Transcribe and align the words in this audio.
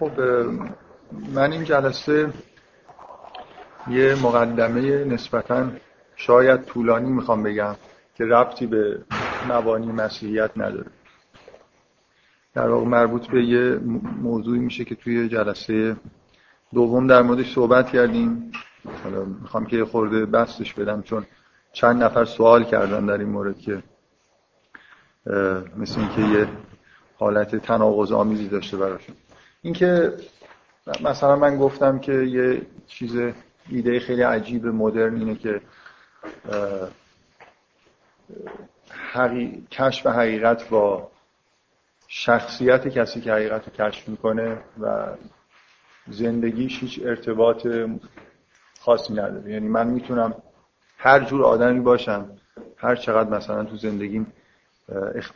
خب 0.00 0.20
من 1.34 1.52
این 1.52 1.64
جلسه 1.64 2.32
یه 3.88 4.14
مقدمه 4.22 5.04
نسبتا 5.04 5.70
شاید 6.16 6.64
طولانی 6.64 7.10
می‌خوام 7.10 7.42
بگم 7.42 7.76
که 8.14 8.24
ربطی 8.24 8.66
به 8.66 8.98
مبانی 9.48 9.92
مسیحیت 9.92 10.50
نداره. 10.56 10.90
در 12.54 12.68
واقع 12.68 12.86
مربوط 12.86 13.26
به 13.26 13.44
یه 13.44 13.78
موضوعی 14.22 14.60
میشه 14.60 14.84
که 14.84 14.94
توی 14.94 15.28
جلسه 15.28 15.96
دوم 16.74 17.06
در 17.06 17.22
موردش 17.22 17.54
صحبت 17.54 17.90
کردیم. 17.90 18.52
حالا 19.04 19.24
می‌خوام 19.24 19.66
که 19.66 19.76
یه 19.76 19.84
خورده 19.84 20.26
بستش 20.26 20.74
بدم 20.74 21.02
چون 21.02 21.26
چند 21.72 22.02
نفر 22.02 22.24
سوال 22.24 22.64
کردن 22.64 23.06
در 23.06 23.18
این 23.18 23.28
مورد 23.28 23.58
که 23.58 23.82
مثل 25.76 26.00
اینکه 26.00 26.38
یه 26.38 26.48
حالت 27.18 27.56
تناقض 27.56 28.12
آمیزی 28.12 28.48
داشته 28.48 28.76
براشون. 28.76 29.16
اینکه 29.62 30.12
مثلا 31.00 31.36
من 31.36 31.56
گفتم 31.56 31.98
که 31.98 32.12
یه 32.12 32.62
چیز 32.86 33.16
ایده 33.68 34.00
خیلی 34.00 34.22
عجیب 34.22 34.66
مدرن 34.66 35.16
اینه 35.16 35.34
که 35.34 35.60
حقی... 39.12 39.66
کشف 39.70 40.06
حقیقت 40.06 40.68
با 40.68 41.10
شخصیت 42.08 42.88
کسی 42.88 43.20
که 43.20 43.32
حقیقت 43.32 43.68
رو 43.68 43.72
کشف 43.72 44.08
می‌کنه 44.08 44.58
و 44.80 45.06
زندگیش 46.08 46.80
هیچ 46.80 47.00
ارتباط 47.04 47.66
خاصی 48.80 49.12
نداره. 49.12 49.52
یعنی 49.52 49.68
من 49.68 49.86
می‌تونم 49.86 50.34
هر 50.98 51.24
جور 51.24 51.44
آدمی 51.44 51.80
باشم 51.80 52.30
هر 52.76 52.96
چقدر 52.96 53.30
مثلا 53.30 53.64
تو 53.64 53.76
زندگیم 53.76 54.32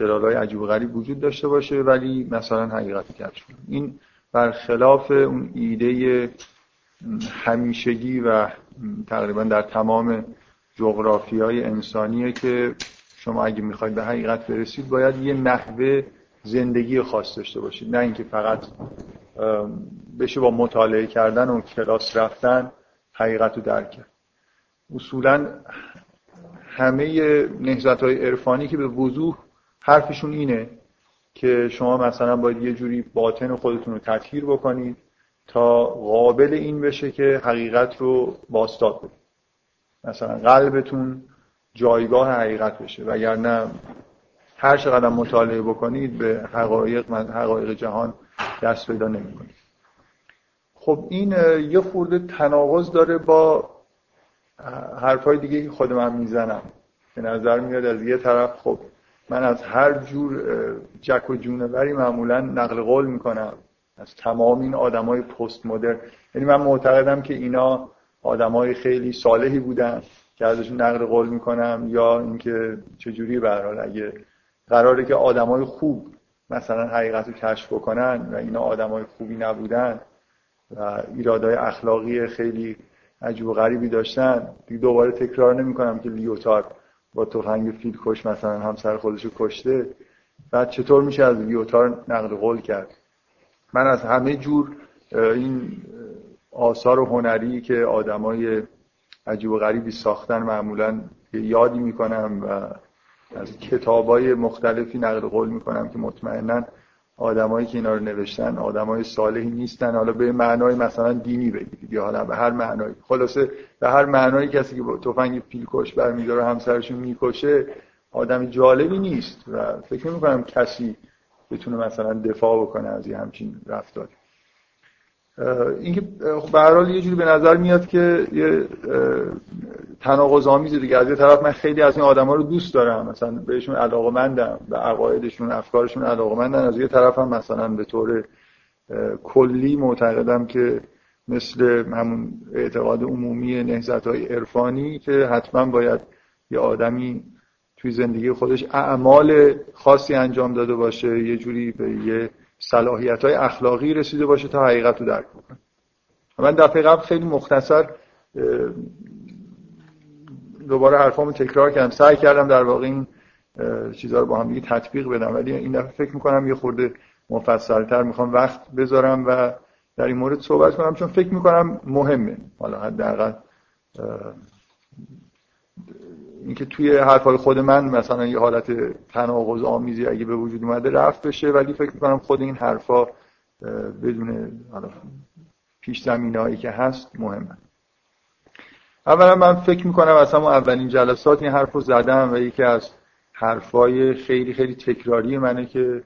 های 0.01 0.35
عجیب 0.35 0.61
و 0.61 0.67
غریب 0.67 0.97
وجود 0.97 1.21
داشته 1.21 1.49
باشه 1.49 1.77
ولی 1.77 2.29
مثلا 2.31 2.67
حقیقت 2.67 3.13
کشف 3.13 3.45
این 3.69 4.01
برخلاف 4.35 5.11
اون 5.11 5.51
ایده 5.55 6.31
همیشگی 7.45 8.21
و 8.21 8.49
تقریبا 9.07 9.45
در 9.45 9.63
تمام 9.63 10.25
جغرافی 10.75 11.41
های 11.41 11.65
انسانیه 11.65 12.33
که 12.33 12.75
شما 13.17 13.45
اگه 13.45 13.61
می‌خواید 13.61 13.95
به 13.95 14.05
حقیقت 14.05 14.47
برسید 14.47 14.89
باید 14.89 15.17
یه 15.17 15.35
نحوه 15.35 16.03
زندگی 16.43 17.03
خاص 17.03 17.37
داشته 17.37 17.61
باشید. 17.61 17.97
نه 17.97 17.99
اینکه 17.99 18.25
فقط 18.25 18.67
بشه 20.21 20.41
با 20.41 20.51
مطالعه 20.51 21.07
کردن 21.07 21.49
و 21.49 21.61
کلاس 21.61 22.17
رفتن 22.17 22.73
حقیقت 23.13 23.57
رو 23.57 23.63
درک 23.63 23.91
کرد. 23.91 24.11
اصولا 24.95 25.49
همه 26.69 27.23
نهزت 27.61 28.03
های 28.03 28.27
عرفانی 28.27 28.69
که 28.69 28.77
به 28.77 28.89
وضوح 28.89 29.39
حرفشون 29.81 30.33
اینه 30.33 30.71
که 31.35 31.69
شما 31.69 31.97
مثلا 31.97 32.37
باید 32.37 32.63
یه 32.63 32.73
جوری 32.73 33.03
باطن 33.03 33.57
خودتون 33.57 33.95
رو 33.95 34.01
تطهیر 34.01 34.45
بکنید 34.45 34.97
تا 35.47 35.85
قابل 35.85 36.53
این 36.53 36.81
بشه 36.81 37.11
که 37.11 37.41
حقیقت 37.45 37.97
رو 37.97 38.37
باستاد 38.49 38.99
بدید 38.99 39.11
مثلا 40.05 40.39
قلبتون 40.39 41.23
جایگاه 41.75 42.31
حقیقت 42.31 42.79
بشه. 42.79 43.05
وگرنه 43.05 43.71
هر 44.57 44.77
چقدر 44.77 45.09
مطالعه 45.09 45.63
بکنید 45.63 46.19
به 46.19 46.49
حقایق 46.53 47.11
حقایق 47.11 47.73
جهان 47.73 48.15
دست 48.63 48.87
پیدا 48.87 49.09
نمی‌کنید. 49.09 49.55
خب 50.75 51.07
این 51.11 51.35
یه 51.71 51.81
خورده 51.81 52.19
تناقض 52.19 52.91
داره 52.91 53.19
با 53.19 53.71
حرفای 55.01 55.39
دیگه 55.39 55.63
که 55.63 55.71
خود 55.71 55.93
من 55.93 56.13
می‌زنم. 56.13 56.63
به 57.15 57.23
نظر 57.23 57.61
میاد 57.61 57.85
از 57.85 58.03
یه 58.03 58.17
طرف 58.17 58.51
خب 58.57 58.79
من 59.31 59.43
از 59.43 59.63
هر 59.63 59.93
جور 59.93 60.43
جک 61.01 61.31
و 61.31 61.37
جونوری 61.37 61.93
معمولا 61.93 62.41
نقل 62.41 62.83
قول 62.83 63.07
می‌کنم. 63.07 63.53
از 63.97 64.15
تمام 64.17 64.61
این 64.61 64.75
آدمای 64.75 65.21
پست 65.21 65.67
مدرن 65.67 65.99
یعنی 66.35 66.47
من 66.47 66.57
معتقدم 66.57 67.23
که 67.23 67.35
اینا 67.35 67.91
آدمای 68.23 68.75
خیلی 68.75 69.13
صالحی 69.13 69.59
بودن 69.59 70.03
که 70.37 70.47
ازشون 70.47 70.81
نقل 70.81 71.07
قول 71.07 71.29
می‌کنم 71.29 71.85
یا 71.89 72.21
اینکه 72.21 72.79
چجوری 72.99 73.41
به 73.41 73.51
حال. 73.51 73.81
اگه 73.81 74.13
قراره 74.67 75.05
که 75.05 75.15
آدمای 75.15 75.65
خوب 75.65 76.15
مثلا 76.51 76.87
حقیقت 76.87 77.29
رو 77.29 77.33
کشف 77.33 77.73
بکنن 77.73 78.29
و 78.33 78.37
اینا 78.37 78.61
آدمای 78.61 79.05
خوبی 79.05 79.37
نبودن 79.37 80.01
و 80.77 81.03
ایرادای 81.15 81.55
اخلاقی 81.55 82.27
خیلی 82.27 82.77
عجیب 83.23 83.47
و 83.47 83.53
غریبی 83.53 83.89
داشتن 83.89 84.49
دوباره 84.81 85.13
تکرار 85.13 85.55
نمی‌کنم 85.55 85.99
که 85.99 86.09
لیوتار 86.09 86.67
با 87.15 87.25
تفنگ 87.25 87.71
فیل 87.71 87.99
کش 88.05 88.27
مثلا 88.27 88.59
همسر 88.59 88.97
خودشو 88.97 89.31
کشته 89.37 89.87
بعد 90.51 90.71
چطور 90.71 91.03
میشه 91.03 91.25
از 91.25 91.37
لیوتار 91.37 92.05
نقل 92.09 92.37
قول 92.37 92.61
کرد؟ 92.61 92.89
من 93.73 93.87
از 93.87 94.03
همه 94.03 94.37
جور 94.37 94.77
این 95.13 95.83
آثار 96.51 97.01
و 97.01 97.07
هنری 97.07 97.61
که 97.61 97.85
آدمای 97.85 98.63
عجیب 99.27 99.51
و 99.51 99.59
غریبی 99.59 99.91
ساختن 99.91 100.43
معمولا 100.43 101.01
یادی 101.33 101.79
می‌کنم 101.79 102.43
و 102.43 102.47
از 103.39 103.59
کتابای 103.59 104.35
مختلفی 104.35 104.99
نقل 104.99 105.21
قول 105.21 105.49
می‌کنم 105.49 105.89
که 105.89 105.99
مطمئنا 105.99 106.65
آدمایی 107.17 107.67
که 107.67 107.79
اینا 107.79 107.95
رو 107.95 108.01
نوشتن 108.01 108.59
آدمای 108.59 109.05
صالحی 109.05 109.51
نیستن. 109.51 109.95
حالا 109.95 110.13
به 110.13 110.33
معنای 110.33 110.75
مثلا 110.75 111.13
دینی 111.13 111.51
بگیرید 111.51 111.93
یا 111.93 112.05
حالا 112.05 112.25
به 112.25 112.37
هر 112.37 112.51
معنایی. 112.51 112.95
خلاصه 113.03 113.51
به 113.81 113.89
هر 113.89 114.05
معنایی 114.05 114.49
کسی 114.49 114.77
که 114.77 114.83
تفنگ 115.05 115.43
پیلکش 115.49 115.95
برمیداره 115.95 116.45
همسرشون 116.45 116.99
می‌کشه 116.99 117.67
آدم 118.11 118.47
جالبی 118.47 118.99
نیست. 118.99 119.45
و 119.49 119.81
فکر 119.81 120.07
می‌کنم 120.07 120.43
کسی 120.43 120.97
بتونه 121.51 121.77
مثلا 121.77 122.13
دفاع 122.13 122.63
بکنه 122.63 122.89
از 122.89 123.07
یه 123.07 123.19
همچین 123.19 123.61
رفتاری. 123.67 124.13
اینکه 125.81 126.03
خب 126.41 126.53
به 126.53 126.61
هر 126.61 126.75
حال 126.75 126.91
یه 126.91 127.01
جوری 127.01 127.17
به 127.17 127.25
نظر 127.25 127.57
میاد 127.57 127.87
که 127.87 128.27
یه 128.33 128.69
تناقض 130.01 130.47
آمیزه 130.47 130.79
دیگه. 130.79 130.97
از 130.99 131.09
یه 131.09 131.15
طرف 131.17 131.43
من 131.43 131.53
خیلی 131.53 131.83
از 131.83 131.97
این 131.97 132.07
آدما 132.07 132.35
رو 132.35 132.43
دوست 132.43 132.75
دارم. 132.75 133.09
مثلا 133.09 133.31
بهشون 133.31 133.75
علاقمندم 133.77 134.61
به 134.69 134.77
عقایدشون 134.77 135.53
افکارشون 135.53 136.03
علاقمندم 136.03 136.69
از 136.69 136.79
یه 136.79 136.89
طرف 136.89 137.19
هم 137.19 137.29
مثلا 137.29 137.69
به 137.69 137.85
طور 137.85 138.25
کلی 139.23 139.77
معتقدم 139.77 140.47
که 140.47 140.81
مثل 141.29 141.85
همون 141.93 142.33
اعتقاد 142.55 143.03
عمومی 143.03 143.65
نهزت 143.65 144.07
های 144.07 144.27
عرفانی 144.27 144.99
که 144.99 145.13
حتما 145.13 145.67
باید 145.67 146.01
یه 146.51 146.59
آدمی 146.59 147.25
توی 147.77 147.91
زندگی 147.91 148.33
خودش 148.33 148.65
اعمال 148.71 149.55
خاصی 149.75 150.15
انجام 150.15 150.55
داده 150.55 150.75
باشه. 150.75 151.19
یه 151.19 151.37
جوری 151.37 151.73
به 151.73 151.91
یه 151.91 152.31
صلاحیت 152.71 153.25
های 153.25 153.35
اخلاقی 153.35 153.95
رسیده 153.95 154.27
باشه 154.27 154.49
تا 154.49 154.65
حقیقت 154.65 155.01
رو 155.01 155.07
درک 155.07 155.27
بکنه. 155.29 155.59
من 156.39 156.55
دفعه 156.55 156.83
قبل 156.83 157.03
خیلی 157.03 157.25
مختصر 157.25 157.91
دوباره 160.69 160.99
حرفامو 160.99 161.33
تکرار 161.33 161.71
کردم. 161.71 161.91
سعی 161.91 162.17
کردم 162.17 162.49
در 162.49 162.63
واقع 162.63 162.85
این 162.85 163.07
چیزها 163.93 164.21
رو 164.21 164.27
با 164.27 164.41
هم 164.41 164.49
دیگه 164.49 164.61
تطبیق 164.61 165.09
بدم. 165.09 165.35
ولی 165.35 165.53
این 165.53 165.73
دفعه 165.73 165.91
فکر 165.91 166.15
می‌کنم 166.15 166.49
یه 166.49 166.55
خورده 166.55 166.95
مفصلتر 167.31 168.03
می‌خوام 168.03 168.33
وقت 168.33 168.71
بذارم 168.71 169.25
و 169.27 169.53
در 169.97 170.05
این 170.05 170.17
مورد 170.17 170.41
صحبت 170.41 170.77
کنم 170.77 170.95
چون 170.95 171.09
فکر 171.09 171.35
می‌کنم 171.35 171.81
مهمه. 171.85 172.37
حالا 172.59 172.81
حداقل 172.81 173.33
اینکه 176.45 176.65
توی 176.65 176.97
حرفای 176.97 177.37
خود 177.37 177.59
من 177.59 177.85
مثلا 177.85 178.27
یه 178.27 178.39
حالت 178.39 178.73
تناقض 179.09 179.63
آمیزی 179.63 180.07
اگه 180.07 180.25
به 180.25 180.37
وجود 180.37 180.65
اومده 180.65 180.91
رفت 180.91 181.27
بشه 181.27 181.49
ولی 181.49 181.73
فکر 181.73 181.95
می‌کنم 181.95 182.19
خود 182.19 182.41
این 182.41 182.55
حرفا 182.55 183.07
بدون 184.03 184.61
پیش 185.81 186.03
زمینهایی 186.03 186.57
که 186.57 186.71
هست 186.71 187.11
مهمه. 187.19 187.57
اولا 189.07 189.35
من 189.35 189.55
فکر 189.55 189.87
می‌کنم 189.87 190.15
اصلا 190.15 190.51
اولین 190.51 190.89
جلسات 190.89 191.43
این 191.43 191.53
حرف 191.53 191.73
رو 191.73 191.81
زدم 191.81 192.33
و 192.33 192.37
یکی 192.37 192.63
از 192.63 192.91
حرفای 193.33 194.15
خیلی 194.15 194.53
خیلی 194.53 194.75
تکراری 194.75 195.39
منه 195.39 195.67
که 195.67 196.03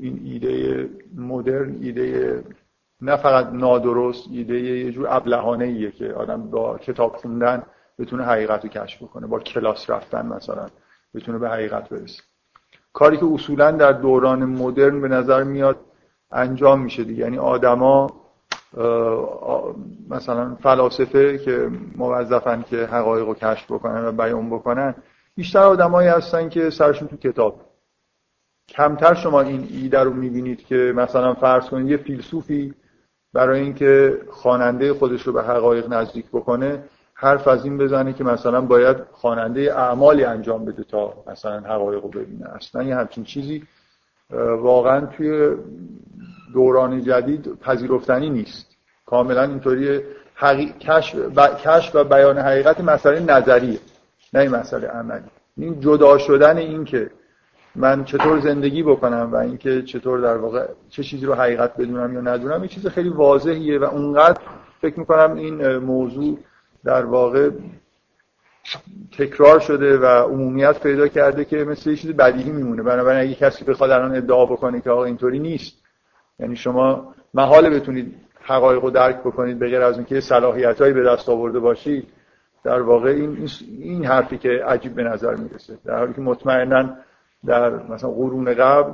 این 0.00 0.20
ایده 0.24 0.88
مدرن 1.16 1.76
ایده 1.80 2.44
نه 3.00 3.16
فقط 3.16 3.52
نادرست 3.52 4.28
ایده 4.32 4.60
یه 4.60 4.92
جور 4.92 5.06
ابلهانه 5.10 5.64
ایه 5.64 5.90
که 5.90 6.12
آدم 6.12 6.50
با 6.50 6.78
کتاب 6.78 7.16
خوندن 7.16 7.62
بتونه 7.98 8.24
حقیقت 8.24 8.64
رو 8.64 8.68
کشف 8.68 9.02
بکنه. 9.02 9.26
با 9.26 9.38
کلاس 9.38 9.90
رفتن 9.90 10.26
مثلا 10.26 10.66
بتونه 11.14 11.38
به 11.38 11.48
حقیقت 11.48 11.88
برسه. 11.88 12.22
کاری 12.92 13.16
که 13.16 13.26
اصولا 13.26 13.70
در 13.70 13.92
دوران 13.92 14.44
مدرن 14.44 15.00
به 15.00 15.08
نظر 15.08 15.42
میاد 15.42 15.80
انجام 16.30 16.80
میشه 16.80 17.04
دیگه. 17.04 17.20
یعنی 17.20 17.38
آدما 17.38 18.10
مثلا 20.10 20.54
فلاسفه 20.54 21.38
که 21.38 21.70
موظفن 21.96 22.62
که 22.62 22.76
حقایق 22.76 23.26
رو 23.26 23.34
کشف 23.34 23.72
بکنن 23.72 24.04
و 24.04 24.12
بیان 24.12 24.50
بکنن 24.50 24.94
بیشتر 25.34 25.58
آدمایی 25.58 26.08
هستن 26.08 26.48
که 26.48 26.70
سرشون 26.70 27.08
تو 27.08 27.16
کتاب. 27.16 27.60
کمتر 28.68 29.14
شما 29.14 29.40
این 29.40 29.68
ایده 29.70 30.00
رو 30.00 30.12
می‌بینید 30.12 30.66
که 30.66 30.92
مثلا 30.96 31.34
فرض 31.34 31.68
کنید 31.68 31.90
یه 31.90 31.96
فیلسوفی 31.96 32.74
برای 33.32 33.60
اینکه 33.60 34.20
خواننده 34.30 34.94
خودش 34.94 35.22
رو 35.22 35.32
به 35.32 35.42
حقایق 35.42 35.92
نزدیک 35.92 36.26
بکنه 36.32 36.84
حرف 37.18 37.48
از 37.48 37.64
این 37.64 37.78
بزنه 37.78 38.12
که 38.12 38.24
مثلا 38.24 38.60
باید 38.60 38.96
خواننده 39.12 39.78
اعمالی 39.78 40.24
انجام 40.24 40.64
بده 40.64 40.84
تا 40.84 41.14
مثلا 41.26 41.60
حقایق 41.60 42.02
رو 42.02 42.08
ببینه 42.08 42.48
اصلا 42.54 42.82
یه 42.82 42.96
همچین 42.96 43.24
چیزی 43.24 43.62
واقعا 44.60 45.06
توی 45.06 45.56
دوران 46.52 47.02
جدید 47.02 47.60
پذیرفتنی 47.60 48.30
نیست 48.30 48.66
کاملا 49.06 49.42
اینطوری. 49.42 50.00
کشف, 50.80 51.94
و 51.94 52.04
بیان 52.04 52.38
حقیقت 52.38 52.80
مسئله 52.80 53.20
نظریه 53.20 53.78
نه 54.34 54.40
این 54.40 54.50
مسئله 54.50 54.86
عملی 54.86 55.30
این 55.56 55.80
جدا 55.80 56.18
شدن 56.18 56.56
این 56.56 56.84
که 56.84 57.10
من 57.74 58.04
چطور 58.04 58.40
زندگی 58.40 58.82
بکنم 58.82 59.28
و 59.32 59.36
اینکه 59.36 59.82
چطور 59.82 60.20
در 60.20 60.36
واقع 60.36 60.66
چه 60.88 61.02
چیزی 61.02 61.26
رو 61.26 61.34
حقیقت 61.34 61.76
بدونم 61.76 62.14
یا 62.14 62.20
ندونم 62.20 62.60
این 62.60 62.68
چیز 62.68 62.86
خیلی 62.86 63.08
واضحیه 63.08 63.78
و 63.78 63.84
اونقدر 63.84 64.40
فکر 64.80 64.98
می‌کنم 64.98 65.34
این 65.34 65.76
موضوع 65.76 66.38
در 66.86 67.04
واقع 67.04 67.50
تکرار 69.18 69.60
شده 69.60 69.98
و 69.98 70.04
عمومیت 70.06 70.80
پیدا 70.80 71.08
کرده 71.08 71.44
که 71.44 71.56
مثل 71.56 71.90
یه 71.90 71.96
چیز 71.96 72.10
بدیهی 72.10 72.50
میمونه. 72.50 72.82
بنابراین 72.82 73.20
اگه 73.20 73.34
کسی 73.34 73.64
بخواد 73.64 73.90
الان 73.90 74.16
ادعا 74.16 74.46
بکنه 74.46 74.80
که 74.80 74.90
آقا 74.90 75.04
اینطوری 75.04 75.38
نیست 75.38 75.74
یعنی 76.38 76.56
شما 76.56 77.14
محاله 77.34 77.70
بتونید 77.70 78.14
حقایق 78.40 78.82
رو 78.82 78.90
درک 78.90 79.16
بکنید 79.16 79.58
به 79.58 79.68
غیر 79.68 79.82
از 79.82 79.96
اینکه 79.96 80.20
صلاحیتایی 80.20 80.92
به 80.92 81.02
دست 81.02 81.28
آورده 81.28 81.58
باشید 81.58 82.08
در 82.64 82.80
واقع 82.80 83.08
این 83.08 83.48
این 83.78 84.04
حرفی 84.04 84.38
که 84.38 84.48
عجیب 84.48 84.94
به 84.94 85.02
نظر 85.02 85.34
می‌رسه. 85.34 85.78
در 85.84 85.98
حالی 85.98 86.12
که 86.14 86.20
مطمئنا 86.20 86.96
در 87.46 87.70
مثلا 87.70 88.10
قرون 88.10 88.54
قبل 88.54 88.92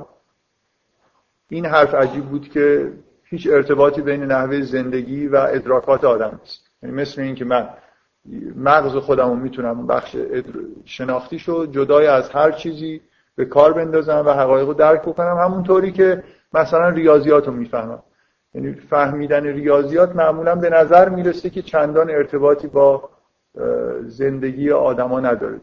این 1.49 1.65
حرف 1.65 1.93
عجیب 1.93 2.25
بود 2.25 2.49
که 2.49 2.91
هیچ 3.23 3.47
ارتباطی 3.51 4.01
بین 4.01 4.23
نحوه 4.23 4.61
زندگی 4.61 5.27
و 5.27 5.35
ادراکات 5.35 6.03
آدم 6.03 6.39
نیست. 6.41 6.69
یعنی 6.83 6.95
مثل 6.95 7.21
اینکه 7.21 7.45
من 7.45 7.69
مغز 8.55 8.95
خودم 8.95 9.29
رو 9.29 9.35
می‌تونم 9.35 9.87
بخش 9.87 10.15
شناختی 10.85 11.39
شد 11.39 11.69
جدای 11.71 12.07
از 12.07 12.29
هر 12.29 12.51
چیزی 12.51 13.01
به 13.35 13.45
کار 13.45 13.73
بندازم 13.73 14.23
و 14.25 14.29
حقایق 14.29 14.67
رو 14.67 14.73
درک 14.73 15.01
بکنم. 15.01 15.37
همونطوری 15.37 15.91
که 15.91 16.23
مثلا 16.53 16.89
ریاضیات 16.89 17.47
رو 17.47 17.53
می‌فهمم. 17.53 18.03
یعنی 18.55 18.73
فهمیدن 18.73 19.45
ریاضیات 19.45 20.15
معمولا 20.15 20.55
به 20.55 20.69
نظر 20.69 21.09
می‌رسه 21.09 21.49
که 21.49 21.61
چندان 21.61 22.09
ارتباطی 22.09 22.67
با 22.67 23.09
زندگی 24.05 24.71
آدما 24.71 25.19
نداره 25.19 25.59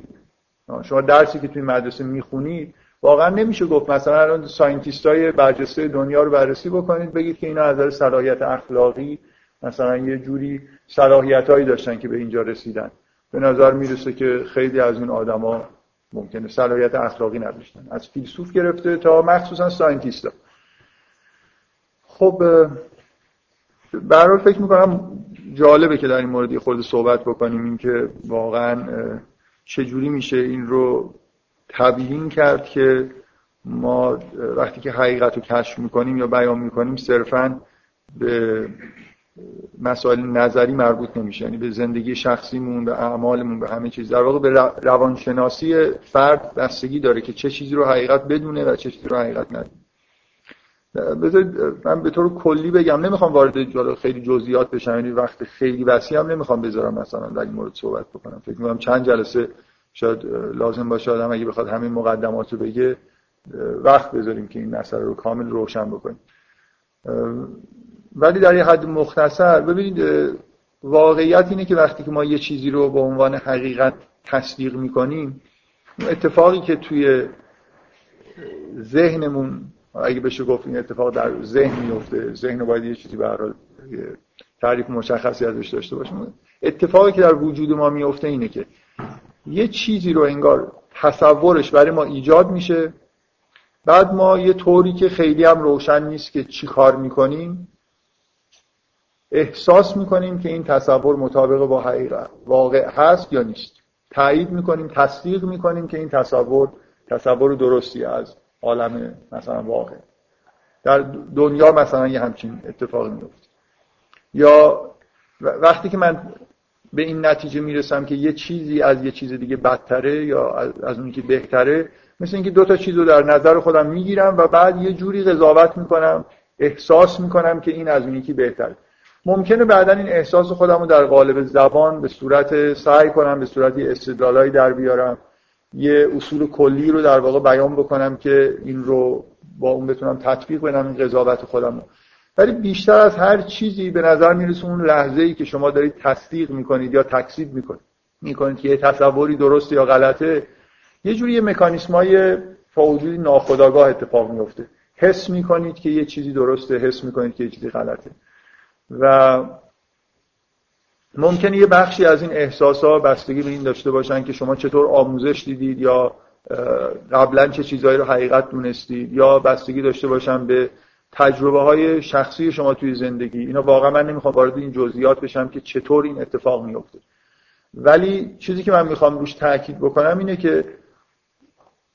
شما 0.83 1.01
درسی 1.01 1.39
که 1.39 1.49
توی 1.49 1.63
مدرسه 1.63 2.05
می‌خونید 2.05 2.75
واقعا 3.03 3.29
نمیشه 3.29 3.67
گفت 3.67 3.91
مثلا 3.91 4.21
الان 4.21 4.47
scientist 4.47 5.07
های 5.07 5.33
برجسته 5.33 5.89
دنیا 5.89 6.23
رو 6.23 6.31
بررسی 6.31 6.71
بکنید 6.71 7.13
بگید 7.13 7.39
که 7.39 7.47
اینا 7.47 7.63
از 7.63 7.77
نظر 7.77 7.91
صلاحیت 7.91 8.43
اخلاقی 8.43 9.19
مثلا 9.63 9.97
یه 9.97 10.19
جوری 10.19 10.61
صلاحیت 10.87 11.51
هایی 11.51 11.65
داشتن 11.65 11.99
که 11.99 12.09
به 12.09 12.17
اینجا 12.17 12.43
رسیدن 12.43 12.91
به 13.33 13.41
نظر 13.41 13.73
می‌رسه 13.73 14.13
که 14.13 14.45
خیلی 14.55 14.81
از 14.81 14.99
این 14.99 15.11
آدما 15.11 15.69
ممکنه 16.13 16.49
صلاحیت 16.49 16.95
اخلاقی 16.95 17.39
نداشتن 17.39 17.87
از 17.91 18.09
فیلسوف 18.09 18.53
گرفته 18.53 18.97
تا 18.97 19.23
مخصوصا 19.23 19.69
scientist 19.69 20.27
ها. 20.27 20.33
خب 22.03 22.43
برای 23.93 24.39
فکر 24.39 24.63
می‌کنم 24.63 25.11
جالبه 25.55 25.99
که 25.99 26.09
در 26.09 26.17
این 26.17 26.29
مورد 26.29 26.59
خورده 26.59 26.83
صحبت 26.83 27.21
بکنیم 27.21 27.65
اینکه 27.65 28.09
واقعا 28.27 28.85
چجوری 29.65 30.09
میشه 30.09 30.37
این 30.37 30.67
رو 30.67 31.15
تبیین 31.69 32.29
کرد 32.29 32.65
که 32.65 33.11
ما 33.65 34.19
وقتی 34.35 34.81
که 34.81 34.91
حقیقت 34.91 35.37
رو 35.37 35.43
کشف 35.43 35.79
می‌کنیم 35.79 36.17
یا 36.17 36.27
بیان 36.27 36.59
می‌کنیم 36.59 36.97
صرفا 36.97 37.61
به 38.19 38.69
مسائل 39.79 40.21
نظری 40.21 40.73
مربوط 40.73 41.17
نمیشه. 41.17 41.45
یعنی 41.45 41.57
به 41.57 41.71
زندگی 41.71 42.15
شخصیمون 42.15 42.85
به 42.85 42.93
اعمالمون 42.93 43.61
به 43.61 43.69
همه 43.69 43.91
چیز. 43.91 44.09
در 44.09 44.23
واقع 44.23 44.39
به 44.39 44.51
روانشناسی 44.83 45.91
فرد 45.91 46.55
بستگی 46.55 47.01
داره 47.01 47.21
که 47.21 47.33
چه 47.33 47.51
چیزی 47.51 47.75
رو 47.75 47.85
حقیقت 47.85 48.25
بدونه 48.25 48.65
و 48.65 48.77
چه 48.77 48.91
چیزی 48.91 49.09
رو 49.09 49.17
حقیقت 49.17 49.47
ندونه. 49.51 49.71
بذارید 51.23 51.61
من 51.85 52.03
به 52.03 52.11
طور 52.11 52.35
کلی 52.35 52.71
بگم 52.71 53.01
نمی‌خوام 53.01 53.33
وارد 53.33 53.95
خیلی 53.95 54.23
جزئیات 54.23 54.71
بشم. 54.71 54.95
یعنی 54.95 55.11
وقت 55.11 55.45
خیلی 55.45 55.85
وسیع 55.85 56.19
هم 56.19 56.27
نمی‌خوام 56.27 56.61
بذارم 56.61 56.95
مثلا 56.95 57.29
در 57.29 57.41
این 57.41 57.53
مورد 57.53 57.75
صحبت 57.75 58.07
بکنم. 58.09 58.43
فکر 58.47 58.59
می‌کنم 58.59 58.79
چند 58.79 59.05
جلسه 59.05 59.49
شاید 59.93 60.27
لازم 60.55 60.89
باشه 60.89 61.11
آدم 61.11 61.33
اگه 61.33 61.45
بخواد 61.45 61.69
همین 61.69 61.93
مقدمات 61.93 62.53
رو 62.53 62.59
بگه 62.59 62.97
وقت 63.83 64.13
بذاریم 64.13 64.49
که 64.49 64.59
این 64.59 64.77
مسئله 64.77 65.01
رو 65.01 65.15
کامل 65.15 65.51
روشن 65.51 65.91
بکنیم. 65.91 66.21
ولی 68.17 68.41
در 68.41 68.57
یه 68.57 68.65
حد 68.65 68.87
مختصر 68.87 69.61
ببینید 69.61 70.05
واقعیت 70.83 71.47
اینه 71.51 71.65
که 71.65 71.77
وقتی 71.77 72.05
که 72.05 72.11
ما 72.11 72.25
یه 72.25 72.39
چیزی 72.39 72.71
رو 72.71 72.91
به 72.91 73.01
عنوان 73.01 73.35
حقیقت 73.35 73.95
تصدیق 74.25 74.75
می‌کنیم 74.75 75.41
اتفاقی 76.09 76.61
که 76.61 76.77
توی 76.77 77.29
ذهنمون 78.81 79.73
اگه 79.95 80.21
بشه 80.21 80.45
گفت 80.45 80.67
این 80.67 80.77
اتفاق 80.77 81.15
در 81.15 81.43
ذهن 81.43 81.87
میفته 81.87 82.35
ذهن 82.35 82.65
باید 82.65 82.85
یه 82.85 82.95
چیزی 82.95 83.17
برای 83.17 83.53
تعریف 84.61 84.91
مشخصی 84.91 85.45
ازش 85.45 85.69
داشته 85.69 85.97
باشیم. 85.97 86.35
اتفاقی 86.63 87.13
که 87.13 87.21
در 87.21 87.35
وجود 87.35 87.73
ما 87.73 87.91
میفته 87.91 88.29
اینه 88.29 88.49
که 88.49 88.67
یه 89.47 89.69
چیزی 89.69 90.13
رو 90.13 90.23
انگار 90.23 90.73
تصورش 90.95 91.71
برای 91.71 91.91
ما 91.91 92.05
ایجاد 92.05 92.51
میشه 92.51 92.93
بعد 93.85 94.13
ما 94.15 94.39
یه 94.39 94.53
طوری 94.53 94.93
که 94.93 95.09
خیلی 95.09 95.45
هم 95.45 95.63
روشن 95.63 96.09
نیست 96.09 96.33
که 96.33 96.45
چی 96.45 96.67
کار 96.67 96.97
می‌کنیم 96.97 97.69
احساس 99.33 99.97
می‌کنیم 99.97 100.39
که 100.39 100.49
این 100.49 100.65
تصور 100.65 101.17
مطابق 101.17 101.67
با 101.67 101.81
حقیقت 101.81 102.31
واقع 102.47 102.89
هست 102.89 103.33
یا 103.33 103.43
نیست. 103.43 103.73
تایید 104.11 104.51
می‌کنیم 104.51 104.89
تصدیق 104.89 105.45
می‌کنیم 105.45 105.87
که 105.87 105.99
این 105.99 106.09
تصور 106.09 106.69
تصور 107.09 107.55
درستی 107.55 108.05
از 108.05 108.37
عالم 108.63 109.15
مثلا 109.33 109.63
واقع. 109.63 109.97
در 110.85 110.99
دنیا 111.37 111.73
مثلا 111.73 112.09
یه 112.09 112.21
همچین 112.21 112.63
اتفاقی 112.69 113.11
میفته 113.11 113.47
یا 114.35 114.91
وقتی 115.41 115.89
که 115.89 115.97
من 115.97 116.33
به 116.93 117.03
این 117.03 117.27
نتیجه 117.27 117.61
می‌رسم 117.61 118.05
که 118.05 118.15
یه 118.15 118.33
چیزی 118.33 118.83
از 118.83 119.05
یه 119.05 119.11
چیز 119.11 119.33
دیگه 119.33 119.57
بدتره 119.57 120.25
یا 120.25 120.51
از 120.83 120.99
اونی 120.99 121.13
که 121.13 121.23
بهتره 121.23 121.89
مثل 122.21 122.37
اینکه 122.37 122.51
دو 122.51 122.65
تا 122.65 122.77
چیز 122.77 122.97
رو 122.97 123.05
در 123.05 123.23
نظر 123.23 123.61
خودم 123.61 123.87
می‌گیرم 123.87 124.37
و 124.37 124.47
بعد 124.47 124.83
یه 124.83 124.93
جوری 124.93 125.23
قضاوت 125.23 125.79
می‌کنم 125.79 126.25
احساس 126.59 127.21
می‌کنم 127.21 127.61
که 127.61 127.71
این 127.71 127.89
از 127.89 128.03
اون 128.03 128.17
یکی 128.17 128.33
بهتره. 128.33 128.77
ممکنه 129.27 129.65
بعدا 129.65 129.93
این 129.93 130.09
احساس 130.09 130.47
خودم 130.47 130.79
رو 130.79 130.87
در 130.87 131.05
قالب 131.05 131.47
زبان 131.47 132.01
به 132.01 132.09
صورت 132.09 132.75
سعی 132.75 133.11
کنم 133.11 133.41
به 133.41 133.47
صورت 133.47 133.79
استدلالایی 133.79 134.51
در 134.51 134.73
بیارم 134.73 135.19
یه 135.75 136.09
اصول 136.17 136.47
کلی 136.47 136.91
رو 136.91 137.03
در 137.03 137.21
واقع 137.21 137.41
بیان 137.41 137.77
بکنم 137.77 138.17
که 138.17 138.59
این 138.65 138.85
رو 138.85 139.25
با 139.59 139.71
اون 139.71 139.87
بتونم 139.87 140.19
تطبیق 140.19 140.61
بدم 140.61 140.87
این 140.87 140.97
قضاوت 140.97 141.45
خودم 141.45 141.77
رو 141.77 141.83
ولی 142.39 142.53
بیشتر 142.53 142.93
از 143.01 143.17
هر 143.17 143.43
چیزی 143.43 143.91
به 143.91 144.03
نظر 144.03 144.35
می‌رسه 144.35 144.65
اون 144.65 144.87
لحظه 144.87 145.23
ای 145.23 145.35
که 145.35 145.45
شما 145.45 145.71
دارید 145.71 145.95
تصدیق 146.03 146.51
می‌کنید 146.51 146.95
یا 146.95 147.03
تکذیب 147.03 147.55
می‌کنید 147.55 147.81
می‌کنید 148.23 148.59
که 148.59 148.69
یه 148.69 148.77
تصوری 148.77 149.37
درست 149.37 149.73
یا 149.73 149.85
غلطه 149.85 150.47
یه 151.05 151.15
جوری 151.15 151.33
یه 151.33 151.41
مکانیسم 151.41 151.93
های 151.93 152.37
فوجودی 152.75 153.19
ناخداگاه 153.19 153.89
اتفاق 153.89 154.31
میفته 154.31 154.67
حس 154.95 155.31
می‌کنید 155.31 155.75
که 155.75 155.91
یه 155.91 156.05
چیزی 156.05 156.33
درسته 156.33 156.77
حس 156.77 157.05
می‌کنید 157.05 157.35
که 157.35 157.45
یه 157.45 157.51
چیزی 157.51 157.69
غلطه. 157.69 158.11
و 158.91 159.45
ممکنه 161.15 161.57
یه 161.57 161.67
بخشی 161.67 162.05
از 162.05 162.23
این 162.23 162.33
احساس 162.33 162.85
ها 162.85 162.99
بستگی 162.99 163.43
به 163.43 163.51
این 163.51 163.63
داشته 163.63 163.91
باشن 163.91 164.25
که 164.25 164.33
شما 164.33 164.57
چطور 164.57 164.87
آموزش 164.87 165.43
دیدید 165.45 165.81
یا 165.81 166.13
قبلا 167.13 167.49
چه 167.49 167.65
چیزهایی 167.65 167.99
رو 167.99 168.05
حقیقت 168.05 168.51
دونستید 168.51 169.13
یا 169.13 169.39
بستگی 169.39 169.83
داشته 169.83 170.09
باشن 170.09 170.47
به 170.47 170.71
تجربه 171.13 171.61
های 171.61 172.03
شخصی 172.03 172.53
شما 172.53 172.75
توی 172.75 172.95
زندگی. 172.95 173.39
اینا 173.39 173.63
واقعا 173.63 173.91
من 173.91 174.07
نمی‌خوام 174.07 174.35
وارد 174.35 174.59
این 174.59 174.73
جزئیات 174.73 175.21
بشم 175.21 175.49
که 175.49 175.61
چطور 175.61 176.05
این 176.05 176.21
اتفاق 176.21 176.65
میفته 176.65 176.99
ولی 177.75 178.37
چیزی 178.39 178.63
که 178.63 178.73
من 178.73 178.89
می‌خوام 178.89 179.19
روش 179.19 179.33
تاکید 179.33 179.79
بکنم 179.79 180.19
اینه 180.19 180.37
که 180.37 180.65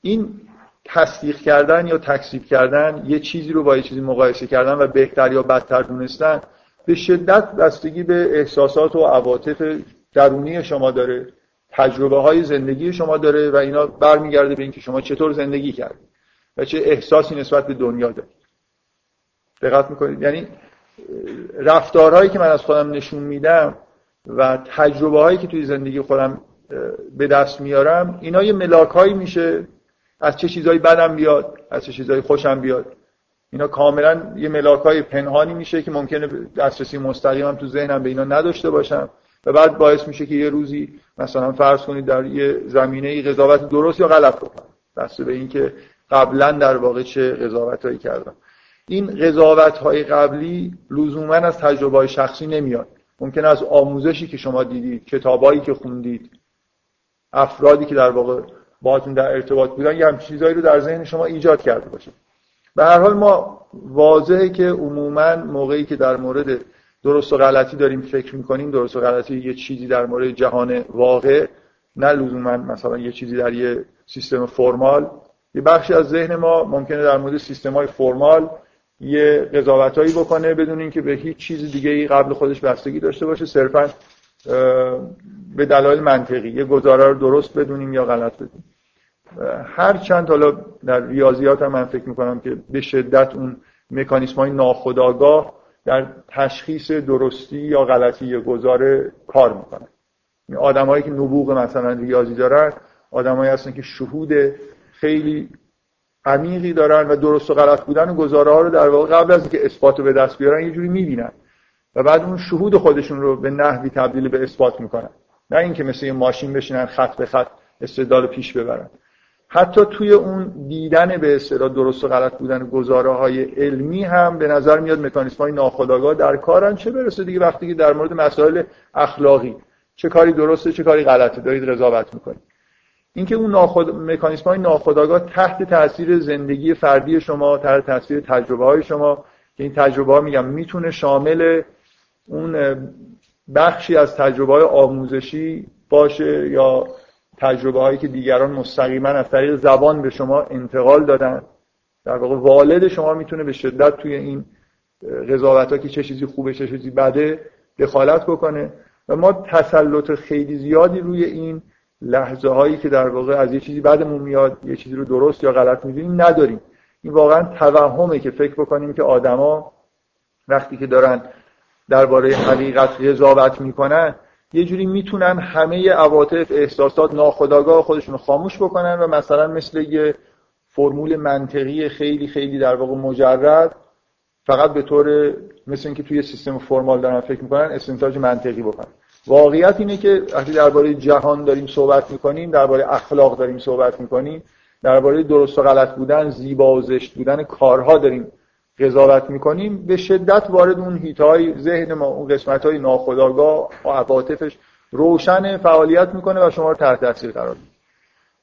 این 0.02 0.40
تصدیق 0.84 1.36
کردن 1.36 1.86
یا 1.86 1.98
تکذیب 1.98 2.44
کردن 2.44 3.04
یه 3.06 3.20
چیزی 3.20 3.52
رو 3.52 3.62
با 3.62 3.76
یه 3.76 3.82
چیزی 3.82 4.00
مقایسه 4.00 4.46
کردن 4.46 4.72
و 4.72 4.86
بهتر 4.86 5.32
یا 5.32 5.42
بدتر 5.42 5.82
دونستن 5.82 6.40
به 6.86 6.94
شدت 6.94 7.52
بستگی 7.52 8.02
به 8.02 8.38
احساسات 8.38 8.96
و 8.96 9.06
عواطف 9.06 9.80
درونی 10.12 10.64
شما 10.64 10.90
داره 10.90 11.32
تجربه 11.70 12.20
های 12.20 12.42
زندگی 12.42 12.92
شما 12.92 13.16
داره 13.16 13.50
و 13.50 13.56
اینا 13.56 13.86
برمیگرده 13.86 14.54
به 14.54 14.62
اینکه 14.62 14.80
شما 14.80 15.00
چطور 15.00 15.32
زندگی 15.32 15.72
کردید 15.72 16.08
و 16.56 16.64
چه 16.64 16.78
احساسی 16.78 17.34
نسبت 17.34 17.66
به 17.66 17.74
دنیا 17.74 18.10
دارید. 18.10 18.36
دقت 19.62 19.90
می‌کنید؟ 19.90 20.22
یعنی 20.22 20.48
رفتارهایی 21.58 22.30
که 22.30 22.38
من 22.38 22.48
از 22.48 22.62
خودم 22.62 22.90
نشون 22.90 23.22
میدم 23.22 23.78
و 24.26 24.58
تجربه 24.76 25.20
هایی 25.20 25.38
که 25.38 25.46
توی 25.46 25.64
زندگی 25.64 26.00
خودم 26.00 26.40
به 27.16 27.26
دست 27.26 27.60
میارم 27.60 28.18
اینا 28.22 28.42
یه 28.42 28.52
ملاک 28.52 28.88
هایی 28.88 29.14
میشه. 29.14 29.66
از 30.20 30.36
چه 30.36 30.48
چیزایی 30.48 30.78
بدم 30.78 31.16
بیاد 31.16 31.60
از 31.70 31.84
چه 31.84 31.92
چیزایی 31.92 32.20
خوشم 32.20 32.60
بیاد. 32.60 32.96
اینا 33.52 33.68
کاملا 33.68 34.32
یه 34.36 34.48
ملاک 34.48 34.82
های 34.82 35.02
پنهانی 35.02 35.54
میشه 35.54 35.82
که 35.82 35.90
ممکنه 35.90 36.26
دسترسی 36.56 36.98
مستقیم 36.98 37.46
هم 37.46 37.56
تو 37.56 37.66
ذهنم 37.66 38.02
به 38.02 38.08
اینا 38.08 38.24
نداشته 38.24 38.70
باشم. 38.70 39.08
و 39.46 39.52
بعد 39.52 39.78
باعث 39.78 40.08
میشه 40.08 40.26
که 40.26 40.34
یه 40.34 40.50
روزی 40.50 41.00
مثلا 41.18 41.52
فرض 41.52 41.82
کنید 41.82 42.04
در 42.04 42.24
یه 42.24 42.60
زمینه 42.66 43.22
قضاوت 43.22 43.68
درست 43.68 44.00
یا 44.00 44.08
غلط 44.08 44.36
بکنم. 44.36 44.66
بسته 44.96 45.24
به 45.24 45.32
اینکه 45.32 45.74
قبلا 46.10 46.52
در 46.52 46.76
واقع 46.76 47.02
چه 47.02 47.32
قضاوتایی 47.32 47.98
کردم. 47.98 48.34
این 48.88 49.06
قضاوت 49.06 49.78
های 49.78 50.04
قبلی 50.04 50.74
لزوما 50.90 51.34
از 51.34 51.58
تجربه 51.58 52.06
شخصی 52.06 52.46
نمیاد 52.46 52.88
ممکن 53.20 53.44
از 53.44 53.62
آموزشی 53.62 54.26
که 54.26 54.36
شما 54.36 54.64
دیدید 54.64 55.04
کتابایی 55.04 55.60
که 55.60 55.74
خوندید 55.74 56.30
افرادی 57.32 57.84
که 57.84 57.94
در 57.94 58.10
واقع 58.10 58.42
باهاتون 58.82 59.14
در 59.14 59.32
ارتباط 59.32 59.70
بودن 59.70 59.96
یه 59.96 60.06
همچین 60.06 60.28
چیزایی 60.28 60.54
رو 60.54 60.60
در 60.60 60.80
ذهن 60.80 61.04
شما 61.04 61.24
ایجاد 61.24 61.62
کرده 61.62 61.88
باشه 61.88 62.12
به 62.76 62.84
هر 62.84 62.98
حال 62.98 63.14
ما 63.14 63.66
واضحه 63.72 64.48
که 64.48 64.68
عموما 64.68 65.36
موقعی 65.36 65.84
که 65.84 65.96
در 65.96 66.16
مورد 66.16 66.64
درست 67.02 67.32
و 67.32 67.36
غلطی 67.36 67.76
داریم 67.76 68.00
فکر 68.00 68.36
می‌کنیم 68.36 68.70
درست 68.70 68.96
و 68.96 69.00
غلطی 69.00 69.36
یه 69.36 69.54
چیزی 69.54 69.86
در 69.86 70.06
مورد 70.06 70.30
جهان 70.30 70.84
واقع 70.88 71.46
نه 71.96 72.12
لزوما 72.12 72.56
مثلا 72.56 72.98
یه 72.98 73.12
چیزی 73.12 73.36
در 73.36 73.52
یه 73.52 73.84
سیستم 74.06 74.46
فرمال. 74.46 75.10
یه 75.54 75.62
بخشی 75.62 75.94
از 75.94 76.08
ذهن 76.08 76.36
ما 76.36 76.64
ممکنه 76.64 77.02
در 77.02 77.18
مورد 77.18 77.36
سیستم 77.36 77.72
های 77.72 77.86
فرمال 77.86 78.50
یه 79.00 79.50
قضاوتایی 79.54 80.12
بکنه 80.12 80.54
بدون 80.54 80.80
اینکه 80.80 81.00
به 81.00 81.12
هیچ 81.12 81.36
چیز 81.36 81.72
دیگه 81.72 81.90
ای 81.90 82.06
قبل 82.06 82.34
خودش 82.34 82.60
بستگی 82.60 83.00
داشته 83.00 83.26
باشه. 83.26 83.46
صرفا 83.46 83.90
به 85.56 85.66
دلایل 85.66 86.00
منطقی 86.00 86.48
یه 86.48 86.64
گزاره 86.64 87.04
رو 87.04 87.14
درست 87.14 87.58
بدونیم 87.58 87.92
یا 87.94 88.04
غلط 88.04 88.34
بدونیم. 88.34 88.75
هر 89.64 89.96
چند 89.96 90.28
حالا 90.28 90.52
در 90.86 91.06
ریاضیات 91.06 91.62
هم 91.62 91.72
من 91.72 91.84
فکر 91.84 92.08
می‌کنم 92.08 92.40
که 92.40 92.56
به 92.70 92.80
شدت 92.80 93.34
اون 93.34 93.56
مکانیسم 93.90 94.36
های 94.36 94.50
ناخودآگاه 94.50 95.54
در 95.84 96.06
تشخیص 96.28 96.90
درستی 96.90 97.58
یا 97.58 97.84
غلطی 97.84 98.26
یه 98.26 98.40
گزاره 98.40 99.12
کار 99.26 99.52
می‌کنن 99.52 99.88
آدمایی 100.58 101.02
که 101.02 101.10
نبوغ 101.10 101.50
مثلا 101.50 101.92
ریاضی 101.92 102.34
دارن 102.34 102.72
آدمایی 103.10 103.50
هستن 103.50 103.72
که 103.72 103.82
شهود 103.82 104.32
خیلی 104.92 105.48
عمیقی 106.24 106.72
دارن 106.72 107.08
و 107.08 107.16
درست 107.16 107.50
و 107.50 107.54
غلط 107.54 107.80
بودن 107.80 108.14
گزاره 108.14 108.52
ها 108.52 108.60
رو 108.60 108.70
در 108.70 108.88
واقع 108.88 109.16
قبل 109.16 109.32
از 109.32 109.40
اینکه 109.40 109.64
اثبات 109.64 109.98
رو 109.98 110.04
به 110.04 110.12
دست 110.12 110.38
بیارن 110.38 110.66
یه 110.66 110.70
جوری 110.70 110.88
می‌بینن 110.88 111.32
و 111.94 112.02
بعد 112.02 112.22
اون 112.22 112.36
شهود 112.36 112.76
خودشون 112.76 113.20
رو 113.20 113.36
به 113.36 113.50
نحوی 113.50 113.90
تبدیل 113.90 114.28
به 114.28 114.42
اثبات 114.42 114.80
می‌کنن. 114.80 115.10
نه 115.50 115.58
اینکه 115.58 115.84
مثل 115.84 116.06
یه 116.06 116.12
ماشین 116.12 116.52
بشینن 116.52 116.86
خط 116.86 117.16
به 117.16 117.26
خط 117.26 117.46
استدلال 117.80 118.26
پیش 118.26 118.52
ببرن. 118.52 118.90
حتی 119.56 119.84
توی 119.90 120.12
اون 120.12 120.66
دیدن 120.68 121.16
به 121.16 121.36
اصطلاح 121.36 121.68
درست 121.68 122.04
و 122.04 122.08
غلط 122.08 122.38
بودن 122.38 122.66
گزاره 122.66 123.12
های 123.12 123.42
علمی 123.42 124.02
هم 124.02 124.38
به 124.38 124.48
نظر 124.48 124.80
میاد 124.80 125.06
مکانیسم 125.06 125.38
های 125.38 125.52
ناخودآگاه 125.52 126.14
در 126.14 126.36
کارن. 126.36 126.76
چه 126.76 126.90
برسه 126.90 127.24
دیگه 127.24 127.40
وقتی 127.40 127.68
که 127.68 127.74
در 127.74 127.92
مورد 127.92 128.12
مسائل 128.12 128.62
اخلاقی 128.94 129.56
چه 129.96 130.08
کاری 130.08 130.32
درسته 130.32 130.72
چه 130.72 130.82
کاری 130.82 131.04
غلطه 131.04 131.40
دارید 131.40 131.68
قضاوت 131.68 132.14
می‌کنید. 132.14 132.40
اینکه 133.14 133.34
اون 133.34 133.50
ناخود... 133.50 133.94
مکانیسم 133.94 134.44
های 134.44 134.58
ناخودآگاه 134.58 135.20
تحت 135.20 135.62
تاثیر 135.62 136.18
زندگی 136.18 136.74
فردی 136.74 137.20
شما 137.20 137.58
تحت 137.58 137.86
تاثیر 137.86 138.20
تجربه 138.20 138.64
های 138.64 138.82
شما 138.82 139.24
که 139.56 139.62
این 139.62 139.72
تجربه 139.72 140.12
ها 140.12 140.20
میگم 140.20 140.44
می‌تونه 140.44 140.90
شامل 140.90 141.62
اون 142.26 142.76
بخشی 143.54 143.96
از 143.96 144.16
تجربه 144.16 144.52
های 144.52 144.62
آموزشی 144.62 145.66
باشه 145.88 146.50
یا 146.50 146.86
تجربه 147.38 147.80
هایی 147.80 147.98
که 147.98 148.08
دیگران 148.08 148.50
مستقیما 148.50 149.08
از 149.08 149.30
طریق 149.30 149.56
زبان 149.56 150.02
به 150.02 150.10
شما 150.10 150.42
انتقال 150.42 151.04
دادن 151.04 151.42
در 152.04 152.16
واقع 152.16 152.36
والد 152.36 152.88
شما 152.88 153.14
می‌تونه 153.14 153.44
به 153.44 153.52
شدت 153.52 153.96
توی 153.96 154.14
این 154.14 154.44
قضاوت 155.28 155.80
که 155.80 155.88
چه 155.88 156.02
چیزی 156.02 156.26
خوبه 156.26 156.54
چه 156.54 156.68
چیزی 156.68 156.90
بده 156.90 157.40
دخالت 157.78 158.26
بکنه. 158.26 158.72
و 159.08 159.16
ما 159.16 159.32
تسلط 159.32 160.14
خیلی 160.14 160.56
زیادی 160.56 161.00
روی 161.00 161.24
این 161.24 161.62
لحظه 162.02 162.48
هایی 162.48 162.76
که 162.76 162.88
در 162.88 163.08
واقع 163.08 163.34
از 163.34 163.52
یه 163.52 163.60
چیزی 163.60 163.80
بعدمون 163.80 164.22
میاد 164.22 164.58
یه 164.64 164.76
چیزی 164.76 164.96
رو 164.96 165.04
درست 165.04 165.44
یا 165.44 165.52
غلط 165.52 165.84
می‌دونیم 165.84 166.22
نداریم. 166.22 166.60
این 167.02 167.12
واقعا 167.12 167.42
توهمه 167.42 168.18
که 168.18 168.30
فکر 168.30 168.54
بکنیم 168.54 168.92
که 168.92 169.02
آدما 169.02 169.72
وقتی 170.48 170.76
که 170.76 170.86
دارن 170.86 171.22
درباره 171.88 172.36
حقیقت 172.36 173.00
قضاوت 173.00 173.60
می‌کنن 173.60 174.14
یه 174.52 174.64
جوری 174.64 174.86
می‌تونن 174.86 175.38
همه 175.38 175.90
عواطف 175.90 176.46
احساسات 176.50 177.14
ناخودآگاه 177.14 177.82
خودشون 177.82 178.12
رو 178.12 178.18
خاموش 178.18 178.56
بکنن 178.56 178.98
و 178.98 179.06
مثلا 179.06 179.46
مثل 179.46 179.80
یه 179.80 180.14
فرمول 180.68 181.16
منطقی 181.16 181.88
خیلی 181.88 182.26
خیلی 182.26 182.58
در 182.58 182.74
واقع 182.74 182.94
مجرد 182.94 183.76
فقط 184.46 184.72
به 184.72 184.82
طور 184.82 185.34
مثل 185.66 185.88
اینکه 185.88 186.02
توی 186.02 186.22
سیستم 186.22 186.58
فرمال 186.58 187.00
دارن 187.00 187.20
فکر 187.20 187.42
می‌کنن 187.42 187.70
استنتاج 187.72 188.18
منطقی 188.18 188.62
بکنن. 188.62 188.86
واقعیت 189.26 189.74
اینه 189.78 189.96
که 189.96 190.22
وقتی 190.34 190.52
درباره 190.52 190.94
جهان 190.94 191.44
داریم 191.44 191.66
صحبت 191.66 192.10
می‌کنیم 192.10 192.50
درباره 192.50 192.94
اخلاق 192.94 193.38
داریم 193.38 193.58
صحبت 193.58 194.00
می‌کنیم 194.00 194.42
درباره 194.82 195.22
درست 195.22 195.58
و 195.58 195.62
غلط 195.62 195.94
بودن 195.94 196.30
زیبا 196.30 196.74
و 196.74 196.82
زشت 196.82 197.14
بودن 197.14 197.42
کارها 197.42 197.98
داریم 197.98 198.32
قضاوت 198.78 199.30
می‌کنیم 199.30 199.86
به 199.86 199.96
شدت 199.96 200.46
وارد 200.50 200.78
اون 200.78 200.98
هیتای 200.98 201.54
ذهن 201.58 201.94
ما 201.94 202.06
اون 202.06 202.28
قسمت 202.28 202.66
های 202.66 202.78
ناخداگاه 202.78 203.68
و 203.84 203.88
عواطفش 203.88 204.58
روشن 204.90 205.56
فعالیت 205.56 206.14
می‌کنه 206.14 206.46
و 206.46 206.50
شما 206.50 206.68
رو 206.68 206.76
تحت 206.76 207.00
تاثیر 207.00 207.30
قرار 207.30 207.54
میده. 207.54 207.66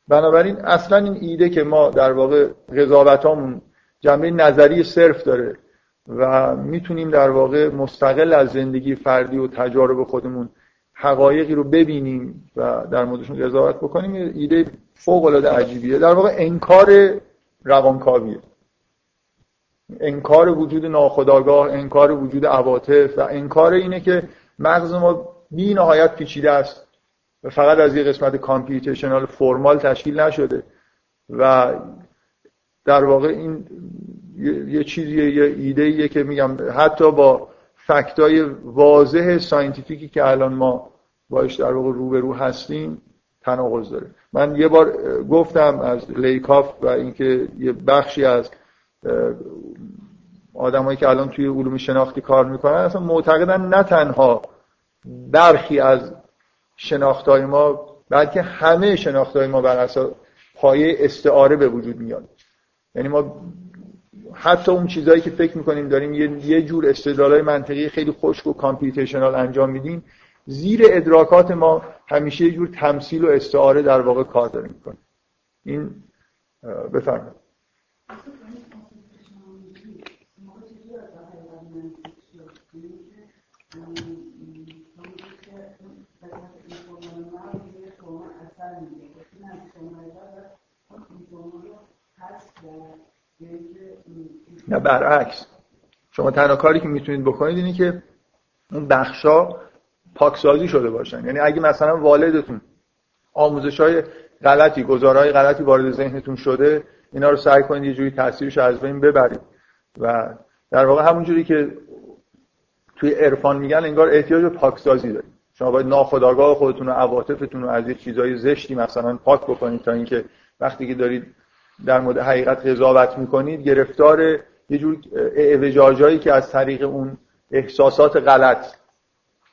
بنابراین 0.07 0.55
اصلا 0.55 0.97
این 0.97 1.17
ایده 1.21 1.49
که 1.49 1.63
ما 1.63 1.89
در 1.89 2.11
واقع 2.11 2.47
قضاوتامون 2.77 3.61
جنبه 3.99 4.31
نظری 4.31 4.83
صرف 4.83 5.23
داره 5.23 5.57
و 6.07 6.55
می‌تونیم 6.55 7.11
در 7.11 7.29
واقع 7.29 7.69
مستقل 7.69 8.33
از 8.33 8.49
زندگی 8.49 8.95
فردی 8.95 9.37
و 9.37 9.47
تجارب 9.47 10.03
خودمون 10.03 10.49
حقایقی 10.93 11.55
رو 11.55 11.63
ببینیم 11.63 12.49
و 12.55 12.83
در 12.91 13.05
موردشون 13.05 13.47
قضاوت 13.47 13.75
بکنیم 13.75 14.31
ایده 14.35 14.65
فوق 14.93 15.25
العاده 15.25 15.49
عجیبیه. 15.49 15.99
در 15.99 16.13
واقع 16.13 16.35
انکار 16.37 17.13
روانکاویه. 17.63 18.39
انکار 19.99 20.49
وجود 20.49 20.85
ناخودآگاه 20.85 21.71
انکار 21.71 22.11
وجود 22.11 22.45
عواطف 22.45 23.17
و 23.17 23.21
انکار 23.21 23.73
اینه 23.73 23.99
که 23.99 24.23
مغز 24.59 24.93
ما 24.93 25.29
بی 25.51 25.73
نهایت 25.73 26.15
پیچیده 26.15 26.51
است 26.51 26.87
و 27.43 27.49
فقط 27.49 27.77
از 27.77 27.95
یه 27.95 28.03
قسمت 28.03 28.35
computational 28.35 29.25
formal 29.25 29.77
تشکیل 29.77 30.19
نشده 30.19 30.63
و 31.29 31.73
در 32.85 33.03
واقع 33.03 33.27
این 33.27 33.65
یه 34.67 34.83
چیزیه 34.83 35.31
یه 35.35 35.43
ایده 35.43 36.07
که 36.07 36.23
میگم 36.23 36.57
حتی 36.75 37.11
با 37.11 37.47
fact 37.75 38.28
ای 38.28 38.41
واضح 38.63 39.37
scientific 39.37 40.01
ی 40.01 40.07
که 40.07 40.27
الان 40.27 40.53
ما 40.53 40.89
باش 41.29 41.55
در 41.55 41.73
واقع 41.73 41.91
روبرو 41.91 42.33
هستیم 42.33 43.01
تناقض 43.41 43.89
داره. 43.89 44.07
من 44.33 44.55
یه 44.55 44.67
بار 44.67 44.93
گفتم 45.23 45.79
از 45.79 46.11
لیکاف 46.11 46.73
و 46.81 46.87
اینکه 46.87 47.47
یه 47.59 47.71
بخشی 47.71 48.25
از 48.25 48.49
آدمایی 50.53 50.97
که 50.97 51.09
الان 51.09 51.29
توی 51.29 51.47
علوم 51.47 51.77
شناختی 51.77 52.21
کار 52.21 52.45
می‌کنن 52.45 52.73
اصلا 52.73 53.01
معتقدن 53.01 53.61
نه 53.61 53.83
تنها 53.83 54.41
برخی 55.31 55.79
از 55.79 56.13
شناختهای 56.75 57.45
ما 57.45 57.93
بلکه 58.09 58.41
همه 58.41 58.95
شناختهای 58.95 59.47
ما 59.47 59.61
بر 59.61 59.77
اساس 59.77 60.11
پایه 60.55 60.95
استعاره 60.99 61.55
به 61.55 61.67
وجود 61.67 61.99
میاد 61.99 62.29
یعنی 62.95 63.07
ما 63.07 63.41
حتی 64.33 64.71
اون 64.71 64.87
چیزهایی 64.87 65.21
که 65.21 65.29
فکر 65.29 65.57
می‌کنیم 65.57 65.89
داریم 65.89 66.13
یه, 66.13 66.45
یه 66.45 66.61
جور 66.61 66.89
استدلالای 66.89 67.41
منطقی 67.41 67.89
خیلی 67.89 68.11
خشک 68.11 68.47
و 68.47 68.53
کامپیوتیشنال 68.53 69.35
انجام 69.35 69.69
میدیم 69.69 70.03
زیر 70.45 70.81
ادراکات 70.83 71.51
ما 71.51 71.81
همیشه 72.07 72.45
یه 72.45 72.51
جور 72.51 72.67
تمثیل 72.67 73.25
و 73.25 73.29
استعاره 73.29 73.81
در 73.81 74.01
واقع 74.01 74.23
کار 74.23 74.49
داره 74.49 74.67
می‌کنه 74.67 74.97
این 75.65 76.03
بفرمایید. 76.93 77.43
نه 94.67 94.79
برعکس. 94.79 95.45
شما 96.11 96.31
تنها 96.31 96.55
کاری 96.55 96.79
که 96.79 96.87
می‌تونید 96.87 97.23
بکنید 97.23 97.57
اینه 97.57 97.73
که 97.73 98.03
اون 98.71 98.87
بخشا 98.87 99.49
پاکسازی 100.15 100.67
شده 100.67 100.89
باشن. 100.89 101.25
یعنی 101.25 101.39
اگه 101.39 101.61
مثلا 101.61 101.97
والدتون 101.97 102.61
آموزش 103.33 103.79
های 103.79 104.03
غلطی 104.43 104.83
گزارهای 104.83 105.31
غلطی 105.31 105.63
وارد 105.63 105.91
ذهنتون 105.91 106.35
شده 106.35 106.83
اینا 107.13 107.29
رو 107.29 107.37
سعی 107.37 107.63
کنید 107.63 107.83
یه 107.83 107.93
جوری 107.93 108.11
تاثیرش 108.11 108.57
از 108.57 108.79
بین 108.79 108.99
ببرید. 108.99 109.41
و 109.99 110.33
در 110.71 110.85
واقع 110.85 111.09
همون 111.09 111.23
جوری 111.23 111.43
که 111.43 111.77
توی 113.03 113.13
عرفان 113.13 113.57
میگن 113.57 113.77
انگار 113.77 114.09
احتیاج 114.09 114.41
به 114.41 114.49
پاکسازی 114.49 115.13
دارید 115.13 115.33
شما 115.53 115.71
باید 115.71 115.87
ناخودآگاه 115.87 116.55
خودتون 116.55 116.89
و 116.89 116.91
عواطفتون 116.91 117.61
رو 117.61 117.69
از 117.69 117.87
یه 117.87 117.93
چیزای 117.93 118.37
زشتی 118.37 118.75
مثلا 118.75 119.17
پاک 119.17 119.41
بکنید 119.41 119.81
تا 119.81 119.91
اینکه 119.91 120.25
وقتی 120.59 120.87
که 120.87 120.93
دارید 120.93 121.25
در 121.85 121.99
مورد 122.01 122.17
حقیقت 122.17 122.65
قضاوت 122.65 123.17
می‌کنید 123.17 123.61
گرفتار 123.61 124.21
یه 124.69 124.77
جور 124.77 124.97
اعوجاجایی 125.35 126.19
که 126.19 126.33
از 126.33 126.51
طریق 126.51 126.83
اون 126.83 127.17
احساسات 127.51 128.17
غلط 128.17 128.65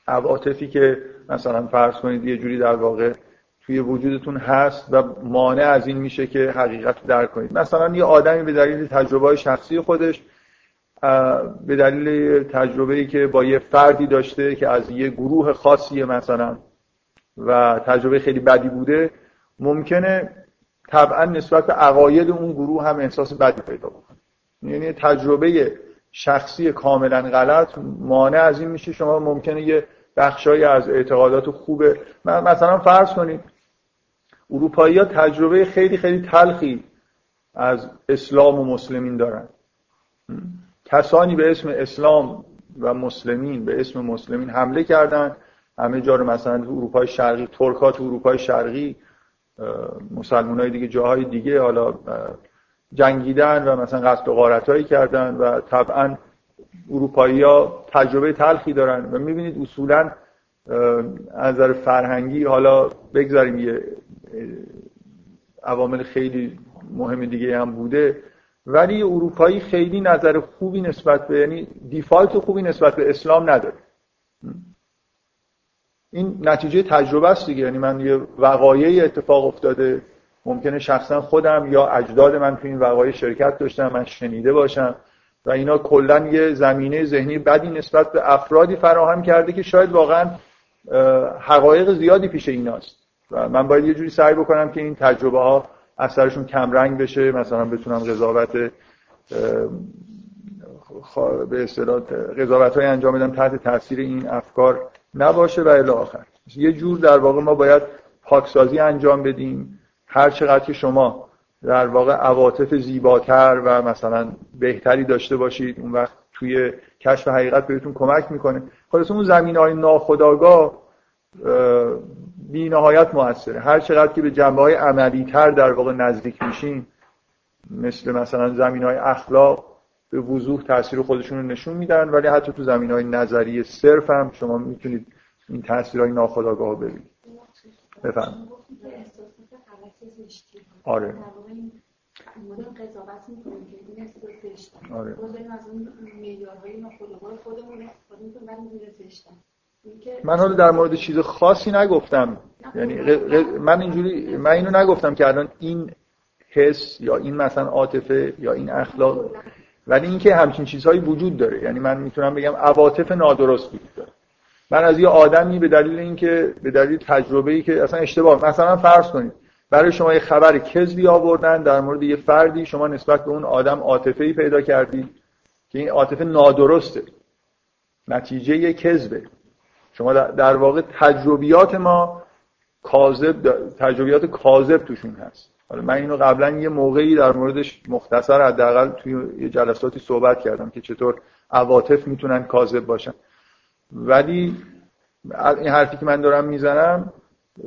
عواطفی 0.08 0.68
که 0.68 0.98
مثلا 1.28 1.66
فرض 1.66 1.94
کنید 1.94 2.24
یه 2.24 2.36
جوری 2.36 2.58
در 2.58 2.74
واقع 2.74 3.12
توی 3.66 3.78
وجودتون 3.78 4.36
هست 4.36 4.86
و 4.90 5.02
مانع 5.22 5.62
از 5.62 5.86
این 5.86 5.96
میشه 5.96 6.26
که 6.26 6.50
حقیقت 6.50 7.06
درک 7.06 7.32
کنید. 7.32 7.58
مثلا 7.58 7.96
یه 7.96 8.04
آدمی 8.04 8.42
به 8.42 8.52
دلیل 8.52 8.86
تجربه 8.86 9.36
شخصی 9.36 9.80
خودش 9.80 10.22
به 11.66 11.76
دلیل 11.76 12.42
تجربه 12.42 12.94
ای 12.94 13.06
که 13.06 13.26
با 13.26 13.44
یه 13.44 13.58
فردی 13.58 14.06
داشته 14.06 14.54
که 14.54 14.68
از 14.68 14.90
یه 14.90 15.08
گروه 15.08 15.52
خاصی 15.52 16.04
مثلا 16.04 16.58
و 17.36 17.80
تجربه 17.86 18.18
خیلی 18.18 18.40
بدی 18.40 18.68
بوده 18.68 19.10
ممکنه 19.58 20.30
طبعا 20.88 21.24
نسبت 21.24 21.66
به 21.66 21.72
عقاید 21.72 22.30
اون 22.30 22.52
گروه 22.52 22.84
هم 22.84 22.98
احساس 22.98 23.32
بدی 23.32 23.62
پیدا 23.62 23.88
بکنه. 23.88 24.16
یعنی 24.62 24.92
تجربه 24.92 25.78
شخصی 26.12 26.72
کاملا 26.72 27.22
غلط 27.22 27.78
مانع 27.98 28.38
از 28.38 28.60
این 28.60 28.70
میشه 28.70 28.92
شما 28.92 29.18
ممکنه 29.18 29.62
یه 29.62 29.86
بخشایی 30.16 30.64
از 30.64 30.88
اعتقادات 30.88 31.50
خوبه 31.50 32.00
مثلا 32.24 32.78
فرض 32.78 33.14
کنید 33.14 33.40
اروپایی 34.50 34.98
ها 34.98 35.04
تجربه 35.04 35.64
خیلی 35.64 35.96
خیلی 35.96 36.28
تلخی 36.28 36.84
از 37.54 37.90
اسلام 38.08 38.58
و 38.58 38.64
مسلمین 38.64 39.16
دارن. 39.16 39.48
کسانی 40.92 41.36
به 41.36 41.50
اسم 41.50 41.68
اسلام 41.68 42.44
و 42.80 42.94
مسلمین 42.94 43.64
به 43.64 43.80
اسم 43.80 44.00
مسلمین 44.00 44.50
حمله 44.50 44.84
کردن 44.84 45.36
همه 45.78 46.00
جا 46.00 46.16
رو 46.16 46.24
مثلا 46.24 46.58
تو 46.58 46.70
اروپای 46.70 47.06
شرقی 47.06 47.48
ترکات 47.52 47.96
تو 47.96 48.04
اروپای 48.04 48.38
شرقی 48.38 48.96
مسلمان 50.10 50.60
های 50.60 50.70
دیگه 50.70 50.88
جاهای 50.88 51.24
دیگه 51.24 51.60
حالا 51.60 51.94
جنگیدن 52.92 53.68
و 53.68 53.76
مثلا 53.76 54.00
قصد 54.00 54.28
و 54.28 54.34
غارت 54.34 54.86
کردن 54.86 55.34
و 55.34 55.60
طبعا 55.60 56.16
اروپایی 56.90 57.42
ها 57.42 57.86
تجربه 57.92 58.32
تلخی 58.32 58.72
دارن. 58.72 59.04
و 59.12 59.18
می‌بینید 59.18 59.62
اصولا 59.62 60.10
از 61.34 61.54
نظر 61.54 61.72
فرهنگی 61.72 62.44
حالا 62.44 62.90
بگذاریم 63.14 63.58
یه 63.58 63.82
عوامل 65.62 66.02
خیلی 66.02 66.58
مهم 66.90 67.24
دیگه 67.24 67.60
هم 67.60 67.72
بوده. 67.72 68.16
ولی 68.72 69.02
اروپایی 69.02 69.60
خیلی 69.60 70.00
نظر 70.00 70.40
خوبی 70.40 70.80
نسبت 70.80 71.28
به 71.28 71.40
یعنی 71.40 71.68
دیفالت 71.88 72.38
خوبی 72.38 72.62
نسبت 72.62 72.96
به 72.96 73.10
اسلام 73.10 73.50
نداره. 73.50 73.78
این 76.12 76.38
نتیجه 76.42 76.82
تجربه 76.82 77.28
است 77.28 77.46
دیگه. 77.46 77.64
یعنی 77.64 77.78
من 77.78 78.00
یه 78.00 78.20
وقایعی 78.38 79.00
اتفاق 79.00 79.46
افتاده. 79.46 80.02
ممکنه 80.46 80.78
شخصا 80.78 81.20
خودم 81.20 81.72
یا 81.72 81.88
اجداد 81.88 82.36
من 82.36 82.56
تو 82.56 82.68
این 82.68 82.78
وقایع 82.78 83.12
شرکت 83.12 83.58
داشتم 83.58 83.92
من 83.92 84.04
شنیده 84.04 84.52
باشم. 84.52 84.94
و 85.46 85.50
اینا 85.50 85.78
کلا 85.78 86.26
یه 86.26 86.54
زمینه 86.54 87.04
ذهنی 87.04 87.38
بدی 87.38 87.70
نسبت 87.70 88.12
به 88.12 88.32
افرادی 88.32 88.76
فراهم 88.76 89.22
کرده 89.22 89.52
که 89.52 89.62
شاید 89.62 89.92
واقعا 89.92 90.30
حقایق 91.40 91.92
زیادی 91.92 92.28
پیش 92.28 92.48
ایناست 92.48 92.96
و 93.30 93.48
من 93.48 93.68
باید 93.68 93.84
یه 93.84 93.94
جوری 93.94 94.10
سعی 94.10 94.34
بکنم 94.34 94.72
که 94.72 94.80
این 94.80 94.94
تجربه 94.94 95.38
ها 95.38 95.66
اثرشون 96.00 96.44
کمرنگ 96.44 96.98
بشه 96.98 97.32
مثلا 97.32 97.64
بتونم 97.64 97.98
قضاوت 97.98 98.52
به 101.50 101.62
اصطلاح 101.62 102.00
قضاوت 102.38 102.76
های 102.76 102.86
انجام 102.86 103.14
بدم 103.14 103.30
تحت 103.30 103.62
تاثیر 103.62 103.98
این 103.98 104.28
افکار 104.28 104.90
نباشه 105.14 105.62
و 105.62 105.68
الی 105.68 105.90
آخر. 105.90 106.24
یه 106.56 106.72
جور 106.72 106.98
در 106.98 107.18
واقع 107.18 107.42
ما 107.42 107.54
باید 107.54 107.82
پاکسازی 108.22 108.78
انجام 108.78 109.22
بدیم. 109.22 109.80
هر 110.06 110.30
چقدر 110.30 110.64
که 110.64 110.72
شما 110.72 111.28
در 111.62 111.86
واقع 111.86 112.12
عواطف 112.12 112.74
زیباتر 112.74 113.62
و 113.64 113.82
مثلا 113.82 114.28
بهتری 114.58 115.04
داشته 115.04 115.36
باشید 115.36 115.80
اون 115.80 115.92
وقت 115.92 116.12
توی 116.32 116.72
کشف 117.00 117.28
حقیقت 117.28 117.66
بهتون 117.66 117.94
کمک 117.94 118.32
می‌کنه. 118.32 118.62
خلاص 118.92 119.10
اون 119.10 119.24
زمین 119.24 119.56
های 119.56 119.74
ناخداگاه 119.74 120.72
بی 122.50 122.68
نهایت 122.68 123.14
موثره. 123.14 123.60
هر 123.60 123.80
چقدر 123.80 124.12
که 124.12 124.22
به 124.22 124.30
جنبه 124.30 124.62
های 124.62 124.74
عملی 124.74 125.24
تر 125.24 125.50
در 125.50 125.72
واقع 125.72 125.92
نزدیک 125.92 126.42
میشین 126.42 126.86
مثل 127.70 128.12
مثلا 128.12 128.54
زمین 128.54 128.82
های 128.82 128.96
اخلاق 128.96 129.64
به 130.10 130.20
وضوح 130.20 130.62
تاثیر 130.62 131.02
خودشون 131.02 131.38
رو 131.38 131.44
نشون 131.44 131.76
میدن 131.76 132.08
ولی 132.08 132.28
حتی 132.28 132.52
تو 132.52 132.62
زمین 132.62 132.90
های 132.90 133.04
نظری 133.04 133.62
صرف 133.62 134.10
هم 134.10 134.30
شما 134.32 134.58
می‌تونید 134.58 135.06
این 135.48 135.62
تاثیرهای 135.62 136.12
ناخودآگاه 136.12 136.68
رو 136.68 136.76
ببینید. 136.76 137.10
بفهم 138.04 138.48
آره. 140.84 141.14
آره. 144.92 145.16
من 150.24 150.38
حالا 150.38 150.54
در 150.54 150.70
مورد 150.70 150.94
چیز 150.94 151.18
خاصی 151.18 151.72
نگفتم. 151.72 152.36
یعنی 152.74 153.16
من 153.58 153.80
اینجوری 153.80 154.36
من 154.36 154.50
اینو 154.50 154.78
نگفتم 154.78 155.14
که 155.14 155.28
الان 155.28 155.48
این 155.58 155.90
حس 156.50 157.00
یا 157.00 157.16
این 157.16 157.36
مثلا 157.36 157.66
عاطفه 157.66 158.34
یا 158.38 158.52
این 158.52 158.70
اخلاق 158.70 159.30
ولی 159.86 160.06
اینکه 160.06 160.34
همچین 160.34 160.64
چیزهایی 160.64 161.00
وجود 161.00 161.36
داره. 161.36 161.62
یعنی 161.62 161.78
من 161.78 162.00
می‌تونم 162.00 162.34
بگم 162.34 162.52
عواطف 162.52 163.12
نادرست 163.12 163.68
وجود 163.68 163.94
داره. 163.96 164.12
من 164.70 164.84
از 164.84 164.98
یه 164.98 165.08
آدمی 165.08 165.58
به 165.58 165.68
دلیل 165.68 165.98
اینکه 165.98 166.54
به 166.62 166.70
دلیل 166.70 166.98
تجربه 166.98 167.52
ای 167.52 167.62
که 167.62 167.82
اصلا 167.82 168.00
اشتباه 168.00 168.44
مثلا 168.44 168.76
فرض 168.76 169.10
کنید 169.10 169.32
برای 169.70 169.92
شما 169.92 170.14
یه 170.14 170.20
خبر 170.20 170.58
کذبی 170.58 171.06
آوردن 171.06 171.62
در 171.62 171.80
مورد 171.80 172.02
یه 172.02 172.16
فردی 172.16 172.66
شما 172.66 172.88
نسبت 172.88 173.24
به 173.24 173.30
اون 173.30 173.44
آدم 173.44 173.80
عاطفه 173.80 174.32
پیدا 174.32 174.60
کردید 174.60 175.08
که 175.68 175.78
این 175.78 175.88
عاطفه 175.88 176.24
نادرسته. 176.24 177.02
نتیجه 178.08 178.56
یه 178.56 178.72
کذبه. 178.72 179.22
شما 179.92 180.12
در 180.12 180.56
واقع 180.56 180.82
تجربیات 180.98 181.74
ما 181.74 182.22
کاذب 182.82 183.54
تجربیات 183.78 184.26
کاذب 184.26 184.76
توشون 184.76 185.14
هست. 185.14 185.50
حالا 185.68 185.82
من 185.82 185.94
اینو 185.94 186.16
قبلا 186.16 186.50
یه 186.50 186.68
موقعی 186.68 187.14
در 187.14 187.32
موردش 187.32 187.82
مختصر 187.88 188.42
حداقل 188.46 188.88
توی 188.88 189.12
یه 189.38 189.48
جلساتی 189.48 190.00
صحبت 190.00 190.40
کردم 190.40 190.70
که 190.70 190.80
چطور 190.80 191.20
عواطف 191.50 192.06
می‌تونن 192.06 192.42
کاذب 192.42 192.86
باشن. 192.86 193.12
ولی 193.92 194.56
این 195.58 195.68
حرفی 195.68 195.96
که 195.96 196.06
من 196.06 196.20
دارم 196.20 196.44
می‌زنم 196.44 197.12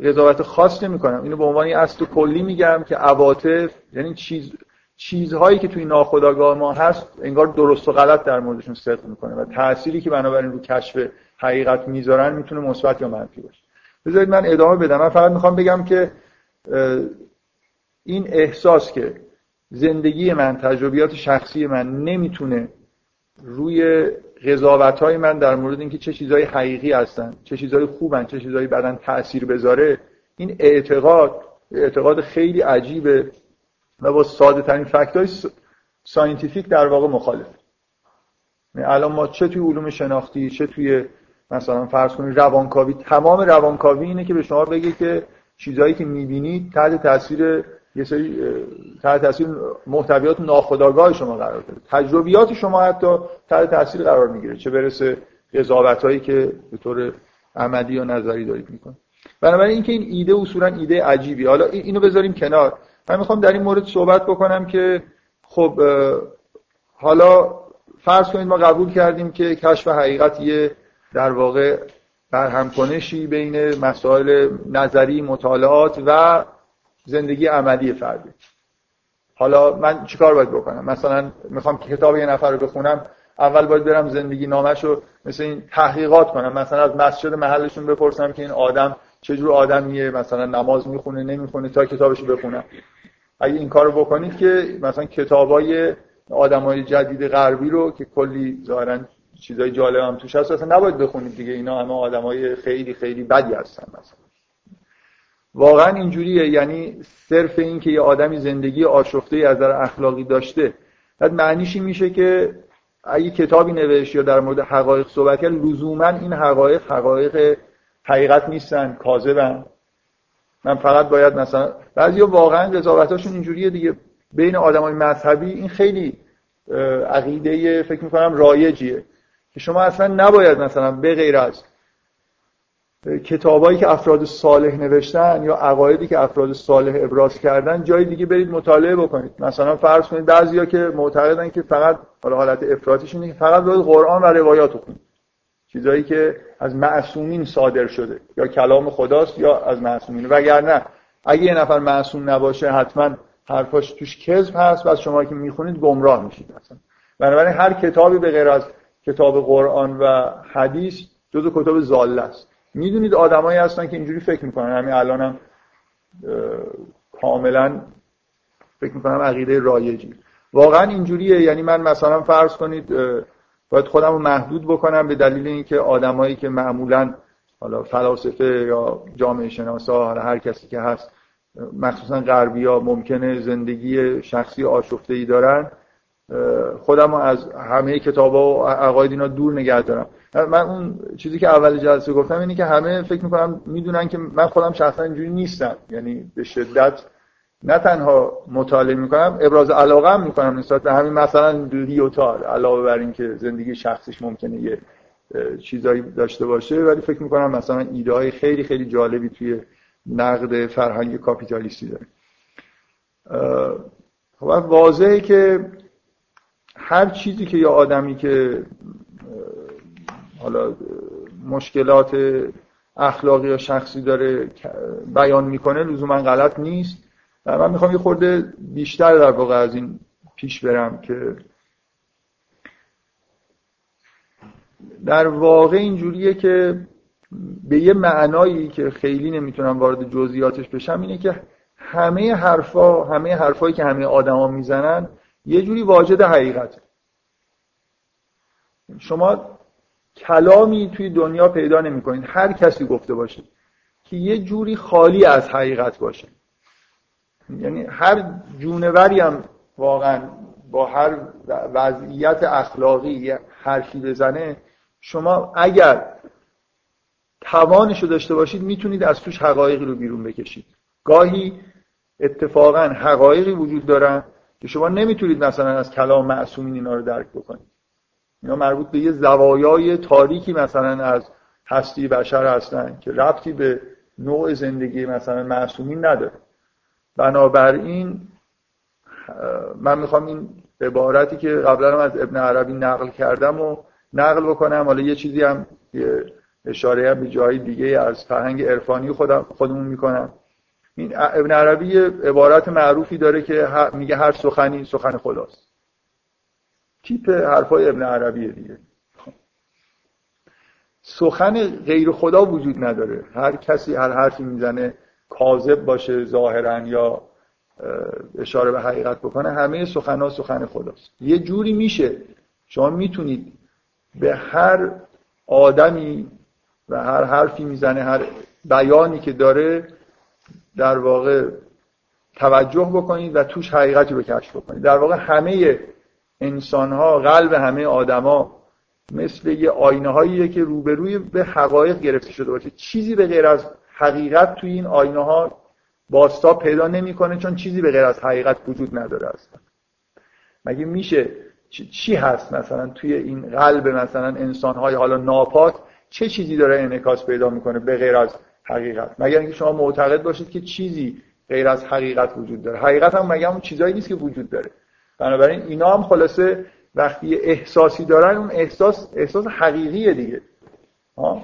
قضاوت 0.03 0.41
خاص 0.41 0.83
نمی 0.83 0.99
کنم 0.99 1.23
اینو 1.23 1.37
به 1.37 1.43
عنوان 1.43 1.67
اصل 1.67 2.05
کلی 2.05 2.43
میگم 2.43 2.83
که 2.87 2.95
عواطف 2.95 3.71
یعنی 3.93 4.13
چیز 4.13 4.51
چیزهایی 4.97 5.59
که 5.59 5.67
توی 5.67 5.85
ناخودآگاه 5.85 6.57
ما 6.57 6.73
هست 6.73 7.07
انگار 7.23 7.47
درست 7.47 7.87
و 7.87 7.91
غلط 7.91 8.23
در 8.23 8.39
موردشون 8.39 8.73
صدق 8.73 9.05
می‌کنه 9.05 9.35
و 9.35 9.45
تأثیری 9.45 10.01
که 10.01 10.09
بنابراین 10.09 10.51
رو 10.51 10.59
کشف 10.59 11.07
حقیقت 11.43 11.87
می‌ذارن 11.87 12.35
می‌تونه 12.35 12.61
مثبت 12.61 13.01
یا 13.01 13.07
منفی 13.07 13.41
باشه. 13.41 13.61
بذارید 14.05 14.29
من 14.29 14.45
ادامه 14.45 14.75
بدم. 14.75 14.97
من 14.99 15.09
فقط 15.09 15.31
می‌خوام 15.31 15.55
بگم 15.55 15.83
که 15.83 16.11
این 18.03 18.27
احساس 18.27 18.91
که 18.91 19.21
زندگی 19.71 20.33
من 20.33 20.57
تجربیات 20.57 21.13
شخصی 21.13 21.67
من 21.67 22.03
نمی‌تونه 22.03 22.67
روی 23.43 24.09
قضاوت 24.45 24.99
های 24.99 25.17
من 25.17 25.39
در 25.39 25.55
مورد 25.55 25.79
اینکه 25.79 25.97
چه 25.97 26.13
چیزهای 26.13 26.43
حقیقی 26.43 26.91
هستن 26.91 27.33
چه 27.43 27.57
چیزهای 27.57 27.85
خوبن 27.85 28.25
چه 28.25 28.39
چیزهای 28.39 28.67
بدن 28.67 28.95
تاثیر 28.95 29.45
بذاره 29.45 29.99
این 30.37 30.55
اعتقاد 30.59 31.41
اعتقاد 31.71 32.21
خیلی 32.21 32.61
عجیبه 32.61 33.31
و 34.01 34.13
با 34.13 34.23
ساده 34.23 34.61
ترین 34.61 34.83
fact 34.83 35.17
های 35.17 35.27
scientific 36.03 36.67
در 36.67 36.87
واقع 36.87 37.07
مخالف 37.07 37.47
یعنی 38.75 38.87
الان 38.87 39.11
ما 39.11 39.27
چه 39.27 39.47
توی 39.47 39.61
علوم 39.61 39.89
شناختی 39.89 40.49
چه 40.49 40.67
توی 40.67 41.05
مثلا 41.53 41.85
فرض 41.85 42.15
کنید 42.15 42.39
روانکاوی 42.39 42.93
تمام 42.93 43.39
روانکاوی 43.39 44.05
اینه 44.05 44.25
که 44.25 44.33
به 44.33 44.41
شما 44.41 44.65
بگه 44.65 44.91
که 44.91 45.23
چیزهایی 45.57 45.93
که 45.93 46.05
می‌بینید 46.05 46.71
تحت 46.73 47.03
تاثیر 47.03 47.63
یه 47.95 48.03
سری 48.03 48.37
تحت 49.03 49.21
تاثیر 49.21 49.47
محتویات 49.87 50.39
ناخودآگاه 50.39 51.13
شما 51.13 51.35
قرار 51.35 51.61
داره. 51.61 51.81
تجربیات 51.91 52.53
شما 52.53 52.81
حتی 52.81 53.17
تحت 53.49 53.71
تاثیر 53.71 54.03
قرار 54.03 54.27
می‌گیره 54.27 54.57
چه 54.57 54.69
برسه 54.69 55.17
قضاوت 55.53 56.05
هایی 56.05 56.19
که 56.19 56.51
به 56.71 56.77
طور 56.77 57.13
عملی 57.55 57.93
یا 57.93 58.03
نظری 58.03 58.45
دارید 58.45 58.69
می‌کنه 58.69 58.93
بنابراین 59.41 59.73
اینکه 59.73 59.91
این 59.91 60.01
ایده 60.11 60.35
اصولا 60.35 60.65
ایده 60.65 61.03
عجیبی 61.03 61.45
حالا 61.45 61.65
اینو 61.65 61.99
بذاریم 61.99 62.33
کنار. 62.33 62.73
من 63.09 63.19
می‌خوام 63.19 63.39
در 63.39 63.53
این 63.53 63.61
مورد 63.61 63.83
صحبت 63.85 64.25
بکنم 64.25 64.65
که 64.65 65.03
خب 65.47 65.81
حالا 66.93 67.53
فرض 68.01 68.29
کنید 68.29 68.47
ما 68.47 68.57
قبول 68.57 68.89
کردیم 68.91 69.31
که 69.31 69.55
کشف 69.55 69.87
حقیقت 69.87 70.41
یه 70.41 70.71
در 71.13 71.31
واقع 71.31 71.77
برهمکنشی 72.31 73.27
بین 73.27 73.79
مسائل 73.79 74.49
نظری 74.71 75.21
مطالعات 75.21 76.03
و 76.05 76.43
زندگی 77.05 77.47
عملی 77.47 77.93
فردی. 77.93 78.29
حالا 79.35 79.77
من 79.77 80.05
چیکار 80.05 80.33
باید 80.33 80.51
بکنم؟ 80.51 80.85
مثلا 80.85 81.31
می‌خوام 81.49 81.77
کتاب 81.77 82.17
یه 82.17 82.25
نفر 82.25 82.51
رو 82.51 82.57
بخونم 82.57 83.05
اول 83.39 83.65
باید 83.65 83.83
برم 83.83 84.09
زندگی 84.09 84.47
نامش 84.47 84.83
رو 84.83 85.01
مثل 85.25 85.43
این 85.43 85.63
تحقیقات 85.71 86.31
کنم. 86.31 86.53
مثلا 86.53 86.83
از 86.83 86.95
مسجد 86.95 87.33
محلشون 87.33 87.85
بپرسم 87.85 88.31
که 88.31 88.41
این 88.41 88.51
آدم 88.51 88.95
چجور 89.21 89.51
آدمیه 89.51 90.11
مثلا 90.11 90.45
نماز 90.45 90.87
می‌خونه 90.87 91.23
نمی‌خونه 91.23 91.69
تا 91.69 91.85
کتابش 91.85 92.19
رو 92.19 92.35
بخونم. 92.35 92.63
اگه 93.39 93.55
این 93.55 93.69
کارو 93.69 93.91
بکنید 93.91 94.37
که 94.37 94.77
مثلا 94.81 95.05
کتابای 95.05 95.93
آدمای 96.31 96.83
جدید 96.83 97.27
غربی 97.27 97.69
رو 97.69 97.91
که 97.91 98.05
کلی 98.05 98.63
ظاهرا 98.65 98.99
چیزای 99.43 99.71
جالب 99.71 99.99
هم 99.99 100.15
توش 100.15 100.35
هست. 100.35 100.51
اصلا 100.51 100.75
نباید 100.77 100.97
بخونید 100.97 101.35
دیگه. 101.37 101.53
اینا 101.53 101.79
همه 101.79 101.93
آدمای 101.93 102.55
خیلی 102.55 102.93
خیلی 102.93 103.23
بدی 103.23 103.53
هستن 103.53 103.83
مثلا. 103.87 104.17
واقعا 105.55 105.95
اینجوریه. 105.95 106.49
یعنی 106.49 106.97
صرف 107.29 107.59
این 107.59 107.79
که 107.79 107.89
یه 107.89 108.01
آدمی 108.01 108.37
زندگی 108.37 108.85
آشفته 108.85 109.37
از 109.37 109.57
نظر 109.57 109.71
اخلاقی 109.71 110.23
داشته 110.23 110.73
بعد 111.19 111.33
معنیش 111.33 111.75
این 111.75 111.83
میشه 111.85 112.09
که 112.09 112.55
اگه 113.03 113.29
کتابی 113.29 113.73
نوشت 113.73 114.15
یا 114.15 114.21
در 114.21 114.39
مورد 114.39 114.59
حقایق 114.59 115.07
صحبت 115.07 115.41
کرد 115.41 115.65
لزوما 115.65 116.07
این 116.07 116.33
حقایق 116.33 116.81
حقایق 116.91 117.57
حقیقت 118.03 118.49
نیستن 118.49 118.97
کاذبن. 119.03 119.65
من 120.65 120.75
فقط 120.75 121.09
باید 121.09 121.33
مثلا 121.33 121.73
بعضیا 121.95 122.27
واقعا 122.27 122.71
قضاوتاشون 122.71 123.33
اینجوریه 123.33 123.69
دیگه. 123.69 123.95
بین 124.33 124.55
آدمای 124.55 124.93
مذهبی 124.93 125.51
این 125.51 125.69
خیلی 125.69 126.17
عقیده 127.09 127.83
فکر 127.83 128.03
می‌کنم 128.03 128.33
رایجیه. 128.33 129.03
که 129.53 129.59
شما 129.59 129.81
اصلا 129.81 130.07
نباید 130.07 130.57
مثلا 130.57 130.91
به 130.91 131.15
غیر 131.15 131.37
از 131.37 131.63
کتابایی 133.23 133.77
که 133.77 133.89
افراد 133.89 134.25
صالح 134.25 134.75
نوشتن 134.75 135.43
یا 135.43 135.55
عقایدی 135.55 136.07
که 136.07 136.19
افراد 136.19 136.53
صالح 136.53 137.03
ابراز 137.03 137.39
کردن 137.39 137.83
جای 137.83 138.05
دیگه 138.05 138.25
برید 138.25 138.49
مطالعه 138.49 138.95
بکنید. 138.95 139.31
مثلا 139.39 139.75
فرض 139.75 140.07
کنید 140.07 140.25
بعضیا 140.25 140.65
که 140.65 140.77
معتقدن 140.77 141.49
که 141.49 141.61
فقط 141.61 141.99
حالا 142.23 142.35
حالت 142.35 142.63
افراطیش 142.63 143.15
اینه 143.15 143.33
فقط 143.33 143.63
باید 143.63 143.81
قرآن 143.81 144.21
و 144.21 144.25
روایات 144.25 144.73
بخونید 144.73 145.01
چیزایی 145.67 146.03
که 146.03 146.35
از 146.59 146.75
معصومین 146.75 147.45
صادر 147.45 147.87
شده 147.87 148.19
یا 148.37 148.47
کلام 148.47 148.89
خداست 148.89 149.39
یا 149.39 149.59
از 149.59 149.81
معصومین. 149.81 150.27
وگرنه 150.29 150.81
اگه 151.25 151.43
یه 151.43 151.53
نفر 151.53 151.79
معصوم 151.79 152.29
نباشه 152.29 152.71
حتما 152.71 153.17
حرفاش 153.45 153.91
توش 153.91 154.17
کذب 154.25 154.55
هست 154.55 154.85
و 154.85 154.89
از 154.89 155.01
شما 155.01 155.25
که 155.25 155.35
می‌خونید 155.35 155.79
گمراه 155.79 156.25
میشید 156.25 156.51
مثلا 156.61 156.77
بنابراین 157.19 157.53
هر 157.53 157.73
کتابی 157.73 158.17
به 158.17 158.31
غیر 158.31 158.49
از 158.49 158.63
کتاب 159.05 159.45
قرآن 159.45 159.97
و 159.97 160.29
حدیث 160.53 160.99
جزو 161.31 161.49
کتاب 161.49 161.79
زاله 161.79 162.21
است. 162.21 162.47
می‌دونید 162.73 163.13
آدمایی 163.13 163.57
هستن 163.57 163.87
که 163.87 163.97
اینجوری 163.97 164.19
فکر 164.19 164.45
می‌کنن. 164.45 164.77
همین 164.77 164.93
الانم 164.93 165.37
کاملا 167.21 167.81
فکر 168.79 168.93
می‌کنم 168.93 169.21
عقیده 169.21 169.59
رایجی. 169.59 170.13
واقعا 170.53 170.89
اینجوریه. 170.89 171.41
یعنی 171.41 171.61
من 171.61 171.81
مثلا 171.81 172.21
فرض 172.21 172.57
کنید 172.57 172.93
باید 173.69 173.85
خودم 173.85 174.11
رو 174.11 174.19
محدود 174.19 174.63
بکنم 174.63 175.07
به 175.07 175.15
دلیل 175.15 175.47
اینکه 175.47 175.79
آدمایی 175.79 176.35
که 176.35 176.49
معمولا 176.49 177.13
حالا 177.59 177.83
فلاسفه 177.83 178.45
یا 178.45 179.03
جامعه 179.15 179.49
شناسا 179.49 180.05
حالا 180.05 180.21
هر 180.21 180.37
کسی 180.37 180.67
که 180.67 180.79
هست 180.79 181.11
مخصوصا 181.73 182.19
غربی 182.19 182.65
ها 182.65 182.79
ممکنه 182.79 183.39
زندگی 183.39 184.23
شخصی 184.23 184.63
آشفته 184.63 185.13
ای 185.13 185.25
دارن. 185.25 185.71
خودم 186.79 187.13
از 187.13 187.45
همه 187.69 187.99
کتاب 187.99 188.33
و 188.33 188.63
عقاید 188.63 189.11
اینا 189.11 189.27
دور 189.27 189.53
نگه 189.53 189.81
دارم. 189.81 190.07
من 190.35 190.61
اون 190.61 190.99
چیزی 191.17 191.39
که 191.39 191.47
اول 191.47 191.77
جلسه 191.77 192.13
گفتم 192.13 192.39
اینه 192.39 192.55
که 192.55 192.65
همه 192.65 193.03
فکر 193.03 193.23
می‌کنم 193.23 193.61
می‌دونن 193.65 194.07
که 194.07 194.17
من 194.17 194.47
خودم 194.47 194.71
شخصا 194.71 195.03
اینجوری 195.03 195.29
نیستم. 195.29 195.75
یعنی 195.89 196.31
به 196.35 196.43
شدت 196.43 197.01
نه 197.63 197.79
تنها 197.79 198.37
مطالعه 198.51 198.95
می‌کنم 198.95 199.37
ابراز 199.41 199.69
علاقه 199.69 200.09
هم 200.09 200.23
می‌کنم 200.23 200.59
نسبت 200.59 200.81
به 200.81 200.93
همین 200.93 201.13
مثلا 201.13 201.51
لیوتار 201.71 202.43
علاوه 202.43 202.83
بر 202.83 202.99
اینکه 202.99 203.35
زندگی 203.35 203.75
شخصیش 203.75 204.21
ممکنه 204.21 204.57
یه 204.61 204.77
چیزایی 205.61 206.01
داشته 206.01 206.45
باشه 206.45 206.83
ولی 206.83 207.01
فکر 207.01 207.23
می‌کنم 207.23 207.51
مثلا 207.51 207.79
ایده 207.79 208.13
های 208.13 208.31
خیلی 208.31 208.63
خیلی 208.63 208.85
جالبی 208.85 209.29
توی 209.29 209.61
نقد 210.05 210.67
فرهنگ 210.67 211.17
کاپیتالیستی 211.17 211.87
داره. 211.87 212.05
خب 214.39 214.47
واضحه 214.47 215.19
که 215.19 215.65
هر 216.85 217.09
چیزی 217.09 217.45
که 217.45 217.57
یه 217.57 217.67
آدمی 217.67 218.15
که 218.15 218.63
حالا 220.39 220.75
مشکلات 221.45 222.17
اخلاقی 222.97 223.47
یا 223.47 223.57
شخصی 223.57 224.01
داره 224.01 224.51
بیان 225.15 225.43
می‌کنه 225.43 225.83
لزوما 225.83 226.21
غلط 226.21 226.59
نیست. 226.59 227.03
و 227.45 227.57
من 227.57 227.71
می‌خوام 227.71 227.91
یه 227.91 227.97
خورده 227.97 228.53
بیشتر 228.57 229.17
در 229.17 229.31
واقع 229.31 229.55
از 229.55 229.75
این 229.75 229.99
پیش 230.35 230.65
برم 230.65 231.01
که 231.01 231.35
در 235.05 235.27
واقع 235.27 235.77
اینجوریه 235.77 236.33
که 236.33 236.87
به 237.63 237.79
یه 237.79 237.93
معنایی 237.93 238.67
که 238.67 238.89
خیلی 238.89 239.31
نمی‌تونم 239.31 239.79
وارد 239.79 240.09
جزئیاتش 240.09 240.69
بشم 240.69 241.01
اینه 241.01 241.17
که 241.17 241.43
همه 241.77 242.35
حرفا 242.35 243.03
همه 243.03 243.35
حرفایی 243.35 243.73
که 243.73 243.83
همه 243.83 244.05
آدما 244.05 244.47
می‌زنن 244.47 245.09
یه 245.45 245.61
جوری 245.61 245.83
واجد 245.83 246.21
حقیقت 246.21 246.81
شما 248.99 249.59
کلامی 250.15 250.91
توی 250.95 251.09
دنیا 251.09 251.49
پیدا 251.49 251.81
نمی‌کنید. 251.81 252.23
هر 252.27 252.53
کسی 252.53 252.85
گفته 252.85 253.13
باشه 253.13 253.43
که 254.03 254.15
یه 254.17 254.37
جوری 254.37 254.75
خالی 254.75 255.25
از 255.25 255.49
حقیقت 255.49 255.99
باشه. 255.99 256.27
یعنی 257.49 257.83
هر 257.83 258.39
جونوری 258.59 259.19
هم 259.19 259.43
واقعا 259.77 260.29
با 260.71 260.85
هر 260.85 261.19
وضعیت 261.47 262.43
اخلاقی 262.43 263.31
حرفی 263.63 263.99
بزنه 263.99 264.57
شما 265.01 265.53
اگر 265.55 266.13
توانش 267.41 268.03
رو 268.03 268.09
داشته 268.09 268.35
باشید 268.35 268.61
می‌تونید 268.61 269.03
از 269.03 269.21
توش 269.21 269.41
حقایقی 269.41 269.85
رو 269.85 269.95
بیرون 269.95 270.23
بکشید. 270.23 270.65
گاهی 271.03 271.59
اتفاقا 272.19 272.87
حقایقی 272.87 273.51
وجود 273.51 273.85
دارن 273.85 274.23
شما 274.67 274.89
نمی‌تونید 274.89 275.43
مثلا 275.43 275.69
از 275.69 275.91
کلام 275.91 276.25
معصومین 276.25 276.73
اینا 276.73 276.95
رو 276.95 277.01
درک 277.01 277.27
بکنید. 277.27 277.67
اینا 278.43 278.55
مربوط 278.55 278.87
به 278.87 278.99
یه 278.99 279.11
زوایای 279.11 279.97
تاریکی 279.97 280.53
مثلا 280.53 281.03
از 281.03 281.29
هستی 281.67 282.07
بشر 282.07 282.55
هستن 282.55 282.97
که 283.01 283.11
ربطی 283.11 283.53
به 283.53 283.81
نوع 284.19 284.53
زندگی 284.53 285.05
مثلا 285.05 285.43
معصومین 285.43 286.05
نداره. 286.05 286.31
بنابراین 287.17 288.21
من 289.75 289.99
می‌خوام 289.99 290.25
این 290.25 290.49
عبارتی 290.81 291.37
که 291.37 291.49
قبلا 291.49 292.01
از 292.01 292.17
ابن 292.17 292.37
عربی 292.37 292.73
نقل 292.73 293.07
کردم 293.07 293.61
و 293.61 293.77
نقل 294.13 294.49
بکنم. 294.49 294.85
حالا 294.85 295.01
یه 295.01 295.15
چیزی 295.15 295.43
هم 295.43 295.65
یه 295.93 296.25
اشاره 296.65 297.09
هم 297.09 297.19
به 297.19 297.29
جای 297.29 297.59
دیگه 297.59 297.99
از 297.99 298.25
فرهنگ 298.25 298.63
عرفانی 298.63 299.11
خودم 299.11 299.45
خودمون 299.57 299.85
می‌کنم. 299.85 300.33
این 300.95 301.13
ابن 301.15 301.51
عربی 301.51 301.97
عبارت 301.97 302.67
معروفی 302.67 303.17
داره 303.17 303.41
که 303.41 303.67
میگه 303.93 304.15
هر 304.15 304.31
سخنی 304.31 304.85
سخن 304.85 305.17
خداست. 305.17 305.73
تیپ 307.03 307.29
حرفای 307.29 307.89
ابن 307.89 308.03
عربیه 308.03 308.47
دیگه. 308.47 308.77
سخن 311.01 311.67
غیر 311.67 312.11
خدا 312.11 312.45
وجود 312.45 312.83
نداره. 312.83 313.23
هر 313.33 313.55
کسی 313.55 313.95
هر 313.95 314.11
حرفی 314.11 314.43
می‌زنه 314.43 314.93
کاذب 315.29 315.85
باشه 315.85 316.25
ظاهرا 316.25 316.79
یا 316.79 317.21
اشاره 318.37 318.71
به 318.71 318.81
حقیقت 318.81 319.19
بکنه 319.19 319.51
همه 319.51 319.85
سخنها 319.85 320.29
سخن 320.29 320.65
خداست. 320.65 321.11
یه 321.21 321.39
جوری 321.39 321.73
میشه. 321.73 322.17
شما 322.67 322.89
می‌تونید 322.89 323.53
به 324.15 324.35
هر 324.35 324.91
آدمی 325.47 326.31
و 326.89 327.03
هر 327.03 327.23
حرفی 327.23 327.63
می‌زنه 327.63 328.03
هر 328.03 328.25
بیانی 328.65 329.19
که 329.19 329.33
داره 329.33 329.87
در 330.77 330.97
واقع 330.97 331.49
توجه 332.35 332.91
بکنید 332.93 333.35
و 333.35 333.43
توش 333.43 333.73
حقیقتی 333.73 334.13
رو 334.13 334.21
کشف 334.21 334.55
بکنید. 334.55 334.83
در 334.83 334.97
واقع 334.97 335.15
همه 335.15 335.79
انسان 336.41 336.91
ها 336.91 337.19
قلب 337.19 337.53
همه 337.53 337.85
آدما 337.85 338.63
مثل 339.11 339.49
یه 339.49 339.69
آینه 339.69 340.09
هاییه 340.09 340.47
که 340.47 340.63
روبروی 340.63 341.17
به 341.17 341.43
حقایق 341.43 341.99
گرفته 341.99 342.31
شده 342.31 342.51
باشه. 342.51 342.69
چیزی 342.69 343.15
به 343.15 343.27
غیر 343.27 343.47
از 343.47 343.65
حقیقت 343.93 344.55
توی 344.55 344.71
این 344.71 344.85
آینه 344.85 345.23
ها 345.23 345.57
باستا 346.09 346.53
پیدا 346.53 346.87
نمی‌کنه 346.87 347.37
چون 347.37 347.55
چیزی 347.55 347.81
به 347.81 347.91
غیر 347.91 348.05
از 348.05 348.19
حقیقت 348.19 348.57
وجود 348.67 348.97
نداره 348.97 349.27
اصلا. 349.27 349.59
مگه 350.65 350.85
میشه؟ 350.85 351.29
چی 351.69 352.15
هست 352.15 352.53
مثلا 352.53 352.87
توی 352.87 353.13
این 353.13 353.41
قلب 353.41 353.87
مثلا 353.87 354.27
انسان 354.27 354.75
های 354.75 354.95
حالا 354.95 355.17
ناپاک؟ 355.17 355.75
چه 356.09 356.29
چیزی 356.29 356.57
داره 356.57 356.81
انعکاس 356.81 357.25
پیدا 357.25 357.49
می‌کنه 357.49 357.79
به 357.79 357.97
غیر 357.97 358.17
از 358.17 358.35
حقیقت. 358.63 359.15
مگر 359.19 359.39
اینکه 359.39 359.53
شما 359.53 359.71
معتقد 359.71 360.23
باشید 360.23 360.49
که 360.49 360.61
چیزی 360.61 361.21
غیر 361.49 361.67
از 361.67 361.85
حقیقت 361.85 362.37
وجود 362.37 362.63
داره. 362.63 362.79
حقیقت 362.79 363.15
هم 363.15 363.31
مگه 363.31 363.51
اون 363.51 363.61
چیزایی 363.61 363.93
نیست 363.93 364.07
که 364.07 364.15
وجود 364.15 364.49
داره. 364.49 364.71
بنابراین 365.19 365.61
اینا 365.61 365.97
هم 365.97 366.03
خلاصه 366.03 366.65
وقتی 366.95 367.35
احساسی 367.35 368.05
دارن 368.05 368.37
اون 368.37 368.51
احساس 368.51 369.09
احساس 369.15 369.47
حقیقیه 369.47 370.13
دیگه. 370.13 370.41
ها؟ 371.17 371.43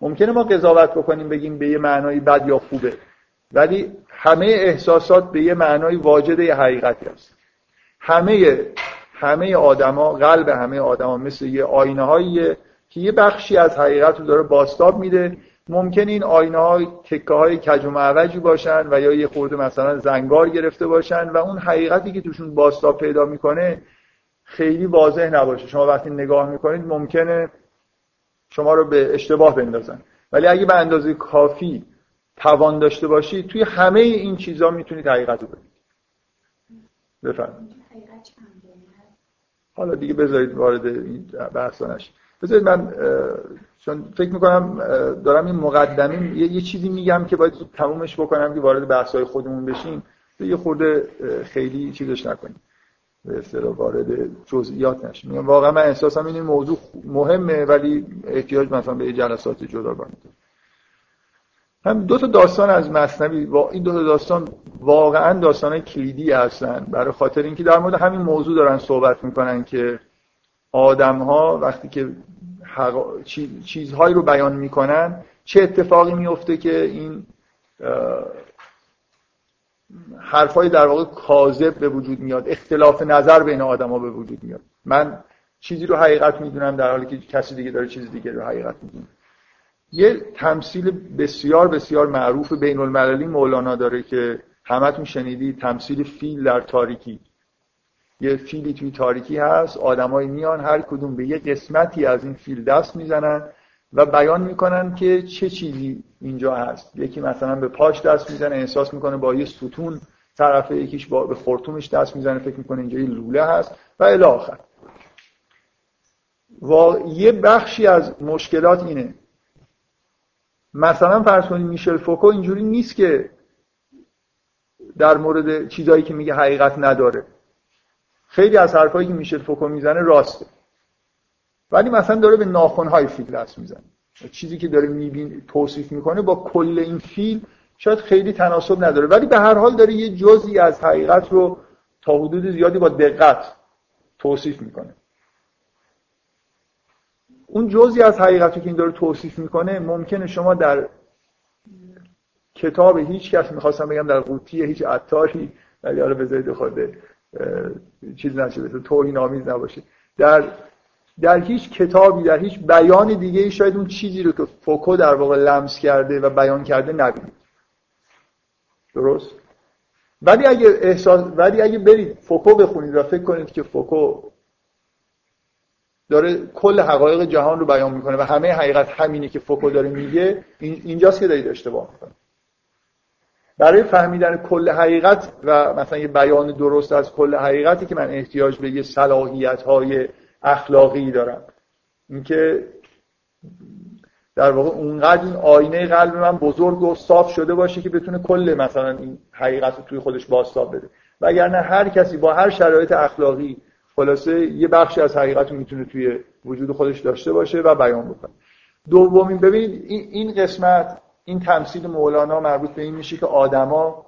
ممکنه 0.00 0.32
ما 0.32 0.42
قضاوت 0.42 0.90
بکنیم 0.90 1.28
بگیم 1.28 1.58
به 1.58 1.68
یه 1.68 1.78
معنای 1.78 2.20
بد 2.20 2.48
یا 2.48 2.58
خوبه. 2.58 2.92
ولی 3.52 3.92
همه 4.08 4.46
احساسات 4.46 5.32
به 5.32 5.42
یه 5.42 5.54
معنای 5.54 5.96
واجد 5.96 6.38
یه 6.38 6.54
حقیقتی 6.54 7.06
هست. 7.06 7.36
همه 8.00 8.60
همه 9.12 9.56
آدما 9.56 10.12
قلب 10.12 10.48
همه 10.48 10.80
آدما 10.80 11.16
مثل 11.16 11.46
یه 11.46 11.64
آینه 11.64 12.02
هاییه 12.02 12.56
که 12.88 13.00
یه 13.00 13.12
بخشی 13.12 13.56
از 13.56 13.78
حقیقت 13.78 14.20
رو 14.20 14.26
داره 14.26 14.42
باستاب 14.42 14.98
میده. 14.98 15.36
ممکن 15.68 16.08
این 16.08 16.22
آینه 16.22 16.58
ها 16.58 16.84
تکه 16.84 17.34
های 17.34 17.58
کج 17.58 17.84
و 17.84 17.90
معوجی 17.90 18.38
باشن 18.38 18.86
و 18.90 19.00
یا 19.00 19.12
یه 19.12 19.26
خورده 19.26 19.56
مثلا 19.56 19.98
زنگار 19.98 20.48
گرفته 20.48 20.86
باشن 20.86 21.28
و 21.28 21.36
اون 21.36 21.58
حقیقتی 21.58 22.12
که 22.12 22.20
توشون 22.20 22.54
باستاب 22.54 22.98
پیدا 22.98 23.24
می‌کنه 23.24 23.82
خیلی 24.44 24.86
واضح 24.86 25.30
نباشه. 25.32 25.66
شما 25.66 25.86
وقتی 25.86 26.10
نگاه 26.10 26.50
می‌کنید 26.50 26.86
ممکنه 26.86 27.50
شما 28.50 28.74
رو 28.74 28.84
به 28.84 29.14
اشتباه 29.14 29.56
بندازن. 29.56 30.02
ولی 30.32 30.46
اگه 30.46 30.66
به 30.66 30.74
اندازه 30.74 31.14
کافی 31.14 31.84
توان 32.36 32.78
داشته 32.78 33.06
باشید 33.08 33.46
توی 33.46 33.62
همه 33.62 34.00
این 34.00 34.36
چیزها 34.36 34.70
می‌تونید 34.70 35.06
حقیقت 35.06 35.42
رو 35.42 35.48
ببینید 35.48 35.72
بفرمایید. 37.22 37.76
حالا 39.74 39.94
دیگه 39.94 40.14
بذارید 40.14 40.54
وارد 40.54 40.86
این 40.86 41.26
بحثا 41.54 41.96
بذارید 42.42 42.68
من 42.68 42.92
چون 43.78 44.04
فکر 44.16 44.32
می‌کنم 44.32 44.78
دارم 45.24 45.46
این 45.46 45.54
مقدمه 45.54 46.38
یه, 46.38 46.60
چیزی 46.60 46.88
میگم 46.88 47.24
که 47.24 47.36
باید 47.36 47.52
تمومش 47.74 48.20
بکنم 48.20 48.54
که 48.54 48.60
وارد 48.60 48.88
بحث 48.88 49.16
خودمون 49.16 49.64
بشیم. 49.64 50.02
یه 50.40 50.56
خورده 50.56 51.08
خیلی 51.44 51.92
چیزش 51.92 52.26
نکنیم. 52.26 52.60
به 53.24 53.38
اصطلاح 53.38 53.74
وارد 53.74 54.06
جزئیات 54.46 55.04
نشیم. 55.04 55.46
واقعا 55.46 55.70
من 55.70 55.82
احساسم 55.82 56.26
این 56.26 56.42
موضوع 56.42 56.78
مهمه 57.04 57.64
ولی 57.64 58.06
احتیاج 58.24 58.72
مثلا 58.72 58.94
به 58.94 59.12
جلسات 59.12 59.64
جداگانه 59.64 60.12
هم 61.84 62.04
دو 62.04 62.18
تا 62.18 62.26
داستان 62.26 62.70
از 62.70 62.90
مصنوی 62.90 63.48
این 63.72 63.82
دو 63.82 63.92
تا 63.92 64.02
داستان 64.02 64.48
واقعا 64.80 65.38
داستان 65.40 65.78
کلیدی 65.78 66.32
هستن. 66.32 66.86
برای 66.90 67.12
خاطر 67.12 67.42
اینکه 67.42 67.62
در 67.62 67.78
مورد 67.78 67.94
همین 67.94 68.20
موضوع 68.20 68.56
دارن 68.56 68.78
صحبت 68.78 69.24
می‌کنن 69.24 69.64
که 69.64 70.00
آدم 70.76 71.18
ها 71.18 71.58
وقتی 71.58 71.88
که 71.88 72.08
چیزهایی 73.64 74.14
رو 74.14 74.22
بیان 74.22 74.56
می‌کنن 74.56 75.24
چه 75.44 75.62
اتفاقی 75.62 76.14
میفته 76.14 76.56
که 76.56 76.82
این 76.82 77.26
حرفای 80.18 80.68
در 80.68 80.86
واقع 80.86 81.04
کاذب 81.04 81.74
به 81.74 81.88
وجود 81.88 82.20
میاد 82.20 82.48
اختلاف 82.48 83.02
نظر 83.02 83.42
بین 83.42 83.60
آدما 83.60 83.98
به 83.98 84.10
وجود 84.10 84.38
میاد. 84.42 84.60
من 84.84 85.18
چیزی 85.60 85.86
رو 85.86 85.96
حقیقت 85.96 86.40
می‌دونم 86.40 86.76
در 86.76 86.90
حالی 86.90 87.06
که 87.06 87.18
کسی 87.18 87.54
دیگه 87.54 87.70
داره 87.70 87.88
چیز 87.88 88.10
دیگه 88.10 88.32
رو 88.32 88.42
حقیقت 88.42 88.74
می‌دونه. 88.82 89.06
یه 89.92 90.20
تمثیل 90.34 90.90
بسیار 91.18 91.68
بسیار 91.68 92.06
معروف 92.06 92.52
بین 92.52 92.78
المللی 92.78 93.26
مولانا 93.26 93.76
داره 93.76 94.02
که 94.02 94.42
همتون 94.64 95.04
شنیدی 95.04 95.52
تمثیل 95.52 96.04
فیل 96.04 96.44
در 96.44 96.60
تاریکی. 96.60 97.20
یه 98.20 98.36
فیلی 98.36 98.72
توی 98.72 98.90
تاریکی 98.90 99.38
هست 99.38 99.76
آدمایی 99.76 100.28
میان 100.28 100.60
هر 100.60 100.80
کدوم 100.80 101.16
به 101.16 101.26
یه 101.26 101.38
قسمتی 101.38 102.06
از 102.06 102.24
این 102.24 102.34
فیل 102.34 102.64
دست 102.64 102.96
می‌زنن 102.96 103.42
و 103.92 104.06
بیان 104.06 104.40
می‌کنن 104.40 104.94
که 104.94 105.22
چه 105.22 105.50
چیزی 105.50 106.04
اینجا 106.20 106.54
هست. 106.54 106.96
یکی 106.96 107.20
مثلا 107.20 107.54
به 107.54 107.68
پاش 107.68 108.02
دست 108.02 108.30
می‌زنه 108.30 108.56
احساس 108.56 108.94
می‌کنه 108.94 109.16
با 109.16 109.34
یه 109.34 109.44
ستون 109.44 110.00
طرفه 110.36 110.76
یکیش 110.76 111.06
با 111.06 111.26
به 111.26 111.34
خورتومش 111.34 111.88
دست 111.88 112.16
می‌زنه 112.16 112.38
فکر 112.38 112.56
می‌کنه 112.56 112.80
اینجا 112.80 112.98
یه 112.98 113.06
لوله 113.06 113.44
هست 113.44 113.74
و 114.00 114.04
الی 114.04 114.24
آخر. 114.24 114.58
و 116.62 116.98
یه 117.06 117.32
بخشی 117.32 117.86
از 117.86 118.22
مشکلات 118.22 118.82
اینه. 118.82 119.14
مثلا 120.74 121.22
فرض 121.22 121.46
کنید 121.46 121.66
میشل 121.66 121.96
فوکو 121.96 122.26
اینجوری 122.26 122.62
نیست 122.62 122.96
که 122.96 123.30
در 124.98 125.16
مورد 125.16 125.68
چیزایی 125.68 126.02
که 126.02 126.14
میگه 126.14 126.34
حقیقت 126.34 126.78
نداره. 126.78 127.26
خیلی 128.36 128.56
از 128.56 128.74
حرفایی 128.74 129.08
که 129.08 129.14
میشل 129.14 129.38
فوکو 129.38 129.68
می‌زنه 129.68 130.00
راسته. 130.00 130.46
ولی 131.70 131.90
مثلا 131.90 132.16
داره 132.16 132.36
به 132.36 132.44
ناخونهای 132.44 133.06
فیل 133.06 133.26
دست 133.26 133.58
می‌زنه. 133.58 133.84
چیزی 134.32 134.58
که 134.58 134.68
داره 134.68 134.88
میبین 134.88 135.42
توصیف 135.48 135.92
می‌کنه 135.92 136.22
با 136.22 136.34
کل 136.34 136.78
این 136.78 136.98
فیل 136.98 137.40
شاید 137.78 137.98
خیلی 137.98 138.32
تناسب 138.32 138.84
نداره. 138.84 139.06
ولی 139.06 139.26
به 139.26 139.38
هر 139.38 139.54
حال 139.54 139.76
داره 139.76 139.92
یه 139.92 140.16
جزئی 140.16 140.58
از 140.58 140.84
حقیقت 140.84 141.32
رو 141.32 141.58
تا 142.02 142.18
حدود 142.18 142.50
زیادی 142.50 142.78
با 142.78 142.88
دقت 142.88 143.52
توصیف 144.18 144.62
می‌کنه. 144.62 144.94
اون 147.46 147.68
جزئی 147.68 148.02
از 148.02 148.20
حقیقتی 148.20 148.60
که 148.60 148.66
این 148.66 148.76
داره 148.76 148.92
توصیف 148.92 149.38
می‌کنه 149.38 149.78
ممکنه 149.78 150.26
شما 150.26 150.54
در 150.54 150.88
کتاب 152.54 152.98
هیچ 152.98 153.30
کس 153.30 153.52
می‌خواستم 153.52 153.88
بگم 153.88 154.06
در 154.06 154.20
قوطی 154.20 154.64
هیچ 154.64 154.82
عطاری 154.82 155.52
ولی 155.82 156.00
حالا 156.00 156.14
بذارید 156.14 156.52
خود 156.52 156.74
چیز 158.16 158.38
نشه 158.38 158.62
بذارید 158.62 158.86
توهین 158.86 159.18
آمیز 159.18 159.48
نباشه. 159.48 159.82
در 160.18 160.44
در 161.20 161.40
هیچ 161.40 161.70
کتابی 161.70 162.22
در 162.22 162.38
هیچ 162.38 162.58
بیان 162.58 163.18
دیگه 163.18 163.40
ای 163.40 163.50
شاید 163.50 163.76
اون 163.76 163.86
چیزی 163.86 164.22
رو 164.22 164.32
که 164.32 164.44
فوکو 164.44 164.96
در 164.96 165.14
واقع 165.14 165.36
لمس 165.36 165.78
کرده 165.78 166.20
و 166.20 166.30
بیان 166.30 166.64
کرده 166.64 166.92
نبینید 166.92 167.32
درست؟ 168.94 169.30
ولی 170.22 170.46
اگه 170.46 170.78
احساس 170.80 171.32
ولی 171.36 171.62
اگه 171.62 171.78
برید 171.78 172.18
فوکو 172.18 172.54
بخونید 172.54 172.94
و 172.94 173.02
فکر 173.02 173.22
کنید 173.22 173.52
که 173.52 173.62
فوکو 173.62 174.22
داره 176.10 176.46
کل 176.46 176.80
حقایق 176.80 177.22
جهان 177.22 177.60
رو 177.60 177.66
بیان 177.66 177.94
می‌کنه 177.94 178.16
و 178.16 178.22
همه 178.22 178.52
حقیقت 178.52 178.88
همینه 178.88 179.28
که 179.28 179.38
فوکو 179.38 179.70
داره 179.70 179.88
میگه 179.88 180.44
اینجاست 180.60 181.20
که 181.20 181.28
دارید 181.28 181.48
اشتباه 181.48 181.90
می‌کنه 181.92 182.10
برای 183.58 183.82
فهمیدن 183.82 184.36
کل 184.36 184.70
حقیقت 184.70 185.32
و 185.44 185.74
مثلا 185.74 185.98
یه 185.98 186.08
بیان 186.08 186.52
درست 186.52 186.92
از 186.92 187.12
کل 187.12 187.34
حقیقتی 187.34 187.86
که 187.86 187.94
من 187.94 188.10
احتیاج 188.10 188.58
به 188.58 188.70
یه 188.70 188.82
صلاحیت 188.82 189.62
های 189.62 190.08
اخلاقی 190.42 191.10
دارم. 191.10 191.42
اینکه 192.08 192.64
در 194.36 194.50
واقع 194.50 194.68
اونقدر 194.68 195.22
این 195.24 195.36
آینه 195.36 195.86
قلب 195.86 196.16
من 196.16 196.36
بزرگ 196.36 196.82
و 196.82 196.94
صاف 196.94 197.30
شده 197.30 197.54
باشه 197.54 197.82
که 197.82 197.88
بتونه 197.88 198.18
کل 198.18 198.54
مثلا 198.58 198.90
این 198.90 199.18
حقیقت 199.32 199.76
رو 199.76 199.82
توی 199.82 199.98
خودش 199.98 200.26
باستاب 200.26 200.76
بده. 200.76 200.88
وگرنه 201.20 201.58
هر 201.58 201.88
کسی 201.88 202.16
با 202.16 202.34
هر 202.34 202.50
شرایط 202.50 202.92
اخلاقی 202.92 203.56
خلاصه 203.96 204.46
یه 204.46 204.68
بخشی 204.68 205.00
از 205.00 205.16
حقیقت 205.16 205.50
رو 205.50 205.56
می‌تونه 205.56 205.84
توی 205.84 206.18
وجود 206.44 206.72
خودش 206.72 207.00
داشته 207.00 207.32
باشه 207.32 207.60
و 207.60 207.74
بیان 207.74 208.08
بکنه. 208.08 208.30
دومین 208.90 209.38
ببینید 209.38 209.84
این 209.88 210.34
قسمت 210.34 210.98
این 211.28 211.40
تمثیل 211.40 211.86
مولانا 211.86 212.40
مربوط 212.40 212.70
به 212.70 212.82
این 212.82 212.94
میشه 212.94 213.16
که 213.16 213.26
آدما 213.26 214.06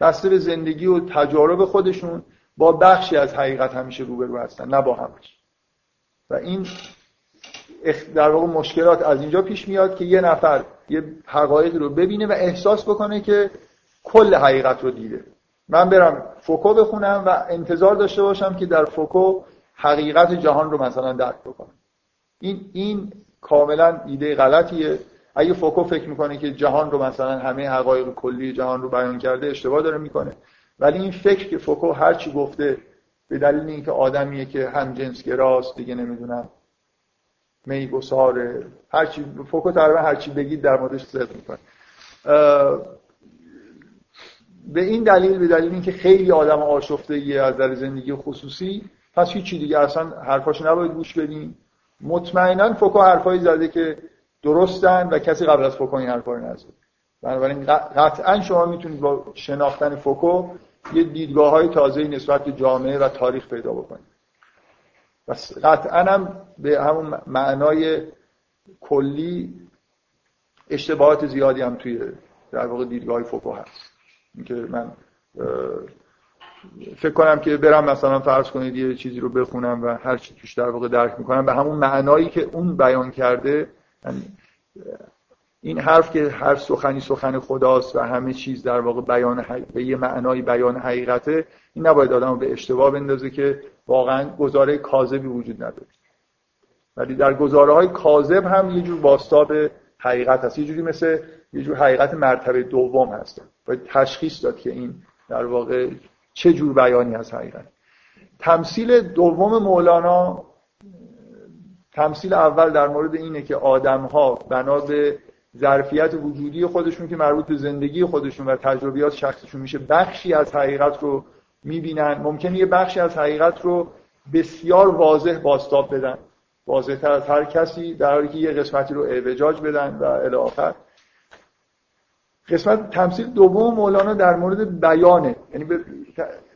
بسته 0.00 0.28
به 0.28 0.38
زندگی 0.38 0.86
و 0.86 1.00
تجارب 1.00 1.64
خودشون 1.64 2.22
با 2.56 2.72
بخشی 2.72 3.16
از 3.16 3.34
حقیقت 3.34 3.74
همیشه 3.74 4.04
روبرو 4.04 4.38
هستن 4.38 4.68
نه 4.68 4.82
با 4.82 4.94
همش. 4.94 5.38
و 6.30 6.34
این 6.34 6.66
در 8.14 8.30
واقع 8.30 8.46
مشکلات 8.46 9.02
از 9.02 9.20
اینجا 9.20 9.42
پیش 9.42 9.68
میاد 9.68 9.96
که 9.96 10.04
یه 10.04 10.20
نفر 10.20 10.64
یه 10.88 11.02
حقایق 11.26 11.76
رو 11.76 11.90
ببینه 11.90 12.26
و 12.26 12.32
احساس 12.32 12.84
بکنه 12.84 13.20
که 13.20 13.50
کل 14.04 14.34
حقیقت 14.34 14.84
رو 14.84 14.90
دیده. 14.90 15.24
من 15.68 15.90
برم 15.90 16.22
فوکو 16.40 16.74
بخونم 16.74 17.22
و 17.26 17.44
انتظار 17.48 17.94
داشته 17.94 18.22
باشم 18.22 18.56
که 18.56 18.66
در 18.66 18.84
فوکو 18.84 19.42
حقیقت 19.74 20.32
جهان 20.32 20.70
رو 20.70 20.82
مثلا 20.82 21.12
درک 21.12 21.40
بکنم. 21.44 21.74
این 22.40 22.70
این 22.72 23.12
کاملا 23.40 24.00
ایده 24.06 24.34
غلطیه. 24.34 24.98
اگه 25.38 25.52
فوکو 25.52 25.84
فکر 25.84 26.08
می‌کنه 26.08 26.36
که 26.38 26.52
جهان 26.52 26.90
رو 26.90 27.02
مثلا 27.02 27.38
همه 27.38 27.68
حقایق 27.68 28.14
کلی 28.14 28.52
جهان 28.52 28.82
رو 28.82 28.88
بیان 28.88 29.18
کرده 29.18 29.46
اشتباه 29.46 29.82
داره 29.82 29.98
می‌کنه. 29.98 30.32
ولی 30.78 30.98
این 30.98 31.10
فکر 31.10 31.48
که 31.48 31.58
فوکو 31.58 31.92
هرچی 31.92 32.32
گفته 32.32 32.76
به 33.28 33.38
دلیل 33.38 33.68
اینکه 33.70 33.90
آدمیه 33.90 34.44
که 34.44 34.68
هم 34.68 34.94
جنس 34.94 35.22
گراست 35.22 35.76
دیگه 35.76 35.94
نمی‌دونم 35.94 36.48
میگساره 37.66 38.66
هرچی 38.90 39.24
فوکو 39.50 39.72
تقریبا 39.72 40.00
هرچی 40.00 40.30
بگید 40.30 40.62
در 40.62 40.80
موردش 40.80 41.04
صدق 41.04 41.28
می‌کنه. 41.36 41.58
به 44.72 44.80
این 44.80 45.02
دلیل 45.04 45.38
به 45.38 45.46
دلیل 45.46 45.72
اینکه 45.72 45.92
خیلی 45.92 46.32
آدم 46.32 46.62
آشفته 46.62 47.14
از 47.42 47.56
در 47.56 47.74
زندگی 47.74 48.14
خصوصی 48.14 48.84
پس 49.14 49.30
هیچی 49.30 49.58
دیگه 49.58 49.78
اصلا 49.78 50.10
حرفاشو 50.10 50.68
نباید 50.68 50.92
گوش 50.92 51.18
بدیم 51.18 51.58
مطمئنا 52.00 52.74
فوکو 52.74 53.00
حرفایی 53.00 53.40
زده 53.40 53.68
که 53.68 53.98
درستن 54.48 55.08
و 55.08 55.18
کسی 55.18 55.46
قبل 55.46 55.64
از 55.64 55.76
فوکو 55.76 55.96
این 55.96 56.08
حرفا 56.08 56.32
رو 56.32 56.40
نزد. 56.40 56.66
بنابراین 57.22 57.64
قطعا 57.96 58.40
شما 58.40 58.66
می‌تونید 58.66 59.00
با 59.00 59.24
شناختن 59.34 59.96
فوکو 59.96 60.48
یه 60.92 61.04
دیدگاه 61.04 61.50
های 61.50 61.68
تازه 61.68 62.04
نسبت 62.04 62.44
به 62.44 62.52
جامعه 62.52 62.98
و 62.98 63.08
تاریخ 63.08 63.48
پیدا 63.48 63.72
بکنید. 63.72 64.06
بس 65.28 65.58
قطعا 65.64 66.04
هم 66.04 66.40
به 66.58 66.82
همون 66.82 67.20
معنای 67.26 68.02
کلی 68.80 69.54
اشتباهات 70.70 71.26
زیادی 71.26 71.62
هم 71.62 71.74
توی 71.74 72.00
در 72.52 72.66
واقع 72.66 72.84
دیدگاه 72.84 73.22
فوکو 73.22 73.52
هست. 73.52 73.92
اینکه 74.34 74.54
من 74.54 74.92
فکر 76.96 77.12
کنم 77.12 77.38
که 77.38 77.56
برم 77.56 77.84
مثلا 77.84 78.20
فرض 78.20 78.50
کنید 78.50 78.76
یه 78.76 78.94
چیزی 78.94 79.20
رو 79.20 79.28
بخونم 79.28 79.82
و 79.82 79.86
هر 79.86 80.16
چی 80.16 80.34
توش 80.34 80.54
در 80.54 80.68
واقع 80.68 80.88
درک 80.88 81.14
می‌کنم. 81.18 81.46
به 81.46 81.52
همون 81.52 81.76
معنایی 81.76 82.28
که 82.28 82.42
اون 82.52 82.76
بیان 82.76 83.10
کرده 83.10 83.68
این 85.60 85.78
حرف 85.78 86.10
که 86.10 86.28
هر 86.28 86.54
سخنی 86.54 87.00
سخن 87.00 87.38
خداست 87.38 87.96
و 87.96 88.00
همه 88.00 88.32
چیز 88.32 88.62
در 88.62 88.80
واقع 88.80 89.00
بیان 89.00 89.64
به 89.74 89.84
یه 89.84 89.96
معنای 89.96 90.42
بیان 90.42 90.76
حقیقته 90.76 91.46
این 91.74 91.86
نباید 91.86 92.12
آدم 92.12 92.38
به 92.38 92.52
اشتباه 92.52 92.90
بندازه 92.90 93.30
که 93.30 93.62
واقعا 93.86 94.36
گزاره 94.36 94.78
کاذبی 94.78 95.26
وجود 95.26 95.56
نداره. 95.56 95.86
ولی 96.96 97.14
در 97.14 97.34
گزاره 97.34 97.72
های 97.72 97.88
کاذب 97.88 98.44
هم 98.44 98.70
یه 98.70 98.82
جور 98.82 99.00
باستاب 99.00 99.52
حقیقت 99.98 100.44
هست. 100.44 100.58
یه 100.58 100.64
جوری 100.64 100.82
مثل 100.82 101.18
یه 101.52 101.62
جور 101.62 101.76
حقیقت 101.76 102.14
مرتبه 102.14 102.62
دوم 102.62 103.08
هست. 103.08 103.42
باید 103.66 103.84
تشخیص 103.84 104.44
داد 104.44 104.56
که 104.56 104.70
این 104.70 104.94
در 105.28 105.44
واقع 105.44 105.90
چه 106.32 106.52
جور 106.52 106.74
بیانی 106.74 107.14
از 107.14 107.34
حقیقت. 107.34 107.64
تمثیل 108.38 109.00
دوم 109.00 109.62
مولانا 109.62 110.44
تمثیل 111.98 112.34
اول 112.34 112.70
در 112.70 112.88
مورد 112.88 113.14
اینه 113.14 113.42
که 113.42 113.56
آدم 113.56 114.00
ها 114.00 114.34
بنا 114.34 114.78
به 114.78 115.18
ظرفیت 115.56 116.14
وجودی 116.14 116.66
خودشون 116.66 117.08
که 117.08 117.16
مربوط 117.16 117.46
به 117.46 117.56
زندگی 117.56 118.04
خودشون 118.04 118.46
و 118.46 118.56
تجربیات 118.56 119.12
شخصشون 119.12 119.60
میشه 119.60 119.78
بخشی 119.78 120.34
از 120.34 120.54
حقیقت 120.54 121.02
رو 121.02 121.24
می‌بینن. 121.64 122.14
ممکنه 122.14 122.58
یه 122.58 122.66
بخشی 122.66 123.00
از 123.00 123.18
حقیقت 123.18 123.60
رو 123.60 123.86
بسیار 124.32 124.88
واضح 124.88 125.38
باستاب 125.38 125.94
بدن. 125.94 126.18
واضح 126.66 126.94
تر 126.94 127.12
از 127.12 127.22
هر 127.22 127.44
کسی 127.44 127.94
در 127.94 128.12
حالی 128.12 128.28
که 128.28 128.38
یه 128.38 128.52
قسمتی 128.52 128.94
رو 128.94 129.02
اعوجاج 129.02 129.60
بدن 129.60 129.98
و 130.00 130.04
الی 130.04 130.36
آخر 130.36 130.74
قسمت 132.48 132.90
تمثیل 132.90 133.26
دوم 133.26 133.74
مولانا 133.74 134.14
در 134.14 134.36
مورد 134.36 134.80
بیانه. 134.80 135.36
یعنی 135.52 135.66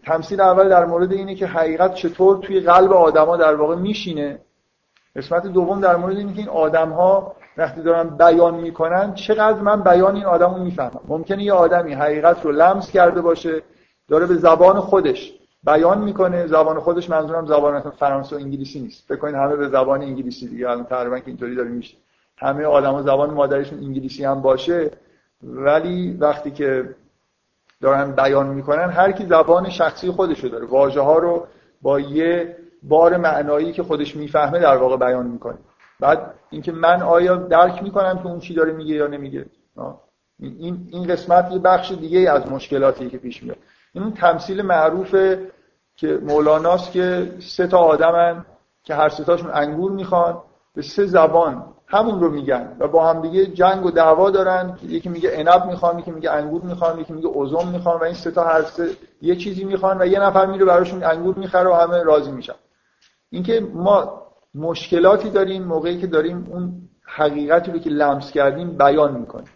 تمثیل 0.05 0.41
اول 0.41 0.69
در 0.69 0.85
مورد 0.85 1.13
اینه 1.13 1.35
که 1.35 1.47
حقیقت 1.47 1.95
چطور 1.95 2.39
توی 2.39 2.61
قلب 2.61 2.93
آدما 2.93 3.37
در 3.37 3.55
واقع 3.55 3.77
میشینه. 3.77 4.41
قسمت 5.17 5.47
دوم 5.47 5.81
در 5.81 5.97
مورد 5.97 6.17
اینه 6.17 6.33
که 6.33 6.39
این 6.39 6.49
آدم 6.49 6.91
ها 6.91 7.37
وقتی 7.57 7.83
دارن 7.83 8.09
بیان 8.09 8.55
می‌کنن 8.55 9.15
چقدر 9.15 9.61
من 9.61 9.83
بیان 9.83 10.15
این 10.15 10.25
آدم 10.25 10.55
رو 10.55 10.63
می‌فهمم؟ 10.63 11.01
ممکنه 11.09 11.43
یه 11.43 11.53
آدمی 11.53 11.95
حقیقت 11.95 12.45
رو 12.45 12.53
لمس 12.53 12.91
کرده 12.91 13.21
باشه 13.21 13.63
داره 14.09 14.27
به 14.27 14.35
زبان 14.35 14.81
خودش 14.81 15.33
بیان 15.65 15.99
می‌کنه 15.99 16.47
زبان 16.47 16.81
خودش 16.81 17.11
منظورم 17.11 17.47
زبان 17.47 17.81
فرانسه 17.81 18.37
و 18.37 18.39
انگلیسی 18.39 18.81
نیست. 18.81 19.05
فکر 19.09 19.19
کنید 19.19 19.35
همه 19.35 19.57
به 19.57 19.69
زبان 19.69 20.03
انگلیسی 20.03 20.49
دیگه 20.49 20.71
الان 20.71 20.85
تقریبا 20.85 21.19
که 21.19 21.27
اینطوری 21.27 21.55
داره 21.55 21.69
میشه. 21.69 21.97
همه 22.39 22.65
آدما 22.65 23.03
زبان 23.03 23.31
مادرشون 23.31 23.79
انگلیسی 23.79 24.25
هم 24.25 24.43
باشه 24.43 24.91
ولی 25.43 26.17
وقتی 26.21 26.51
که 26.51 26.95
دارن 27.81 28.13
بیان 28.13 28.47
می‌کنن 28.47 28.91
هر 28.91 29.13
کی 29.13 29.27
زبان 29.27 29.69
شخصی 29.71 30.11
خودشو 30.11 30.49
داره. 30.49 30.67
واژه 30.67 31.01
ها 31.01 31.19
رو 31.19 31.47
با 31.83 32.01
یه 32.01 32.57
بار 32.83 33.17
معنایی 33.17 33.73
که 33.73 33.83
خودش 33.83 34.17
می‌فهمه 34.17 34.59
در 34.59 34.77
واقع 34.77 34.97
بیان 34.97 35.27
می‌کنه. 35.27 35.59
بعد 36.01 36.35
اینکه 36.51 36.73
من 36.73 37.03
آیا 37.03 37.37
درک 37.37 37.83
می‌کنم 37.83 38.19
که 38.19 38.27
اون 38.27 38.39
چی 38.39 38.55
داره 38.55 38.73
میگه 38.73 38.95
یا 38.95 39.07
نمیگه. 39.07 39.47
این 40.41 40.89
این 40.93 41.07
قسمت 41.07 41.53
یه 41.53 41.59
بخش 41.59 41.93
دیگه 41.93 42.31
از 42.31 42.53
مشکلاتی 42.53 43.11
که 43.11 43.19
پیش 43.19 43.43
میاد. 43.43 43.57
این 43.95 44.13
تمثیل 44.13 44.63
معروفه 44.63 45.51
که 45.97 46.19
مولاناست 46.23 46.93
که 46.93 47.33
سه 47.41 47.67
تا 47.67 47.79
آدمن 47.79 48.45
که 48.85 48.95
هر 48.95 49.09
سه 49.09 49.25
تاشون 49.25 49.51
انگور 49.55 49.93
می‌خوان 49.93 50.39
به 50.75 50.83
سه 50.83 51.07
زبان 51.07 51.65
همون 51.87 52.21
رو 52.21 52.31
میگن 52.31 52.77
و 52.79 52.89
با 52.89 53.07
هم 53.09 53.23
دیگه 53.23 53.47
جنگ 53.47 53.87
و 53.87 53.91
دعوا 53.91 54.31
دارن. 54.31 54.79
یکی 54.83 55.09
میگه 55.09 55.39
عنب 55.39 55.67
می‌خوام 55.67 55.99
یکی 55.99 56.11
میگه 56.11 56.31
انگور 56.31 56.63
می‌خوام 56.63 57.01
یکی 57.01 57.13
میگه 57.13 57.29
عزم 57.35 57.69
می‌خوام 57.69 58.01
و 58.01 58.05
این 58.05 58.15
سه 58.15 58.31
تا 58.31 58.45
هر 58.45 58.63
سه 58.63 58.91
یه 59.23 59.37
چیزی 59.37 59.65
می‌خوان 59.65 60.03
و 60.03 60.07
یه 60.07 60.21
نفر 60.21 60.47
میره 60.47 60.65
براشون 60.65 61.05
انگور 61.05 61.35
می‌خره 61.35 61.71
و 61.71 61.73
همه 61.73 62.03
راضی 62.03 62.31
میشن. 62.33 62.55
اینکه 63.33 63.61
ما 63.75 64.23
مشکلاتی 64.55 65.31
داریم 65.31 65.63
موقعی 65.63 65.99
که 65.99 66.07
داریم 66.07 66.47
اون 66.51 66.89
حقیقتی 67.05 67.73
رو 67.73 67.79
که 67.79 67.91
لمس 67.91 68.31
کردیم 68.31 68.77
بیان 68.77 69.21
می‌کنیم. 69.21 69.51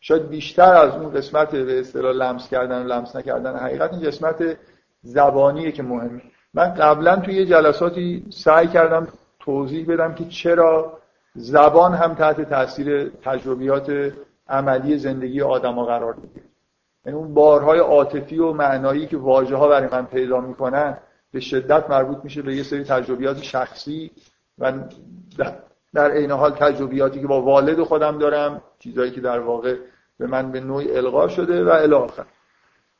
شاید 0.00 0.28
بیشتر 0.28 0.74
از 0.74 0.94
اون 0.94 1.10
قسمت 1.12 1.50
به 1.50 1.80
اصطلاح 1.80 2.12
لمس 2.12 2.48
کردن 2.48 2.82
و 2.82 2.86
لمس 2.86 3.16
نکردن 3.16 3.56
حقیقت 3.56 3.92
این 3.92 4.02
قسمت 4.02 4.56
زبانیه 5.02 5.72
که 5.72 5.82
مهمه. 5.82 6.22
من 6.54 6.74
قبلا 6.74 7.16
توی 7.16 7.34
یه 7.34 7.46
جلساتی 7.46 8.26
سعی 8.30 8.66
کردم 8.66 9.08
توضیح 9.40 9.86
بدم 9.86 10.14
که 10.14 10.24
چرا 10.24 10.98
زبان 11.34 11.94
هم 11.94 12.14
تحت 12.14 12.40
تاثیر 12.40 13.08
تجربیات 13.08 14.12
عملی 14.48 14.98
زندگی 14.98 15.42
آدما 15.42 15.84
قرار 15.84 16.14
می‌گیره. 16.14 16.46
یعنی 17.06 17.18
اون 17.18 17.34
بارهای 17.34 17.78
عاطفی 17.78 18.38
و 18.38 18.52
معنایی 18.52 19.06
که 19.06 19.16
واژه 19.16 19.56
ها 19.56 19.68
برای 19.68 19.88
من 19.92 20.06
پیدا 20.06 20.40
می‌کنن 20.40 20.96
به 21.32 21.40
شدت 21.40 21.90
مربوط 21.90 22.18
میشه 22.24 22.42
به 22.42 22.56
یه 22.56 22.62
سری 22.62 22.84
تجربیات 22.84 23.42
شخصی 23.42 24.10
و 24.58 24.72
در 25.94 26.10
عین 26.10 26.30
حال 26.30 26.50
تجربیاتی 26.50 27.20
که 27.20 27.26
با 27.26 27.42
والد 27.42 27.82
خودم 27.82 28.18
دارم 28.18 28.62
چیزایی 28.78 29.10
که 29.10 29.20
در 29.20 29.38
واقع 29.40 29.76
به 30.18 30.26
من 30.26 30.52
به 30.52 30.60
نوعی 30.60 30.96
القا 30.96 31.28
شده 31.28 31.64
و 31.64 31.68
الی 31.68 31.94
آخر. 31.94 32.24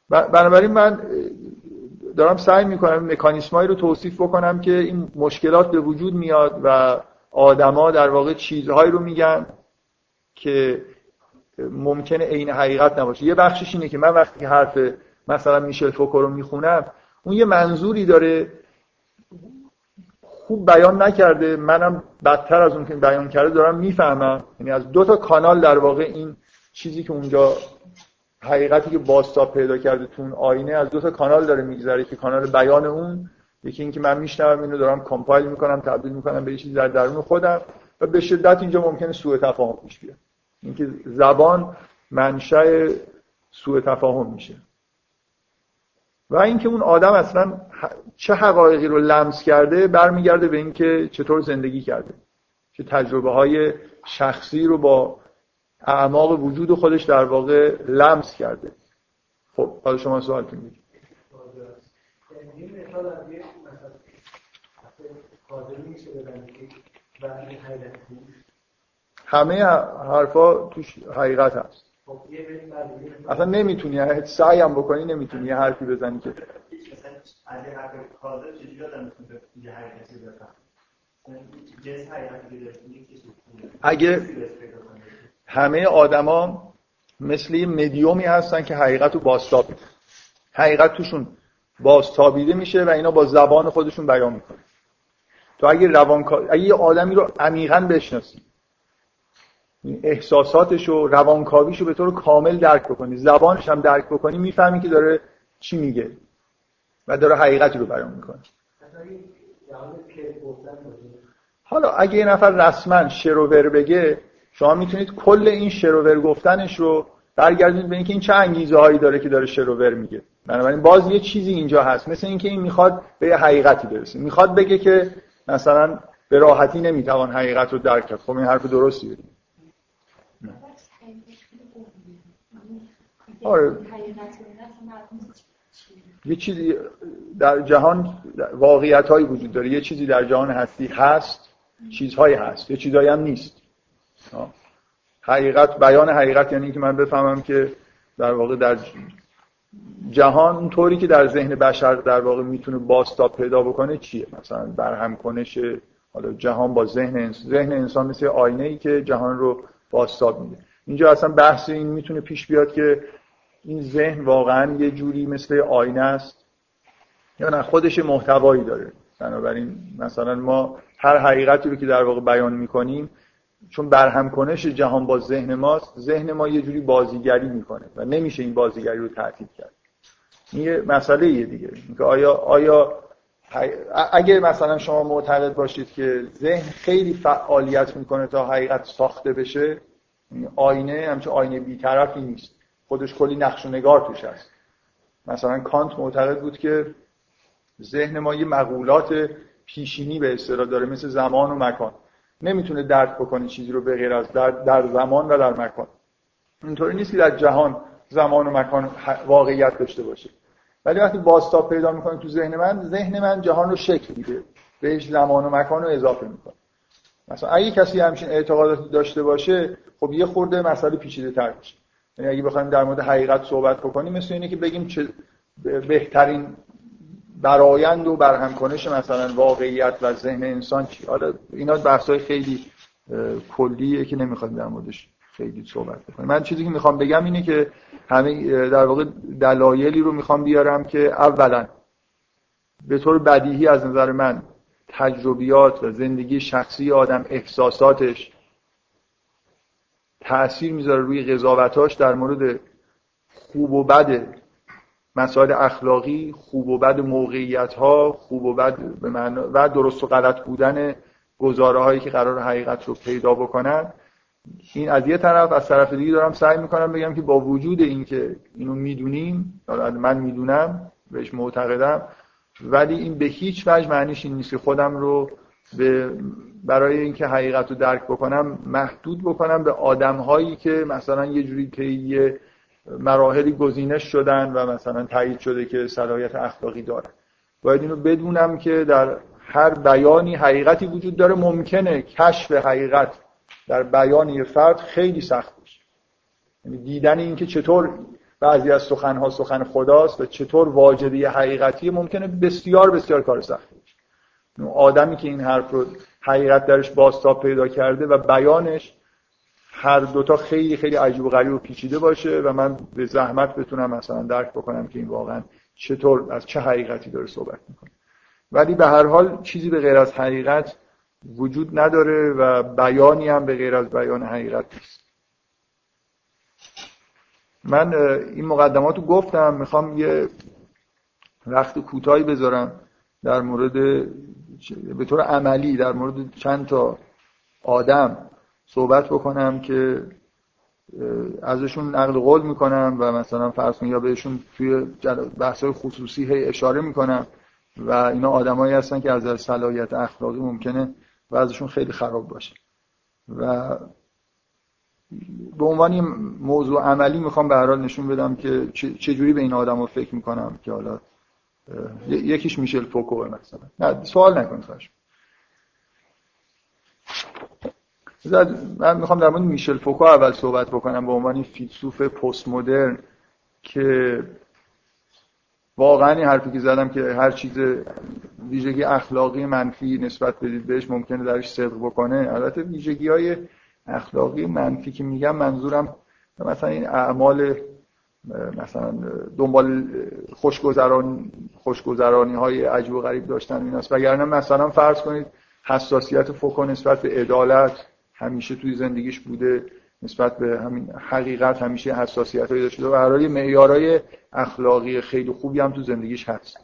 بنابراین 0.09 0.71
من 0.71 1.01
دارم 2.17 2.37
سعی 2.37 2.65
می‌کنم 2.65 3.13
مکانیسمایی 3.13 3.69
رو 3.69 3.75
توصیف 3.75 4.21
بکنم 4.21 4.61
که 4.61 4.79
این 4.79 5.09
مشکلات 5.17 5.71
به 5.71 5.81
وجود 5.81 6.15
میاد 6.15 6.61
و 6.65 7.01
آدما 7.31 7.91
در 7.91 8.09
واقع 8.09 8.35
چیزهایی 8.35 8.91
رو 8.91 8.99
میگن 8.99 9.47
که 10.35 10.85
ممکنه 11.59 12.25
عین 12.25 12.51
حقیقت 12.51 12.99
نباشه. 12.99 13.25
یه 13.25 13.35
بخشش 13.35 13.75
اینه 13.75 13.89
که 13.89 13.99
من 13.99 14.09
وقتی 14.09 14.45
حرف 14.45 14.79
مثلا 15.29 15.61
میشل 15.61 15.91
فوکو 15.91 16.23
رو 16.23 16.29
می‌خونم 16.29 16.85
اون 17.23 17.37
یه 17.37 17.45
منظوری 17.45 18.07
داره. 18.07 18.53
خوب 20.23 20.67
بیان 20.67 21.03
نکرده. 21.03 21.57
منم 21.57 22.03
بدتر 22.25 22.63
از 22.63 22.73
اون 22.73 22.87
که 22.87 22.95
بیان 22.95 23.29
کرده 23.29 23.51
دارم 23.51 23.79
می‌فهمم. 23.79 24.45
یعنی 24.61 24.73
از 24.73 24.93
دو 24.93 25.05
تا 25.05 25.17
کانال 25.17 25.61
در 25.61 25.79
واقع 25.79 26.03
این 26.03 26.37
چیزی 26.73 27.03
که 27.03 27.13
اونجا 27.13 27.53
حقیقتی 28.41 28.91
که 28.91 28.99
باستاب 28.99 29.55
پیدا 29.55 29.79
کرده 29.79 30.07
تو 30.07 30.23
اون 30.23 30.33
آینه 30.33 30.73
از 30.73 30.91
دو 30.91 31.01
تا 31.01 31.11
کانال 31.11 31.47
داره 31.47 31.63
میگذره 31.63 32.05
که 32.05 32.17
کانال 32.17 32.51
بیان 32.51 32.85
اون. 32.85 33.31
یکی 33.65 33.83
اینکه 33.83 34.01
من 34.01 34.19
میشنوم 34.19 34.63
اینو 34.63 34.79
دارم 34.79 35.01
کامپایل 35.01 35.47
می‌کنم 35.47 35.81
تبدیل 35.81 36.13
می‌کنم 36.13 36.45
به 36.45 36.57
چیزی 36.57 36.75
در 36.75 36.89
درون 36.89 37.23
خودم 37.23 37.61
و 38.01 38.07
به 38.07 38.21
شدت 38.21 38.61
اینجا 38.61 38.81
ممکنه 38.81 39.13
سوء 39.13 39.37
تفاهم 39.37 39.77
پیش 39.87 39.99
بیاد. 39.99 40.17
اینکه 40.63 40.91
زبان 41.07 41.77
منشأ 42.11 42.89
سوء 43.51 43.81
تفاهم 43.81 44.33
میشه. 44.33 44.55
و 46.33 46.37
اینکه 46.37 46.69
اون 46.69 46.83
آدم 46.83 47.13
اصلا 47.13 47.61
چه 48.17 48.35
حقایقی 48.35 48.87
رو 48.87 48.99
لمس 48.99 49.43
کرده 49.43 49.87
برمیگرده 49.87 50.49
به 50.49 50.57
اینکه 50.57 51.09
چطور 51.13 51.41
زندگی 51.41 51.81
کرده. 51.81 52.15
چه 52.73 52.85
تجربه 52.85 53.31
های 53.31 53.73
شخصی 54.07 54.65
رو 54.65 54.79
با 54.79 55.21
اعماق 55.81 56.41
وجود 56.41 56.75
خودش 56.75 57.03
در 57.03 57.25
واقع 57.25 57.77
لمس 57.89 58.35
کرده. 58.35 58.73
خب 59.57 59.83
حالا 59.83 59.97
شما 59.97 60.21
سوال 60.21 60.45
کنید. 60.45 60.83
همه 69.27 69.65
حرفا 69.65 70.69
توش 70.69 70.99
حقیقت 70.99 71.57
هست. 71.57 71.92
اصلا 73.29 73.45
نمی‌تونی 73.45 74.27
سعی 74.27 74.61
هم 74.61 74.75
بکنی 74.75 75.05
نمی‌تونی 75.05 75.49
یه 75.49 75.57
حرفی 75.57 75.85
بزنی 75.85 76.21
که. 76.21 76.35
اگه 83.83 84.23
همه 85.47 85.87
آدما 85.87 86.73
مثل 87.21 87.55
یه 87.55 87.67
مدیومی 87.67 88.25
هستن 88.25 88.63
که 88.63 88.77
حقیقت 88.77 89.15
رو 89.15 89.21
باستاب 89.21 89.67
حقیقت 90.53 90.95
توشون 90.95 91.27
بازتابیده 91.81 92.55
میشه 92.55 92.85
و 92.85 92.89
اینا 92.89 93.11
با 93.11 93.25
زبان 93.25 93.71
خودشون 93.71 94.07
بیان 94.07 94.33
می‌کنه 94.33 94.59
تو 95.59 95.67
اگه 95.67 95.89
روانکاوی 95.89 96.49
اگه 96.51 96.63
یه 96.63 96.75
آدمی 96.75 97.15
رو 97.15 97.33
عمیقا 97.41 97.81
بشناسی 97.81 98.43
احساساتش 100.03 100.89
و 100.89 101.07
روانکاویش 101.07 101.81
رو 101.81 101.87
به 101.87 101.95
طور 101.95 102.15
کامل 102.15 102.59
درک 102.59 102.83
بکنی. 102.83 103.17
زبانش 103.17 103.69
هم 103.69 103.81
درک 103.81 104.07
بکنی 104.07 104.39
می‌فهمی 104.39 104.81
که 104.81 104.89
داره 104.89 105.21
چی 105.61 105.77
میگه 105.77 106.11
و 107.09 107.19
داره 107.19 107.37
حقیقتی 107.37 107.79
رو 107.79 107.87
بیان 107.87 108.13
می‌کنه. 108.13 108.39
حالا 111.65 111.91
اگه 111.91 112.15
یه 112.15 112.25
نفر 112.25 112.51
رسما 112.51 113.09
شروور 113.09 113.69
بگه 113.69 114.19
شما 114.53 114.75
می‌تونید 114.75 115.15
کل 115.15 115.49
این 115.49 115.69
شروور 115.69 116.21
گفتنش 116.21 116.81
رو 116.81 117.07
برگردونید 117.37 117.89
به 117.89 117.97
اینکه 117.97 118.13
این 118.13 118.21
چه 118.21 118.35
انگیزه 118.35 118.79
هایی 118.79 118.99
داره 118.99 119.19
که 119.19 119.29
داره 119.29 119.47
شروور 119.47 119.95
میگه. 119.95 120.23
بنابراین 120.47 120.83
باز 120.83 121.11
یه 121.11 121.21
چیزی 121.21 121.53
اینجا 121.53 121.83
هست. 121.83 122.09
مثل 122.09 122.27
اینکه 122.27 122.49
این 122.49 122.61
می‌خواد 122.61 123.03
به 123.19 123.27
یه 123.27 123.37
حقیقتی 123.37 123.87
برسه. 123.87 124.19
می‌خواد 124.19 124.55
بگه 124.55 124.79
که 124.79 125.11
مثلا 125.49 125.99
به 126.29 126.39
راحتی 126.39 126.81
نمی‌توان 126.81 127.31
حقیقت 127.31 127.73
رو 127.73 127.79
درک 127.79 128.07
کرد. 128.07 128.19
خب 128.19 128.37
این 128.37 128.47
حرف 128.47 128.67
درستی 128.67 129.17
آره. 133.45 133.77
یه 136.25 136.37
چیزی 136.37 136.75
در 137.39 137.61
جهان 137.61 138.15
واقعیت 138.53 139.09
هایی 139.09 139.27
وجود 139.27 139.53
داره. 139.53 139.69
یه 139.69 139.81
چیزی 139.81 140.07
در 140.07 140.25
جهان 140.25 140.51
هستی 140.51 140.87
هست 140.87 141.49
چیزهایی 141.91 142.35
هست. 142.35 142.71
یه 142.71 142.77
چیزهایی 142.77 143.09
هم 143.09 143.21
نیست. 143.21 143.57
حقیقت 145.21 145.79
بیان 145.79 146.09
حقیقت 146.09 146.53
یعنی 146.53 146.73
که 146.73 146.81
من 146.81 146.97
بفهمم 146.97 147.43
که 147.43 147.73
در 148.19 148.33
واقع 148.33 148.57
در 148.57 148.79
جهان 150.11 150.57
اون 150.57 150.71
طوری 150.71 150.97
که 150.97 151.07
در 151.07 151.27
ذهن 151.27 151.55
بشر 151.55 151.95
در 151.95 152.21
واقع 152.21 152.43
می‌تونه 152.43 152.79
باستاب 152.79 153.37
پیدا 153.37 153.63
بکنه 153.63 153.99
چیه؟ 153.99 154.27
مثلا 154.41 154.67
برهم 154.67 155.17
کنش 155.17 155.59
حالا 156.13 156.33
جهان 156.33 156.75
با 156.75 156.85
ذهن 156.85 157.17
انسان 157.17 157.51
ذهن 157.51 157.73
انسان 157.73 158.07
مثل 158.07 158.27
آینه 158.27 158.65
ای 158.65 158.79
که 158.79 159.03
جهان 159.03 159.39
رو 159.39 159.63
باستاب 159.91 160.41
میده. 160.41 160.59
اینجا 160.87 161.11
اصلا 161.11 161.29
بحث 161.29 161.69
این 161.69 161.87
می‌تونه 161.87 162.21
پیش 162.21 162.47
بیاد 162.47 162.73
که 162.73 163.05
این 163.65 163.83
ذهن 163.83 164.25
واقعا 164.25 164.73
یه 164.73 164.91
جوری 164.91 165.27
مثل 165.27 165.61
آینه 165.61 166.01
است. 166.01 166.45
یا 167.39 167.49
نه 167.49 167.63
خودش 167.63 167.99
محتوایی 167.99 168.65
داره. 168.65 168.93
بنابراین 169.19 169.77
مثلا 169.99 170.35
ما 170.35 170.79
هر 170.99 171.19
حقیقتی 171.19 171.69
رو 171.69 171.77
که 171.77 171.87
در 171.87 172.03
واقع 172.05 172.21
بیان 172.21 172.53
می‌کنیم 172.53 173.11
چون 173.71 173.89
برهم 173.89 174.31
کنش 174.31 174.67
جهان 174.67 175.07
با 175.07 175.19
ذهن 175.19 175.55
ماست 175.55 175.93
ذهن 175.99 176.33
ما 176.33 176.49
یه 176.49 176.63
جوری 176.63 176.81
بازیگری 176.81 177.49
می‌کنه 177.49 177.85
و 177.97 178.05
نمیشه 178.05 178.43
این 178.43 178.55
بازیگری 178.55 178.99
رو 178.99 179.09
تعطیل 179.09 179.47
کرد. 179.59 179.73
این 180.53 180.63
یه 180.63 180.83
مسئله 180.87 181.29
یه 181.29 181.47
دیگه. 181.47 181.71
اینکه 181.87 182.05
آیا 182.05 182.33
آیا 182.33 182.99
اگه 184.13 184.41
مثلا 184.41 184.79
شما 184.79 185.03
معتقد 185.03 185.55
باشید 185.55 185.93
که 185.93 186.25
ذهن 186.39 186.71
خیلی 186.71 187.15
فعالیت 187.15 187.97
می‌کنه 187.97 188.27
تا 188.27 188.47
حقیقت 188.47 188.85
ساخته 188.85 189.33
بشه 189.33 189.81
آینه 190.57 191.07
همچون 191.09 191.33
آینه 191.33 191.61
بیطرفی 191.61 192.21
نیست. 192.21 192.62
خودش 192.93 193.15
کلی 193.15 193.37
نقش 193.37 193.67
و 193.67 193.69
نگار 193.69 194.01
توش 194.07 194.25
هست. 194.25 194.51
مثلا 195.27 195.61
کانت 195.61 195.99
معتقد 195.99 196.41
بود 196.41 196.59
که 196.59 196.95
ذهن 197.83 198.19
ما 198.19 198.35
یه 198.35 198.45
مقولات 198.45 199.31
پیشینی 199.67 200.19
به 200.19 200.35
اصطلاح 200.35 200.67
داره 200.67 200.87
مثل 200.87 201.09
زمان 201.09 201.51
و 201.51 201.55
مکان. 201.55 201.93
نمی‌تونه 202.43 202.83
درک 202.83 203.15
بکنه 203.15 203.47
چیزی 203.49 203.73
رو 203.73 203.81
به 203.81 203.97
غیر 203.97 204.13
از 204.13 204.33
در, 204.33 204.51
در 204.51 204.87
زمان 204.87 205.29
و 205.29 205.39
در 205.39 205.53
مکان. 205.53 205.87
اینطوری 206.65 206.97
نیست 206.97 207.11
که 207.11 207.17
در 207.17 207.37
جهان 207.37 207.77
زمان 208.09 208.47
و 208.47 208.51
مکان 208.51 208.91
واقعیت 209.27 209.79
داشته 209.79 210.03
باشه. 210.03 210.31
ولی 210.85 211.01
وقتی 211.01 211.19
باستاب 211.19 211.71
پیدا 211.71 211.93
می‌کنه 211.93 212.19
تو 212.19 212.29
ذهن 212.29 212.57
من 212.57 212.83
ذهن 212.83 213.21
من 213.21 213.41
جهان 213.41 213.71
رو 213.71 213.77
شکل 213.77 214.15
میده. 214.17 214.43
بهش 214.81 215.09
زمان 215.09 215.45
و 215.45 215.51
مکان 215.51 215.83
رو 215.83 215.89
اضافه 215.89 216.29
می‌کنه. 216.29 216.55
مثلا 217.29 217.51
اگه 217.51 217.71
کسی 217.71 218.01
همچین 218.01 218.29
اعتقاداتی 218.29 218.89
داشته 218.89 219.23
باشه 219.23 219.79
خب 220.01 220.13
یه 220.13 220.27
خورده 220.27 220.63
مسئله 220.63 220.97
پیچیده 220.97 221.31
تر 221.31 221.55
میشه. 221.59 221.82
یعنی 222.19 222.31
اگه 222.31 222.43
بخوایم 222.43 222.71
در 222.71 222.85
مورد 222.85 223.01
حقیقت 223.01 223.45
صحبت 223.45 223.79
بکنیم 223.79 224.13
مثل 224.13 224.35
اینه 224.35 224.49
که 224.49 224.57
بگیم 224.57 224.87
چه 224.87 225.09
بهترین 225.89 226.47
برایند 227.43 228.07
و 228.07 228.17
برهم 228.17 228.55
کنش 228.55 228.89
مثلا 228.89 229.35
واقعیت 229.35 229.95
و 230.03 230.13
ذهن 230.13 230.45
انسان 230.45 230.87
چی. 230.87 231.07
حالا 231.07 231.33
اینا 231.53 231.77
بحثای 231.77 232.19
خیلی 232.19 232.65
کلیه 233.57 234.05
که 234.05 234.17
نمی‌خوایم 234.17 234.57
در 234.57 234.67
موردش 234.67 235.09
خیلی 235.37 235.65
صحبت 235.67 235.99
بکنیم. 235.99 236.29
من 236.29 236.43
چیزی 236.43 236.65
که 236.65 236.71
می‌خوام 236.71 236.99
بگم 236.99 237.25
اینه 237.25 237.43
که 237.43 237.71
همه 238.09 238.69
در 238.69 238.87
واقع 238.87 239.05
دلایلی 239.41 240.01
رو 240.01 240.13
می‌خوام 240.13 240.45
بیارم 240.45 240.85
که 240.85 240.99
اولا 240.99 241.69
به 242.89 242.99
طور 242.99 243.19
بدیهی 243.19 243.67
از 243.67 243.87
نظر 243.87 244.13
من 244.13 244.43
تجربیات 244.89 245.83
و 245.83 245.93
زندگی 245.93 246.41
شخصی 246.41 246.93
آدم 246.93 247.25
احساساتش 247.31 248.33
تأثیر 250.25 250.73
می‌ذاره 250.73 251.03
روی 251.03 251.23
قضاوتاش 251.23 251.95
در 251.95 252.15
مورد 252.15 252.61
خوب 253.35 253.73
و 253.73 253.85
بد 253.85 254.27
مسائل 255.17 255.53
اخلاقی 255.53 256.35
خوب 256.37 256.69
و 256.69 256.79
بد 256.79 257.01
موقعیت 257.01 257.75
ها 257.75 258.13
خوب 258.13 258.45
و 258.45 258.55
بد 258.55 258.77
به 258.77 259.11
و 259.53 259.69
درست 259.69 260.05
و 260.05 260.07
غلط 260.07 260.45
بودن 260.45 260.95
گزاره 261.39 261.81
هایی 261.81 262.01
که 262.01 262.11
قرار 262.11 262.39
حقیقت 262.39 262.89
رو 262.89 262.95
پیدا 262.95 263.35
بکنن. 263.35 263.93
این 264.75 264.89
از 264.91 265.07
یه 265.07 265.19
طرف 265.19 265.53
از 265.53 265.69
طرف 265.69 265.93
دیگه 265.93 266.13
دارم 266.13 266.33
سعی 266.33 266.59
می‌کنم 266.59 266.93
بگم 266.93 267.15
که 267.15 267.23
با 267.23 267.41
وجود 267.41 267.81
اینکه 267.81 268.37
اینو 268.57 268.75
می‌دونیم 268.75 269.63
من 269.95 270.19
می‌دونم 270.19 270.93
بهش 271.11 271.35
معتقدم 271.35 272.03
ولی 272.61 272.95
این 272.95 273.15
به 273.19 273.25
هیچ 273.25 273.65
وجه 273.67 273.89
معنیش 273.89 274.25
این 274.25 274.35
نیست 274.35 274.51
که 274.51 274.59
خودم 274.59 274.97
رو 274.97 275.31
به 275.77 276.11
برای 276.63 276.99
اینکه 276.99 277.27
حقیقت 277.27 277.71
رو 277.71 277.77
درک 277.77 278.03
بکنم 278.03 278.59
محدود 278.67 279.23
بکنم 279.23 279.65
به 279.65 279.73
آدم 279.73 280.17
هایی 280.17 280.57
که 280.57 280.71
مثلا 280.71 281.27
یه 281.27 281.43
جوری 281.43 281.71
که 281.71 282.41
مراحلی 282.99 283.53
گزینش 283.53 284.03
شدن 284.03 284.53
و 284.53 284.67
مثلا 284.67 285.07
تایید 285.07 285.39
شده 285.39 285.65
که 285.65 285.87
صلاحیت 285.87 286.35
اخلاقی 286.35 286.83
دارن 286.83 287.11
باید 287.63 287.83
اینو 287.83 287.97
بدونم 287.97 288.59
که 288.59 288.85
در 288.85 289.17
هر 289.41 289.71
بیانی 289.71 290.35
حقیقتی 290.35 290.87
وجود 290.87 291.17
داره. 291.17 291.35
ممکنه 291.35 292.03
کشف 292.03 292.53
حقیقت 292.53 293.15
در 293.69 293.83
بیان 293.83 294.29
یه 294.29 294.45
فرد 294.45 294.77
خیلی 294.77 295.21
سخت 295.21 295.57
باشه. 295.61 295.81
یعنی 296.65 296.79
دیدن 296.79 297.19
اینکه 297.19 297.47
چطور 297.47 297.99
بعضی 298.41 298.71
از 298.71 298.83
سخنها 298.83 299.31
سخن 299.31 299.65
خداست 299.65 300.21
و 300.21 300.27
چطور 300.27 300.69
واجبه 300.69 301.31
حقیقتی 301.31 301.91
ممکنه 301.91 302.27
بسیار 302.27 302.91
بسیار 302.91 303.23
کار 303.23 303.41
سختی 303.41 303.75
باشه. 303.75 303.97
آدمی 304.75 305.17
که 305.17 305.29
این 305.29 305.41
حرف 305.41 305.71
رو 305.71 305.85
حقیقت 306.23 306.67
درش 306.67 306.91
باستاب 306.91 307.43
پیدا 307.43 307.69
کرده 307.69 308.07
و 308.07 308.19
بیانش 308.19 308.95
هر 309.73 310.01
دوتا 310.01 310.37
خیلی 310.37 310.77
خیلی 310.77 310.97
عجیب 310.97 311.25
و 311.25 311.29
غریب 311.29 311.53
و 311.53 311.59
پیچیده 311.59 311.99
باشه 311.99 312.41
و 312.41 312.53
من 312.53 312.77
به 312.97 313.07
زحمت 313.07 313.55
بتونم 313.55 313.91
مثلا 313.91 314.23
درک 314.23 314.51
بکنم 314.51 314.89
که 314.89 314.99
این 314.99 315.09
واقعا 315.09 315.43
چطور 315.75 316.33
از 316.33 316.47
چه 316.47 316.61
حقیقتی 316.61 317.11
داره 317.11 317.27
صحبت 317.27 317.59
می‌کنه. 317.69 317.91
ولی 318.53 318.75
به 318.75 318.87
هر 318.87 319.07
حال 319.07 319.43
چیزی 319.43 319.71
به 319.71 319.81
غیر 319.81 319.97
از 319.97 320.13
حقیقت 320.13 320.77
وجود 321.37 321.79
نداره 321.79 322.33
و 322.33 322.63
بیانی 322.63 323.29
هم 323.29 323.47
به 323.47 323.57
غیر 323.57 323.77
از 323.77 323.91
بیان 323.91 324.23
حقیقت 324.23 324.75
نیست. 324.75 325.03
من 327.65 327.95
این 328.35 328.45
مقدمات 328.45 328.97
رو 328.97 329.03
گفتم 329.03 329.55
می‌خوام 329.55 329.99
یه 329.99 330.29
وقت 331.47 331.79
کوتاهی 331.79 332.23
بذارم 332.23 332.81
در 333.25 333.41
مورد 333.41 334.07
به 334.99 335.05
طور 335.05 335.21
عملی 335.21 335.77
در 335.77 335.93
مورد 335.93 336.35
چند 336.35 336.67
تا 336.67 336.99
آدم 337.65 338.17
صحبت 338.67 339.07
بکنم 339.07 339.61
که 339.61 340.07
ازشون 341.43 341.95
نقل 341.95 342.13
قول 342.13 342.43
می‌کنم 342.43 342.97
و 343.01 343.13
مثلا 343.13 343.51
فرض 343.51 343.83
یا 343.83 344.01
بهشون 344.01 344.41
توی 344.57 344.85
بحث‌های 345.39 345.73
خصوصی 345.73 346.25
هی 346.25 346.45
اشاره 346.45 346.81
می‌کنم 346.81 347.27
و 347.77 347.93
اینا 347.93 348.31
آدمایی 348.31 348.75
هستن 348.75 349.01
که 349.01 349.13
از 349.13 349.41
صلاحیت 349.41 349.93
اخلاقی 349.93 350.39
ممکنه 350.39 350.95
و 351.31 351.37
ازشون 351.37 351.69
خیلی 351.69 351.93
خراب 351.93 352.29
باشه. 352.29 352.55
و 353.29 353.77
به 355.59 355.65
عنوان 355.65 356.01
موضوع 356.41 356.83
عملی 356.83 357.21
می‌خوام 357.21 357.49
به 357.49 357.57
حال 357.57 357.81
نشون 357.81 358.09
بدم 358.09 358.37
که 358.37 358.67
چجوری 358.75 359.33
به 359.33 359.41
این 359.41 359.53
آدم 359.53 359.81
رو 359.81 359.87
فکر 359.87 360.15
می‌کنم 360.15 360.59
که 360.63 360.73
حالا 360.73 361.01
یکیش 362.09 362.59
میشل 362.59 362.85
فوکو 362.85 363.25
مثلا. 363.25 363.61
نه 363.79 364.05
سوال 364.05 364.39
نکنید 364.39 364.65
خواهش 364.65 364.91
من 368.79 368.97
می‌خوام 368.97 369.21
در 369.21 369.29
مورد 369.29 369.43
میشل 369.43 369.79
فوکو 369.79 370.05
اول 370.05 370.33
صحبت 370.33 370.67
بکنم 370.67 371.07
به 371.07 371.13
عنوان 371.13 371.43
فیلسوف 371.43 372.03
پست 372.03 372.49
مدرن 372.49 372.99
که 373.63 374.23
واقعا 375.77 376.11
این 376.11 376.27
حرفی 376.27 376.51
که 376.51 376.59
زدم 376.59 376.89
که 376.89 377.01
هر 377.01 377.31
چیز 377.31 377.59
ویژگی 378.49 378.85
اخلاقی 378.85 379.47
منفی 379.47 379.99
نسبت 379.99 380.41
بدید 380.41 380.67
بهش 380.67 380.91
ممکنه 380.91 381.25
درش 381.25 381.51
صدق 381.51 381.77
بکنه 381.77 382.29
البته 382.33 382.63
ویژگی 382.63 383.09
های 383.09 383.37
اخلاقی 383.87 384.47
منفی 384.47 384.93
که 384.93 385.05
میگم 385.05 385.37
منظورم 385.37 385.95
مثلا 386.39 386.71
این 386.71 386.89
اعمال 386.89 387.55
مثلا 388.57 388.91
دنبال 389.39 389.89
خوشگذرانی 390.33 391.33
خوشگذرانی 391.55 392.35
های 392.35 392.65
عجیب 392.65 392.95
و 392.95 393.01
غریب 393.01 393.27
داشتن 393.27 393.65
ایناست. 393.65 393.93
وگرنه 393.93 394.25
مثلا 394.25 394.71
فرض 394.71 395.03
کنید 395.03 395.27
حساسیت 395.65 396.33
فوکو 396.33 396.65
نسبت 396.65 397.03
به 397.03 397.09
عدالت 397.21 397.87
همیشه 398.15 398.55
توی 398.55 398.75
زندگیش 398.75 399.21
بوده 399.21 399.67
نسبت 400.03 400.39
به 400.39 400.61
همین 400.61 400.91
حقیقت 400.91 401.63
همیشه 401.63 401.95
حساسیت 401.95 402.51
هایی 402.51 402.63
داشته 402.63 402.87
و 402.87 402.91
برای 402.91 403.29
معیارهای 403.29 404.01
اخلاقی 404.33 405.01
خیلی 405.01 405.33
خوبی 405.33 405.61
هم 405.61 405.73
تو 405.73 405.83
زندگیش 405.83 406.29
هست. 406.29 406.59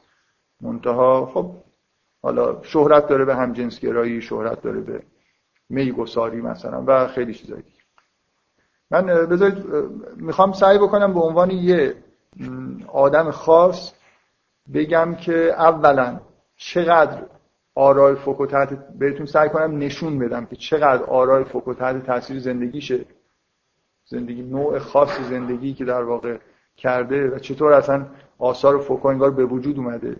منتها 0.61 1.26
خب 1.26 1.50
حالا 2.22 2.62
شهرت 2.62 3.09
داره 3.09 3.24
به 3.24 3.36
همجنسگرایی 3.36 4.22
شهرت 4.22 4.62
داره 4.62 4.80
به 4.80 5.02
میگساری 5.68 6.40
مثلا 6.40 6.84
و 6.86 7.09
خیلی 7.09 7.34
چیزایی 7.34 7.62
من 8.91 9.07
بذارید 9.07 9.64
می‌خوام 10.16 10.53
سعی 10.53 10.78
بکنم 10.78 11.14
به 11.14 11.20
عنوان 11.20 11.51
یه 11.51 11.95
آدم 12.93 13.30
خاص 13.30 13.93
بگم 14.74 15.14
که 15.14 15.53
اولا 15.53 16.20
چقدر 16.57 17.22
آرای 17.74 18.14
فوکو 18.14 18.47
تحت 18.47 18.89
بهتون 18.99 19.26
سعی 19.26 19.49
کنم 19.49 19.78
نشون 19.78 20.18
بدم 20.18 20.47
که 20.47 20.57
چقدر 20.57 21.03
آرای 21.03 21.45
فوکو 21.45 21.74
تحت 21.74 22.07
تاثیر 22.07 22.39
زندگیشه. 22.39 23.05
زندگی 24.05 24.43
نوع 24.43 24.78
خاص 24.78 25.20
زندگی 25.30 25.74
که 25.74 25.84
در 25.84 26.03
واقع 26.03 26.36
کرده 26.76 27.30
و 27.30 27.39
چطور 27.39 27.72
اصلا 27.72 28.07
آثار 28.39 28.78
فوکو 28.78 29.09
انگار 29.09 29.30
به 29.30 29.45
وجود 29.45 29.78
اومده. 29.78 30.16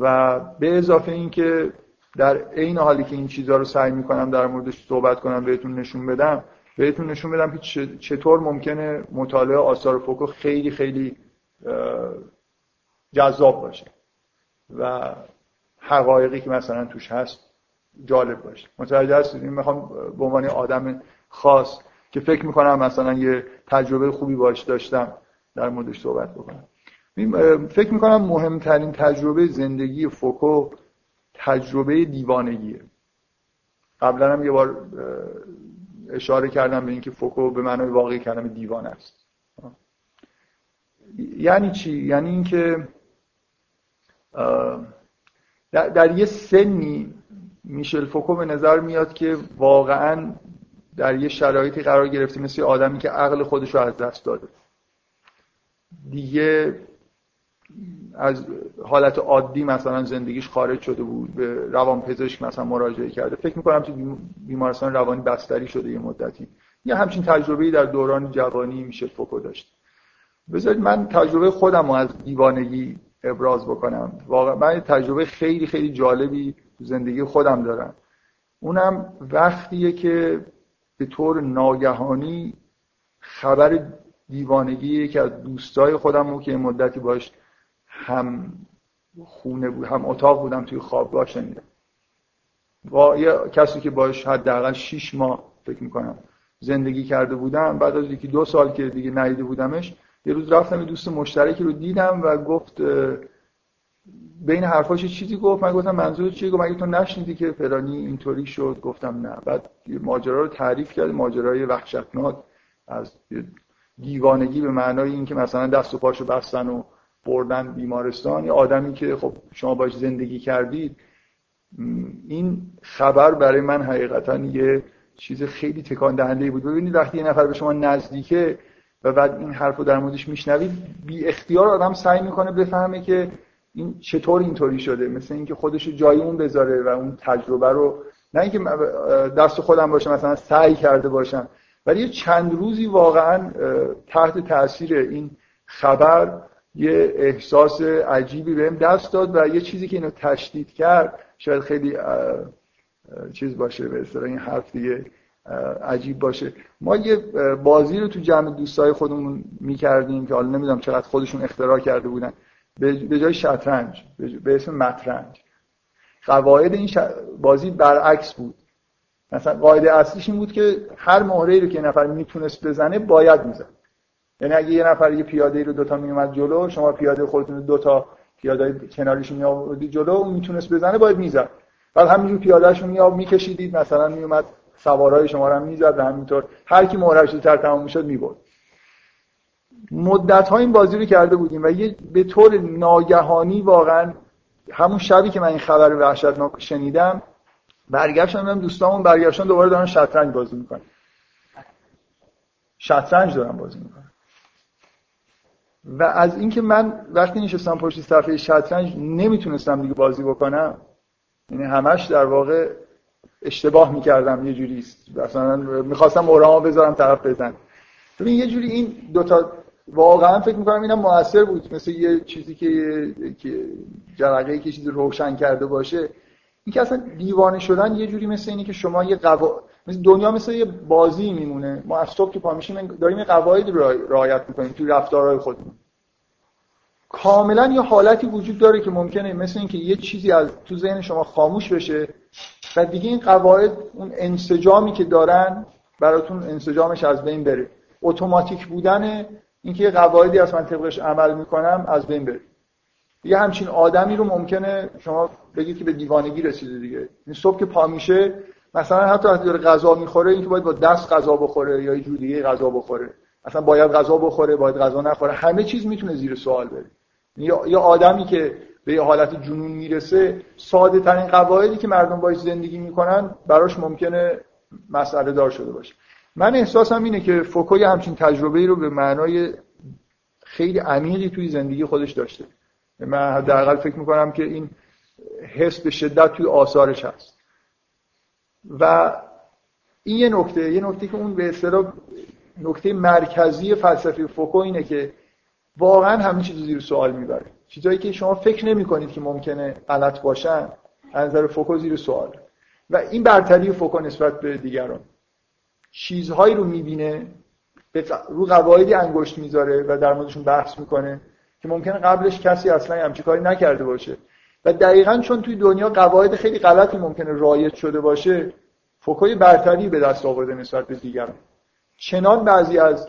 و 0.00 0.38
به 0.40 0.78
اضافه 0.78 1.12
اینکه 1.12 1.72
در 2.16 2.36
عین 2.36 2.78
حالی 2.78 3.04
که 3.04 3.16
این 3.16 3.28
چیزها 3.28 3.56
رو 3.56 3.64
سعی 3.64 3.92
می‌کنم 3.92 4.30
در 4.30 4.46
موردش 4.46 4.86
صحبت 4.88 5.20
کنم 5.20 5.44
بهتون 5.44 5.74
نشون 5.74 6.06
بدم 6.06 6.44
بهتون 6.76 7.10
نشون 7.10 7.30
بدم 7.30 7.56
که 7.56 7.96
چطور 7.98 8.40
ممکنه 8.40 9.04
مطالعه 9.12 9.56
آثار 9.56 9.98
فوکو 9.98 10.26
خیلی 10.26 10.70
خیلی 10.70 11.16
جذاب 13.12 13.60
باشه 13.60 13.86
و 14.78 15.14
حقایقی 15.78 16.40
که 16.40 16.50
مثلا 16.50 16.84
توش 16.84 17.12
هست 17.12 17.40
جالب 18.04 18.42
باشه. 18.42 18.68
متوجه 18.78 19.16
هستید؟ 19.16 19.42
این 19.42 19.52
می‌خوام 19.52 19.88
به 20.18 20.24
عنوان 20.24 20.46
آدم 20.46 21.02
خاص 21.28 21.78
که 22.10 22.20
فکر 22.20 22.46
می‌کنم 22.46 22.78
مثلا 22.78 23.12
یه 23.12 23.44
تجربه 23.66 24.10
خوبی 24.10 24.34
باش 24.34 24.62
داشتم 24.62 25.12
در 25.56 25.68
موردش 25.68 26.00
صحبت 26.00 26.34
بکنم. 26.34 26.64
فکر 27.68 27.94
می‌کنم 27.94 28.22
مهمترین 28.22 28.92
تجربه 28.92 29.46
زندگی 29.46 30.08
فوکو 30.08 30.70
تجربه 31.34 32.04
دیوانگیه. 32.04 32.80
قبلا 34.00 34.32
هم 34.32 34.44
یه 34.44 34.50
بار 34.50 34.86
اشاره 36.10 36.48
کردم 36.48 36.86
به 36.86 36.92
اینکه 36.92 37.10
فوکو 37.10 37.50
به 37.50 37.62
معنای 37.62 37.88
واقعی 37.88 38.18
کلمه 38.18 38.48
دیوانه 38.48 38.88
است 38.88 39.26
یعنی 41.18 41.72
چی؟ 41.72 41.92
یعنی 41.92 42.30
اینکه 42.30 42.88
در, 45.72 45.88
در 45.88 46.18
یه 46.18 46.24
سنی 46.24 47.14
میشل 47.64 48.06
فوکو 48.06 48.36
به 48.36 48.44
نظر 48.44 48.80
میاد 48.80 49.12
که 49.12 49.38
واقعا 49.56 50.34
در 50.96 51.18
یه 51.18 51.28
شرایطی 51.28 51.82
قرار 51.82 52.08
گرفته 52.08 52.40
مثل 52.40 52.62
آدمی 52.62 52.98
که 52.98 53.08
عقل 53.10 53.42
خودش 53.42 53.74
رو 53.74 53.80
از 53.80 53.96
دست 53.96 54.24
داده 54.24 54.48
دیگه 56.10 56.80
از 58.14 58.46
حالت 58.84 59.18
عادی 59.18 59.64
مثلا 59.64 60.02
زندگیش 60.02 60.48
خارج 60.48 60.80
شده 60.80 61.02
بود 61.02 61.34
به 61.34 61.66
روان 61.66 62.00
پزشک 62.00 62.42
مثلا 62.42 62.64
مراجعه 62.64 63.10
کرده. 63.10 63.36
فکر 63.36 63.56
می‌کنم 63.56 63.80
تو 63.80 64.16
بیمارستان 64.46 64.92
روانی 64.92 65.20
بستری 65.20 65.68
شده 65.68 65.90
یه 65.90 65.98
مدتی. 65.98 66.48
یه 66.84 66.94
همچین 66.94 67.22
تجربه‌ای 67.22 67.70
در 67.70 67.84
دوران 67.84 68.30
جوانی 68.30 68.82
میشه 68.82 69.06
فوکو 69.06 69.40
داشت. 69.40 69.74
بذارید 70.52 70.80
من 70.80 71.06
تجربه 71.06 71.50
خودم 71.50 71.86
رو 71.86 71.92
از 71.92 72.18
دیوانگی 72.24 72.98
ابراز 73.24 73.66
بکنم. 73.66 74.12
واقعا 74.26 74.54
من 74.54 74.80
تجربه 74.80 75.24
خیلی 75.24 75.66
خیلی 75.66 75.92
جالبی 75.92 76.54
تو 76.78 76.84
زندگی 76.84 77.24
خودم 77.24 77.62
دارم. 77.62 77.94
اونم 78.60 79.12
وقتیه 79.20 79.92
که 79.92 80.40
به 80.98 81.06
طور 81.06 81.40
ناگهانی 81.40 82.54
خبر 83.20 83.86
دیوانگی 84.28 85.08
که 85.08 85.20
از 85.20 85.42
دوستای 85.42 85.96
خودم 85.96 86.30
رو 86.30 86.40
که 86.40 86.56
مدتی 86.56 87.00
باش 87.00 87.32
هم 87.92 88.52
خونه 89.24 89.70
بود 89.70 89.86
هم 89.86 90.06
اتاق 90.06 90.40
بودم 90.40 90.64
توی 90.64 90.78
خوابگاه 90.78 91.26
شنیدم. 91.26 91.62
با 92.84 93.16
یه 93.16 93.32
کسی 93.52 93.80
که 93.80 93.90
باش 93.90 94.26
حداقل 94.26 94.72
6 94.72 95.14
ماه 95.14 95.52
فکر 95.64 95.82
می‌کنم 95.82 96.18
زندگی 96.60 97.04
کرده 97.04 97.34
بودم 97.34 97.78
بعد 97.78 97.96
از 97.96 98.04
یکی 98.04 98.28
دو 98.28 98.44
سال 98.44 98.72
که 98.72 98.88
دیگه 98.88 99.10
ندیده 99.10 99.44
بودمش 99.44 99.94
یه 100.26 100.34
روز 100.34 100.52
رفتم 100.52 100.80
یه 100.80 100.86
دوست 100.86 101.08
مشترکی 101.08 101.64
رو 101.64 101.72
دیدم 101.72 102.20
و 102.22 102.36
گفت 102.36 102.80
بین 104.46 104.64
حرفاش 104.64 105.04
چیزی 105.04 105.36
گفت؟ 105.36 105.62
من 105.62 105.72
گفتم 105.72 105.90
منظور 105.90 106.30
چیه؟ 106.30 106.50
گفت 106.50 106.62
مگه 106.62 106.74
تو 106.74 106.86
نشنیدی 106.86 107.34
که 107.34 107.52
فلانی 107.52 107.96
اینطوری 107.96 108.46
شد؟ 108.46 108.78
گفتم 108.82 109.26
نه. 109.26 109.36
بعد 109.44 109.70
ماجرا 110.00 110.40
رو 110.40 110.48
تعریف 110.48 110.92
کرد 110.92 111.10
ماجرای 111.10 111.64
وحشتناک 111.64 112.36
از 112.88 113.12
دیوانگی 113.98 114.60
به 114.60 114.70
معنای 114.70 115.10
اینکه 115.10 115.34
مثلا 115.34 115.66
دست 115.66 115.94
و 115.94 115.98
پاشو 115.98 116.24
بستن 116.24 116.68
و 116.68 116.82
بردن 117.26 117.72
بیمارستان 117.72 118.44
یا 118.44 118.54
آدمی 118.54 118.92
که 118.92 119.16
خب 119.16 119.36
شما 119.52 119.74
باش 119.74 119.96
زندگی 119.96 120.38
کردید 120.38 120.96
این 122.28 122.62
خبر 122.82 123.34
برای 123.34 123.60
من 123.60 123.82
حقیقتا 123.82 124.36
یه 124.36 124.82
چیز 125.16 125.42
خیلی 125.42 125.82
تکان 125.82 126.14
دهنده 126.14 126.50
بود. 126.50 126.62
ببینید 126.62 126.94
وقتی 126.94 127.18
یه 127.18 127.24
نفر 127.24 127.46
به 127.46 127.54
شما 127.54 127.72
نزدیکه 127.72 128.58
و 129.04 129.12
بعد 129.12 129.38
این 129.38 129.52
حرف 129.52 129.76
رو 129.76 129.84
در 129.84 129.98
موردش 129.98 130.28
میشنوید 130.28 130.70
بی 131.06 131.26
اختیار 131.26 131.68
آدم 131.68 131.92
سعی 131.92 132.20
می‌کنه 132.20 132.52
بفهمه 132.52 133.02
که 133.02 133.30
این 133.74 133.98
چطور 134.00 134.42
اینطوری 134.42 134.78
شده 134.78 135.08
مثل 135.08 135.34
اینکه 135.34 135.54
خودش 135.54 135.88
جای 135.88 136.20
اون 136.20 136.36
بذاره 136.36 136.82
و 136.82 136.88
اون 136.88 137.16
تجربه 137.20 137.68
رو. 137.68 138.04
نه 138.34 138.40
اینکه 138.40 138.58
دست 139.36 139.60
خودم 139.60 139.90
باشه 139.90 140.12
مثلا 140.12 140.36
سعی 140.36 140.74
کرده 140.74 141.08
باشم 141.08 141.48
ولی 141.86 142.08
چند 142.08 142.52
روزی 142.52 142.86
واقعا 142.86 143.50
تحت 144.06 144.38
تاثیر 144.38 144.96
این 144.96 145.30
خبر 145.66 146.42
یه 146.74 147.12
احساس 147.16 147.80
عجیبی 147.82 148.54
بهم 148.54 148.76
دست 148.76 149.12
داد 149.12 149.36
و 149.36 149.46
یه 149.46 149.60
چیزی 149.60 149.88
که 149.88 149.96
اینو 149.96 150.10
تشدید 150.10 150.72
کرد 150.72 151.18
شاید 151.38 151.62
خیلی 151.62 151.96
چیز 153.32 153.56
باشه 153.56 153.88
به 153.88 154.00
اصطلاح 154.00 154.24
این 154.24 154.38
حرف 154.38 154.72
دیگه 154.72 155.04
عجیب 155.82 156.18
باشه. 156.18 156.52
ما 156.80 156.96
یه 156.96 157.16
بازی 157.56 158.00
رو 158.00 158.08
تو 158.08 158.20
جمع 158.20 158.50
دوستای 158.56 158.92
خودمون 158.92 159.44
می‌کردیم 159.60 160.26
که 160.26 160.34
حالا 160.34 160.48
نمی‌دونم 160.48 160.80
چقدر 160.80 161.06
خودشون 161.06 161.42
اختراع 161.42 161.78
کرده 161.78 162.08
بودن. 162.08 162.32
به 162.80 163.18
جای 163.18 163.34
شطرنج 163.34 164.04
به 164.44 164.54
اسم 164.54 164.74
مطرنج. 164.74 165.40
قواعد 166.26 166.74
این 166.74 166.88
بازی 167.40 167.70
برعکس 167.70 168.34
بود. 168.34 168.54
مثلا 169.32 169.54
قاعده 169.54 169.94
اصلیش 169.94 170.28
این 170.28 170.38
بود 170.38 170.52
که 170.52 170.86
هر 170.96 171.22
مهره 171.22 171.60
رو 171.60 171.66
که 171.66 171.80
نفر 171.80 172.06
می‌تونست 172.06 172.66
بزنه 172.66 172.98
باید 172.98 173.46
می‌زد. 173.46 173.68
یعنی 174.42 174.54
اگه 174.54 174.70
یه 174.70 174.84
نفر 174.84 175.12
یه 175.12 175.22
پیاده 175.22 175.64
رو 175.64 175.72
دوتا 175.72 175.96
میومد 175.96 176.32
جلو 176.32 176.68
شما 176.68 176.92
پیاده 176.92 177.26
خودتون 177.26 177.60
دوتا 177.60 178.06
پیاده 178.36 178.88
کناریش 178.88 179.32
می 179.32 179.44
آوردید 179.44 179.90
جلو 179.90 180.10
اون 180.10 180.34
می‌تونست 180.34 180.72
بزنه 180.72 180.98
باید 180.98 181.18
می‌زد. 181.18 181.48
بعد 181.94 182.08
همینجور 182.08 182.38
پیادهشون 182.38 182.90
می 182.90 183.10
میکشیدید 183.10 183.76
مثلا 183.76 184.08
میومد 184.08 184.44
سوارای 184.76 185.28
شما 185.28 185.48
رو 185.48 185.64
می‌زد 185.64 185.98
و 185.98 186.04
همینطور 186.04 186.44
هر 186.66 186.86
کی 186.86 186.96
مهرش 186.96 187.30
تر 187.30 187.56
تمام 187.56 187.82
می‌شد 187.82 188.04
می‌برد. 188.04 188.36
مدت 189.90 190.48
ها 190.48 190.58
این 190.58 190.72
بازی 190.72 190.98
رو 190.98 191.04
کرده 191.04 191.36
بودیم 191.36 191.62
و 191.62 191.70
یه 191.70 191.96
به 192.12 192.24
طور 192.24 192.58
ناگهانی 192.58 193.62
واقعا 193.62 194.14
همون 194.72 194.98
شبی 194.98 195.30
که 195.30 195.40
من 195.40 195.48
این 195.48 195.58
خبر 195.58 195.94
وحشتناک 195.94 196.52
شنیدم 196.58 197.22
برگشتم 197.90 198.60
دوستامون 198.60 199.02
برگشتن 199.02 199.44
دوباره 199.44 199.70
دارن 199.70 199.86
شطرنج 199.86 200.34
بازی 200.34 200.56
می‌کنن. 200.56 200.80
شطرنج 202.78 203.34
دارن 203.34 203.56
بازی 203.56 203.78
می‌کنن. 203.78 204.01
و 205.84 206.02
از 206.02 206.38
اینکه 206.38 206.62
من 206.62 207.06
وقتی 207.12 207.40
نشستم 207.40 207.78
پشت 207.78 208.00
صفحه 208.00 208.36
شطرنج 208.36 208.96
نمی‌تونستم 208.96 209.82
دیگه 209.82 209.94
بازی 209.94 210.22
بکنم 210.22 210.76
یعنی 211.50 211.64
همش 211.64 212.06
در 212.06 212.24
واقع 212.24 212.68
اشتباه 213.42 213.92
می‌کردم 213.92 214.46
یه 214.46 214.54
جوری 214.54 214.84
مثلا 215.16 215.56
می‌خواستم 215.82 216.28
اورامو 216.28 216.60
بذارم 216.60 216.94
طرف 216.94 217.26
بزن. 217.26 217.54
ببین 218.20 218.34
یه 218.34 218.46
جوری 218.46 218.70
این 218.70 218.94
دوتا 219.12 219.52
واقعا 219.88 220.40
فکر 220.40 220.56
می‌کنم 220.56 220.82
اینم 220.82 220.98
موثر 220.98 221.44
بود. 221.44 221.74
مثل 221.74 221.90
یه 221.90 222.20
چیزی 222.20 222.54
که 222.54 223.14
که 223.38 223.64
جرقه 224.16 224.58
که 224.58 224.72
چیزی 224.72 224.90
روشن 224.90 225.36
کرده 225.36 225.66
باشه. 225.66 226.08
این 226.64 226.72
که 226.72 226.80
اصلا 226.80 227.02
دیوانه 227.18 227.58
شدن 227.58 227.94
یه 227.94 228.06
جوری 228.06 228.26
مثل 228.26 228.50
اینه 228.50 228.64
که 228.64 228.72
شما 228.72 229.04
یه 229.04 229.16
قوا... 229.16 229.62
دنیا 230.04 230.30
مثل 230.30 230.52
یه 230.52 230.64
بازی 230.64 231.32
میمونه. 231.32 231.82
ما 231.86 231.98
از 231.98 232.08
صبح 232.08 232.32
که 232.32 232.38
پا 232.38 232.54
میشیم 232.54 232.86
داریم 232.86 233.18
یه 233.18 233.24
قواعد 233.24 233.68
رو 233.68 233.80
رعایت 234.12 234.44
می‌کنیم 234.48 234.72
توی 234.72 234.86
رفتارهای 234.86 235.38
خودمون. 235.38 235.74
کاملا 237.08 237.72
یه 237.72 237.80
حالتی 237.80 238.26
وجود 238.26 238.58
داره 238.58 238.80
که 238.80 238.90
ممکنه 238.90 239.32
مثل 239.32 239.58
اینکه 239.58 239.78
یه 239.78 239.96
چیزی 239.96 240.32
از 240.32 240.50
تو 240.64 240.76
ذهن 240.76 241.00
شما 241.00 241.24
خاموش 241.24 241.72
بشه 241.72 242.08
و 242.76 242.84
دیگه 242.84 243.08
این 243.10 243.20
قواعد 243.20 243.72
اون 243.92 244.12
انسجامی 244.16 244.92
که 244.92 245.04
دارن 245.04 245.66
براتون 246.00 246.42
انسجامش 246.42 247.04
از 247.04 247.24
بین 247.24 247.44
بره. 247.44 247.70
اتوماتیک 248.02 248.66
بودن 248.66 249.26
اینکه 249.62 249.84
یه 249.84 249.90
قواعدی 249.90 250.38
از 250.38 250.54
من 250.54 250.66
طبقش 250.66 250.98
عمل 250.98 251.34
می‌کنم 251.34 251.84
از 251.88 252.06
بین 252.06 252.24
بره. 252.24 252.40
یه 253.24 253.38
همچین 253.38 253.68
آدمی 253.68 254.16
رو 254.16 254.24
ممکنه 254.24 254.90
شما 254.98 255.30
بگید 255.56 255.78
که 255.78 255.84
به 255.84 255.92
دیوانگی 255.92 256.42
رسیده 256.42 256.78
دیگه. 256.78 257.08
این 257.26 257.34
صبح 257.34 257.58
که 257.58 257.66
پا 257.66 257.86
میشه 257.86 258.34
مثلا 258.74 259.06
حتی 259.06 259.28
وقتی 259.28 259.44
داره 259.44 259.58
غذا 259.58 259.94
می‌خوره 259.94 260.32
اینکه 260.32 260.48
باید 260.48 260.64
با 260.64 260.72
دست 260.72 261.12
غذا 261.12 261.36
بخوره 261.36 261.84
یا 261.84 261.94
یه 261.94 262.00
جور 262.00 262.16
دیگه 262.16 262.42
غذا 262.42 262.70
بخوره. 262.70 263.10
اصلا 263.44 263.60
باید 263.60 263.90
غذا 263.90 264.18
بخوره 264.18 264.56
باید 264.56 264.76
غذا 264.76 265.00
نخوره. 265.00 265.32
همه 265.32 265.64
چیز 265.64 265.86
می‌تونه 265.86 266.14
زیر 266.14 266.34
سوال 266.34 266.68
بره. 266.68 266.90
یا 267.66 267.80
آدمی 267.80 268.24
که 268.24 268.56
به 268.84 268.92
یه 268.92 269.02
حالت 269.02 269.42
جنون 269.42 269.70
می‌رسه 269.70 270.42
ساده 270.56 271.00
ترین 271.00 271.26
قواعدی 271.26 271.76
که 271.76 271.88
مردم 271.88 272.20
باید 272.20 272.38
زندگی 272.38 272.78
می‌کنن 272.78 273.34
براش 273.46 273.78
ممکنه 273.78 274.40
مسئله 274.90 275.32
دار 275.32 275.50
شده 275.50 275.72
باشه. 275.72 275.94
من 276.36 276.54
احساسم 276.54 277.04
اینه 277.04 277.20
که 277.20 277.42
فوکو 277.42 277.74
همچین 277.74 278.14
تجربه 278.14 278.66
رو 278.66 278.76
به 278.76 278.88
معنای 278.88 279.54
خیلی 280.44 280.78
عمیقی 280.78 281.30
توی 281.30 281.48
زندگی 281.48 281.84
خودش 281.84 282.12
داشته. 282.12 282.44
من 282.98 283.32
حداقل 283.32 283.76
فکر 283.76 283.98
می‌کنم 283.98 284.32
که 284.32 284.44
این 284.44 284.70
حس 285.56 285.80
به 285.80 285.90
شدت 285.90 286.32
توی 286.32 286.46
آثارش 286.46 287.04
هست. 287.04 287.41
و 288.70 289.12
این 290.02 290.16
یه 290.16 290.28
نکته 290.28 290.72
یه 290.72 290.80
نکته 290.80 291.08
که 291.08 291.16
اون 291.16 291.34
به 291.34 291.48
اصطلاح 291.48 291.92
نکته 292.62 292.92
مرکزی 292.92 293.74
فلسفه 293.74 294.26
فوکو 294.26 294.58
اینه 294.58 294.82
که 294.82 295.12
واقعا 295.76 296.16
همه 296.16 296.42
چیز 296.42 296.56
زیر 296.56 296.80
سوال 296.80 297.12
می‌بره. 297.12 297.46
چیزایی 297.68 297.98
که 297.98 298.12
شما 298.12 298.34
فکر 298.34 298.66
نمی 298.66 298.84
کنید 298.84 299.12
که 299.12 299.20
ممکنه 299.20 299.74
غلط 299.88 300.20
باشن 300.20 300.68
از 301.12 301.28
نظر 301.28 301.46
فوکو 301.46 301.78
زیر 301.78 301.96
سوال. 301.96 302.36
و 302.90 302.96
این 302.96 303.22
برتری 303.22 303.72
فوکو 303.72 304.00
نسبت 304.00 304.40
به 304.40 304.56
دیگران. 304.56 305.00
چیزهایی 305.90 306.54
رو 306.54 306.64
می‌بینه 306.64 307.26
رو 308.28 308.46
قواعدی 308.46 308.94
انگشت 308.94 309.38
می‌ذاره 309.38 309.84
و 309.88 309.98
در 309.98 310.12
موردشون 310.12 310.42
بحث 310.42 310.78
می‌کنه 310.78 311.20
که 311.60 311.68
ممکنه 311.68 311.98
قبلش 311.98 312.40
کسی 312.40 312.70
اصلا 312.70 313.04
همچی 313.04 313.22
کاری 313.22 313.40
نکرده 313.40 313.84
باشه. 313.84 314.16
و 314.64 314.72
دقیقا 314.72 315.18
چون 315.18 315.42
توی 315.42 315.56
دنیا 315.56 315.88
قواعد 315.88 316.34
خیلی 316.34 316.58
غلطی 316.58 316.96
ممکنه 316.96 317.32
رایج 317.32 317.74
شده 317.74 318.00
باشه 318.00 318.52
فوکوی 319.00 319.34
برتری 319.34 319.88
به 319.88 320.00
دست 320.00 320.26
آورده 320.26 320.54
نسبت 320.54 320.86
به 320.86 320.94
دیگران. 320.94 321.34
چنان 321.96 322.44
بعضی 322.44 322.78
از 322.78 323.08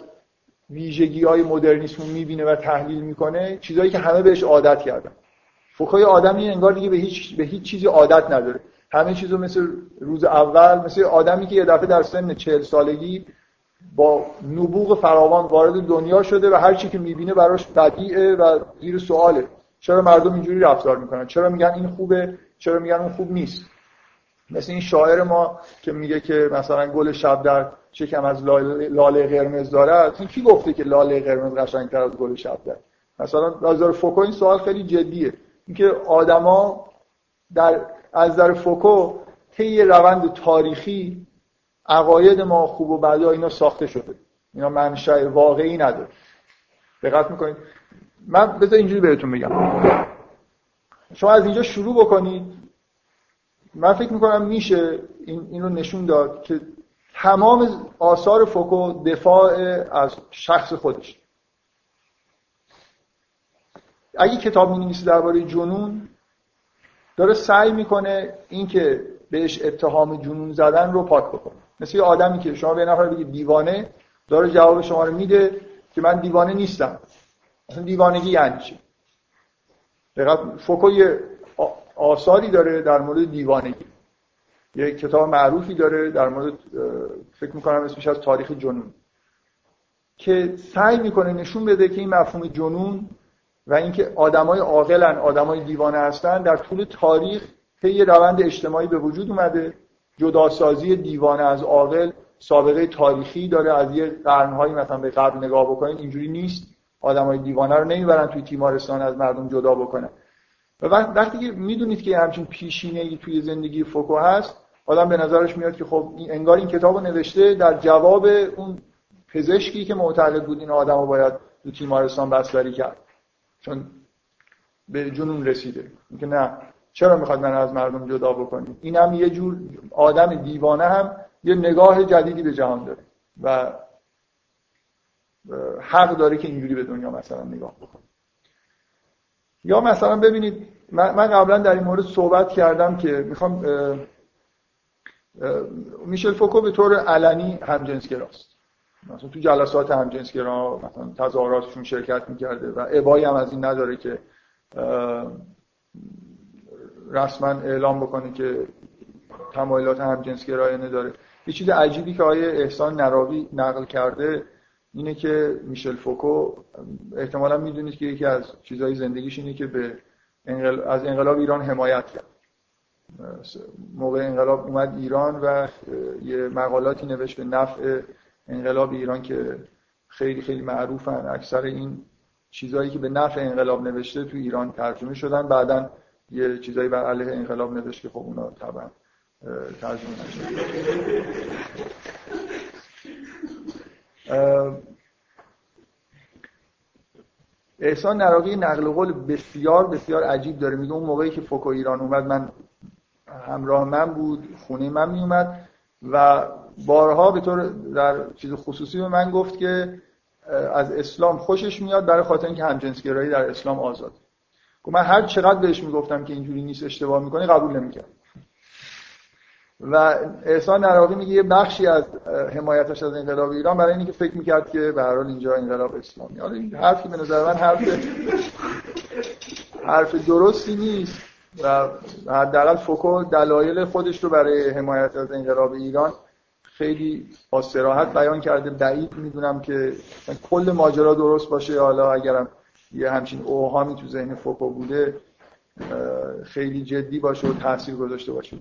ویژگی 0.69 1.23
های 1.23 1.43
مدرنیسم 1.43 2.03
می‌بینه 2.03 2.45
و 2.45 2.55
تحلیل 2.55 3.01
می‌کنه 3.01 3.57
چیزهایی 3.61 3.91
که 3.91 3.97
همه 3.97 4.21
بهش 4.21 4.43
عادت 4.43 4.81
کردن. 4.81 5.11
فوکوی 5.77 6.03
آدمی 6.03 6.49
انگار 6.49 6.71
دیگه 6.71 6.89
به 6.89 6.97
هیچ 6.97 7.37
به 7.37 7.43
هیچ 7.43 7.63
چیزی 7.63 7.87
عادت 7.87 8.31
نداره. 8.31 8.59
همه 8.91 9.13
چیزو 9.13 9.37
مثل 9.37 9.67
روز 10.01 10.23
اول 10.23 10.85
مثل 10.85 11.03
آدمی 11.03 11.47
که 11.47 11.55
یه 11.55 11.65
دفعه 11.65 11.85
در 11.85 12.03
سن 12.03 12.33
40 12.33 12.61
سالگی 12.61 13.25
با 13.95 14.25
نبوغ 14.51 14.99
فراوان 14.99 15.45
وارد 15.45 15.73
دنیا 15.73 16.23
شده 16.23 16.49
و 16.49 16.55
هر 16.55 16.73
چی 16.73 16.89
که 16.89 16.97
می‌بینه 16.97 17.33
براش 17.33 17.67
بدیعه 17.67 18.35
و 18.35 18.59
زیر 18.81 18.99
سواله. 18.99 19.47
چرا 19.83 20.01
مردم 20.01 20.33
اینجوری 20.33 20.59
رفتار 20.59 20.97
می‌کنن؟ 20.97 21.27
چرا 21.27 21.49
میگن 21.49 21.71
این 21.75 21.87
خوبه؟ 21.87 22.37
چرا 22.57 22.79
میگن 22.79 22.95
اون 22.95 23.11
خوب 23.11 23.31
نیست؟ 23.31 23.65
مثل 24.51 24.71
این 24.71 24.81
شاعر 24.81 25.23
ما 25.23 25.59
که 25.81 25.91
میگه 25.91 26.19
که 26.19 26.49
مثلا 26.51 26.87
گل 26.87 27.11
شب 27.11 27.43
در 27.43 27.71
چکم 27.91 28.25
از 28.25 28.43
لاله 28.43 29.27
قرمز 29.27 29.69
داره 29.69 30.19
این 30.19 30.27
کی 30.27 30.41
گفته 30.41 30.73
که 30.73 30.83
لاله 30.83 31.19
قرمز 31.19 31.55
قشنگتر 31.55 32.01
از 32.01 32.11
گل 32.11 32.35
شب 32.35 32.57
در 32.65 32.75
مثلا 33.19 33.55
نظر 33.61 33.91
فوکو 33.91 34.21
این 34.21 34.31
سوال 34.31 34.57
خیلی 34.57 34.83
جدیه. 34.83 35.33
اینکه 35.67 35.87
آدما 36.07 36.89
در 37.55 37.81
از 38.13 38.35
در 38.35 38.53
فوکو 38.53 39.13
طی 39.51 39.81
روند 39.81 40.33
تاریخی 40.33 41.27
عقاید 41.85 42.41
ما 42.41 42.67
خوب 42.67 42.89
و 42.89 42.97
بد 42.97 43.23
اینا 43.23 43.49
ساخته 43.49 43.87
شده. 43.87 44.15
اینا 44.53 44.69
منشأ 44.69 45.29
واقعی 45.29 45.77
نداره. 45.77 46.07
دقت 47.03 47.31
می‌کنید؟ 47.31 47.57
من 48.27 48.45
بذار 48.59 48.77
اینجوری 48.77 49.01
بهتون 49.01 49.31
بگم. 49.31 49.51
شما 51.13 51.31
از 51.31 51.45
اینجا 51.45 51.63
شروع 51.63 52.05
بکنید. 52.05 52.43
من 53.75 53.93
فکر 53.93 54.13
می‌کنم 54.13 54.45
میشه 54.45 54.99
این, 55.25 55.47
این 55.51 55.63
نشون 55.63 56.05
داد 56.05 56.43
که 56.43 56.61
تمام 57.15 57.85
آثار 57.99 58.45
فوکو 58.45 59.03
دفاع 59.03 59.53
از 59.97 60.15
شخص 60.31 60.73
خودش. 60.73 61.19
اگه 64.17 64.37
کتاب 64.37 64.77
می 64.77 64.93
درباره 65.05 65.43
جنون 65.43 66.09
داره 67.17 67.33
سعی 67.33 67.71
می‌کنه 67.71 68.33
اینکه 68.49 69.05
بهش 69.31 69.61
اتهام 69.61 70.21
جنون 70.21 70.53
زدن 70.53 70.91
رو 70.91 71.03
پاک 71.03 71.23
بکنه. 71.23 71.53
مثل 71.79 71.97
یه 71.97 72.03
آدمی 72.03 72.39
که 72.39 72.55
شما 72.55 72.73
به 72.73 72.85
نفر 72.85 73.05
بگید 73.09 73.31
دیوانه 73.31 73.89
داره 74.27 74.49
جواب 74.49 74.81
شما 74.81 75.03
رو 75.03 75.13
میده 75.13 75.61
که 75.91 76.01
من 76.01 76.19
دیوانه 76.19 76.53
نیستم. 76.53 76.99
اصلا 77.69 77.83
دیوانگی 77.83 78.29
یعنی 78.29 78.59
چی؟ 78.59 78.79
فوکو 80.57 80.91
یه 80.91 81.19
آثاری 81.95 82.47
داره 82.47 82.81
در 82.81 83.01
مورد 83.01 83.31
دیوانگی. 83.31 83.85
یه 84.75 84.91
کتاب 84.95 85.29
معروفی 85.29 85.73
داره 85.73 86.11
در 86.11 86.29
مورد 86.29 86.53
فکر 87.39 87.55
می‌کنم 87.55 87.83
اسمش 87.83 88.07
از 88.07 88.19
تاریخ 88.19 88.51
جنون 88.51 88.93
که 90.17 90.55
سعی 90.57 90.99
می‌کنه 90.99 91.33
نشون 91.33 91.65
بده 91.65 91.89
که 91.89 91.99
این 91.99 92.09
مفهوم 92.09 92.47
جنون 92.47 93.09
و 93.67 93.73
اینکه 93.73 94.13
آدمای 94.15 94.59
عاقلن 94.59 95.17
آدمای 95.17 95.63
دیوانه 95.63 95.97
هستن 95.97 96.43
در 96.43 96.57
طول 96.57 96.83
تاریخ 96.83 97.43
طی 97.81 98.05
روند 98.05 98.41
اجتماعی 98.41 98.87
به 98.87 98.97
وجود 98.97 99.29
اومده. 99.29 99.73
جداسازی 100.17 100.95
دیوانه 100.95 101.43
از 101.43 101.63
عاقل 101.63 102.11
سابقه 102.39 102.87
تاریخی 102.87 103.47
داره. 103.47 103.73
از 103.73 103.95
یه 103.95 104.09
قرنهایی 104.09 104.73
مثلا 104.73 104.97
به 104.97 105.09
قبل 105.09 105.45
نگاه 105.45 105.71
بکنید 105.71 105.97
اینجوری 105.97 106.27
نیست. 106.27 106.72
آدمای 107.03 107.37
دیوانه 107.37 107.75
رو 107.75 107.83
نمی‌برن 107.83 108.27
توی 108.27 108.41
تیمارستان 108.41 109.01
از 109.01 109.17
مردم 109.17 109.47
جدا 109.49 109.75
بکنن. 109.75 110.09
و 110.81 110.85
وقتی 110.87 111.37
که 111.39 111.51
می‌دونید 111.51 112.01
که 112.01 112.17
همچین 112.17 112.45
پیشینه 112.45 112.99
ای 112.99 113.17
توی 113.17 113.41
زندگی 113.41 113.83
فوکو 113.83 114.17
هست 114.17 114.57
آدم 114.85 115.09
به 115.09 115.17
نظرش 115.17 115.57
میاد 115.57 115.75
که 115.75 115.85
خب 115.85 116.13
انگار 116.29 116.57
این 116.57 116.67
کتاب 116.67 116.99
نوشته 116.99 117.53
در 117.53 117.73
جواب 117.73 118.25
اون 118.55 118.77
پزشکی 119.33 119.85
که 119.85 119.95
معتقد 119.95 120.45
بود 120.45 120.59
این 120.59 120.69
آدم 120.69 120.97
رو 120.97 121.05
باید 121.05 121.33
تو 121.63 121.71
تیمارستان 121.71 122.29
بستری 122.29 122.71
کرد. 122.71 122.97
چون 123.61 123.85
به 124.87 125.11
جنون 125.11 125.45
رسیده. 125.45 125.91
اینکه 126.09 126.25
نه 126.25 126.57
چرا 126.93 127.17
می‌خواد 127.17 127.39
من 127.39 127.53
از 127.53 127.73
مردم 127.73 128.07
جدا 128.07 128.33
بکنیم؟ 128.33 128.77
این 128.81 128.95
هم 128.95 129.13
یه 129.13 129.29
جور 129.29 129.57
آدم 129.91 130.35
دیوانه 130.35 130.83
هم 130.83 131.15
یه 131.43 131.55
نگاه 131.55 132.03
جدیدی 132.03 132.43
به 132.43 132.53
جهان 132.53 132.83
داره. 132.83 133.03
و 133.43 133.73
حق 135.81 136.17
داره 136.17 136.37
که 136.37 136.47
اینجوری 136.47 136.75
به 136.75 136.83
دنیا 136.83 137.09
مثلا 137.09 137.43
نگاه 137.43 137.75
بکنه. 137.81 138.03
یا 139.63 139.81
مثلا 139.81 140.15
ببینید 140.15 140.67
من 140.91 141.27
قبلا 141.27 141.57
در 141.57 141.73
این 141.73 141.83
مورد 141.83 142.01
صحبت 142.01 142.49
کردم 142.49 142.97
که 142.97 143.11
می‌خوام 143.11 143.65
میشل 146.05 146.33
فوکو 146.33 146.61
به 146.61 146.71
طور 146.71 146.95
علنی 146.95 147.59
همجنسگراست 147.61 148.53
مثلا 149.09 149.29
تو 149.29 149.39
جلسات 149.39 149.91
همجنسگرا 149.91 150.77
مثلا 150.83 151.27
تظاهراتشون 151.27 151.83
شرکت 151.83 152.29
می‌کرده 152.29 152.71
و 152.71 152.85
ابایی 152.91 153.25
هم 153.25 153.35
از 153.35 153.51
این 153.51 153.65
نداره 153.65 153.97
که 153.97 154.19
رسما 157.11 157.47
اعلام 157.47 157.99
بکنه 157.99 158.31
که 158.31 158.67
تمایلات 159.53 159.99
همجنسگرایانه 159.99 160.89
داره. 160.89 161.13
یه 161.47 161.53
چیز 161.53 161.69
عجیبی 161.69 162.13
که 162.13 162.23
آیه 162.23 162.47
احسان 162.47 163.01
نراوی 163.01 163.49
نقل 163.53 163.85
کرده 163.85 164.43
اینه 164.93 165.15
که 165.15 165.59
میشل 165.63 165.95
فوکو 165.95 166.53
احتمالا 167.17 167.57
می‌دونید 167.57 167.95
که 167.95 168.05
یکی 168.05 168.25
از 168.25 168.43
چیزهای 168.63 168.95
زندگیش 168.95 169.39
اینه 169.39 169.53
که 169.53 169.67
به 169.67 169.97
از 170.87 171.05
انقلاب 171.05 171.37
ایران 171.37 171.61
حمایت 171.61 172.05
کرد. 172.05 172.23
موقع 173.95 174.19
انقلاب 174.19 174.67
اومد 174.67 174.97
ایران 174.97 175.39
و 175.41 175.67
یه 176.21 176.37
مقالاتی 176.37 177.05
نوشت 177.05 177.37
به 177.37 177.43
نفع 177.43 178.01
انقلاب 178.47 178.91
ایران 178.93 179.21
که 179.21 179.59
خیلی 180.07 180.41
خیلی 180.41 180.61
معروفن. 180.61 181.25
اکثر 181.29 181.61
این 181.61 182.05
چیزهایی 182.51 182.89
که 182.89 182.99
به 182.99 183.09
نفع 183.09 183.41
انقلاب 183.41 183.87
نوشته 183.87 184.25
تو 184.25 184.37
ایران 184.37 184.71
ترجمه 184.71 185.13
شدن. 185.13 185.47
بعدا 185.47 185.89
یه 186.31 186.57
چیزایی 186.57 186.89
بر 186.89 187.05
علیه 187.05 187.31
انقلاب 187.31 187.73
نوشت 187.73 188.01
که 188.01 188.09
خب 188.09 188.17
اونا 188.17 188.49
طبعا 188.49 188.91
ترجمه 189.81 190.11
نشد 190.27 190.43
احسان 197.79 198.17
نراقی 198.17 198.55
نقل 198.55 198.89
قول 198.91 199.13
بسیار 199.13 199.87
بسیار 199.87 200.23
عجیب 200.23 200.59
داره. 200.59 200.75
میگه 200.75 200.93
اون 200.93 201.03
موقعی 201.03 201.29
که 201.29 201.41
فوکو 201.41 201.69
ایران 201.69 201.99
اومد 201.99 202.25
من 202.25 202.49
همراه 203.47 203.83
من 203.83 204.05
بود 204.05 204.55
خونه 204.67 204.89
من 204.89 205.11
میومد 205.11 205.69
و 206.11 206.47
بارها 206.85 207.31
به 207.31 207.41
طور 207.41 207.67
در 207.67 208.33
چیز 208.33 208.53
خصوصی 208.53 208.97
به 208.97 209.07
من 209.07 209.31
گفت 209.31 209.57
که 209.57 210.01
از 210.73 210.91
اسلام 210.91 211.37
خوشش 211.37 211.81
میاد 211.81 212.05
برای 212.05 212.23
خاطر 212.23 212.47
اینکه 212.47 212.63
همجنسگرایی 212.63 213.29
در 213.29 213.49
اسلام 213.49 213.79
آزاد. 213.79 214.11
من 214.87 215.03
هر 215.03 215.21
چقدر 215.21 215.59
بهش 215.59 215.83
می‌گفتم 215.83 216.25
که 216.25 216.33
اینجوری 216.33 216.61
نیست 216.61 216.83
اشتباه 216.83 217.23
می‌کنه 217.23 217.47
قبول 217.47 217.79
نمی‌کرد. 217.79 218.05
و 219.91 220.15
احسان 220.45 220.85
نراقی 220.85 221.15
میگه 221.15 221.33
یه 221.33 221.43
بخشی 221.43 221.87
از 221.87 222.03
حمایتش 222.55 223.03
از 223.03 223.13
انقلاب 223.13 223.49
ایران 223.49 223.77
برای 223.77 223.93
اینکه 223.93 224.11
فکر 224.11 224.37
می‌کرد 224.37 224.69
که 224.69 224.91
به 224.91 225.03
هر 225.03 225.15
حال 225.15 225.27
اینجا 225.27 225.55
انقلاب 225.55 225.95
اسلامی. 225.95 226.39
حالا 226.39 226.53
این 226.53 226.75
حرفی 226.75 227.09
به 227.09 227.17
نظر 227.17 227.45
من 227.45 227.53
حرف 227.53 227.79
حرف 229.85 230.27
درستی 230.27 230.75
نیست 230.75 231.21
و 231.63 231.87
حداقل 232.27 232.75
فوکو 232.75 233.23
دلایل 233.23 233.85
خودش 233.85 234.23
رو 234.23 234.29
برای 234.29 234.69
حمایت 234.69 235.15
از 235.15 235.31
انقلاب 235.31 235.73
ایران 235.73 236.13
خیلی 236.63 237.27
با 237.49 237.61
صراحت 237.61 238.13
بیان 238.13 238.41
کرده. 238.41 238.69
بعید 238.69 239.13
می‌دونم 239.13 239.61
که 239.61 239.93
کل 240.49 240.71
ماجرا 240.75 241.13
درست 241.13 241.49
باشه. 241.49 241.81
حالا 241.81 242.13
اگرم 242.13 242.47
یه 242.91 243.11
همچین 243.11 243.41
اوهامی 243.45 243.95
تو 243.95 244.07
ذهن 244.07 244.35
فوکو 244.35 244.69
بوده 244.69 245.17
خیلی 246.43 246.83
جدی 246.83 247.19
باشه 247.19 247.47
و 247.47 247.53
تاثیر 247.53 247.95
گذاشته 247.95 248.31
باشه. 248.31 248.57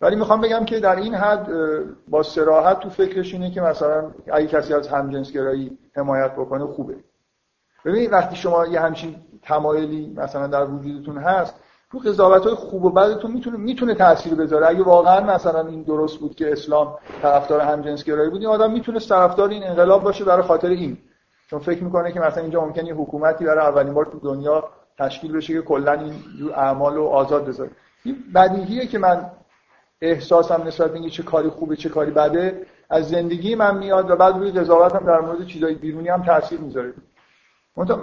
ولی 0.00 0.16
می‌خوام 0.16 0.40
بگم 0.40 0.64
که 0.64 0.80
در 0.80 0.96
این 0.96 1.14
حد 1.14 1.48
با 2.08 2.22
سراحت 2.22 2.80
تو 2.80 2.90
فکرش 2.90 3.34
اینه 3.34 3.50
که 3.50 3.60
مثلا 3.60 4.10
اگه 4.32 4.46
کسی 4.46 4.74
از 4.74 4.88
همجنسگرایی 4.88 5.78
حمایت 5.96 6.32
بکنه 6.32 6.66
خوبه. 6.66 6.96
ببینید 7.84 8.12
وقتی 8.12 8.36
شما 8.36 8.66
یه 8.66 8.80
همچین 8.80 9.16
تمایلی 9.42 10.14
مثلا 10.16 10.46
در 10.46 10.64
وجودتون 10.64 11.18
هست 11.18 11.54
تو 11.92 11.98
قضاوت 11.98 12.42
های 12.42 12.54
خوب 12.54 12.84
و 12.84 12.90
بدتون 12.90 13.30
می‌تونه 13.30 13.56
می‌تونه 13.56 13.94
تاثیر 13.94 14.34
بذاره. 14.34 14.66
اگه 14.66 14.82
واقعا 14.82 15.34
مثلا 15.34 15.66
این 15.66 15.82
درست 15.82 16.18
بود 16.18 16.34
که 16.34 16.52
اسلام 16.52 16.98
طرفدار 17.22 17.60
همجنسگرایی 17.60 18.30
بود 18.30 18.40
این 18.40 18.50
آدم 18.50 18.72
می‌تونه 18.72 19.00
طرفدار 19.00 19.48
این 19.48 19.64
انقلاب 19.64 20.02
باشه 20.02 20.24
برای 20.24 20.42
خاطر 20.42 20.68
این. 20.68 20.98
چون 21.50 21.58
فکر 21.58 21.84
می‌کنه 21.84 22.12
که 22.12 22.20
مثلا 22.20 22.42
اینجا 22.42 22.60
ممکنه 22.60 22.92
حکومتی 22.92 23.44
برای 23.44 23.66
اولین 23.66 23.94
بار 23.94 24.04
تو 24.04 24.18
دنیا 24.18 24.64
تشکیل 24.98 25.32
بشه 25.32 25.54
که 25.54 25.62
کلا 25.62 25.92
این 25.92 26.14
اعمال 26.56 26.94
رو 26.94 27.06
آزاد 27.06 27.46
بذاره. 27.46 27.70
این 28.04 28.16
بدیهیه 28.34 28.86
که 28.86 28.98
من 28.98 29.30
احساسم 30.00 30.62
نسبت 30.62 30.92
به 30.92 31.10
چه 31.10 31.22
کاری 31.22 31.48
خوبه 31.48 31.76
چه 31.76 31.88
کاری 31.88 32.10
بده 32.10 32.66
از 32.90 33.08
زندگی 33.08 33.54
من 33.54 33.78
میاد 33.78 34.10
و 34.10 34.16
بعد 34.16 34.36
روی 34.36 34.50
قضاوتم 34.50 35.06
در 35.06 35.20
مورد 35.20 35.46
چیزای 35.46 35.74
بیرونی 35.74 36.08
هم 36.08 36.22
تاثیر 36.22 36.60
می‌ذاره. 36.60 36.94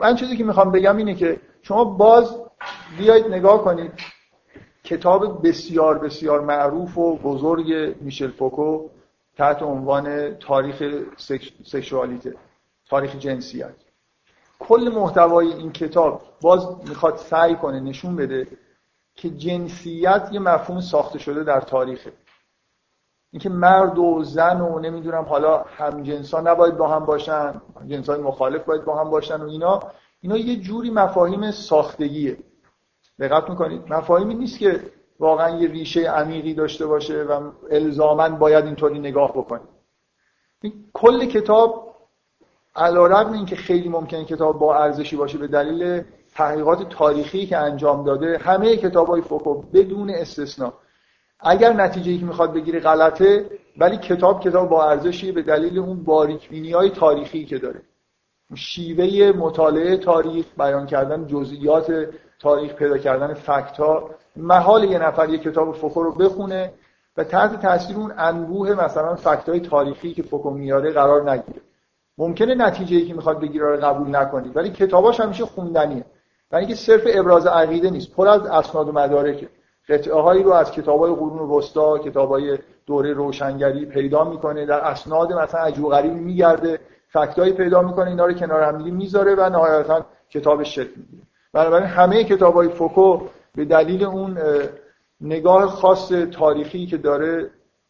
من 0.02 0.16
چیزی 0.16 0.38
که 0.38 0.44
می‌خوام 0.44 0.72
بگم 0.72 0.98
اینه 0.98 1.16
که 1.16 1.40
شما 1.62 1.84
باز 1.84 2.42
بیایید 2.98 3.28
نگاه 3.28 3.64
کنید 3.64 3.92
کتاب 4.84 5.48
بسیار 5.48 6.00
بسیار 6.00 6.42
معروف 6.42 6.98
و 6.98 7.18
بزرگ 7.18 7.96
میشل 8.02 8.32
فوکو 8.32 8.90
تحت 9.38 9.64
عنوان 9.64 10.36
تاریخ 10.36 10.84
سکشوالیته 11.64 12.34
تاریخ 12.90 13.16
جنسیت. 13.16 13.74
کل 14.60 14.92
محتوای 14.96 15.54
این 15.54 15.72
کتاب 15.72 16.22
باز 16.42 16.68
می‌خواد 16.90 17.18
سعی 17.18 17.56
کنه 17.56 17.80
نشون 17.80 18.16
بده 18.16 18.48
که 19.16 19.30
جنسیت 19.30 20.30
یه 20.32 20.40
مفهوم 20.40 20.82
ساخته 20.82 21.20
شده 21.20 21.44
در 21.44 21.62
تاریخه. 21.62 22.14
اینکه 23.32 23.50
مرد 23.50 24.00
و 24.00 24.24
زن 24.24 24.62
و 24.62 24.80
نمی‌دونم 24.80 25.24
حالا 25.24 25.58
هم 25.58 26.04
جنسا 26.04 26.42
نباید 26.42 26.78
با 26.78 26.88
هم 26.88 27.06
باشن 27.06 27.62
جنسای 27.88 28.22
مخالف 28.22 28.66
باید 28.66 28.86
با 28.86 29.00
هم 29.00 29.10
باشن 29.10 29.42
و 29.42 29.50
اینا 29.50 29.80
اینا 30.22 30.38
یه 30.38 30.56
جوری 30.56 30.90
مفاهیم 30.90 31.52
ساختگیه. 31.52 32.38
دقت 33.20 33.50
می‌کنید؟ 33.50 33.94
مفاهیمی 33.94 34.34
نیست 34.34 34.60
که 34.60 34.80
واقعا 35.20 35.60
یه 35.60 35.68
ریشه 35.68 36.02
عمیقی 36.02 36.54
داشته 36.54 36.86
باشه 36.86 37.24
و 37.24 37.52
الزاما 37.72 38.30
باید 38.30 38.66
اینطوری 38.66 39.00
نگاه 39.00 39.32
بکنید 39.32 39.70
این 40.62 40.74
کل 40.94 41.26
کتاب 41.26 41.96
علیرغم 42.76 43.34
اینکه 43.34 43.56
خیلی 43.56 43.90
ممکنه 43.90 44.26
کتاب 44.26 44.60
با 44.60 44.76
ارزشی 44.76 45.16
باشه 45.16 45.38
به 45.38 45.48
دلیل 45.48 46.04
تحقیقات 46.36 46.90
تاریخی 46.90 47.46
که 47.46 47.58
انجام 47.58 48.06
داده 48.06 48.38
همه 48.38 48.78
کتاب 48.78 49.08
های 49.08 49.22
فوکو 49.22 49.62
بدون 49.74 50.10
استثنا. 50.10 50.74
اگر 51.40 51.74
نتیجه 51.74 52.18
که 52.18 52.26
می‌خواد 52.26 52.54
بگیره 52.54 52.80
غلطه 52.80 53.46
ولی 53.78 53.98
کتاب 53.98 54.44
کتاب 54.44 54.70
با 54.70 54.90
ارزشی 54.90 55.32
به 55.32 55.42
دلیل 55.42 55.80
اون 55.80 56.04
باریک 56.04 56.74
های 56.74 56.90
تاریخی 56.90 57.46
که 57.46 57.58
داره. 57.58 57.82
شیوه 58.56 59.38
مطالعه 59.38 59.98
تاریخ 59.98 60.46
بیان 60.58 60.86
کردن 60.86 61.28
جزئیات 61.28 62.10
تاریخ 62.40 62.74
پیدا 62.74 62.98
کردن 62.98 63.34
فکت 63.34 63.78
ها 63.78 64.10
محال 64.36 64.84
یه 64.84 65.00
نفر 65.00 65.30
یه 65.30 65.38
کتاب 65.38 65.76
فوکو 65.76 66.04
رو 66.04 66.12
بخونه 66.12 66.74
و 67.18 67.24
تحت 67.24 67.62
تاثیر 67.62 67.98
اون 67.98 68.14
انبوه 68.18 68.86
مثلا 68.86 69.16
فکت 69.16 69.50
های 69.50 69.60
تاریخی 69.60 70.14
که 70.14 70.24
فوکو 70.24 70.50
میاره 70.50 70.92
قرار 70.92 71.32
نگیره. 71.32 71.62
ممکنه 72.18 72.56
نتیجه 72.56 72.98
ای 72.98 73.06
که 73.06 73.14
می‌خواد 73.14 73.40
بگیره 73.40 73.66
رو 73.66 73.78
قبول 73.78 74.16
نکنید 74.16 74.58
ولی 74.58 74.70
کتاباش 74.70 75.20
همیشه 75.20 75.46
خوندنیه. 75.46 76.06
و 76.54 76.56
اینکه 76.56 76.76
صرف 76.76 77.02
ابراز 77.06 77.46
عقیده 77.46 77.90
نیست. 77.90 78.16
پر 78.16 78.28
از 78.28 78.46
اسناد 78.46 78.90
و 78.90 78.92
مدارکه 78.92 79.50
قطعه 79.90 80.22
هایی 80.22 80.44
رو 80.44 80.52
از 80.52 80.72
کتاب 80.72 81.00
های 81.00 81.12
قرون 81.12 81.50
وسطا 81.50 81.98
کتاب 81.98 82.30
های 82.30 82.58
دوره 82.86 83.14
روشنگری 83.14 83.86
پیدا 83.86 84.24
می‌کنه. 84.24 84.66
در 84.66 84.80
اسناد 84.80 85.34
مثلا 85.34 85.62
عجیب 85.62 85.86
غریبی 85.86 86.20
میگرده. 86.20 86.80
فکتایی 87.08 87.54
پیدا 87.54 87.82
می‌کنه. 87.82 88.10
اینا 88.10 88.26
رو 88.26 88.34
کنار 88.34 88.64
هم 88.64 88.82
می‌ذاره 88.82 89.36
و 89.36 89.50
نهایتا 89.50 90.06
کتابش 90.30 90.76
شکل 90.76 90.92
می‌گیره. 90.96 91.24
بنابراین 91.54 91.88
همه 91.88 92.24
کتاب 92.24 92.54
های 92.54 92.70
فوکو 92.70 93.22
به 93.56 93.66
دلیل 93.66 94.04
اون 94.04 94.38
نگاه 95.22 95.68
خاص 95.68 96.12
تاریخی 96.32 96.86
که 96.86 96.98
داره 96.98 97.50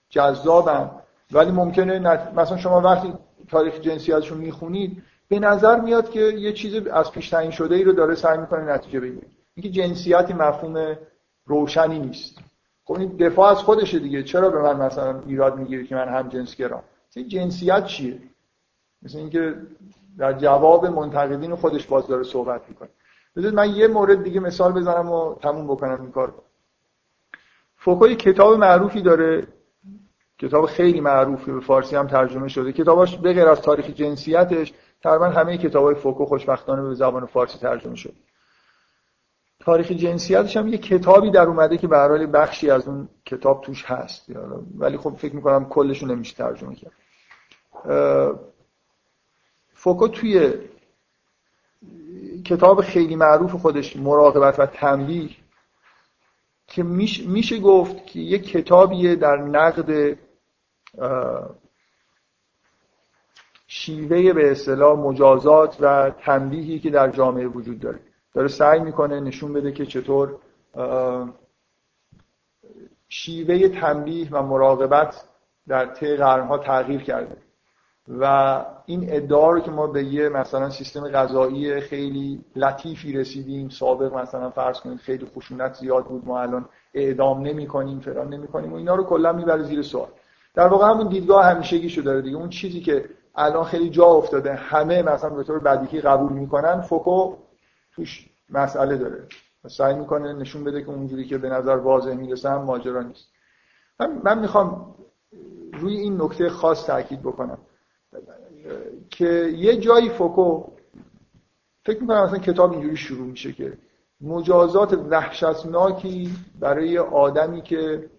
جذابن. 0.10 0.92
ولی 1.32 1.52
ممکنه 1.52 2.00
مثلا 2.36 2.58
شما 2.58 2.82
وقتی 2.82 3.14
تاریخ 3.52 3.80
جنسیتشون 3.80 4.38
می‌خونید 4.38 5.04
به 5.30 5.40
نظر 5.40 5.80
میاد 5.80 6.10
که 6.10 6.20
یه 6.20 6.54
چیز 6.54 6.88
از 6.88 7.12
پیش 7.12 7.30
تعیین 7.30 7.52
شده 7.52 7.76
ای 7.76 7.84
رو 7.84 7.92
داره 7.92 8.16
سعی 8.16 8.38
می‌کنه 8.38 8.74
نتیجه 8.74 9.00
بگیره. 9.00 9.28
اینکه 9.56 9.70
جنسیتی 9.70 10.34
مفهوم 10.34 10.98
روشنی 11.46 12.00
نیست. 12.00 12.40
خب 12.86 12.94
این 12.94 13.18
دفاع 13.18 13.52
از 13.52 13.58
خودشه 13.58 14.00
دیگه. 14.00 14.24
چرا 14.24 14.50
به 14.50 14.62
من 14.62 14.86
مثلا 14.86 15.22
ایراد 15.28 15.58
می‌گیره 15.58 15.84
که 15.84 15.96
من 15.96 16.08
هم 16.08 16.30
جنس 16.30 16.56
گرام 16.56 16.84
جنسیت 17.28 17.86
چیه؟ 17.86 18.20
مثل 19.02 19.18
اینکه 19.18 19.56
در 20.18 20.34
جواب 20.34 20.86
منتقدین 20.86 21.56
خودش 21.56 21.88
باز 21.88 22.08
داره 22.08 22.24
صحبت 22.24 22.62
می‌کنه. 22.70 22.90
بذارید 23.36 23.56
من 23.56 23.76
یه 23.76 23.88
مورد 23.88 24.24
دیگه 24.24 24.40
مثال 24.40 24.72
بزنم 24.72 25.12
و 25.12 25.36
تموم 25.36 25.68
بکنم 25.68 26.02
این 26.02 26.12
کار 26.12 26.34
فوکو 27.78 28.08
کتاب 28.08 28.58
معروفی 28.58 29.02
داره. 29.02 29.48
کتاب 30.40 30.66
خیلی 30.66 31.02
معروفی 31.02 31.52
به 31.52 31.60
فارسی 31.60 31.96
هم 31.96 32.08
ترجمه 32.08 32.48
شده. 32.48 32.72
کتاباش 32.72 33.18
به 33.18 33.34
غیر 33.34 33.48
از 33.48 33.62
تاریخ 33.62 33.86
جنسیتش 33.86 34.74
تقریبا 35.04 35.30
همه 35.30 35.58
کتابای 35.58 35.96
فوکو 35.96 36.26
خوشبختانه 36.26 36.82
به 36.82 36.94
زبان 36.94 37.26
فارسی 37.26 37.58
ترجمه 37.58 37.96
شده 37.96 38.14
تاریخ 39.60 39.92
جنسیتش 39.92 40.58
هم 40.58 40.68
یه 40.68 40.78
کتابی 40.78 41.32
در 41.32 41.46
اومده 41.46 41.78
که 41.78 41.88
به 41.88 42.28
بخشی 42.28 42.70
از 42.70 42.88
اون 42.88 43.10
کتاب 43.26 43.62
توش 43.62 43.86
هست. 43.86 44.26
ولی 44.78 44.98
خب 44.98 45.16
فکر 45.18 45.36
می‌کنم 45.36 45.66
کلشون 45.70 46.12
نمیشه 46.12 46.36
ترجمه 46.36 46.76
کرد. 46.76 46.92
فوکو 49.74 50.08
توی 50.08 50.54
کتاب 52.46 52.82
خیلی 52.82 53.16
معروف 53.16 53.56
خودش 53.56 53.98
مراقبت 53.98 54.60
و 54.60 54.66
تنبیه 54.66 55.30
که 56.68 56.84
میشه 57.28 57.60
گفت 57.60 58.06
که 58.06 58.20
یه 58.20 58.40
کتابیه 58.40 59.16
در 59.16 59.38
نقد 59.38 60.18
شیوه 63.76 64.34
به 64.34 64.52
اصطلاح 64.52 65.00
مجازات 65.00 65.78
و 65.80 66.12
تنبیهی 66.20 66.80
که 66.80 66.90
در 66.90 67.10
جامعه 67.10 67.48
وجود 67.48 67.80
داره. 67.80 68.00
داره 68.34 68.48
سعی 68.48 68.80
می‌کنه 68.80 69.20
نشون 69.20 69.54
بده 69.54 69.72
که 69.72 69.86
چطور 69.86 70.36
شیوه 73.10 73.68
تنبیه 73.68 74.28
و 74.32 74.44
مراقبت 74.44 75.24
در 75.68 75.86
طی 75.86 76.16
قرنها 76.16 76.58
تغییر 76.58 77.02
کرده. 77.02 77.38
و 78.20 78.66
این 78.86 79.06
ادعا 79.10 79.52
رو 79.52 79.60
که 79.60 79.72
ما 79.72 79.88
به 79.88 80.04
یه 80.04 80.30
مثلا 80.30 80.70
سیستم 80.70 81.10
غذایی 81.10 81.80
خیلی 81.80 82.42
لطیفی 82.56 83.14
رسیدیم 83.14 83.70
سابق 83.70 84.14
مثلا 84.14 84.50
فرض 84.50 84.80
کنید 84.80 85.00
خیلی 85.00 85.26
خشونت 85.26 85.74
زیاد 85.74 86.06
بود 86.06 86.26
ما 86.26 86.42
الان 86.42 86.66
اعدام 86.94 87.42
نمی 87.42 87.68
کنیم 87.68 88.00
فلان 88.00 88.34
نمی 88.34 88.48
کنیم 88.48 88.74
و 88.74 88.76
اینا 88.76 88.96
رو 88.96 89.04
کلا 89.04 89.34
می‌بره 89.34 89.64
زیر 89.64 89.82
سوال. 89.82 90.10
در 90.54 90.68
واقع 90.68 90.88
همون 90.88 91.08
دیدگاه 91.08 91.46
همیشگیشو 91.46 92.02
داره 92.02 92.22
دیگه. 92.22 92.38
اون 92.38 92.50
چیزی 92.50 92.82
که 92.82 93.10
الان 93.36 93.64
خیلی 93.64 93.90
جا 93.90 94.06
افتاده. 94.06 94.54
همه 94.54 95.02
مثلا 95.02 95.30
به 95.30 95.44
طور 95.44 95.60
بدیهی 95.60 96.02
قبول 96.02 96.34
می‌کنن. 96.34 96.82
فوکو 96.82 97.36
توش 97.92 98.30
مسئله 98.50 98.98
داره. 98.98 99.28
سعی 99.68 99.96
می‌کنه 99.96 100.34
نشون 100.34 100.64
بده 100.64 100.82
که 100.82 100.90
اونجوری 100.90 101.26
که 101.26 101.38
به 101.38 101.50
نظر 101.50 101.76
واضح 101.76 102.14
می‌رسه 102.14 102.50
هم 102.50 102.62
ماجرا 102.62 103.02
نیست. 103.02 103.28
من, 104.00 104.22
من 104.24 104.40
می‌خوام 104.40 104.96
روی 105.74 105.98
این 105.98 106.22
نکته 106.22 106.50
خاص 106.50 106.86
تاکید 106.86 107.22
بکنم. 107.22 107.58
که 109.10 109.26
یه 109.56 109.78
جایی 109.78 110.10
فوکو 110.10 110.64
فکر 111.86 112.02
می‌کنم 112.02 112.24
مثلا 112.24 112.38
کتاب 112.40 112.72
اینجوری 112.72 112.98
شروع 112.98 113.28
میشه 113.28 113.54
که 113.54 113.78
مجازات 114.22 114.94
وحشتناکی 114.94 116.36
برای 116.60 116.98
آدمی 116.98 117.62
که 117.62 118.10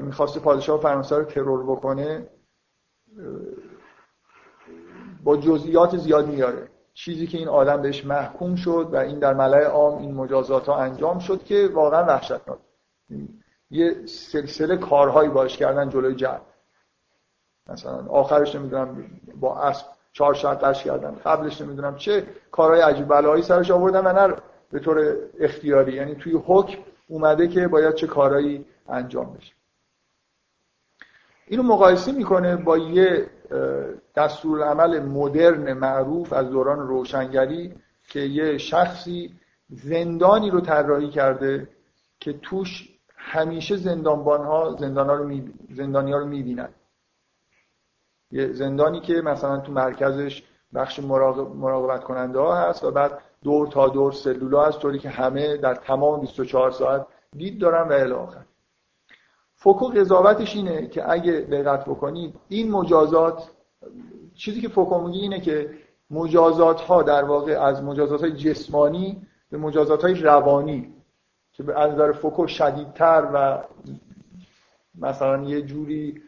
می‌خواسته 0.00 0.40
پادشاه 0.40 0.80
فرانسه 0.80 1.16
رو 1.16 1.24
ترور 1.24 1.76
بکنه 1.76 2.26
با 5.22 5.36
جزئیات 5.36 5.96
زیاد 5.96 6.26
میاره. 6.28 6.68
چیزی 6.94 7.26
که 7.26 7.38
این 7.38 7.48
آدم 7.48 7.82
بهش 7.82 8.04
محکوم 8.04 8.54
شد 8.54 8.88
و 8.92 8.96
این 8.96 9.18
در 9.18 9.34
ملای 9.34 9.64
عام 9.64 9.98
این 9.98 10.14
مجازات 10.14 10.66
ها 10.66 10.76
انجام 10.76 11.18
شد 11.18 11.44
که 11.44 11.70
واقعا 11.72 12.06
وحشتناک. 12.06 12.58
یه 13.70 14.06
سلسله 14.06 14.76
کارهایی 14.76 15.28
باش 15.30 15.56
کردن 15.56 15.88
جلوی 15.88 16.14
جرم 16.14 16.40
مثلا 17.68 18.06
آخرش 18.08 18.54
نمی‌دونم 18.54 19.06
با 19.40 19.58
اسب 19.58 19.86
چهار 20.12 20.34
شرط 20.34 20.76
کردن. 20.76 21.14
قبلش 21.24 21.60
نمی‌دونم 21.60 21.96
چه 21.96 22.26
کارهای 22.50 22.80
عجیب 22.80 23.08
بلایی 23.08 23.42
سرش 23.42 23.70
آوردن 23.70 24.06
و 24.06 24.28
نه 24.28 24.36
به 24.70 24.78
طور 24.78 25.16
اختیاری. 25.40 25.92
یعنی 25.92 26.14
توی 26.14 26.32
حکم 26.46 26.78
اومده 27.08 27.48
که 27.48 27.68
باید 27.68 27.94
چه 27.94 28.06
کارهایی 28.06 28.64
انجام 28.88 29.32
بشه. 29.32 29.52
اینو 31.52 31.62
مقایسه 31.62 32.12
می‌کنه 32.12 32.56
با 32.56 32.78
یه 32.78 33.26
دستور 34.16 34.62
عمل 34.62 35.00
مدرن 35.00 35.72
معروف 35.72 36.32
از 36.32 36.50
دوران 36.50 36.88
روشنگری 36.88 37.74
که 38.08 38.20
یه 38.20 38.58
شخصی 38.58 39.34
زندانی 39.68 40.50
رو 40.50 40.60
طراحی 40.60 41.10
کرده 41.10 41.68
که 42.20 42.32
توش 42.32 42.88
همیشه 43.16 43.76
زندانبان 43.76 44.44
ها 44.44 44.76
زندان 44.80 45.06
ها 45.06 45.14
رو 45.14 45.24
می... 45.24 45.52
زندانی 45.70 46.12
ها 46.12 46.18
رو 46.18 46.26
می‌بینن. 46.26 46.68
یه 48.30 48.52
زندانی 48.52 49.00
که 49.00 49.14
مثلا 49.14 49.60
تو 49.60 49.72
مرکزش 49.72 50.42
بخش 50.74 51.00
مراقب... 51.00 51.56
مراقبت 51.56 52.04
کننده 52.04 52.38
ها 52.38 52.56
هست 52.56 52.84
و 52.84 52.90
بعد 52.90 53.18
دور 53.42 53.68
تا 53.68 53.88
دور 53.88 54.12
سلولا 54.12 54.64
هست 54.64 54.78
طوری 54.78 54.98
که 54.98 55.08
همه 55.08 55.56
در 55.56 55.74
تمام 55.74 56.20
24 56.20 56.70
ساعت 56.70 57.06
دید 57.36 57.60
دارن 57.60 57.88
و 57.88 57.92
الی 57.92 58.12
آخر. 58.12 58.44
فوکو 59.62 59.86
قضاوتش 59.86 60.56
اینه 60.56 60.86
که 60.86 61.10
اگه 61.10 61.32
دقت 61.32 61.84
بکنید 61.84 62.34
این 62.48 62.70
مجازات 62.70 63.50
چیزی 64.34 64.60
که 64.60 64.68
فوکو 64.68 65.00
میگه 65.00 65.20
اینه 65.20 65.40
که 65.40 65.70
مجازات 66.10 66.80
ها 66.80 67.02
در 67.02 67.24
واقع 67.24 67.52
از 67.52 67.82
مجازات 67.82 68.20
های 68.20 68.32
جسمانی 68.32 69.26
به 69.50 69.58
مجازات 69.58 70.04
های 70.04 70.14
روانی 70.14 70.92
که 71.52 71.62
به 71.62 71.72
نظر 71.72 72.12
فوکو 72.12 72.46
شدیدتر 72.46 73.28
و 73.34 73.58
مثلا 74.98 75.42
یه 75.42 75.62
جوری 75.62 76.22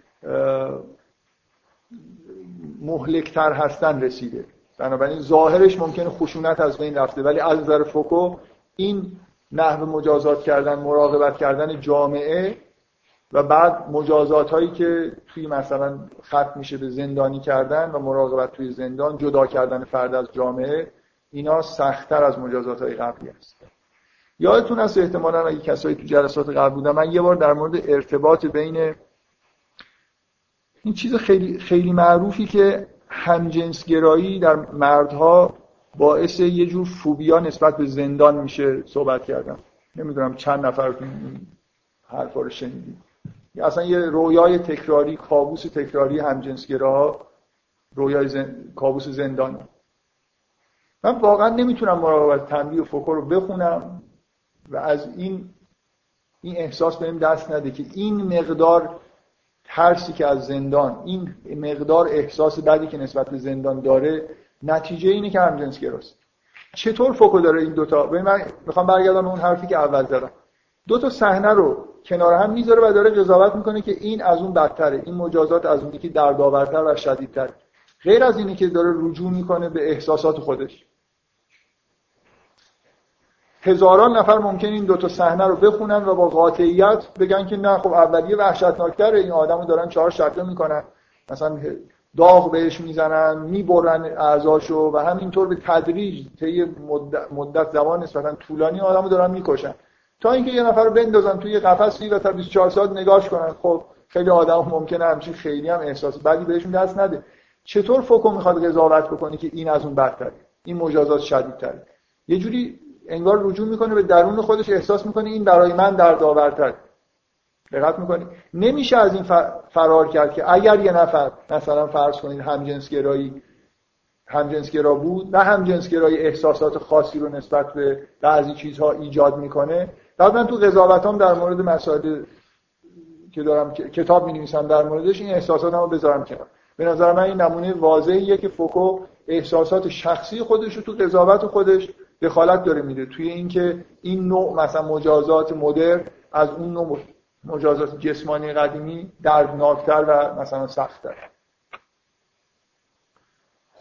مهلکتر 2.80 3.52
هستن 3.52 4.00
رسیده. 4.00 4.44
بنابراین 4.78 5.20
ظاهرش 5.20 5.78
ممکنه 5.78 6.08
خشونت 6.08 6.60
از 6.60 6.78
بین 6.78 6.94
رفته 6.94 7.22
ولی 7.22 7.40
از 7.40 7.58
نظر 7.58 7.82
فوکو 7.82 8.36
این 8.76 9.16
نحو 9.52 9.86
مجازات 9.86 10.42
کردن 10.42 10.74
مراقبت 10.78 11.36
کردن 11.36 11.80
جامعه 11.80 12.63
و 13.32 13.42
بعد 13.42 13.90
مجازات 13.90 14.50
هایی 14.50 14.70
که 14.70 15.12
توی 15.26 15.46
مثلا 15.46 15.98
ختم 16.22 16.52
میشه 16.56 16.76
به 16.76 16.88
زندانی 16.88 17.40
کردن 17.40 17.90
و 17.90 17.98
مراقبت 17.98 18.52
توی 18.52 18.72
زندان 18.72 19.18
جدا 19.18 19.46
کردن 19.46 19.84
فرد 19.84 20.14
از 20.14 20.26
جامعه 20.32 20.92
اینا 21.30 21.62
سختتر 21.62 22.24
از 22.24 22.38
مجازات 22.38 22.82
های 22.82 22.94
قبلی 22.94 23.28
است 23.28 23.56
یادتون 24.38 24.78
هست 24.78 24.98
احتمالا 24.98 25.46
اگه 25.46 25.58
کسایی 25.58 25.94
تو 25.94 26.02
جلسات 26.02 26.48
قبل 26.48 26.74
بودن 26.74 26.90
من 26.90 27.12
یه 27.12 27.20
بار 27.20 27.36
در 27.36 27.52
مورد 27.52 27.90
ارتباط 27.90 28.46
بین 28.46 28.94
این 30.82 30.94
چیز 30.94 31.14
خیلی 31.14 31.58
خیلی 31.58 31.92
معروفی 31.92 32.46
که 32.46 32.86
همجنسگرایی 33.08 34.38
در 34.38 34.56
مردها 34.56 35.54
باعث 35.96 36.40
یه 36.40 36.66
جور 36.66 36.86
فوبیا 36.86 37.38
نسبت 37.38 37.76
به 37.76 37.86
زندان 37.86 38.34
میشه 38.34 38.82
صحبت 38.86 39.24
کردم 39.24 39.58
نمی‌دونم 39.96 40.34
چند 40.34 40.66
نفرتون 40.66 41.08
حرفا 42.08 42.40
رو 42.40 42.50
شنیدید. 42.50 43.13
اصلا 43.62 43.84
یه 43.84 43.98
رویای 43.98 44.58
تکراری 44.58 45.16
کابوس 45.16 45.62
تکراری 45.62 46.18
همجنسگراها 46.18 47.26
رویای 47.94 48.28
زن... 48.28 48.72
کابوس 48.76 49.08
زندانی. 49.08 49.58
من 51.04 51.20
واقعا 51.20 51.48
نمی‌تونم 51.48 51.98
مراقبت 51.98 52.48
تنبیه 52.48 52.82
و 52.82 52.84
فکر 52.84 53.04
رو 53.06 53.26
بخونم 53.26 54.02
و 54.68 54.76
از 54.76 55.18
این 55.18 55.50
این 56.40 56.56
احساس 56.56 56.96
بهم 56.96 57.18
دست 57.18 57.50
نده 57.50 57.70
که 57.70 57.84
این 57.94 58.38
مقدار 58.38 59.00
ترسی 59.64 60.12
که 60.12 60.26
از 60.26 60.46
زندان 60.46 61.02
این 61.04 61.34
مقدار 61.56 62.08
احساس 62.08 62.60
بدی 62.60 62.86
که 62.86 62.98
نسبت 62.98 63.30
به 63.30 63.38
زندان 63.38 63.80
داره 63.80 64.28
نتیجه 64.62 65.10
اینه 65.10 65.30
که 65.30 65.40
همجنس 65.40 65.80
گراست 65.80 66.18
چطور 66.74 67.12
فوکو 67.12 67.40
داره 67.40 67.62
این 67.62 67.74
دوتا؟ 67.74 68.06
من 68.06 68.42
می‌خوام 68.66 68.86
برگردم 68.86 69.28
اون 69.28 69.38
حرفی 69.38 69.66
که 69.66 69.78
اول 69.78 70.06
زدم. 70.06 70.30
دو 70.88 70.98
تا 70.98 71.10
صحنه 71.10 71.48
رو 71.48 71.93
کنار 72.04 72.34
هم 72.34 72.50
می‌ذاره 72.50 72.88
و 72.88 72.92
داره 72.92 73.10
قضاوت 73.10 73.54
می‌کنه 73.54 73.80
که 73.80 73.96
این 74.00 74.22
از 74.22 74.38
اون 74.38 74.52
بدتره. 74.52 75.02
این 75.06 75.14
مجازات 75.14 75.66
از 75.66 75.82
اونی 75.82 75.98
که 75.98 76.08
دردآورتر 76.08 76.84
و 76.84 76.96
شدیدتر. 76.96 77.50
غیر 78.02 78.24
از 78.24 78.38
اینی 78.38 78.54
که 78.54 78.68
داره 78.68 78.94
رجوع 78.96 79.30
می‌کنه 79.30 79.68
به 79.68 79.90
احساسات 79.90 80.38
خودش. 80.38 80.84
هزاران 83.62 84.16
نفر 84.16 84.38
ممکن 84.38 84.68
این 84.68 84.84
دو 84.84 84.96
تا 84.96 85.08
صحنه 85.08 85.46
رو 85.46 85.56
بخونن 85.56 86.04
و 86.04 86.14
با 86.14 86.28
قاطعیت 86.28 87.04
بگن 87.20 87.46
که 87.46 87.56
نه 87.56 87.78
خب 87.78 87.92
اولیه 87.92 88.36
وحشتناکتره. 88.36 89.20
این 89.20 89.32
آدمو 89.32 89.64
دارن 89.64 89.88
چهار 89.88 90.10
شقه 90.10 90.42
می‌کنن. 90.42 90.84
مثلا 91.30 91.58
داغ 92.16 92.50
بهش 92.50 92.80
می‌زنن 92.80 93.38
می‌برن 93.38 94.04
اعضاشو 94.04 94.90
و 94.94 94.98
همینطور 94.98 95.48
به 95.48 95.56
تدریج 95.66 96.26
طی 96.40 96.64
مدت 97.32 97.70
زمان 97.72 98.02
نسبتا 98.02 98.32
طولانی 98.32 98.80
آدمو 98.80 99.08
دارن 99.08 99.30
می‌کشن. 99.30 99.74
تا 100.24 100.32
اینکه 100.32 100.50
یه 100.50 100.62
نفر 100.62 100.84
رو 100.84 100.90
بندازن 100.90 101.38
توی 101.38 101.58
قفسی 101.58 102.08
و 102.08 102.18
تا 102.18 102.32
24 102.32 102.70
ساعت 102.70 102.90
نگاش 102.90 103.28
کنن. 103.28 103.54
خب 103.62 103.84
خیلی 104.08 104.30
آدم 104.30 104.68
ممکنه 104.70 105.04
همچین 105.04 105.34
خیلی 105.34 105.68
هم 105.68 105.80
احساس 105.80 106.18
بعدی 106.18 106.44
بهشون 106.44 106.70
دست 106.70 106.98
نده. 106.98 107.22
چطور 107.64 108.00
فوکو 108.00 108.30
می‌خواد 108.30 108.66
قضاوت 108.66 109.04
بکنه 109.04 109.36
که 109.36 109.50
این 109.52 109.68
از 109.68 109.84
اون 109.84 109.94
بدتره؟ 109.94 110.32
این 110.64 110.76
مجازات 110.76 111.20
شدیدتره. 111.20 111.82
یه 112.28 112.38
جوری 112.38 112.80
انگار 113.08 113.40
رجوع 113.42 113.68
می‌کنه 113.68 113.94
به 113.94 114.02
درون 114.02 114.40
خودش 114.40 114.68
احساس 114.68 115.06
می‌کنه 115.06 115.30
این 115.30 115.44
برای 115.44 115.72
من 115.72 115.94
در 115.94 116.14
داورتر 116.14 116.74
دقت 117.72 117.98
می‌کنید 117.98 118.28
نمیشه 118.54 118.96
از 118.96 119.14
این 119.14 119.22
فرار 119.70 120.08
کرد 120.08 120.32
که 120.32 120.52
اگر 120.52 120.80
یه 120.80 120.92
نفر 120.92 121.30
مثلا 121.50 121.86
فرض 121.86 122.16
کنید 122.16 122.40
همجنسگرایی 122.40 123.42
همجنسگرا 124.26 124.94
بود 124.94 125.36
نه 125.36 125.42
همجنسگرایی 125.42 126.16
احساسات 126.16 126.78
خاصی 126.78 127.18
رو 127.18 127.28
نسبت 127.28 127.72
به 127.72 128.02
بعضی 128.20 128.54
چیزها 128.54 128.92
ایجاد 128.92 129.36
می‌کنه 129.36 129.88
بعد 130.18 130.34
من 130.34 130.46
تو 130.46 130.56
قضاوتام 130.56 131.18
در 131.18 131.34
مورد 131.34 131.60
مسائل 131.60 132.22
که 133.32 133.42
دارم 133.42 133.72
کتاب 133.74 134.26
می 134.26 134.46
در 134.46 134.82
موردش 134.82 135.20
این 135.20 135.30
احساسات 135.30 135.74
رو 135.74 135.86
بذارم 135.86 136.24
کنار. 136.24 136.46
به 136.76 136.84
نظر 136.84 137.12
من 137.12 137.22
این 137.22 137.40
نمونه 137.40 137.72
واضحیه 137.72 138.36
که 138.36 138.48
فوکو 138.48 139.00
احساسات 139.28 139.88
شخصی 139.88 140.40
خودش 140.40 140.76
رو 140.76 140.82
تو 140.82 140.92
قضاوت 140.92 141.46
خودش 141.46 141.90
دخالت 142.22 142.64
داره 142.64 142.82
میده. 142.82 143.06
توی 143.06 143.28
اینکه 143.28 143.84
این 144.02 144.28
نوع 144.28 144.64
مثلا 144.64 144.82
مجازات 144.82 145.52
مدر 145.52 146.00
از 146.32 146.50
اون 146.50 146.72
نوع 146.72 146.98
مجازات 147.44 147.98
جسمانی 147.98 148.52
قدیمی 148.52 149.12
دردناکتر 149.22 150.04
و 150.08 150.40
مثلا 150.40 150.66
سختتر. 150.66 151.14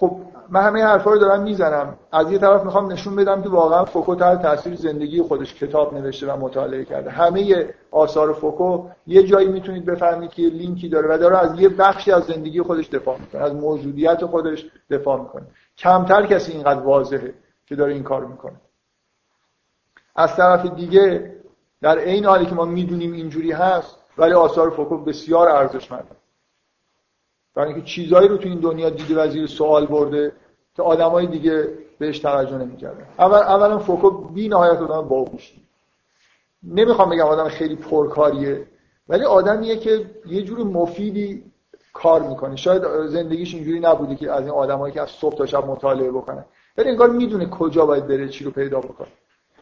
خب 0.04 0.18
من 0.50 0.62
همه 0.62 0.84
حرفا 0.84 1.12
رو 1.12 1.18
دارم 1.18 1.44
می‌زنم. 1.44 1.96
از 2.12 2.32
یه 2.32 2.38
طرف 2.38 2.64
می‌خوام 2.64 2.92
نشون 2.92 3.16
بدم 3.16 3.42
که 3.42 3.50
واقعا 3.50 3.86
فوکو 3.86 4.16
تحت 4.16 4.42
تاثیر 4.42 4.76
زندگی 4.76 5.22
خودش 5.22 5.56
کتاب 5.56 5.94
نوشته 5.94 6.34
و 6.34 6.38
مطالعه 6.38 6.86
کرده. 6.86 7.10
همه 7.10 7.74
آثار 7.92 8.34
فوکو 8.34 8.88
یه 9.08 9.24
جایی 9.24 9.48
می‌تونید 9.48 9.86
بفهمید 9.86 10.30
که 10.30 10.42
لینکی 10.42 10.90
داره 10.90 11.16
و 11.16 11.18
داره 11.18 11.38
از 11.38 11.60
یه 11.60 11.70
بخشی 11.70 12.12
از 12.12 12.24
زندگی 12.24 12.62
خودش 12.62 12.90
دفاع 12.90 13.20
می‌کنه 13.20 13.42
از 13.42 13.56
موجودیت 13.56 14.26
خودش 14.26 14.66
دفاع 14.90 15.22
می‌کنه. 15.22 15.44
کمتر 15.78 16.26
کسی 16.26 16.52
اینقدر 16.52 16.80
واضحه 16.80 17.34
که 17.66 17.76
داره 17.76 17.94
این 17.94 18.04
کار 18.04 18.26
می‌کنه. 18.26 18.62
از 20.16 20.36
طرف 20.36 20.66
دیگه 20.66 21.34
در 21.82 22.00
عین 22.00 22.26
حالی 22.26 22.46
که 22.46 22.56
ما 22.56 22.66
می‌دونیم 22.66 23.14
اینجوری 23.14 23.52
هست 23.52 23.98
ولی 24.18 24.34
آثار 24.34 24.70
فوکو 24.70 24.98
بسیار 24.98 25.50
ارزشمنده 25.50 26.23
برای 27.56 27.74
اینکه 27.74 27.88
چیزایی 27.88 28.28
رو 28.28 28.38
تو 28.38 28.50
این 28.50 28.60
دنیا 28.60 28.90
دیده 28.90 29.24
و 29.24 29.30
زیر 29.30 29.48
سوال 29.48 29.86
برده 29.86 30.32
که 30.76 30.84
آدمای 30.84 31.28
دیگه 31.28 31.68
بهش 32.00 32.20
توجه 32.20 32.58
نمی‌کردن. 32.58 33.08
اول 33.20 33.38
اولا 33.38 33.80
فوکو 33.80 34.10
بی 34.12 34.48
نهایت 34.48 34.80
آدم 34.80 35.08
باهوشی 35.08 35.62
نمی‌خوام 36.64 37.10
بگم 37.10 37.26
آدم 37.26 37.48
خیلی 37.48 37.76
پرکاریه 37.76 38.68
ولی 39.10 39.26
آدمیه 39.26 39.78
که 39.78 40.06
یه 40.26 40.42
جور 40.42 40.60
مفیدی 40.64 41.44
کار 41.94 42.22
می‌کنه. 42.22 42.56
شاید 42.56 42.84
زندگیش 43.08 43.56
اینجوری 43.56 43.80
نبوده 43.80 44.16
که 44.16 44.32
از 44.32 44.42
این 44.42 44.50
آدمایی 44.50 44.94
که 44.94 45.02
از 45.02 45.10
صبح 45.10 45.36
تا 45.36 45.46
شب 45.46 45.66
مطالعه 45.66 46.12
بکنن. 46.12 46.46
ولی 46.78 46.90
انگار 46.90 47.10
می‌دونه 47.10 47.46
کجا 47.46 47.86
باید 47.86 48.08
بره 48.08 48.30
چی 48.30 48.44
رو 48.44 48.52
پیدا 48.52 48.80
بکنه. 48.80 49.08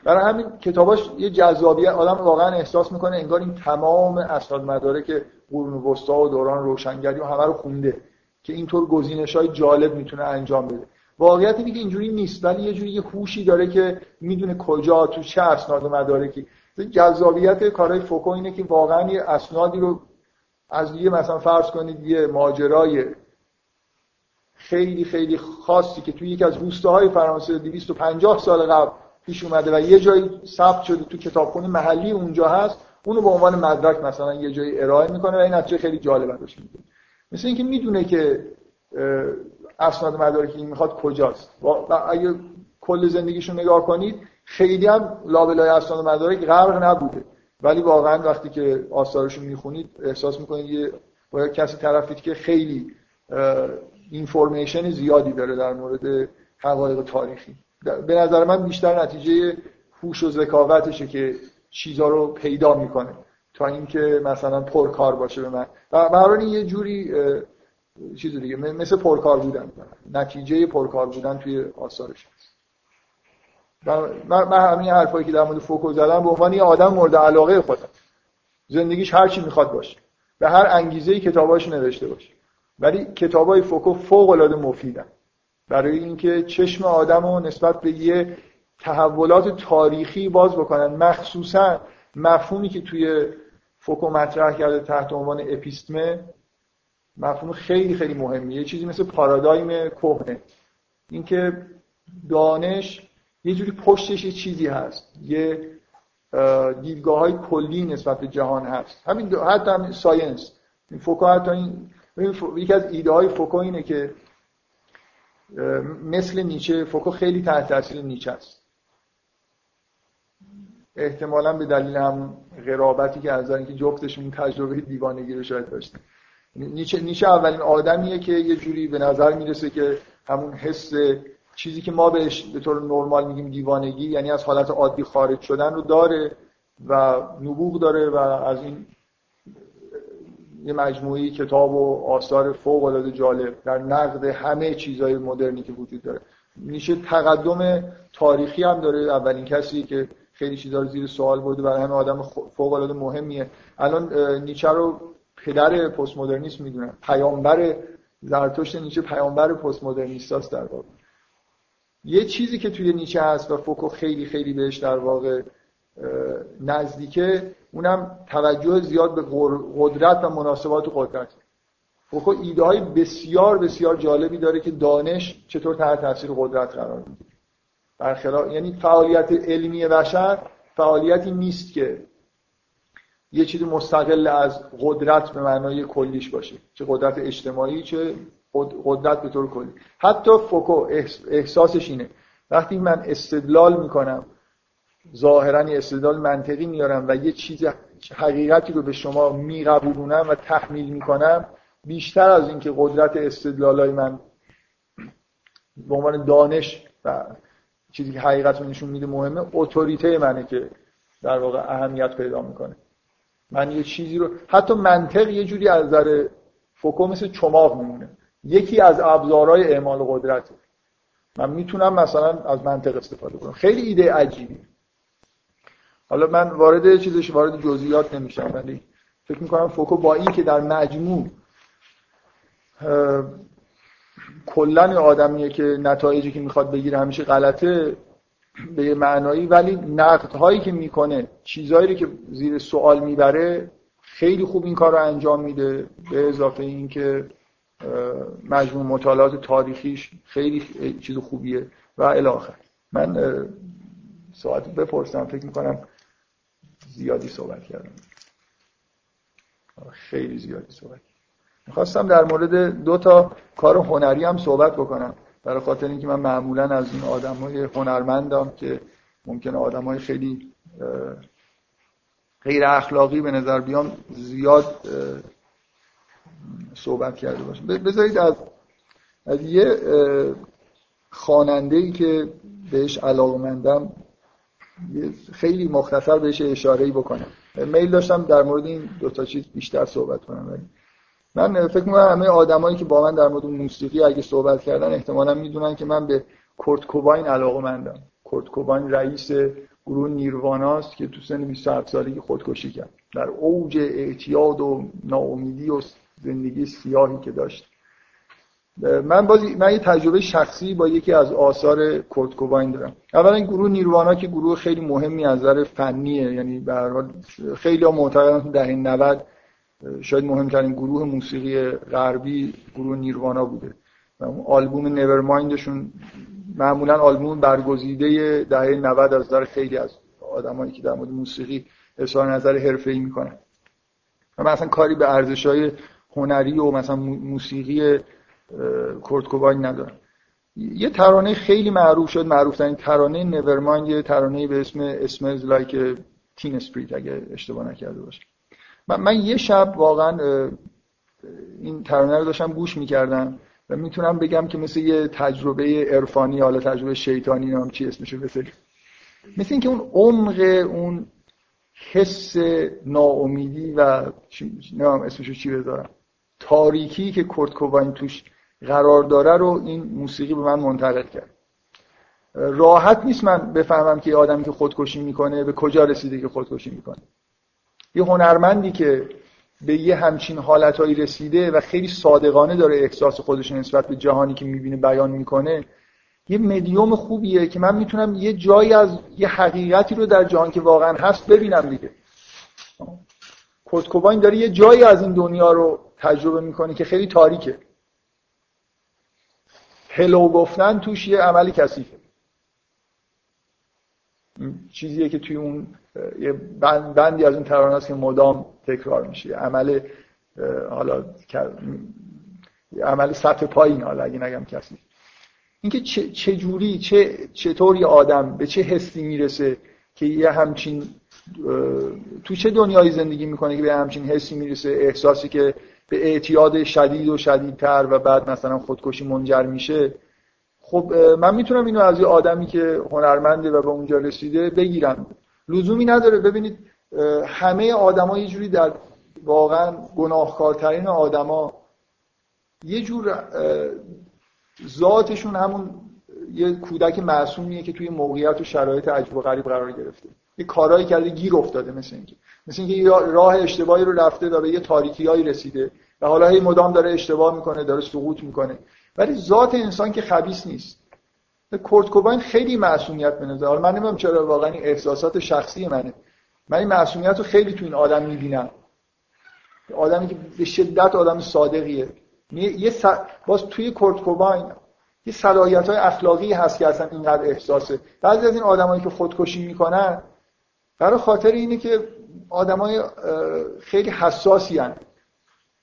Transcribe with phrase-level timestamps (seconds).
[0.03, 5.21] برای همین کتاباش یه جذابیت آدم واقعا احساس می‌کنه انگار این تمام اسناد مدارک
[5.51, 8.01] قرون وسطا و دوران روشنگری و همه رو خونده
[8.43, 10.87] که اینطور گزینش های جالب می‌تونه انجام بده.
[11.19, 15.21] واقعیت اینه که اینجوری نیست ولی یه جوری یه هوشی داره که می‌دونه کجا تو
[15.21, 16.47] چه اسناد مدارکی
[16.91, 19.99] جذابیت کارهای فوکو اینه که واقعا یه اسنادی رو
[20.69, 23.05] از یه مثلا فرض کنید یه ماجرای
[24.53, 28.91] خیلی خیلی خاصی که توی یکی از روستاهای فرانسه 250 سال قبل
[29.26, 33.55] پیش اومده و یه جایی ثبت شده تو کتابخونه محلی اونجا هست اونو به عنوان
[33.55, 36.80] مدرک مثلا یه جایی ارائه می‌کنه و این نتیجه خیلی جالب براش میده
[37.32, 38.47] مثل اینکه می‌دونه که
[39.80, 41.49] اسناد مدارکی می‌خواد کجاست.
[41.61, 41.67] و
[42.09, 42.36] اگه
[42.82, 44.15] کل زندگیشو نگاه کنید
[44.45, 47.24] خیلی هم لابلای اسناد مدارک غرق نبوده.
[47.61, 50.91] ولی واقعا وقتی که آثارشو می‌خونید احساس می‌کنید یه
[51.32, 52.95] باید کسی طرفید که خیلی
[54.11, 57.55] اینفورمیشن زیادی داره در مورد حقایق تاریخی.
[57.84, 59.57] به نظر من بیشتر نتیجه
[60.03, 61.36] هوش و ذکاوتشه که
[61.69, 63.09] چیزا رو پیدا می‌کنه.
[63.53, 65.65] تا اینکه مثلا پرکار باشه به من.
[65.91, 67.13] و برای یه جوری
[68.17, 69.71] چیز دیگه مثل پرکار بودن.
[70.11, 72.27] نتیجه پرکار بودن توی آثارش.
[73.86, 77.61] من, من همین حرفایی که در مورد فوکو زدم به عنوان یه آدم مورد علاقه
[77.61, 77.89] خودم.
[78.67, 79.97] زندگیش هر چی می‌خواد باشه.
[80.39, 82.29] به هر انگیزه کتاباش نوشته باشه.
[82.79, 85.05] ولی کتابای فوکو فوق العاده مفیدن.
[85.72, 88.38] برای اینکه چشم آدم رو نسبت به یه
[88.80, 90.95] تحولات تاریخی باز بکنن.
[90.95, 91.82] مخصوصا
[92.15, 93.26] مفهومی که توی
[93.80, 96.19] فوکو مطرح کرده تحت عنوان اپیستمه
[97.17, 98.57] مفهوم خیلی خیلی مهمیه.
[98.57, 100.41] یه چیزی مثل پارادایم کهنه.
[101.09, 101.65] اینکه
[102.30, 103.09] دانش
[103.43, 105.13] یه جوری پشتش یه چیزی هست.
[105.22, 105.69] یه
[106.82, 109.01] دیدگاه های کلی نسبت به جهان هست.
[109.05, 110.51] همین حتی همین science.
[110.91, 111.89] این فوکو حتی این
[112.57, 114.13] یکی از ایده های فوکو اینه که
[116.03, 118.61] مثل نیچه فوکو خیلی تحت تاثیر نیچه است.
[120.95, 125.99] احتمالا به دلیل هم قرابتی که از اینکه جفتشون تجربه دیوانگی رو شاید داشته.
[126.55, 130.93] نیچه, نیچه اولین آدمیه که یه جوری به نظر می‌رسه که همون حس
[131.55, 135.73] چیزی که ما بهش به طور نرمال میگیم دیوانگی یعنی از حالت عادی خارج شدن
[135.73, 136.31] رو داره
[136.87, 138.85] و نبوغ داره و از این
[140.64, 146.01] یه مجموعی کتاب و آثار فوق العاده جالب در نقد همه چیزهای مدرنی که وجود
[146.01, 146.20] داره.
[146.57, 147.84] نیچه تقدم
[148.14, 148.99] تاریخی هم داره.
[148.99, 152.22] اولین کسی که خیلی چیزا رو زیر سوال برده برای همه آدم
[152.55, 153.49] فوق العاده مهمیه.
[153.78, 154.99] الان نیچه رو
[155.45, 157.76] پدر پست مدرنیسم می‌دونن پیامبر
[158.22, 160.88] زرتشت نیچه پیامبر پست مدرنیستاست در واقع.
[162.03, 165.41] یه چیزی که توی نیچه هست و فوکو خیلی خیلی بهش در واقع
[166.62, 169.22] نزدیکه اونم توجه زیاد به
[169.78, 171.28] قدرت و مناسبات قدرت.
[172.09, 177.32] فوکو ایده های بسیار بسیار جالبی داره که دانش چطور تحت تاثیر قدرت قرار می‌گیره.
[177.99, 180.38] برخلاف یعنی فعالیت علمی بشر
[180.76, 182.05] فعالیتی نیست که
[183.32, 188.15] یه چیزی مستقل از قدرت به معنای کلیش باشه چه قدرت اجتماعی چه
[188.84, 189.74] قدرت به طور کلی.
[189.97, 190.88] حتی فوکو
[191.28, 192.09] احساسش اینه.
[192.51, 194.26] وقتی من استدلال می‌کنم
[195.15, 197.65] ظاهرا استدلال منطقی میارم و یه چیز
[198.15, 201.45] حقیقتی رو به شما میقبولونم و تحمیل می‌کنم.
[201.83, 204.19] بیشتر از اینکه قدرت استدلالای من
[205.77, 207.25] به عنوان دانش و
[207.91, 210.69] چیزی که حقیقت نشون میده مهمه اتوریته منه که
[211.23, 212.75] در واقع اهمیت پیدا می‌کنه.
[213.51, 216.27] من یه چیزی رو حتی منطق یه جوری از نظر
[216.73, 218.09] فوکو مثل چماق میمونه.
[218.43, 220.49] یکی از ابزارهای اعمال قدرت
[221.37, 223.51] من می‌تونم مثلا از منطق استفاده کنم.
[223.51, 224.59] خیلی ایده عجیبی
[226.12, 228.82] حالا من وارد چیزش وارد جزئیات نمیشم ولی
[229.24, 231.28] فکر می‌کنم فوکو با این که در مجموع
[234.45, 237.97] کلا آدمیه که نتایجی که می‌خواد بگیره همیشه غلطه
[238.76, 244.66] به یه معنایی ولی نقد هایی که می‌کنه چیزهایی که زیر سوال می‌بره خیلی خوب
[244.66, 245.88] این کار رو انجام میده.
[246.12, 247.30] به اضافه اینکه
[248.49, 250.64] مجموع مطالعات تاریخیش خیلی
[251.01, 251.68] چیز خوبیه.
[251.97, 252.55] و الاخر
[252.91, 253.45] من
[254.34, 255.80] ساعت بپرسم فکر می‌کنم
[257.01, 257.91] زیادی صحبت کردم.
[259.91, 261.01] خیلی زیادی صحبت
[261.67, 265.13] می‌خواستم در مورد دو تا کار هنری هم صحبت بکنم.
[265.43, 268.81] برای خاطر اینکه من معمولا از این آدم های هنرمندم که
[269.25, 270.51] ممکنه آدم های خیلی
[272.41, 274.87] غیر اخلاقی به نظر بیام زیاد
[276.75, 277.67] صحبت کرده باشم.
[277.67, 278.35] بذارید از,
[279.25, 279.77] از یه
[281.09, 282.33] خاننده ای که
[282.71, 283.91] بهش علاقمندم
[285.32, 287.27] خیلی مختصر بهش اشاره بکنم.
[287.55, 290.47] میل داشتم در مورد این دو تا چیز بیشتر صحبت کنم.
[290.51, 290.61] ولی
[291.36, 295.34] من فکر می‌کنم همه آدمایی که با من در مورد موسیقی اگه صحبت کردن احتمالا
[295.34, 296.23] می‌دونن که من به
[296.57, 299.32] کورت کوباین علاقه مندم کورت کوباین رئیس
[299.86, 302.89] گروه نیرواناست که تو سن 27 سالگی خودکشی کرد.
[303.15, 305.82] در اوج اعتیاد و ناامیدی و
[306.21, 307.70] زندگی سیاهی که داشت.
[308.82, 312.95] من باز من یه تجربه شخصی با یکی از آثار کورت کوباین دارم.
[313.13, 317.09] اولا گروه نیروانا که گروه خیلی مهمی از نظر فنیه یعنی به هر حال
[317.55, 319.25] خیلی معتقدن دهه 90
[320.01, 323.73] شاید مهمترین گروه موسیقی غربی گروه نیروانا بوده.
[324.45, 325.91] آلبوم Nevermind شون
[326.55, 329.91] معمولا آلبوم برگزیده دهه 90 از نظر خیلی از
[330.32, 331.65] آدمایی که در مورد موسیقی
[331.97, 333.38] اظهار نظر حرفه‌ای می‌کنن.
[334.38, 335.71] و مثلا کاری به ارزش‌های
[336.15, 337.99] هنری و مثلا موسیقی
[339.03, 339.97] کورت کوباین ندارم
[340.55, 345.97] یه ترانه خیلی معروف شد معروف ترین ترانه Nevermind یه ترانه به اسم Smells Like
[346.36, 348.23] Teen Spirit اگه اشتباه نکرده باشم.
[348.87, 350.49] من, من یه شب واقعا
[351.61, 353.39] این ترانه رو داشتم گوش می‌کردم
[353.69, 358.51] و می‌تونم بگم که مثل یه تجربه عرفانی حالا تجربه شیطانی نام چی اسمشو بذاری
[359.37, 360.39] مثل اینکه اون عمق
[360.69, 361.07] اون
[361.91, 362.37] حس
[362.85, 364.11] ناامیدی و
[364.73, 365.89] نام اسمشو چی بذارم.
[366.39, 368.23] تاریکی که کورت کوباین توش
[368.68, 371.30] قرار داره رو این موسیقی به من منتقل کرد.
[372.34, 376.70] راحت نیست من بفهمم که یه آدمی که خودکشی می‌کنه به کجا رسیده که خودکشی
[376.70, 377.01] می‌کنه.
[377.95, 379.09] یه هنرمندی که
[379.62, 384.45] به یه همچین حالتهایی رسیده و خیلی صادقانه داره احساس خودش نسبت به جهانی که
[384.45, 385.66] می‌بینه بیان می‌کنه
[386.30, 390.62] یه مدیوم خوبیه که من می‌تونم یه جایی از یه حقیقتی رو در جهان که
[390.62, 391.89] واقعا هست ببینم دیگه.
[393.66, 397.57] کورت داره یه جایی از این دنیا رو تجربه می‌کنه که خیلی تاریکه.
[399.93, 401.97] هلو گفتن توش یه عملی کثیفه.
[404.71, 405.67] چیزیه که توی اون
[406.19, 406.33] یه
[406.95, 409.35] بندی از اون ترانه است که مدام تکرار میشه.
[409.35, 409.79] عمل
[410.69, 411.05] حالا
[412.83, 414.77] عمل سطح پایین حالا اگه نگم کسی
[415.61, 415.81] اینکه
[416.11, 419.57] چه جوری چه چطور آدم به چه حسی می‌رسه
[419.95, 420.83] که یه همچین
[422.23, 425.53] تو چه دنیایی زندگی می‌کنه که به همچین حسی می‌رسه؟ احساسی که
[425.91, 429.95] به اعتیاد شدید و شدیدتر و بعد مثلا خودکشی منجر میشه.
[430.61, 435.05] خب من می‌تونم اینو از یه آدمی که هنرمنده و به اونجا رسیده بگیرم.
[435.47, 436.19] لزومی نداره.
[436.19, 436.59] ببینید
[437.25, 438.71] همه آدما یه جوری در
[439.23, 441.53] واقعا گناهکارترین آدما
[442.63, 443.23] یه جور
[444.67, 445.69] ذاتشون همون
[446.33, 450.09] یه کودک معصومیه که توی موقعیت و شرایط عجب و غریب قرار گرفته.
[450.41, 452.15] یه کارهایی کرده گیر افتاده مثل اینکه.
[452.47, 455.71] مثل اینکه راه اشتباهی رو رفته و به یه تاریکیایی رسیده
[456.01, 458.59] و حالا هی مدام داره اشتباه می‌کنه داره سقوط می‌کنه.
[458.97, 460.77] ولی ذات انسان که خبیس نیست.
[461.63, 465.93] کورت کوباین خیلی معصومیت به نظر من نمی‌دونم چرا واقعا احساسات شخصی منه.
[466.49, 468.49] من این معصومیت رو خیلی تو این آدم می‌بینم.
[469.77, 471.89] آدمی که به شدت آدم صادقیه.
[472.31, 472.73] یه
[473.27, 474.45] باز توی کورت کوباین
[475.05, 477.79] یه صلاحیت های اخلاقی هست که اصلا اینقدر احساسه.
[478.01, 480.01] بعضی از این آدمایی که خودکشی می‌کنن
[480.82, 481.88] برای خاطر اینه که
[482.29, 482.82] آدمای
[483.59, 484.75] خیلی حساسی هن.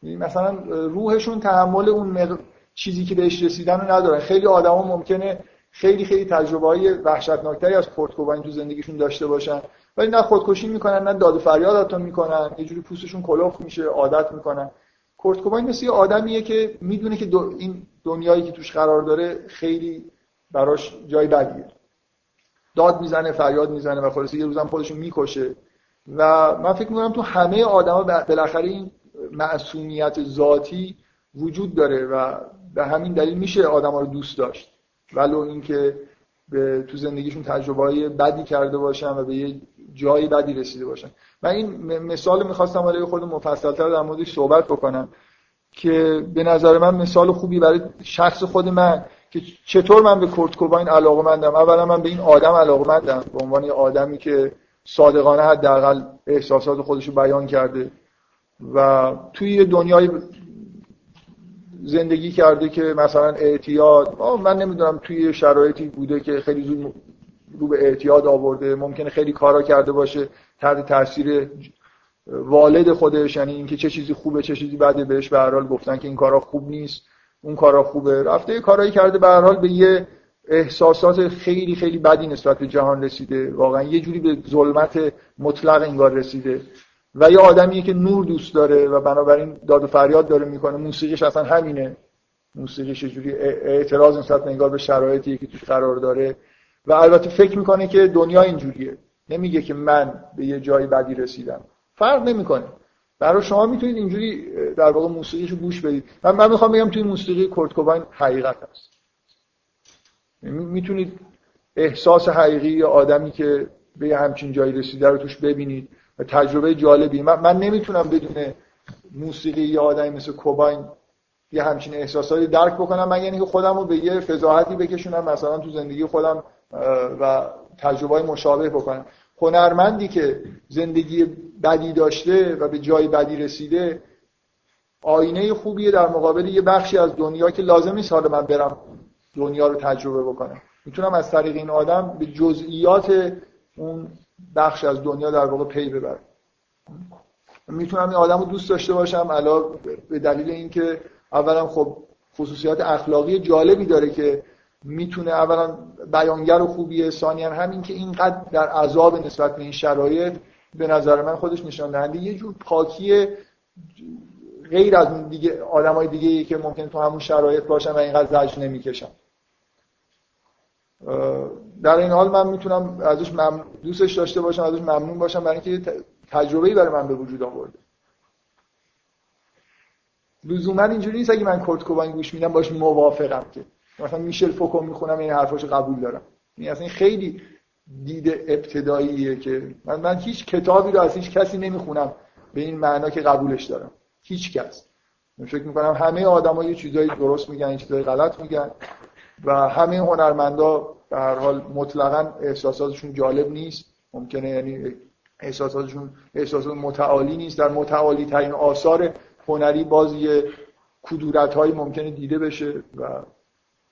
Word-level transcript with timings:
یعنی 0.03 0.17
مثلا 0.17 0.51
روحشون 0.69 1.41
تحمل 1.41 1.89
اون 1.89 2.39
چیزی 2.75 3.05
که 3.05 3.15
بهش 3.15 3.43
رسیدن 3.43 3.81
رو 3.81 3.93
ندارن. 3.93 4.19
خیلی 4.19 4.47
آدما 4.47 4.83
ممکنه 4.83 5.39
خیلی 5.71 6.05
خیلی 6.05 6.25
تجربه 6.25 6.67
های 6.67 6.93
وحشتناکتری 6.93 7.75
از 7.75 7.89
کورت 7.89 8.13
تو 8.13 8.51
زندگیشون 8.51 8.97
داشته 8.97 9.27
باشن. 9.27 9.61
ولی 9.97 10.11
نه 10.11 10.23
خودکشی 10.23 10.69
می‌کنن 10.69 11.09
نه 11.09 11.15
داد 11.15 11.37
و 11.37 11.39
فریاد 11.39 11.95
می‌کنن. 11.95 12.51
یه 12.59 12.65
جوری 12.65 12.81
پوستشون 12.81 13.23
کلوف 13.23 13.61
میشه 13.61 13.85
عادت 13.85 14.33
می‌کنن. 14.33 14.71
کورت 15.17 15.41
کوباین 15.41 15.69
مثل 15.69 15.85
یه 15.85 15.91
آدمیه 15.91 16.43
که 16.43 16.79
می‌دونه 16.81 17.17
که 17.17 17.29
این 17.59 17.83
دنیایی 18.05 18.43
که 18.43 18.53
توش 18.53 18.73
قرار 18.73 19.03
داره 19.03 19.47
خیلی 19.49 20.05
براش 20.51 20.97
جای 21.07 21.27
بدیه. 21.27 21.78
داد 22.79 23.01
می‌زنه 23.01 23.33
فریاد 23.33 23.71
می‌زنه 23.71 24.01
و 24.01 24.11
خلاصه 24.11 24.39
یه 24.39 24.47
روزم 24.47 24.67
خودشو 24.67 24.95
می‌کشه. 24.95 25.55
و 26.17 26.23
من 26.63 26.73
فکر 26.73 26.89
می‌کنم 26.89 27.13
تو 27.13 27.23
همه 27.23 27.65
آدما 27.65 28.03
بالاخره 28.03 28.69
این 28.69 28.91
معصومیت 29.33 30.23
ذاتی 30.23 30.97
وجود 31.35 31.75
داره 31.75 32.07
و 32.07 32.35
به 32.75 32.87
همین 32.87 33.13
دلیل 33.13 33.39
میشه 33.39 33.67
آدما 33.67 34.01
رو 34.01 34.07
دوست 34.07 34.39
داشت. 34.39 34.73
ولو 35.15 35.39
اینکه 35.39 35.97
به 36.49 36.85
تو 36.89 36.97
زندگیشون 36.97 37.43
تجربه 37.43 37.83
های 37.83 38.09
بدی 38.09 38.43
کرده 38.43 38.79
باشن 38.79 39.11
و 39.11 39.25
به 39.25 39.35
یه 39.35 39.61
جایی 39.95 40.29
بدی 40.29 40.53
رسیده 40.55 40.87
باشن. 40.87 41.11
من 41.43 41.51
این 41.51 41.99
مثال 41.99 42.47
می‌خواستم 42.47 42.83
برای 42.83 43.05
خود 43.05 43.23
مفصلتر 43.23 43.89
در 43.91 44.03
موردش 44.03 44.35
صحبت 44.35 44.65
بکنم 44.65 45.09
که 45.73 46.27
به 46.35 46.43
نظر 46.43 46.79
من 46.79 46.95
مثال 46.95 47.33
خوبی 47.33 47.61
برای 47.61 47.81
شخص 48.03 48.43
خود 48.43 48.69
من 48.69 49.05
که 49.31 49.41
چطور 49.67 50.03
من 50.03 50.21
به 50.21 50.27
کورت 50.27 50.57
کوباین 50.57 50.89
علاقه 50.89 51.23
مندم 51.23 51.55
اولا 51.55 51.87
من 51.87 52.03
به 52.03 52.09
این 52.09 52.21
آدم 52.21 52.53
علاقه 52.53 52.89
مندم 52.89 53.25
به 53.33 53.45
عنوان 53.45 53.65
یه 53.65 53.73
آدمی 53.73 54.19
که 54.19 54.53
صادقانه 54.85 55.43
حداقل 55.43 56.03
احساسات 56.27 56.81
خودش 56.81 57.09
رو 57.09 57.15
بیان 57.15 57.47
کرده 57.47 57.91
و 58.75 59.13
توی 59.33 59.51
یه 59.51 59.65
دنیای 59.65 60.11
زندگی 61.83 62.33
کرده 62.33 62.69
که 62.69 62.83
مثلا 62.83 63.31
اعتیاد 63.33 64.23
من 64.43 64.57
نمی‌دونم 64.57 65.01
توی 65.03 65.33
شرایطی 65.33 65.89
بوده 65.89 66.21
که 66.21 66.41
خیلی 66.41 66.63
زود 66.63 66.95
رو 67.59 67.69
به 67.69 67.85
اعتیاد 67.85 68.27
آورده 68.27 68.75
ممکنه 68.75 69.11
خیلی 69.11 69.33
کارا 69.33 69.63
کرده 69.63 69.93
باشه 69.93 70.29
تحت 70.61 70.87
تاثیر 70.87 71.51
والد 72.27 72.93
خودش 72.93 73.37
یعنی 73.37 73.55
اینکه 73.55 73.77
چه 73.77 73.91
چیزی 73.91 74.15
خوبه 74.15 74.43
چه 74.43 74.57
چیزی 74.57 74.77
بده 74.77 75.05
بهش 75.05 75.29
به 75.29 75.39
هر 75.39 75.51
حال 75.51 75.67
گفتن 75.67 75.97
که 75.97 76.09
این 76.09 76.17
کارا 76.17 76.41
خوب 76.41 76.69
نیست. 76.69 77.03
اون 77.43 77.57
کارا 77.57 77.83
خوبه. 77.83 78.23
رفته 78.23 78.53
یه 78.53 78.61
کارایی 78.61 78.91
کرده 78.91 79.19
به 79.19 79.29
حال 79.29 79.57
به 79.57 79.69
یه 79.69 80.07
احساسات 80.49 81.29
خیلی 81.29 81.75
خیلی 81.75 81.99
بدی 81.99 82.27
نسبت 82.27 82.59
به 82.59 82.67
جهان 82.67 83.05
رسیده. 83.05 83.53
واقعا 83.53 83.83
یه 83.83 84.01
جوری 84.01 84.21
به 84.21 84.37
ظلمت 84.49 85.13
مطلق 85.39 85.83
انگار 85.83 86.13
رسیده. 86.13 86.61
و 87.15 87.31
یه 87.31 87.39
آدمیه 87.39 87.83
که 87.83 87.95
نور 87.95 88.25
دوست 88.25 88.55
داره 88.55 88.89
و 88.89 89.01
بنابراین 89.01 89.57
داد 89.69 89.85
و 89.85 89.87
فریاد 89.87 90.29
داره 90.29 90.45
می‌کنه. 90.45 90.77
موسیقیش 90.77 91.23
اصلا 91.23 91.45
همینه. 91.45 91.97
موسیقیش 92.55 93.03
یه 93.03 93.09
جوری 93.09 93.33
اعتراض 93.33 94.19
نسبت 94.19 94.47
انگار 94.47 94.71
به 94.71 94.79
شرایطی 94.79 95.39
که 95.39 95.47
توش 95.47 95.65
قرار 95.65 95.97
داره. 95.97 96.37
و 96.87 96.93
البته 96.93 97.31
فکر 97.31 97.59
می‌کنه 97.59 97.87
که 97.87 98.07
دنیا 98.07 98.43
اینجوریه. 98.43 98.99
نمیگه 99.29 99.63
که 99.63 99.75
من 99.75 100.25
به 100.37 100.47
یه 100.47 100.61
جایی 100.61 100.87
بدی 100.87 101.15
رسیدم. 101.15 101.61
فرق 101.95 102.23
نمی‌کنه. 102.23 102.65
برای 103.19 103.43
شما 103.43 103.67
می‌تونید 103.67 103.97
اینجوری 103.97 104.47
در 104.75 104.91
واقع 104.91 105.09
موسیقیشو 105.09 105.57
گوش 105.57 105.81
بدید. 105.81 106.05
من, 106.25 106.37
من 106.37 106.51
می‌خوام 106.51 106.73
بگم 106.73 106.91
توی 106.91 107.03
موسیقی 107.03 107.47
کورت 107.47 107.73
کوباین 107.73 108.03
حقیقت 108.11 108.57
هست. 108.63 108.91
می‌تونید 110.43 111.21
احساس 111.77 112.29
حقیقی 112.29 112.83
آدمی 112.83 113.31
که 113.31 113.67
به 113.97 114.17
همچین 114.17 114.53
جایی 114.53 114.73
رسیده 114.73 115.09
رو 115.09 115.19
توش 115.19 115.37
ببینید 115.37 115.89
و 116.19 116.25
تجربه 116.25 116.75
جالبی. 116.75 117.23
من, 117.23 117.41
من 117.41 117.57
نمی‌تونم 117.57 118.03
بدون 118.03 118.55
موسیقی 119.13 119.63
یه 119.63 119.81
آدمی 119.81 120.11
مثل 120.11 120.33
کوباین 120.33 120.85
یه 121.53 121.63
همچین 121.63 121.95
احساساتی 121.95 122.47
درک 122.47 122.75
بکنم 122.75 123.09
من 123.09 123.23
یعنی 123.23 123.41
خودم 123.41 123.79
رو 123.79 123.85
به 123.85 123.97
یه 123.97 124.21
فضاحتی 124.21 124.77
بکشونم 124.77 125.25
مثلا 125.25 125.59
تو 125.59 125.71
زندگی 125.71 126.05
خودم 126.05 126.45
و 127.21 127.51
تجربه 127.79 128.23
مشابه 128.23 128.69
بکنم. 128.69 129.07
هنرمندی 129.43 130.09
که 130.09 130.43
زندگی 130.69 131.27
بدی 131.63 131.93
داشته 131.93 132.57
و 132.57 132.69
به 132.69 132.79
جای 132.79 133.09
بدی 133.09 133.37
رسیده 133.37 134.03
آینه 135.03 135.55
خوبیه 135.55 135.91
در 135.91 136.09
مقابل 136.09 136.49
یه 136.49 136.63
بخشی 136.63 136.99
از 136.99 137.17
دنیا 137.17 137.51
که 137.51 137.63
لازم 137.63 137.95
نیست 137.95 138.13
حالا 138.13 138.29
من 138.29 138.43
برم 138.43 138.77
دنیا 139.37 139.67
رو 139.67 139.75
تجربه 139.75 140.23
بکنم. 140.23 140.63
می‌تونم 140.85 141.15
از 141.15 141.31
طریق 141.31 141.57
این 141.57 141.71
آدم 141.71 142.17
به 142.19 142.27
جزئیات 142.27 143.33
اون 143.77 144.09
بخش 144.57 144.85
از 144.85 145.03
دنیا 145.03 145.31
در 145.31 145.45
واقع 145.45 145.65
پی 145.65 145.91
ببرم. 145.91 146.19
می‌تونم 147.69 148.09
این 148.09 148.15
آدم 148.15 148.39
رو 148.39 148.45
دوست 148.45 148.71
داشته 148.71 148.93
باشم 148.93 149.33
علا 149.33 149.61
به 150.11 150.19
دلیل 150.19 150.51
اینکه 150.51 151.01
اولا 151.33 151.67
خب 151.67 151.97
خصوصیات 152.39 152.81
اخلاقی 152.81 153.39
جالبی 153.39 153.85
داره 153.85 154.11
که 154.11 154.43
می‌تونه 154.85 155.31
اولا 155.31 155.79
بیانگر 156.13 156.63
و 156.63 156.67
خوبیه 156.67 157.11
ثانیا 157.11 157.55
همین 157.55 157.83
که 157.83 157.95
اینقدر 157.95 158.41
در 158.53 158.69
عذاب 158.69 159.27
نسبت 159.27 159.57
به 159.57 159.63
این 159.63 159.73
شرایط 159.73 160.37
به 160.75 160.87
نظر 160.87 161.23
من 161.23 161.37
خودش 161.37 161.65
نشان 161.65 161.91
دهنده. 161.91 162.19
یه 162.19 162.35
جور 162.35 162.55
پاکی 162.61 163.27
غیر 164.71 164.97
از 164.97 165.07
اون 165.07 165.29
دیگه 165.29 165.63
آدمای 165.63 166.09
دیگه 166.09 166.45
که 166.45 166.57
ممکن 166.57 166.87
تو 166.87 167.01
همون 167.01 167.19
شرایط 167.19 167.65
باشن 167.65 167.91
و 167.91 167.97
اینقدر 167.97 168.47
زجر 168.47 168.59
نمی‌کشن. 168.59 169.09
در 171.83 171.97
این 171.97 172.11
حال 172.11 172.31
من 172.31 172.47
می‌تونم 172.47 173.01
ازش 173.01 173.33
مم... 173.33 173.65
دوستش 173.83 174.13
داشته 174.13 174.41
باشم 174.41 174.63
ازش 174.63 174.81
ممنون 174.81 175.19
باشم 175.19 175.45
برای 175.45 175.61
اینکه 175.61 176.03
تجربه‌ای 176.31 176.75
برای 176.75 176.93
من 176.93 177.09
به 177.09 177.15
وجود 177.15 177.43
آورده. 177.43 177.79
لزوما 180.45 180.85
اینجوری 180.85 181.19
نیست 181.19 181.31
اگه 181.31 181.45
من 181.45 181.61
کورت 181.61 181.85
کوباین 181.85 182.13
گوش 182.13 182.35
میدم 182.35 182.53
باش 182.53 182.73
موافقم 182.73 183.45
که. 183.53 183.65
مثلا 183.99 184.19
میشل 184.19 184.53
فوکو 184.53 184.81
می‌خونم 184.81 185.19
این 185.19 185.31
حرفاشو 185.31 185.67
قبول 185.67 186.01
دارم. 186.01 186.23
این 186.57 186.71
اصلا 186.71 186.89
خیلی 186.89 187.43
دید 188.05 188.29
ابتداییه 188.29 189.37
که 189.37 189.75
من, 189.85 190.01
من 190.01 190.19
هیچ 190.19 190.47
کتابی 190.47 190.93
رو 190.93 191.01
از 191.01 191.15
هیچ 191.15 191.31
کسی 191.31 191.59
نمی‌خونم 191.59 192.13
به 192.55 192.61
این 192.61 192.79
معنا 192.79 193.11
که 193.11 193.21
قبولش 193.21 193.65
دارم. 193.65 193.91
هیچ 194.23 194.53
کس. 194.53 194.85
من 195.39 195.47
فکر 195.47 195.63
می‌کنم 195.63 195.93
همه 195.93 196.27
آدما 196.27 196.65
یه 196.65 196.75
چیزایی 196.75 197.09
درست 197.09 197.51
میگن 197.51 197.71
یه 197.71 197.77
چیزایی 197.77 198.05
غلط 198.05 198.41
میگن 198.41 198.71
و 199.45 199.69
همه 199.69 199.99
هنرمندا 199.99 200.95
به 201.11 201.17
هر 201.17 201.35
حال 201.35 201.63
مطلقا 201.75 202.35
احساساتشون 202.43 203.15
جالب 203.15 203.51
نیست. 203.51 203.85
ممکنه 204.13 204.49
یعنی 204.49 204.95
احساساتشون 205.41 206.11
احساسات 206.35 206.75
متعالی 206.77 207.37
نیست. 207.37 207.59
در 207.59 207.69
متعالی 207.69 208.25
ترین 208.25 208.53
آثار 208.53 209.15
هنری 209.49 209.85
باز 209.85 210.13
یه 210.13 210.45
کدورت 211.03 211.57
ممکنه 211.57 212.11
دیده 212.11 212.39
بشه 212.39 212.83
و 212.97 213.23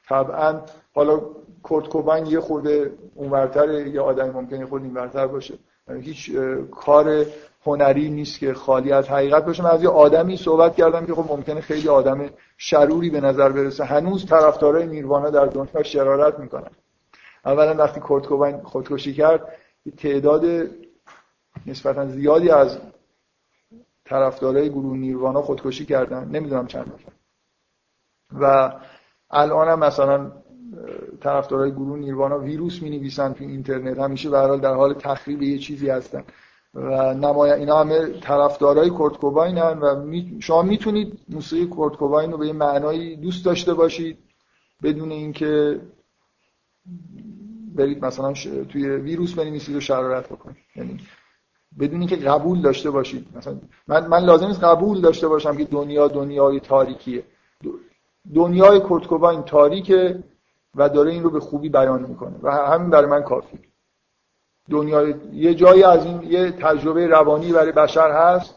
طبعا 0.08 0.60
حالا 0.94 1.20
کورت 1.66 1.88
کوباین 1.88 2.26
یه 2.26 2.40
خورده 2.40 2.92
اونورتر 3.14 3.86
یه 3.86 4.00
آدمی 4.00 4.30
ممکنه 4.30 4.66
خود 4.66 4.82
اینورتر 4.82 5.26
باشه. 5.26 5.54
یعنی 5.88 6.00
هیچ 6.00 6.36
کار 6.70 7.26
هنری 7.64 8.10
نیست 8.10 8.38
که 8.38 8.54
خالی 8.54 8.92
از 8.92 9.08
حقیقت 9.08 9.44
باشه. 9.44 9.62
من 9.62 9.70
از 9.70 9.82
یه 9.82 9.88
آدمی 9.88 10.36
صحبت 10.36 10.76
کردم 10.76 11.06
که 11.06 11.14
خب 11.14 11.32
ممکنه 11.32 11.60
خیلی 11.60 11.88
آدم 11.88 12.30
شروری 12.56 13.10
به 13.10 13.20
نظر 13.20 13.48
برسه. 13.48 13.84
هنوز 13.84 14.26
طرفدارای 14.26 14.86
نیروانا 14.86 15.30
در 15.30 15.46
دنیا 15.46 15.82
شرارت 15.82 16.38
می‌کنن. 16.38 16.70
اولا 17.44 17.74
وقتی 17.74 18.00
کورت 18.00 18.26
کوباین 18.26 18.60
خودکشی 18.62 19.14
کرد 19.14 19.52
تعداد 19.96 20.44
نسبتا 21.66 22.06
زیادی 22.06 22.50
از 22.50 22.78
طرفدارای 24.04 24.70
گروه 24.70 24.96
نیروانا 24.96 25.42
خودکشی 25.42 25.86
کردن. 25.86 26.24
نمی‌دونم 26.24 26.66
چند 26.66 26.86
نفر 26.86 27.12
و 28.40 28.72
الان 29.30 29.68
هم 29.68 29.78
مثلا 29.78 30.32
طرفدارای 31.20 31.70
گروه 31.70 31.98
نیروانا 31.98 32.38
ویروس 32.38 32.82
می 32.82 32.90
نویسن 32.90 33.32
تو 33.32 33.44
اینترنت. 33.44 33.98
همیشه 33.98 34.30
به 34.30 34.38
حال 34.38 34.60
در 34.60 34.74
حال 34.74 34.94
تخریب 34.94 35.42
یه 35.42 35.58
چیزی 35.58 35.90
هستن. 35.90 36.24
و 36.74 37.14
نمای 37.14 37.50
اینا 37.50 37.80
همه 37.80 38.08
طرفدارای 38.08 38.90
کورت 38.90 39.16
کوباینن 39.16 39.78
و 39.78 40.04
می... 40.04 40.36
شما 40.40 40.62
می‌تونید 40.62 41.18
موسیقی 41.28 41.66
کورت 41.66 41.96
کوباین 41.96 42.32
رو 42.32 42.38
به 42.38 42.46
یه 42.46 42.52
معنایی 42.52 43.16
دوست 43.16 43.44
داشته 43.44 43.74
باشید 43.74 44.18
بدون 44.82 45.12
اینکه 45.12 45.80
برید 47.74 48.04
مثلا 48.04 48.34
ش... 48.34 48.42
توی 48.68 48.88
ویروس 48.88 49.34
بنویسید 49.34 49.76
و 49.76 49.80
شرارت 49.80 50.28
بکنید. 50.28 50.56
یعنی 50.76 51.00
بدون 51.78 52.00
اینکه 52.00 52.16
قبول 52.16 52.60
داشته 52.60 52.90
باشید. 52.90 53.26
مثلا 53.36 53.60
من 53.88 54.06
من 54.06 54.24
لازم 54.24 54.46
نیست 54.46 54.64
قبول 54.64 55.00
داشته 55.00 55.28
باشم 55.28 55.56
که 55.56 55.64
دنیا 55.64 56.08
دنیای 56.08 56.60
تاریکیه. 56.60 57.24
دنیای 58.34 58.80
کورت 58.80 59.06
کوباین 59.06 59.42
تاریکه. 59.42 60.22
و 60.76 60.88
داره 60.88 61.10
این 61.10 61.22
رو 61.22 61.30
به 61.30 61.40
خوبی 61.40 61.68
بیان 61.68 62.02
می‌کنه. 62.02 62.36
و 62.42 62.50
همین 62.50 62.90
برای 62.90 63.10
من 63.10 63.22
کافی 63.22 63.58
دنیا 64.70 65.08
یه 65.32 65.54
جایی 65.54 65.82
از 65.82 66.06
این 66.06 66.22
یه 66.22 66.50
تجربه 66.50 67.06
روانی 67.06 67.52
برای 67.52 67.72
بشر 67.72 68.10
هست 68.10 68.54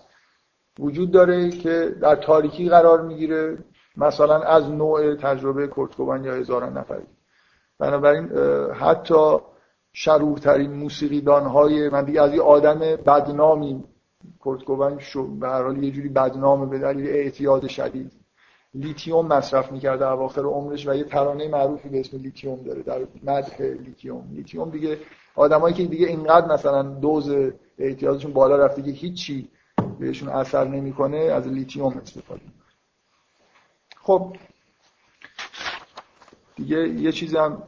وجود 0.80 1.12
داره 1.12 1.50
که 1.50 1.96
در 2.02 2.16
تاریکی 2.16 2.70
قرار 2.70 3.02
می‌گیره 3.02 3.58
مثلا 3.98 4.42
از 4.42 4.70
نوع 4.70 5.16
تجربه 5.16 5.68
کورتکوبان 5.68 6.24
یا 6.24 6.34
هزاران 6.34 6.78
نفری. 6.78 7.06
بنابراین 7.80 8.30
حتی 8.74 9.38
شرورترین 9.94 10.74
موسیقیدان 10.74 11.44
های 11.44 11.90
من 11.90 12.06
دیگه 12.06 12.22
از 12.22 12.34
یه 12.34 12.42
آدم 12.42 12.80
بدنامی 12.80 13.84
کورت 14.40 14.67
کوباین 14.67 15.00
شو 15.00 15.28
به 15.28 15.48
هر 15.48 15.64
حال 15.64 15.84
یه 15.84 15.92
جوری 15.92 16.10
بدنامه 16.10 16.66
به 16.66 16.80
دلیل 16.80 17.08
اعتیاد 17.08 17.68
شدید. 17.68 18.12
لیتیوم 18.74 19.28
مصرف 19.28 19.72
می‌کرده 19.72 20.08
اواخر 20.08 20.42
عمرش 20.42 20.88
و 20.88 20.96
یه 20.96 21.04
ترانه 21.04 21.48
معروفی 21.48 21.90
به 21.90 22.00
اسم 22.00 22.18
لیتیوم 22.18 22.64
داره 22.64 22.84
در 22.84 23.00
مدح 23.24 23.62
لیتیوم. 23.62 24.30
لیتیوم 24.34 24.70
دیگه 24.70 25.00
آدمایی 25.36 25.76
که 25.76 25.86
دیگه 25.86 26.08
اینقدر 26.08 26.48
مثلا 26.48 26.84
دوز 26.84 27.30
اعتیادشون 27.78 28.34
بالا 28.34 28.66
رفته 28.66 28.82
که 28.82 28.92
هیچی 28.92 29.50
بهشون 30.00 30.30
اثر 30.30 30.68
نمی‌کنه 30.68 31.18
از 31.18 31.48
لیتیوم 31.48 31.98
استفاده 31.98 32.42
خب 33.98 34.36
دیگه 36.56 36.90
یه 36.90 37.12
چیزی 37.12 37.38
هم 37.38 37.64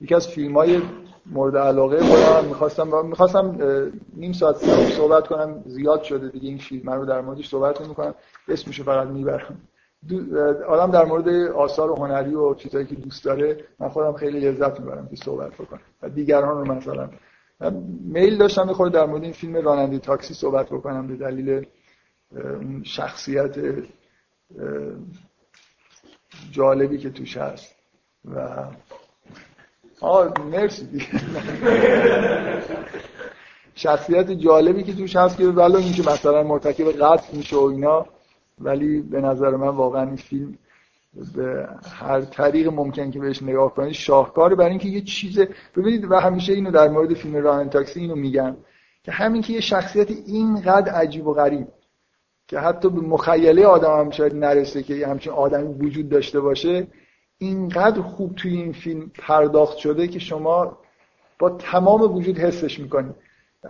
یکی 0.00 0.14
از 0.14 0.28
فیلم 0.28 0.56
های 0.56 0.82
مورد 1.30 1.56
علاقه 1.56 2.00
خودم 2.00 2.48
می‌خواستم 2.48 3.06
می‌خواستم 3.06 3.56
نیم 4.16 4.32
ساعت 4.32 4.56
صحبت 4.96 5.26
کنم 5.26 5.62
زیاد 5.66 6.02
شده 6.02 6.28
دیگه 6.28 6.48
این 6.48 6.58
فیلم. 6.58 6.82
من 6.84 6.96
رو 6.96 7.06
در 7.06 7.20
موردش 7.20 7.48
صحبت 7.48 7.80
نمی 7.80 7.94
کنم 7.94 8.14
اسمشو 8.48 8.84
فقط 8.84 9.08
می‌برم. 9.08 9.60
آدم 10.68 10.90
در 10.90 11.04
مورد 11.04 11.28
آثار 11.52 11.90
هنری 11.90 12.34
و 12.34 12.54
چیزایی 12.54 12.86
که 12.86 12.94
دوست 12.94 13.24
داره 13.24 13.64
من 13.78 13.88
خودم 13.88 14.12
خیلی 14.12 14.40
لذت 14.40 14.80
می‌برم 14.80 15.08
که 15.08 15.16
صحبت 15.16 15.52
بکنم. 15.54 15.80
و 16.02 16.08
دیگران 16.08 16.58
رو 16.58 16.74
مثلا. 16.74 17.10
میل 18.04 18.38
داشتم 18.38 18.72
خود 18.72 18.92
در 18.92 19.06
مورد 19.06 19.22
این 19.22 19.32
فیلم 19.32 19.56
راننده 19.56 19.98
تاکسی 19.98 20.34
صحبت 20.34 20.66
بکنم 20.66 21.06
به 21.06 21.16
دلیل 21.16 21.66
شخصیت 22.82 23.56
جالبی 26.50 26.98
که 26.98 27.10
توش 27.10 27.36
هست. 27.36 27.74
و 28.34 28.64
آه 30.00 30.32
مرسی. 30.50 31.06
شخصیت 33.74 34.30
جالبی 34.30 34.82
که 34.82 34.94
توش 34.94 35.16
هست 35.16 35.36
که 35.36 35.44
ولو 35.44 35.76
اینکه 35.76 36.02
مثلا 36.02 36.42
مرتکب 36.42 36.92
قتل 36.92 37.36
میشه 37.36 37.56
و 37.56 37.62
اینا 37.62 38.06
ولی 38.60 39.00
به 39.00 39.20
نظر 39.20 39.50
من 39.50 39.68
واقعا 39.68 40.02
این 40.02 40.16
فیلم 40.16 40.58
به 41.34 41.68
هر 41.98 42.20
طریق 42.20 42.68
ممکن 42.68 43.10
که 43.10 43.18
بهش 43.18 43.42
نگاه 43.42 43.74
کنید 43.74 43.92
شاهکاره. 43.92 44.54
برای 44.54 44.70
اینکه 44.70 44.88
یه 44.88 45.00
چیز 45.00 45.40
ببینید 45.76 46.10
و 46.10 46.14
همیشه 46.20 46.52
اینو 46.52 46.70
در 46.70 46.88
مورد 46.88 47.14
فیلم 47.14 47.36
ران 47.36 47.70
تاکسی 47.70 48.00
اینو 48.00 48.14
میگم 48.14 48.56
که 49.04 49.12
همین 49.12 49.42
که 49.42 49.52
یه 49.52 49.60
شخصیت 49.60 50.10
اینقدر 50.10 50.92
عجیب 50.92 51.26
و 51.26 51.34
غریب 51.34 51.66
که 52.48 52.58
حتی 52.58 52.88
به 52.88 53.00
مخیله 53.00 53.66
آدم 53.66 54.00
هم 54.00 54.10
شاید 54.10 54.34
نرسه 54.34 54.82
که 54.82 55.06
همچین 55.06 55.32
آدمی 55.32 55.74
وجود 55.74 56.08
داشته 56.08 56.40
باشه 56.40 56.86
اینقدر 57.38 58.02
خوب 58.02 58.34
توی 58.34 58.56
این 58.56 58.72
فیلم 58.72 59.10
پرداخت 59.18 59.76
شده 59.76 60.08
که 60.08 60.18
شما 60.18 60.78
با 61.38 61.50
تمام 61.50 62.16
وجود 62.16 62.38
حسش 62.38 62.78
می‌کنید 62.78 63.14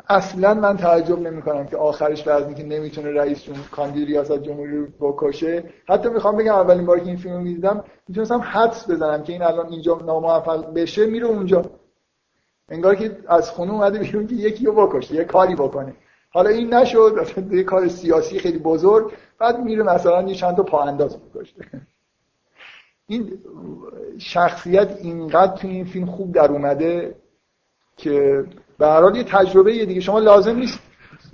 اصلا 0.09 0.55
من 0.55 0.77
تعجب 0.77 1.19
نمی 1.19 1.43
کنم 1.43 1.67
که 1.67 1.77
آخرش 1.77 2.23
بعد 2.23 2.57
که 2.57 2.63
نمی‌تونه 2.63 3.11
رئیس 3.11 3.43
جمهور 3.43 3.69
کاندید 3.71 4.09
ریاست 4.09 4.39
جمهوری 4.43 4.77
رو 4.77 4.87
بکشه. 5.01 5.65
حتی 5.89 6.09
می‌خوام 6.09 6.37
بگم 6.37 6.55
اولین 6.55 6.87
باری 6.87 7.01
که 7.01 7.07
این 7.07 7.17
فیلم 7.17 7.35
رو 7.35 7.41
می‌دیدم 7.41 7.85
می‌تونستم 8.09 8.41
حدس 8.41 8.91
بزنم 8.91 9.23
که 9.23 9.33
این 9.33 9.43
الان 9.43 9.69
اینجا 9.69 10.01
ناموفق 10.07 10.75
بشه 10.75 11.07
میره 11.07 11.27
اونجا. 11.27 11.63
انگار 12.69 12.95
که 12.95 13.19
از 13.29 13.51
خونه 13.51 13.73
اومده 13.73 13.99
بیرون 13.99 14.27
که 14.27 14.35
یکی 14.35 14.67
رو 14.67 14.87
بکشه 14.87 15.15
یه 15.15 15.25
کاری 15.25 15.55
بکنه. 15.55 15.95
حالا 16.31 16.51
این 16.51 16.75
نشد 16.75 17.27
یه 17.51 17.63
کار 17.63 17.89
سیاسی 17.89 18.39
خیلی 18.39 18.59
بزرگ 18.59 19.13
بعد 19.39 19.61
میره 19.61 19.83
مثلا 19.83 20.23
یه 20.23 20.35
چند 20.35 20.57
تا 20.57 20.63
پا 20.63 20.83
انداز 20.83 21.17
بکشه. 21.17 21.55
این 23.09 23.39
شخصیت 24.19 24.97
اینقدر 25.03 25.57
تو 25.57 25.69
این 25.69 25.85
فیلم 25.85 26.07
خوب 26.07 26.35
در 26.35 26.53
اومده 26.53 27.17
که 27.97 28.45
به 28.79 28.87
هر 28.87 29.17
یه 29.17 29.25
تجربه 29.25 29.87
دیگه. 29.87 30.01
شما 30.01 30.19
لازم 30.19 30.57
نیست 30.57 30.79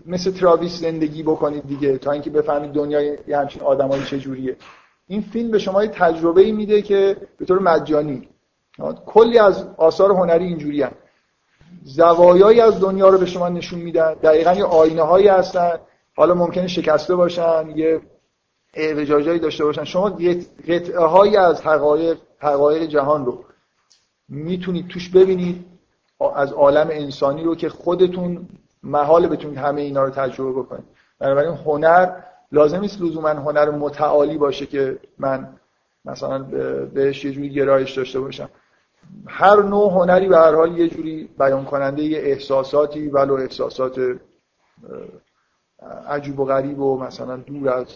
مثل 0.07 0.31
تراویس 0.31 0.81
زندگی 0.81 1.23
بکنید 1.23 1.67
دیگه 1.67 1.99
تا 1.99 2.13
اینکه 2.13 2.31
بفهمید 2.31 2.73
دنیای 2.73 3.19
یه 3.29 3.39
همچین 3.39 3.63
آدمایی 3.63 4.05
چجوریه 4.05 4.57
این 5.09 5.21
فیلم 5.21 5.51
به 5.51 5.59
شما 5.59 5.85
یه 5.85 5.91
تجربه 5.91 6.53
میده 6.53 6.83
که 6.83 7.17
به 7.39 7.45
طور 7.45 7.59
مجانی. 7.59 8.29
کلی 9.07 9.39
از 9.39 9.67
آثار 9.77 10.11
هنری 10.11 10.45
اینجوری 10.45 10.83
هم. 10.83 10.93
زوایایی 11.85 12.61
از 12.61 12.81
دنیا 12.81 13.09
رو 13.09 13.19
به 13.19 13.27
شما 13.27 13.49
نشون 13.49 13.81
میدن. 13.81 14.15
دقیقا 14.15 14.53
یه 14.53 14.65
آینه 14.65 15.03
هایی 15.03 15.29
هستن. 15.29 15.79
حالا 16.17 16.35
ممکنه 16.35 16.67
شکسته 16.67 17.15
باشن. 17.15 17.73
یه 17.77 18.01
اعوجاجایی 18.75 19.39
داشته 19.39 19.65
باشن. 19.65 19.85
شما 19.85 20.11
قطعه 20.69 21.05
هایی 21.07 21.37
از 21.37 21.63
حقایق 21.63 22.19
حقایق 22.39 22.83
جهان 22.83 23.27
رو 23.27 23.45
می‌تونید 24.29 24.89
توش 24.89 25.09
ببینید 25.09 25.65
از 26.37 26.53
عالم 26.53 26.89
انسانی 26.91 27.45
رو 27.45 27.55
که 27.55 27.69
خودتون 27.69 28.49
محال 28.83 29.29
بتونید 29.29 29.59
همه 29.59 29.81
اینا 29.83 30.05
رو 30.05 30.11
تجربه 30.11 30.63
بکنید. 30.63 30.85
بنابراین 31.19 31.55
هنر 31.55 32.13
لازم 32.53 32.81
نیست 32.81 33.01
لزوما 33.01 33.29
هنر 33.29 33.71
متعالی 33.71 34.39
باشه 34.39 34.67
که 34.67 34.99
من 35.19 35.49
مثلا 36.05 36.39
بهش 36.95 37.25
یه 37.25 37.33
جوری 37.33 37.51
گرایش 37.51 37.93
داشته 37.93 38.21
باشم. 38.21 38.49
هر 39.27 39.63
نوع 39.63 39.93
هنری 39.93 40.29
به 40.29 40.37
هر 40.37 40.55
حال 40.55 40.79
یه 40.79 40.89
جوری 40.89 41.29
بیان 41.39 41.65
کننده 41.65 42.03
یه 42.03 42.19
احساساتی 42.19 43.09
ولو 43.09 43.35
احساسات 43.35 44.01
عجیب 46.09 46.41
و 46.41 46.45
غریب 46.45 46.79
و 46.79 46.99
مثلا 46.99 47.37
دور 47.37 47.69
از 47.69 47.87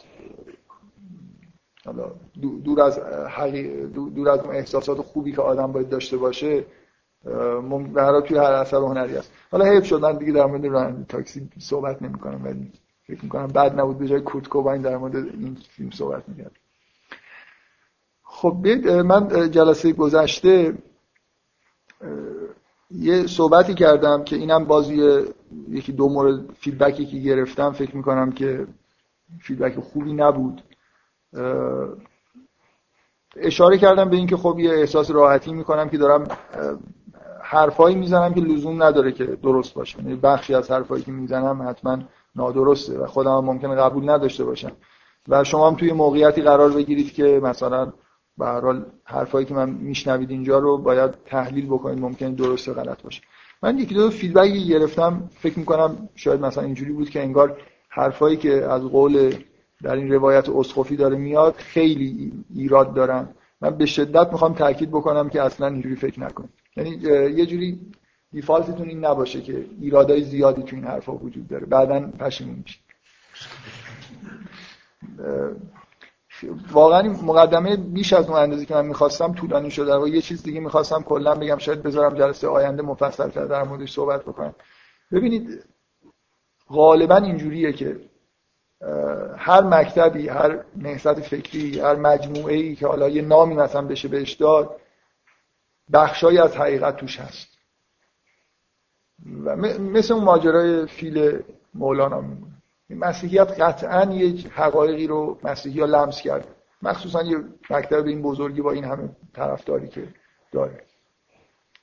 دور 2.65 2.81
از 2.83 3.01
دور 3.95 4.29
از 4.29 4.41
اون 4.41 4.55
احساسات 4.55 4.99
خوبی 4.99 5.33
که 5.33 5.43
آدم 5.43 5.73
باید 5.73 5.89
داشته 5.89 6.17
باشه 6.17 6.65
هر 7.97 8.21
توی 8.21 8.37
هر 8.39 8.53
اثر 8.53 8.77
هنری 8.77 9.17
است 9.17 9.33
حالا 9.51 9.65
حیف 9.65 9.85
شد. 9.85 10.01
من 10.01 10.17
دیگه 10.17 10.33
در 10.33 10.47
مورد 10.47 10.67
راننده 10.67 11.05
تاکسی 11.05 11.49
صحبت 11.59 12.03
نمی 12.03 12.19
کنم 12.19 12.45
ولی 12.45 12.73
فکر 13.07 13.23
می 13.23 13.29
کنم 13.29 13.47
بعد 13.47 13.81
نبود 13.81 13.99
به 13.99 14.09
جای 14.09 14.21
کورت 14.21 14.49
کوباین 14.49 14.83
در 14.83 14.97
مورد 14.97 15.17
این 15.17 15.57
فیلم 15.71 15.91
صحبت 15.91 16.29
می‌کرد. 16.29 16.53
خب 18.23 18.67
من 18.89 19.51
جلسه 19.51 19.93
گذشته 19.93 20.79
یه 22.91 23.27
صحبتی 23.27 23.75
کردم 23.75 24.25
که 24.25 24.37
اینم 24.37 24.65
بازی 24.65 25.25
یکی 25.69 25.93
دو 25.93 26.09
مورد 26.09 26.53
feedback 26.53 27.01
ی 27.01 27.07
که 27.07 27.19
گرفتم 27.19 27.73
فکر 27.73 27.97
می‌کنم 27.97 28.33
که 28.33 28.67
feedback 29.41 29.79
خوبی 29.79 30.13
نبود. 30.13 30.63
اشاره 33.37 33.79
کردم 33.79 34.11
به 34.11 34.17
اینکه 34.17 34.37
خب 34.37 34.59
یه 34.59 34.71
احساس 34.71 35.11
راحتی 35.11 35.53
می‌کنم 35.53 35.89
که 35.89 35.99
دارم 35.99 36.29
حرفایی 37.43 37.97
می‌زنم 37.97 38.35
که 38.35 38.41
لزوم 38.41 38.83
نداره 38.83 39.13
که 39.13 39.25
درست 39.25 39.75
باشه. 39.75 39.99
یعنی 39.99 40.17
بخشی 40.17 40.55
از 40.55 40.71
حرفایی 40.71 41.03
که 41.03 41.13
می‌زنم 41.13 41.69
حتما 41.69 41.99
نادرسته 42.37 42.99
و 42.99 43.07
خودم 43.07 43.37
هم 43.37 43.45
ممکنه 43.45 43.75
قبول 43.75 44.11
نداشته 44.11 44.45
باشم. 44.45 44.73
و 45.29 45.45
شما 45.45 45.71
هم 45.71 45.77
توی 45.77 45.93
موقعیتی 45.93 46.43
قرار 46.43 46.71
بگیرید 46.71 47.13
که 47.13 47.41
مثلا 47.43 47.93
به 48.39 48.47
هر 48.47 48.61
حال 48.61 48.87
حرفایی 49.05 49.47
که 49.47 49.55
من 49.55 49.71
میشنوید 49.71 50.31
اینجا 50.31 50.59
رو 50.59 50.79
باید 50.79 51.11
تحلیل 51.27 51.67
بکنید 51.67 52.01
ممکنه 52.01 52.31
درست 52.31 52.69
غلط 52.69 53.03
باشه. 53.03 53.23
من 53.63 53.79
یکی 53.79 53.95
دو 53.95 54.11
فیدبکی 54.11 54.67
گرفتم 54.67 55.31
فکر 55.39 55.59
می‌کنم 55.59 56.09
شاید 56.15 56.41
مثلا 56.41 56.65
اینجوری 56.65 56.93
بود 56.93 57.11
که 57.11 57.23
انگار 57.23 57.57
حرفایی 57.89 58.37
که 58.37 58.65
از 58.65 58.83
قول 58.83 59.35
در 59.83 59.95
این 59.95 60.13
روایت 60.13 60.49
اسخفی 60.49 60.97
داره 60.97 61.17
میاد 61.17 61.55
خیلی 61.55 62.33
ایراد 62.55 62.95
دارن. 62.95 63.29
من 63.61 63.71
به 63.71 63.87
شدت 63.87 64.33
می‌خوام 64.33 64.55
تاکید 64.55 64.91
بکنم 64.91 65.29
که 65.29 65.43
اصلا 65.43 65.67
اینجوری 65.67 65.97
فکر 65.97 66.21
نکنید. 66.21 66.51
یعنی 66.77 66.91
یه 67.37 67.47
جوری 67.47 67.81
دیفالتتون 68.33 68.89
این 68.89 69.05
نباشه 69.05 69.41
که 69.41 69.67
ایرادای 69.81 70.25
زیادی 70.25 70.63
تو 70.63 70.77
این 70.77 70.85
حرفا 70.85 71.13
وجود 71.13 71.49
داره. 71.49 71.67
بعدا 71.67 72.01
پشیمون 72.01 72.55
میشید 72.65 72.81
واقعا 76.73 77.03
مقدمه 77.03 77.77
بیش 77.77 78.13
از 78.13 78.29
اون 78.29 78.39
اندازه 78.39 78.67
که 78.67 78.75
من 78.75 78.87
می‌خواستم 78.87 79.33
طولانی 79.33 79.71
شده. 79.71 79.97
و 79.97 80.09
یه 80.09 80.21
چیز 80.21 80.43
دیگه 80.43 80.61
می‌خواستم 80.61 81.03
کلا 81.03 81.35
بگم 81.35 81.59
شاید 81.59 81.83
بذارم 81.83 82.15
جلسه 82.19 82.49
آینده 82.49 82.83
مفصل 82.83 83.29
در 83.29 83.63
موردش 83.63 83.93
صحبت 83.93 84.23
بکنم. 84.23 84.55
ببینید 85.13 85.65
غالبا 86.69 87.17
اینجوریه 87.17 87.73
که 87.73 88.01
هر 89.37 89.61
مکتبی 89.61 90.29
هر 90.29 90.65
نهضت 90.77 91.21
فکری 91.21 91.81
هر 91.81 91.97
مجموعه 91.97 92.55
ای 92.55 92.75
که 92.75 92.87
حالا 92.87 93.09
یه 93.09 93.23
نامی 93.23 93.55
مثلا 93.55 93.83
بشه 93.83 94.09
بهش 94.09 94.33
داد 94.33 94.81
بخشایی 95.93 96.39
از 96.39 96.57
حقیقت 96.57 96.97
توش 96.97 97.21
هست. 97.21 97.49
و 99.45 99.57
مثل 99.57 100.15
اون 100.15 100.25
ماجرای 100.25 100.87
فیل 100.87 101.43
مولانا 101.75 102.21
میمونه. 102.21 102.53
مسیحیت 102.91 103.61
قطعا 103.61 104.15
یه 104.15 104.51
حقایقی 104.51 105.07
رو 105.07 105.39
مسیحی 105.43 105.81
ها 105.81 105.87
لمس 105.87 106.21
کرد 106.21 106.49
مخصوصا 106.83 107.23
یه 107.23 107.39
مکتب 107.71 108.07
این 108.07 108.23
بزرگی 108.23 108.61
با 108.61 108.73
این 108.73 108.85
همه 108.85 109.09
طرفداری 109.35 109.89
که 109.89 110.09
داره. 110.53 110.85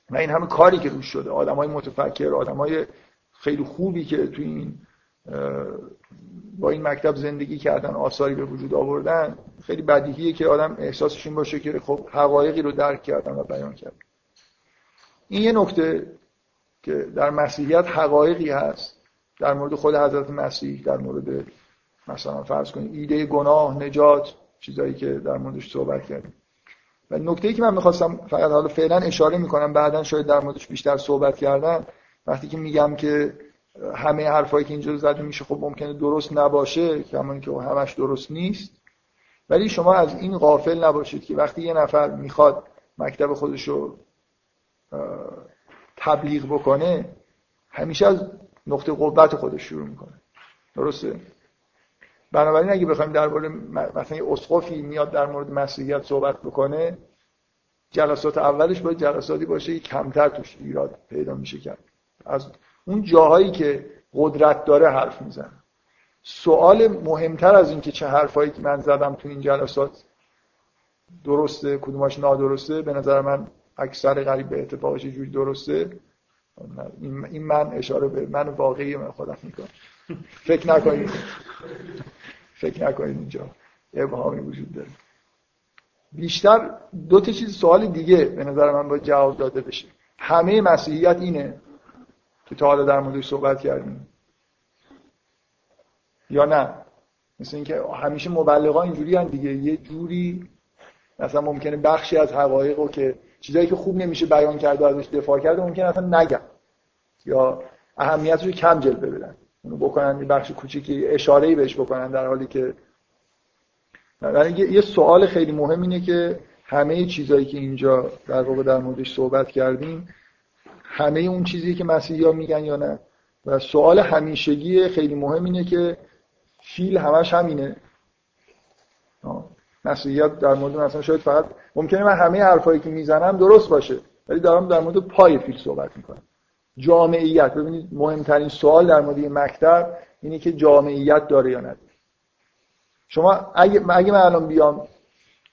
و 0.10 0.18
این 0.18 0.30
همه 0.30 0.48
کاری 0.48 0.78
که 0.78 0.90
روش 0.90 1.06
شده. 1.06 1.30
آدم 1.30 1.56
های 1.56 1.68
متفکر 1.68 2.36
آدم 2.36 2.58
های 2.58 2.86
خیلی 3.32 3.64
خوبی 3.64 4.06
که 4.06 4.28
تو 4.28 4.42
این 4.42 4.78
با 6.60 6.70
این 6.70 6.88
مکتب 6.88 7.16
زندگی 7.16 7.58
کردن 7.58 7.90
آثاری 7.90 8.36
به 8.36 8.46
وجود 8.46 8.74
آوردن 8.74 9.38
خیلی 9.64 9.82
بدیهیه 9.82 10.34
که 10.34 10.48
آدم 10.48 10.76
احساسش 10.80 11.26
این 11.26 11.36
باشه 11.36 11.60
که 11.60 11.80
خب 11.80 12.10
حقایقی 12.12 12.62
رو 12.62 12.72
درک 12.72 13.04
کردن 13.04 13.32
و 13.32 13.44
بیان 13.44 13.74
کردن. 13.74 13.98
این 15.28 15.42
یه 15.42 15.52
نکته 15.52 16.12
که 16.84 16.94
در 16.94 17.30
مسیحیت 17.30 17.88
حقایقی 17.88 18.50
هست. 18.50 18.96
در 19.40 19.54
مورد 19.54 19.76
خود 19.76 19.96
حضرت 19.96 20.30
مسیح 20.30 20.84
در 20.84 20.98
مورد 20.98 21.46
مثلا 22.08 22.44
فرض 22.44 22.72
کنید 22.72 22.96
ایده 22.96 23.26
گناه 23.26 23.84
نجات 23.84 24.34
چیزایی 24.60 24.94
که 24.94 25.14
در 25.14 25.38
موردش 25.38 25.72
صحبت 25.72 26.06
کردیم. 26.06 26.34
و 27.12 27.18
نکته 27.18 27.48
ای 27.48 27.54
که 27.54 27.62
من 27.62 27.74
می‌خواستم 27.74 28.18
فقط 28.28 28.52
حالا 28.52 28.68
فعلا 28.68 28.98
اشاره 28.98 29.38
می‌کنم 29.38 29.74
بعدا 29.74 30.04
شاید 30.04 30.26
در 30.26 30.40
موردش 30.40 30.68
بیشتر 30.68 30.98
صحبت 30.98 31.38
کردن 31.38 31.86
وقتی 32.28 32.48
که 32.48 32.58
میگم 32.58 32.96
که 32.96 33.34
همه 33.96 34.30
حرفایی 34.30 34.66
که 34.66 34.74
اینجا 34.74 34.98
زده 34.98 35.22
میشه 35.22 35.46
خب 35.46 35.58
ممکنه 35.62 35.94
درست 35.94 36.34
نباشه 36.34 37.04
کما 37.04 37.40
که 37.40 37.52
همش 37.52 37.94
درست 37.94 38.32
نیست. 38.32 38.72
ولی 39.50 39.70
شما 39.70 39.94
از 39.94 40.16
این 40.16 40.38
غافل 40.38 40.84
نباشید 40.84 41.26
که 41.26 41.36
وقتی 41.36 41.62
یه 41.62 41.74
نفر 41.74 42.16
می‌خواد 42.16 42.68
مکتب 42.98 43.34
خودش 43.34 43.68
رو 43.68 43.98
تبلیغ 45.98 46.46
بکنه 46.46 47.16
همیشه 47.70 48.08
از 48.08 48.32
نقطه 48.68 48.92
قوت 48.92 49.36
خودش 49.36 49.62
شروع 49.62 49.88
می‌کنه. 49.88 50.22
درسته؟ 50.76 51.20
بنابراین 52.32 52.70
اگه 52.70 52.86
بخوایم 52.86 53.12
درباره 53.12 53.50
مثلا 53.96 54.18
یه 54.18 54.32
اسقفی 54.32 54.82
میاد 54.82 55.12
در 55.12 55.26
مورد 55.26 55.52
مسیحیت 55.52 56.04
صحبت 56.04 56.42
بکنه 56.42 56.98
جلسات 57.92 58.38
اولش 58.38 58.82
باید 58.82 58.98
جلساتی 58.98 59.46
باشه 59.46 59.80
که 59.80 59.90
کمتر 59.90 60.30
توش 60.30 60.58
ایراد 60.60 61.00
پیدا 61.10 61.34
میشه 61.34 61.60
کرد 61.60 61.84
از 62.26 62.52
اون 62.86 63.02
جاهایی 63.02 63.52
که 63.52 63.86
قدرت 64.14 64.66
داره 64.66 64.90
حرف 64.90 65.22
می‌زنه. 65.22 65.52
سوال 66.24 66.88
مهمتر 66.88 67.56
از 67.56 67.70
این 67.70 67.82
که 67.82 67.92
چه 67.92 68.08
حرفایی 68.08 68.52
که 68.52 68.62
من 68.62 68.82
زدم 68.82 69.16
تو 69.16 69.30
این 69.30 69.42
جلسات 69.42 70.04
درسته 71.24 71.78
کدوماش 71.78 72.20
نادرسته؟ 72.20 72.82
به 72.82 72.94
نظر 72.94 73.22
من 73.22 73.48
اکثر 73.78 74.24
قریب 74.24 74.50
به 74.50 74.62
اتفاقش 74.62 75.06
جوری 75.06 75.30
درسته؟ 75.30 76.00
این 77.02 77.44
من 77.44 77.68
اشاره 77.74 78.08
به 78.08 78.26
من 78.26 78.50
واقعی 78.50 78.96
من 78.96 79.12
خودم 79.12 79.38
می‌کنم. 79.44 79.68
فکر 80.30 80.68
نکنید. 80.68 81.10
فکر 82.54 82.88
نکنید 82.88 83.18
اینجا 83.18 83.50
ابهامی 83.94 84.40
وجود 84.40 84.74
داره. 84.74 84.90
بیشتر 86.12 86.72
دو 87.10 87.22
تا 87.22 87.32
چیز 87.32 87.58
سوال 87.58 87.88
دیگه 87.88 88.26
به 88.26 88.44
نظر 88.44 88.72
من 88.72 88.88
باید 88.88 89.04
جواب 89.04 89.38
داده 89.38 89.62
بشه. 89.62 89.88
همه 90.18 90.62
مسیحیت 90.62 91.18
اینه. 91.20 91.62
که 92.46 92.56
تا 92.56 92.66
حالا 92.66 92.84
در 92.84 93.00
موردش 93.00 93.28
صحبت 93.28 93.60
کردیم. 93.60 94.08
یا 96.30 96.46
نه؟ 96.46 96.70
مثل 97.40 97.56
اینکه 97.56 97.82
همیشه 98.04 98.30
مبلغا 98.30 98.82
اینجوری 98.82 99.16
هم 99.16 99.28
دیگه. 99.28 99.54
یه 99.54 99.78
جوری 99.78 100.50
مثلا 101.20 101.42
ممکنه 101.42 101.78
بخشی 101.78 102.18
از 102.18 102.34
حقایق 102.34 102.80
رو 102.80 102.88
که 102.88 103.20
چیزایی 103.40 103.68
که 103.68 103.76
خوب 103.76 103.96
نمیشه 103.98 104.26
بیان 104.26 104.58
کرد 104.58 104.82
و 104.82 104.86
ازش 104.86 105.08
دفاع 105.08 105.40
کرده 105.40 105.62
ممکنه 105.62 105.86
اصلا 105.86 106.22
نگم 106.22 106.42
یا 107.26 107.64
اهمیتش 107.98 108.46
رو 108.46 108.52
کم 108.52 108.80
جلوه 108.80 109.10
بدن. 109.10 109.36
اونو 109.62 109.78
بکنن 109.78 110.20
یه 110.20 110.26
بخش 110.26 110.52
کوچیکی 110.52 111.08
اشاره 111.08 111.56
بهش 111.56 111.76
بکنن 111.76 112.12
در 112.12 112.28
حالی 112.28 112.48
که 112.48 112.76
یه 114.58 114.82
سوال 114.82 115.28
خیلی 115.28 115.52
مهم 115.52 115.82
اینه 115.82 116.02
که 116.02 116.40
همه 116.66 117.06
چیزایی 117.06 117.46
که 117.46 117.58
اینجا 117.58 118.12
در 118.28 118.42
واقع 118.42 118.64
در 118.64 118.78
موردش 118.78 119.16
صحبت 119.16 119.48
کردیم 119.48 120.08
همه 120.98 121.20
اون 121.20 121.44
چیزی 121.44 121.76
که 121.76 121.84
مسیحی 121.84 122.24
ها 122.24 122.32
میگن 122.32 122.66
یا 122.66 122.76
نه. 122.76 123.00
و 123.46 123.60
سوال 123.60 124.00
همیشگی 124.00 124.90
خیلی 124.90 125.16
مهم 125.16 125.44
اینه 125.44 125.64
که 125.64 125.98
فیل 126.62 126.98
همش 126.98 127.34
همینه. 127.34 127.76
مسیحیت 129.86 130.40
در 130.40 130.54
مورد 130.54 130.78
مثلا 130.78 131.02
شاید 131.02 131.22
فقط 131.22 131.46
ممکنه 131.76 132.04
من 132.04 132.18
همه 132.18 132.44
حرفایی 132.44 132.80
که 132.80 132.90
می‌زنم 132.90 133.38
درست 133.38 133.70
باشه 133.70 133.98
ولی 134.28 134.40
دارم 134.40 134.68
در 134.68 134.80
مورد 134.80 134.98
پای 134.98 135.40
فیل 135.40 135.58
صحبت 135.58 135.98
می‌کنم. 135.98 136.22
جامعیت. 136.78 137.54
ببینید 137.54 137.90
مهمترین 137.92 138.50
سوال 138.50 138.88
در 138.88 139.02
مورد 139.02 139.20
مکتب 139.20 139.98
اینه 140.22 140.40
که 140.40 140.54
جامعیت 140.54 141.28
داره 141.28 141.52
یا 141.52 141.60
نداره 141.60 141.80
شما 143.08 143.52
اگه, 143.56 143.82
اگه 143.90 144.12
من 144.12 144.20
الان 144.20 144.48
بیام 144.48 144.88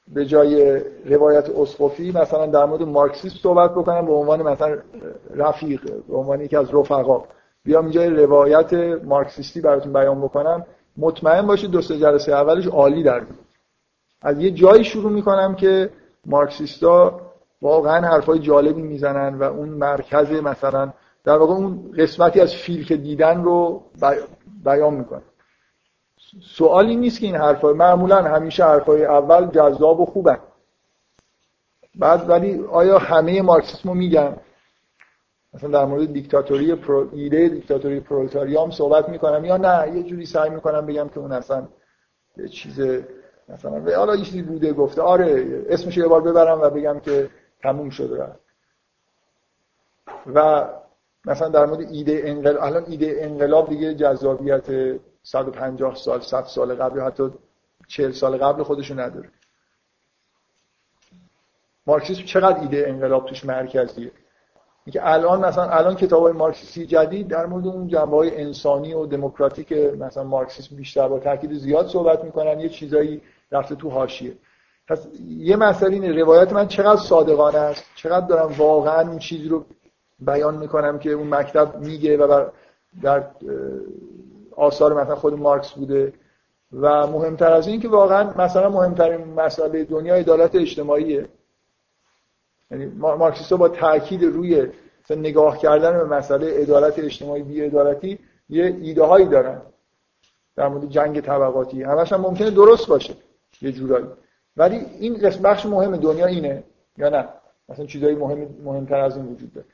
به 0.08 0.26
جای 0.26 0.80
روایت 1.04 1.50
اسقفی 1.50 2.12
مثلا 2.12 2.46
در 2.46 2.64
مورد 2.64 2.82
مارکسیسم 2.82 3.36
صحبت 3.42 3.70
بکنم 3.70 4.06
به 4.06 4.12
عنوان 4.12 4.42
مثلا 4.42 4.78
رفیق 5.34 5.80
به 6.08 6.16
عنوان 6.16 6.40
یکی 6.40 6.56
از 6.56 6.74
رفقا. 6.74 7.24
بیام 7.64 7.84
اینجا 7.84 8.04
روایت 8.04 8.74
مارکسیستی 9.04 9.60
براتون 9.60 9.92
بیان 9.92 10.20
بکنم. 10.20 10.66
مطمئن 10.96 11.46
باشید 11.46 11.70
دو 11.70 11.82
سه 11.82 11.98
جلسه 11.98 12.32
اولش 12.32 12.66
عالی 12.66 13.02
در 13.02 13.22
از 14.22 14.40
یه 14.40 14.50
جایی 14.50 14.84
شروع 14.84 15.12
می‌کنم 15.12 15.54
که 15.54 15.90
مارکسیستا 16.26 17.20
واقعا 17.62 18.08
حرفای 18.08 18.38
جالبی 18.38 18.82
می‌زنن 18.82 19.34
و 19.38 19.42
اون 19.42 19.68
مرکز 19.68 20.30
مثلا 20.30 20.92
در 21.24 21.38
واقع 21.38 21.52
اون 21.52 21.92
قسمتی 21.98 22.40
از 22.40 22.54
فیل 22.54 22.86
که 22.86 22.96
دیدن 22.96 23.42
رو 23.42 23.82
بیان 24.64 24.94
می‌کنن. 24.94 25.22
سوالی 26.40 26.96
نیست 26.96 27.20
که 27.20 27.26
این 27.26 27.36
حرفای 27.36 27.74
معمولا 27.74 28.22
همیشه 28.22 28.64
حرفای 28.64 29.04
اول 29.04 29.46
جذاب 29.46 30.00
و 30.00 30.04
خوبن 30.04 30.38
بعد 31.94 32.30
ولی 32.30 32.64
آیا 32.70 32.98
همه 32.98 33.42
مارکسیسم 33.42 33.88
رو 33.88 33.94
میگن؟ 33.94 34.36
مثلا 35.54 35.70
در 35.70 35.84
مورد 35.84 36.12
دیکتاتوری 36.12 36.74
پرو... 36.74 37.08
ایده 37.12 37.48
دیکتاتوری 37.48 38.00
پرولتاریام 38.00 38.70
صحبت 38.70 39.08
می‌کنم 39.08 39.44
یا 39.44 39.56
نه؟ 39.56 39.96
یه 39.96 40.02
جوری 40.02 40.26
سعی 40.26 40.50
می‌کنم 40.50 40.86
بگم 40.86 41.08
که 41.08 41.20
اون 41.20 41.32
اصلا 41.32 41.68
یه 42.36 42.48
چیز 42.48 42.80
مثلا 43.48 43.96
حالا 43.96 44.16
یه 44.16 44.24
چیزی 44.24 44.42
بوده 44.42 44.72
گفته. 44.72 45.02
آره 45.02 45.64
اسمش 45.68 45.96
یه 45.96 46.06
بار 46.06 46.20
ببرم 46.20 46.60
و 46.60 46.70
بگم 46.70 47.00
که 47.00 47.30
تموم 47.62 47.90
شده. 47.90 48.22
رفت 48.22 48.40
و 50.34 50.68
مثلا 51.24 51.48
در 51.48 51.66
مورد 51.66 51.80
ایده 51.80 52.22
انقلاب 52.24 52.62
الان 52.62 52.84
ایده 52.88 53.16
انقلاب 53.18 53.68
دیگه 53.68 53.94
جذابیت 53.94 54.66
150 55.22 55.94
سال 55.94 56.20
100 56.20 56.44
سال 56.44 56.74
قبل 56.74 56.96
یا 56.96 57.04
حتی 57.04 57.30
40 57.88 58.12
سال 58.12 58.36
قبل 58.36 58.62
خودشو 58.62 59.00
نداره. 59.00 59.28
مارکسیسم 61.86 62.22
چقدر 62.22 62.60
ایده 62.60 62.84
انقلاب 62.88 63.26
توش 63.26 63.44
مرکزیه؟ 63.44 64.10
اینکه 64.84 65.08
الان 65.08 65.44
مثلا 65.44 65.64
الان 65.64 65.94
کتاب 65.94 66.22
های 66.22 66.32
مارکسیستی 66.32 66.86
جدید 66.86 67.28
در 67.28 67.46
مورد 67.46 67.66
اون 67.66 67.88
جنبه 67.88 68.16
های 68.16 68.40
انسانی 68.40 68.94
و 68.94 69.06
دموکراتیک 69.06 69.72
مثلا 69.72 70.24
مارکسیسم 70.24 70.76
بیشتر 70.76 71.08
با 71.08 71.18
تاکید 71.18 71.52
زیاد 71.52 71.88
صحبت 71.88 72.24
می‌کنن 72.24 72.60
یه 72.60 72.68
چیزایی 72.68 73.22
رفته 73.52 73.74
تو 73.74 73.90
حاشیه. 73.90 74.32
پس 74.88 75.06
یه 75.28 75.56
مسئله 75.56 75.92
اینه 75.94 76.22
روایت 76.22 76.52
من 76.52 76.68
چقدر 76.68 77.00
صادقانه 77.00 77.58
است 77.58 77.84
چقدر 77.94 78.26
دارم 78.26 78.52
واقعا 78.52 79.10
این 79.10 79.18
چیزی 79.18 79.48
رو 79.48 79.64
بیان 80.20 80.56
می‌کنم 80.58 80.98
که 80.98 81.10
اون 81.10 81.34
مکتب 81.34 81.78
میگه 81.78 82.16
و 82.16 82.44
در 83.02 83.24
آثار 84.56 85.02
مثلا 85.02 85.14
خود 85.14 85.34
مارکس 85.34 85.72
بوده. 85.72 86.12
و 86.72 87.06
مهمتر 87.06 87.52
از 87.52 87.66
این 87.66 87.80
که 87.80 87.88
واقعا 87.88 88.34
مثلا 88.36 88.68
مهمترین 88.68 89.24
مسئله 89.24 89.84
دنیا 89.84 90.14
عدالت 90.14 90.54
اجتماعیه. 90.54 91.28
یعنی 92.70 92.86
مارکسیستا 92.86 93.56
با 93.56 93.68
تاکید 93.68 94.24
روی 94.24 94.66
نگاه 95.10 95.58
کردن 95.58 95.92
به 95.92 96.04
مسئله 96.04 96.62
عدالت 96.62 96.98
اجتماعی 96.98 97.42
بی 97.42 97.60
عدالتی 97.60 98.18
یه 98.48 98.64
ایده 98.64 99.04
هایی 99.04 99.26
دارن. 99.26 99.62
در 100.56 100.68
مورد 100.68 100.88
جنگ 100.88 101.20
طبقاتی. 101.20 101.82
همش 101.82 102.12
هم 102.12 102.20
ممکنه 102.20 102.50
درست 102.50 102.88
باشه. 102.88 103.14
یه 103.62 103.72
جورایی. 103.72 104.06
ولی 104.56 104.76
این 104.76 105.14
بخش 105.42 105.66
مهم 105.66 105.96
دنیا 105.96 106.26
اینه 106.26 106.64
یا 106.98 107.08
نه؟ 107.08 107.28
مثلا 107.68 107.86
چیزایی 107.86 108.14
مهم 108.14 108.48
مهمتر 108.64 109.00
از 109.00 109.16
این 109.16 109.26
وجود 109.26 109.52
داره. 109.52 109.66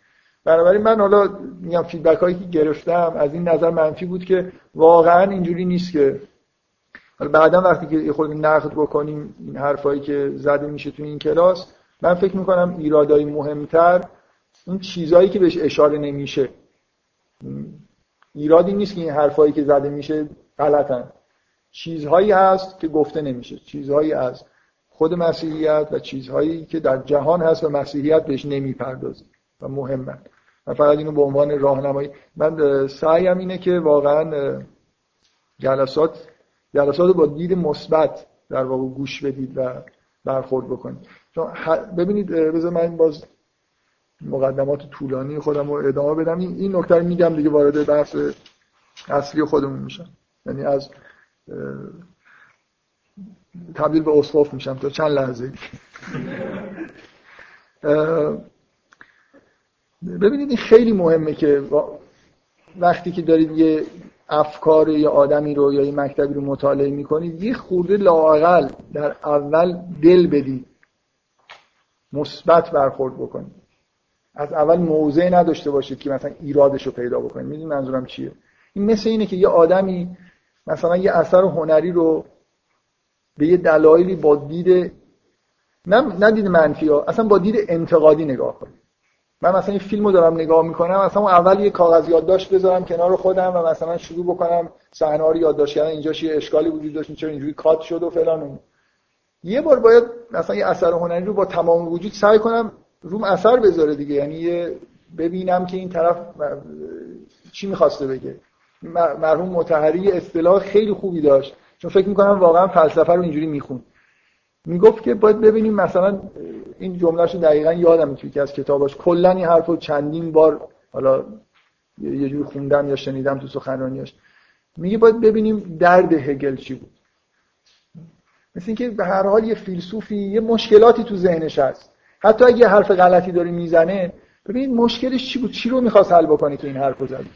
بنابراین 0.49 0.83
من 0.83 1.01
حالا 1.01 1.39
میگم 1.61 1.83
فیدبک 1.83 2.19
هایی 2.19 2.35
که 2.35 2.45
گرفتم 2.45 3.13
از 3.17 3.35
این 3.35 3.49
نظر 3.49 3.71
منفی 3.71 4.07
بود 4.07 4.25
که 4.25 4.53
واقعا 4.75 5.31
اینجوری 5.31 5.65
نیست 5.65 5.93
که 5.93 6.21
حالا 7.19 7.31
بعدا 7.31 7.61
وقتی 7.61 7.87
که 7.87 8.13
خود 8.13 8.33
نقد 8.33 8.73
بکنیم 8.73 9.35
این 9.39 9.57
حرفایی 9.57 10.01
که 10.01 10.33
زده 10.35 10.67
میشه 10.67 10.91
تو 10.91 11.03
این 11.03 11.19
کلاس 11.19 11.73
من 12.03 12.15
فکر 12.15 12.37
می‌کنم 12.37 12.75
ایرادای 12.79 13.25
مهمتر 13.25 14.05
اون 14.67 14.79
چیزهایی 14.79 15.29
که 15.29 15.39
بهش 15.39 15.59
اشاره 15.59 15.99
نمیشه. 15.99 16.49
ایرادی 18.35 18.73
نیست 18.73 18.95
که 18.95 19.01
این 19.01 19.11
حرفایی 19.11 19.53
که 19.53 19.65
زده 19.65 19.89
میشه 19.89 20.29
غلطن. 20.59 21.13
چیزهایی 21.71 22.33
هست 22.33 22.81
که 22.81 22.89
گفته 22.89 23.23
نمیشه. 23.23 23.57
چیزهایی 23.57 24.13
از 24.13 24.45
خود 24.89 25.15
مسیحیت 25.15 25.89
و 25.93 25.99
چیزهایی 25.99 26.65
که 26.65 26.81
در 26.81 26.97
جهان 26.97 27.43
هست 27.43 27.65
و 27.65 27.69
مسیحیت 27.69 28.27
بهش 28.27 28.45
نمی‌پردازه 28.45 29.25
و 29.61 29.69
مهمه 29.69 30.19
من 30.69 30.75
فقط 30.75 30.99
اینو 30.99 31.13
به 31.13 31.23
عنوان 31.23 31.59
راهنمایی 31.59 32.11
من 32.37 32.87
سعیم 32.87 33.39
اینه 33.39 33.59
که 33.59 33.79
واقعا 33.79 34.59
جلسات 35.59 36.29
جلسات 36.75 37.17
با 37.17 37.27
دید 37.27 37.53
مثبت 37.53 38.27
در 38.51 38.65
واقع 38.65 38.89
گوش 38.89 39.25
بدید 39.25 39.59
و 39.59 39.83
برخورد 40.25 40.67
بکنید. 40.67 41.07
ببینید 41.99 42.27
بذار 42.27 42.73
من 42.73 42.97
باز 42.97 43.25
مقدمات 44.21 44.91
طولانی 44.91 45.39
خودم 45.39 45.71
رو 45.71 45.87
ادامه 45.89 46.15
بدم. 46.25 46.39
این 46.39 46.77
نکته 46.77 47.01
میگم 47.01 47.37
دیگه 47.37 47.51
وارد 47.51 47.87
بحث 47.87 48.17
اصلی 49.09 49.45
خودمون 49.45 49.79
میشم. 49.79 50.09
یعنی 50.47 50.65
از 50.65 50.91
تبدیل 53.75 54.03
به 54.03 54.19
اسقف 54.19 54.55
میشم 54.55 54.75
تا 54.75 54.91
چند 54.91 55.11
لحظه 55.11 55.53
ببینید 60.07 60.49
این 60.49 60.59
خیلی 60.59 60.93
مهمه 60.93 61.35
که 61.35 61.63
وقتی 62.81 63.13
که 63.13 63.23
دارید 63.23 63.51
یه 63.51 63.83
افکار 64.29 64.89
یا 64.89 65.11
آدمی 65.11 65.55
رو 65.55 65.73
یا 65.73 65.83
یه 65.83 65.93
مکتبی 65.93 66.35
رو 66.35 66.41
مطالعه 66.41 66.91
می‌کنید 66.91 67.43
یه 67.43 67.55
خورده 67.55 67.97
لاقل 67.97 68.69
در 68.93 69.17
اول 69.25 69.79
دل 70.03 70.27
بدید. 70.27 70.67
مثبت 72.13 72.71
برخورد 72.71 73.15
بکنید. 73.15 73.53
از 74.35 74.53
اول 74.53 74.77
موضع 74.77 75.31
نداشته 75.31 75.71
باشید 75.71 75.99
که 75.99 76.11
مثلا 76.11 76.31
ایرادش 76.41 76.87
رو 76.87 76.93
پیدا 76.93 77.21
بکنید. 77.21 77.47
می‌دونید 77.47 77.69
منظورم 77.69 78.07
چیه؟ 78.07 78.33
این 78.73 78.85
مثل 78.85 79.11
اینه 79.11 79.27
که 79.27 79.37
یه 79.37 79.49
آدمی 79.49 80.17
مثلا 80.67 80.97
یه 80.97 81.13
اثر 81.13 81.43
هنری 81.43 81.93
رو 81.93 82.25
به 83.37 83.47
یه 83.47 83.57
دلایلی 83.57 84.17
با 84.17 84.37
دید 84.37 84.93
نه 85.87 86.31
دید 86.31 86.47
منفی 86.47 86.89
ها 86.89 87.05
اصلا 87.09 87.29
با 87.29 87.39
دید 87.39 87.57
انتقادی 87.69 88.25
نگاه 88.25 88.59
کنید 88.59 88.78
من 89.43 89.51
مثلا 89.51 89.71
این 89.71 89.79
فیلمو 89.79 90.13
دارم 90.13 90.35
نگاه 90.35 90.67
می‌کنم 90.67 91.05
مثلا 91.05 91.29
اول 91.29 91.61
یه 91.61 91.71
کاغذ 91.71 92.09
یادداشت 92.09 92.55
بذارم 92.55 92.85
کنار 92.85 93.17
خودم 93.17 93.53
و 93.57 93.63
مثلا 93.63 93.97
شروع 93.97 94.25
بکنم 94.25 94.69
صحنه 94.93 95.29
رو 95.29 95.37
یادداشت 95.37 95.75
کردن 95.75 95.89
اینجاش 95.89 96.23
یه 96.23 96.37
اشکالی 96.37 96.69
وجود 96.69 96.93
داشت 96.93 97.13
چرا 97.13 97.31
اینجوری 97.31 97.53
کات 97.53 97.81
شد 97.81 98.03
و 98.03 98.11
فلان 98.11 98.59
یه 99.45 99.61
بار 99.61 99.81
باید 99.81 100.05
مثلا 100.31 100.57
یه 100.57 100.67
اثر 100.67 100.93
هنری 100.93 101.25
رو 101.25 101.33
با 101.33 101.45
تمام 101.45 101.89
وجود 101.89 102.13
سعی 102.13 102.39
کنم 102.39 102.73
روم 103.03 103.25
اثر 103.25 103.57
بذاره 103.57 103.95
دیگه 103.95 104.15
یعنی 104.15 104.67
ببینم 105.19 105.67
که 105.67 105.77
این 105.77 105.89
طرف 105.89 106.17
چی 107.53 107.67
می‌خواسته 107.67 108.07
بگه. 108.07 108.37
مرحوم 109.21 109.49
متحری 109.49 110.13
اصطلاح 110.13 110.59
خیلی 110.59 110.93
خوبی 110.93 111.21
داشت. 111.21 111.57
چون 111.79 111.91
فکر 111.91 112.09
می‌کنم 112.09 112.41
واقعا 112.41 112.69
فلسفه 112.69 113.13
رو 113.13 113.23
اینجوری 113.23 113.47
میخون 113.47 113.83
می‌گفت 114.69 115.03
که 115.03 115.15
باید 115.15 115.41
ببینیم 115.41 115.75
مثلا 115.75 116.21
این 116.79 116.99
جملهش 116.99 117.35
دقیقا 117.35 117.73
یادم 117.73 118.15
توی 118.15 118.31
که 118.31 118.43
از 118.43 118.53
کتاباش 118.53 118.97
کلا 118.97 119.31
این 119.31 119.47
حرفو 119.47 119.77
چندین 119.77 120.33
بار 120.33 120.69
حالا 120.93 121.25
یه 122.03 122.29
جور 122.29 122.47
خوندم 122.47 122.89
یا 122.89 122.97
شنیدم 122.97 123.39
تو 123.39 123.47
سخنرانیاش 123.47 124.15
میگه 124.77 124.99
باید 124.99 125.21
ببینیم 125.21 125.77
درد 125.81 126.13
هگل 126.13 126.57
چی 126.57 126.75
بود. 126.75 126.91
مثل 128.55 128.65
اینکه 128.67 128.91
به 128.91 129.05
هر 129.05 129.23
حال 129.27 129.45
یه 129.45 129.55
فیلسوفی 129.55 130.17
یه 130.17 130.41
مشکلاتی 130.41 131.05
تو 131.05 131.17
ذهنش 131.17 131.59
هست. 131.59 131.91
حتی 132.21 132.45
اگه 132.45 132.69
حرف 132.69 132.91
غلطی 132.91 133.33
داره 133.33 133.51
می‌زنه 133.51 134.13
ببینید 134.47 134.71
مشکلش 134.71 135.33
چی 135.33 135.39
بود؟ 135.39 135.51
چی 135.51 135.69
رو 135.69 135.81
می‌خواست 135.81 136.13
حل 136.13 136.27
بکنی 136.27 136.57
تو 136.57 136.67
این 136.67 136.77
حرفو 136.77 137.07
زدی؟ 137.07 137.31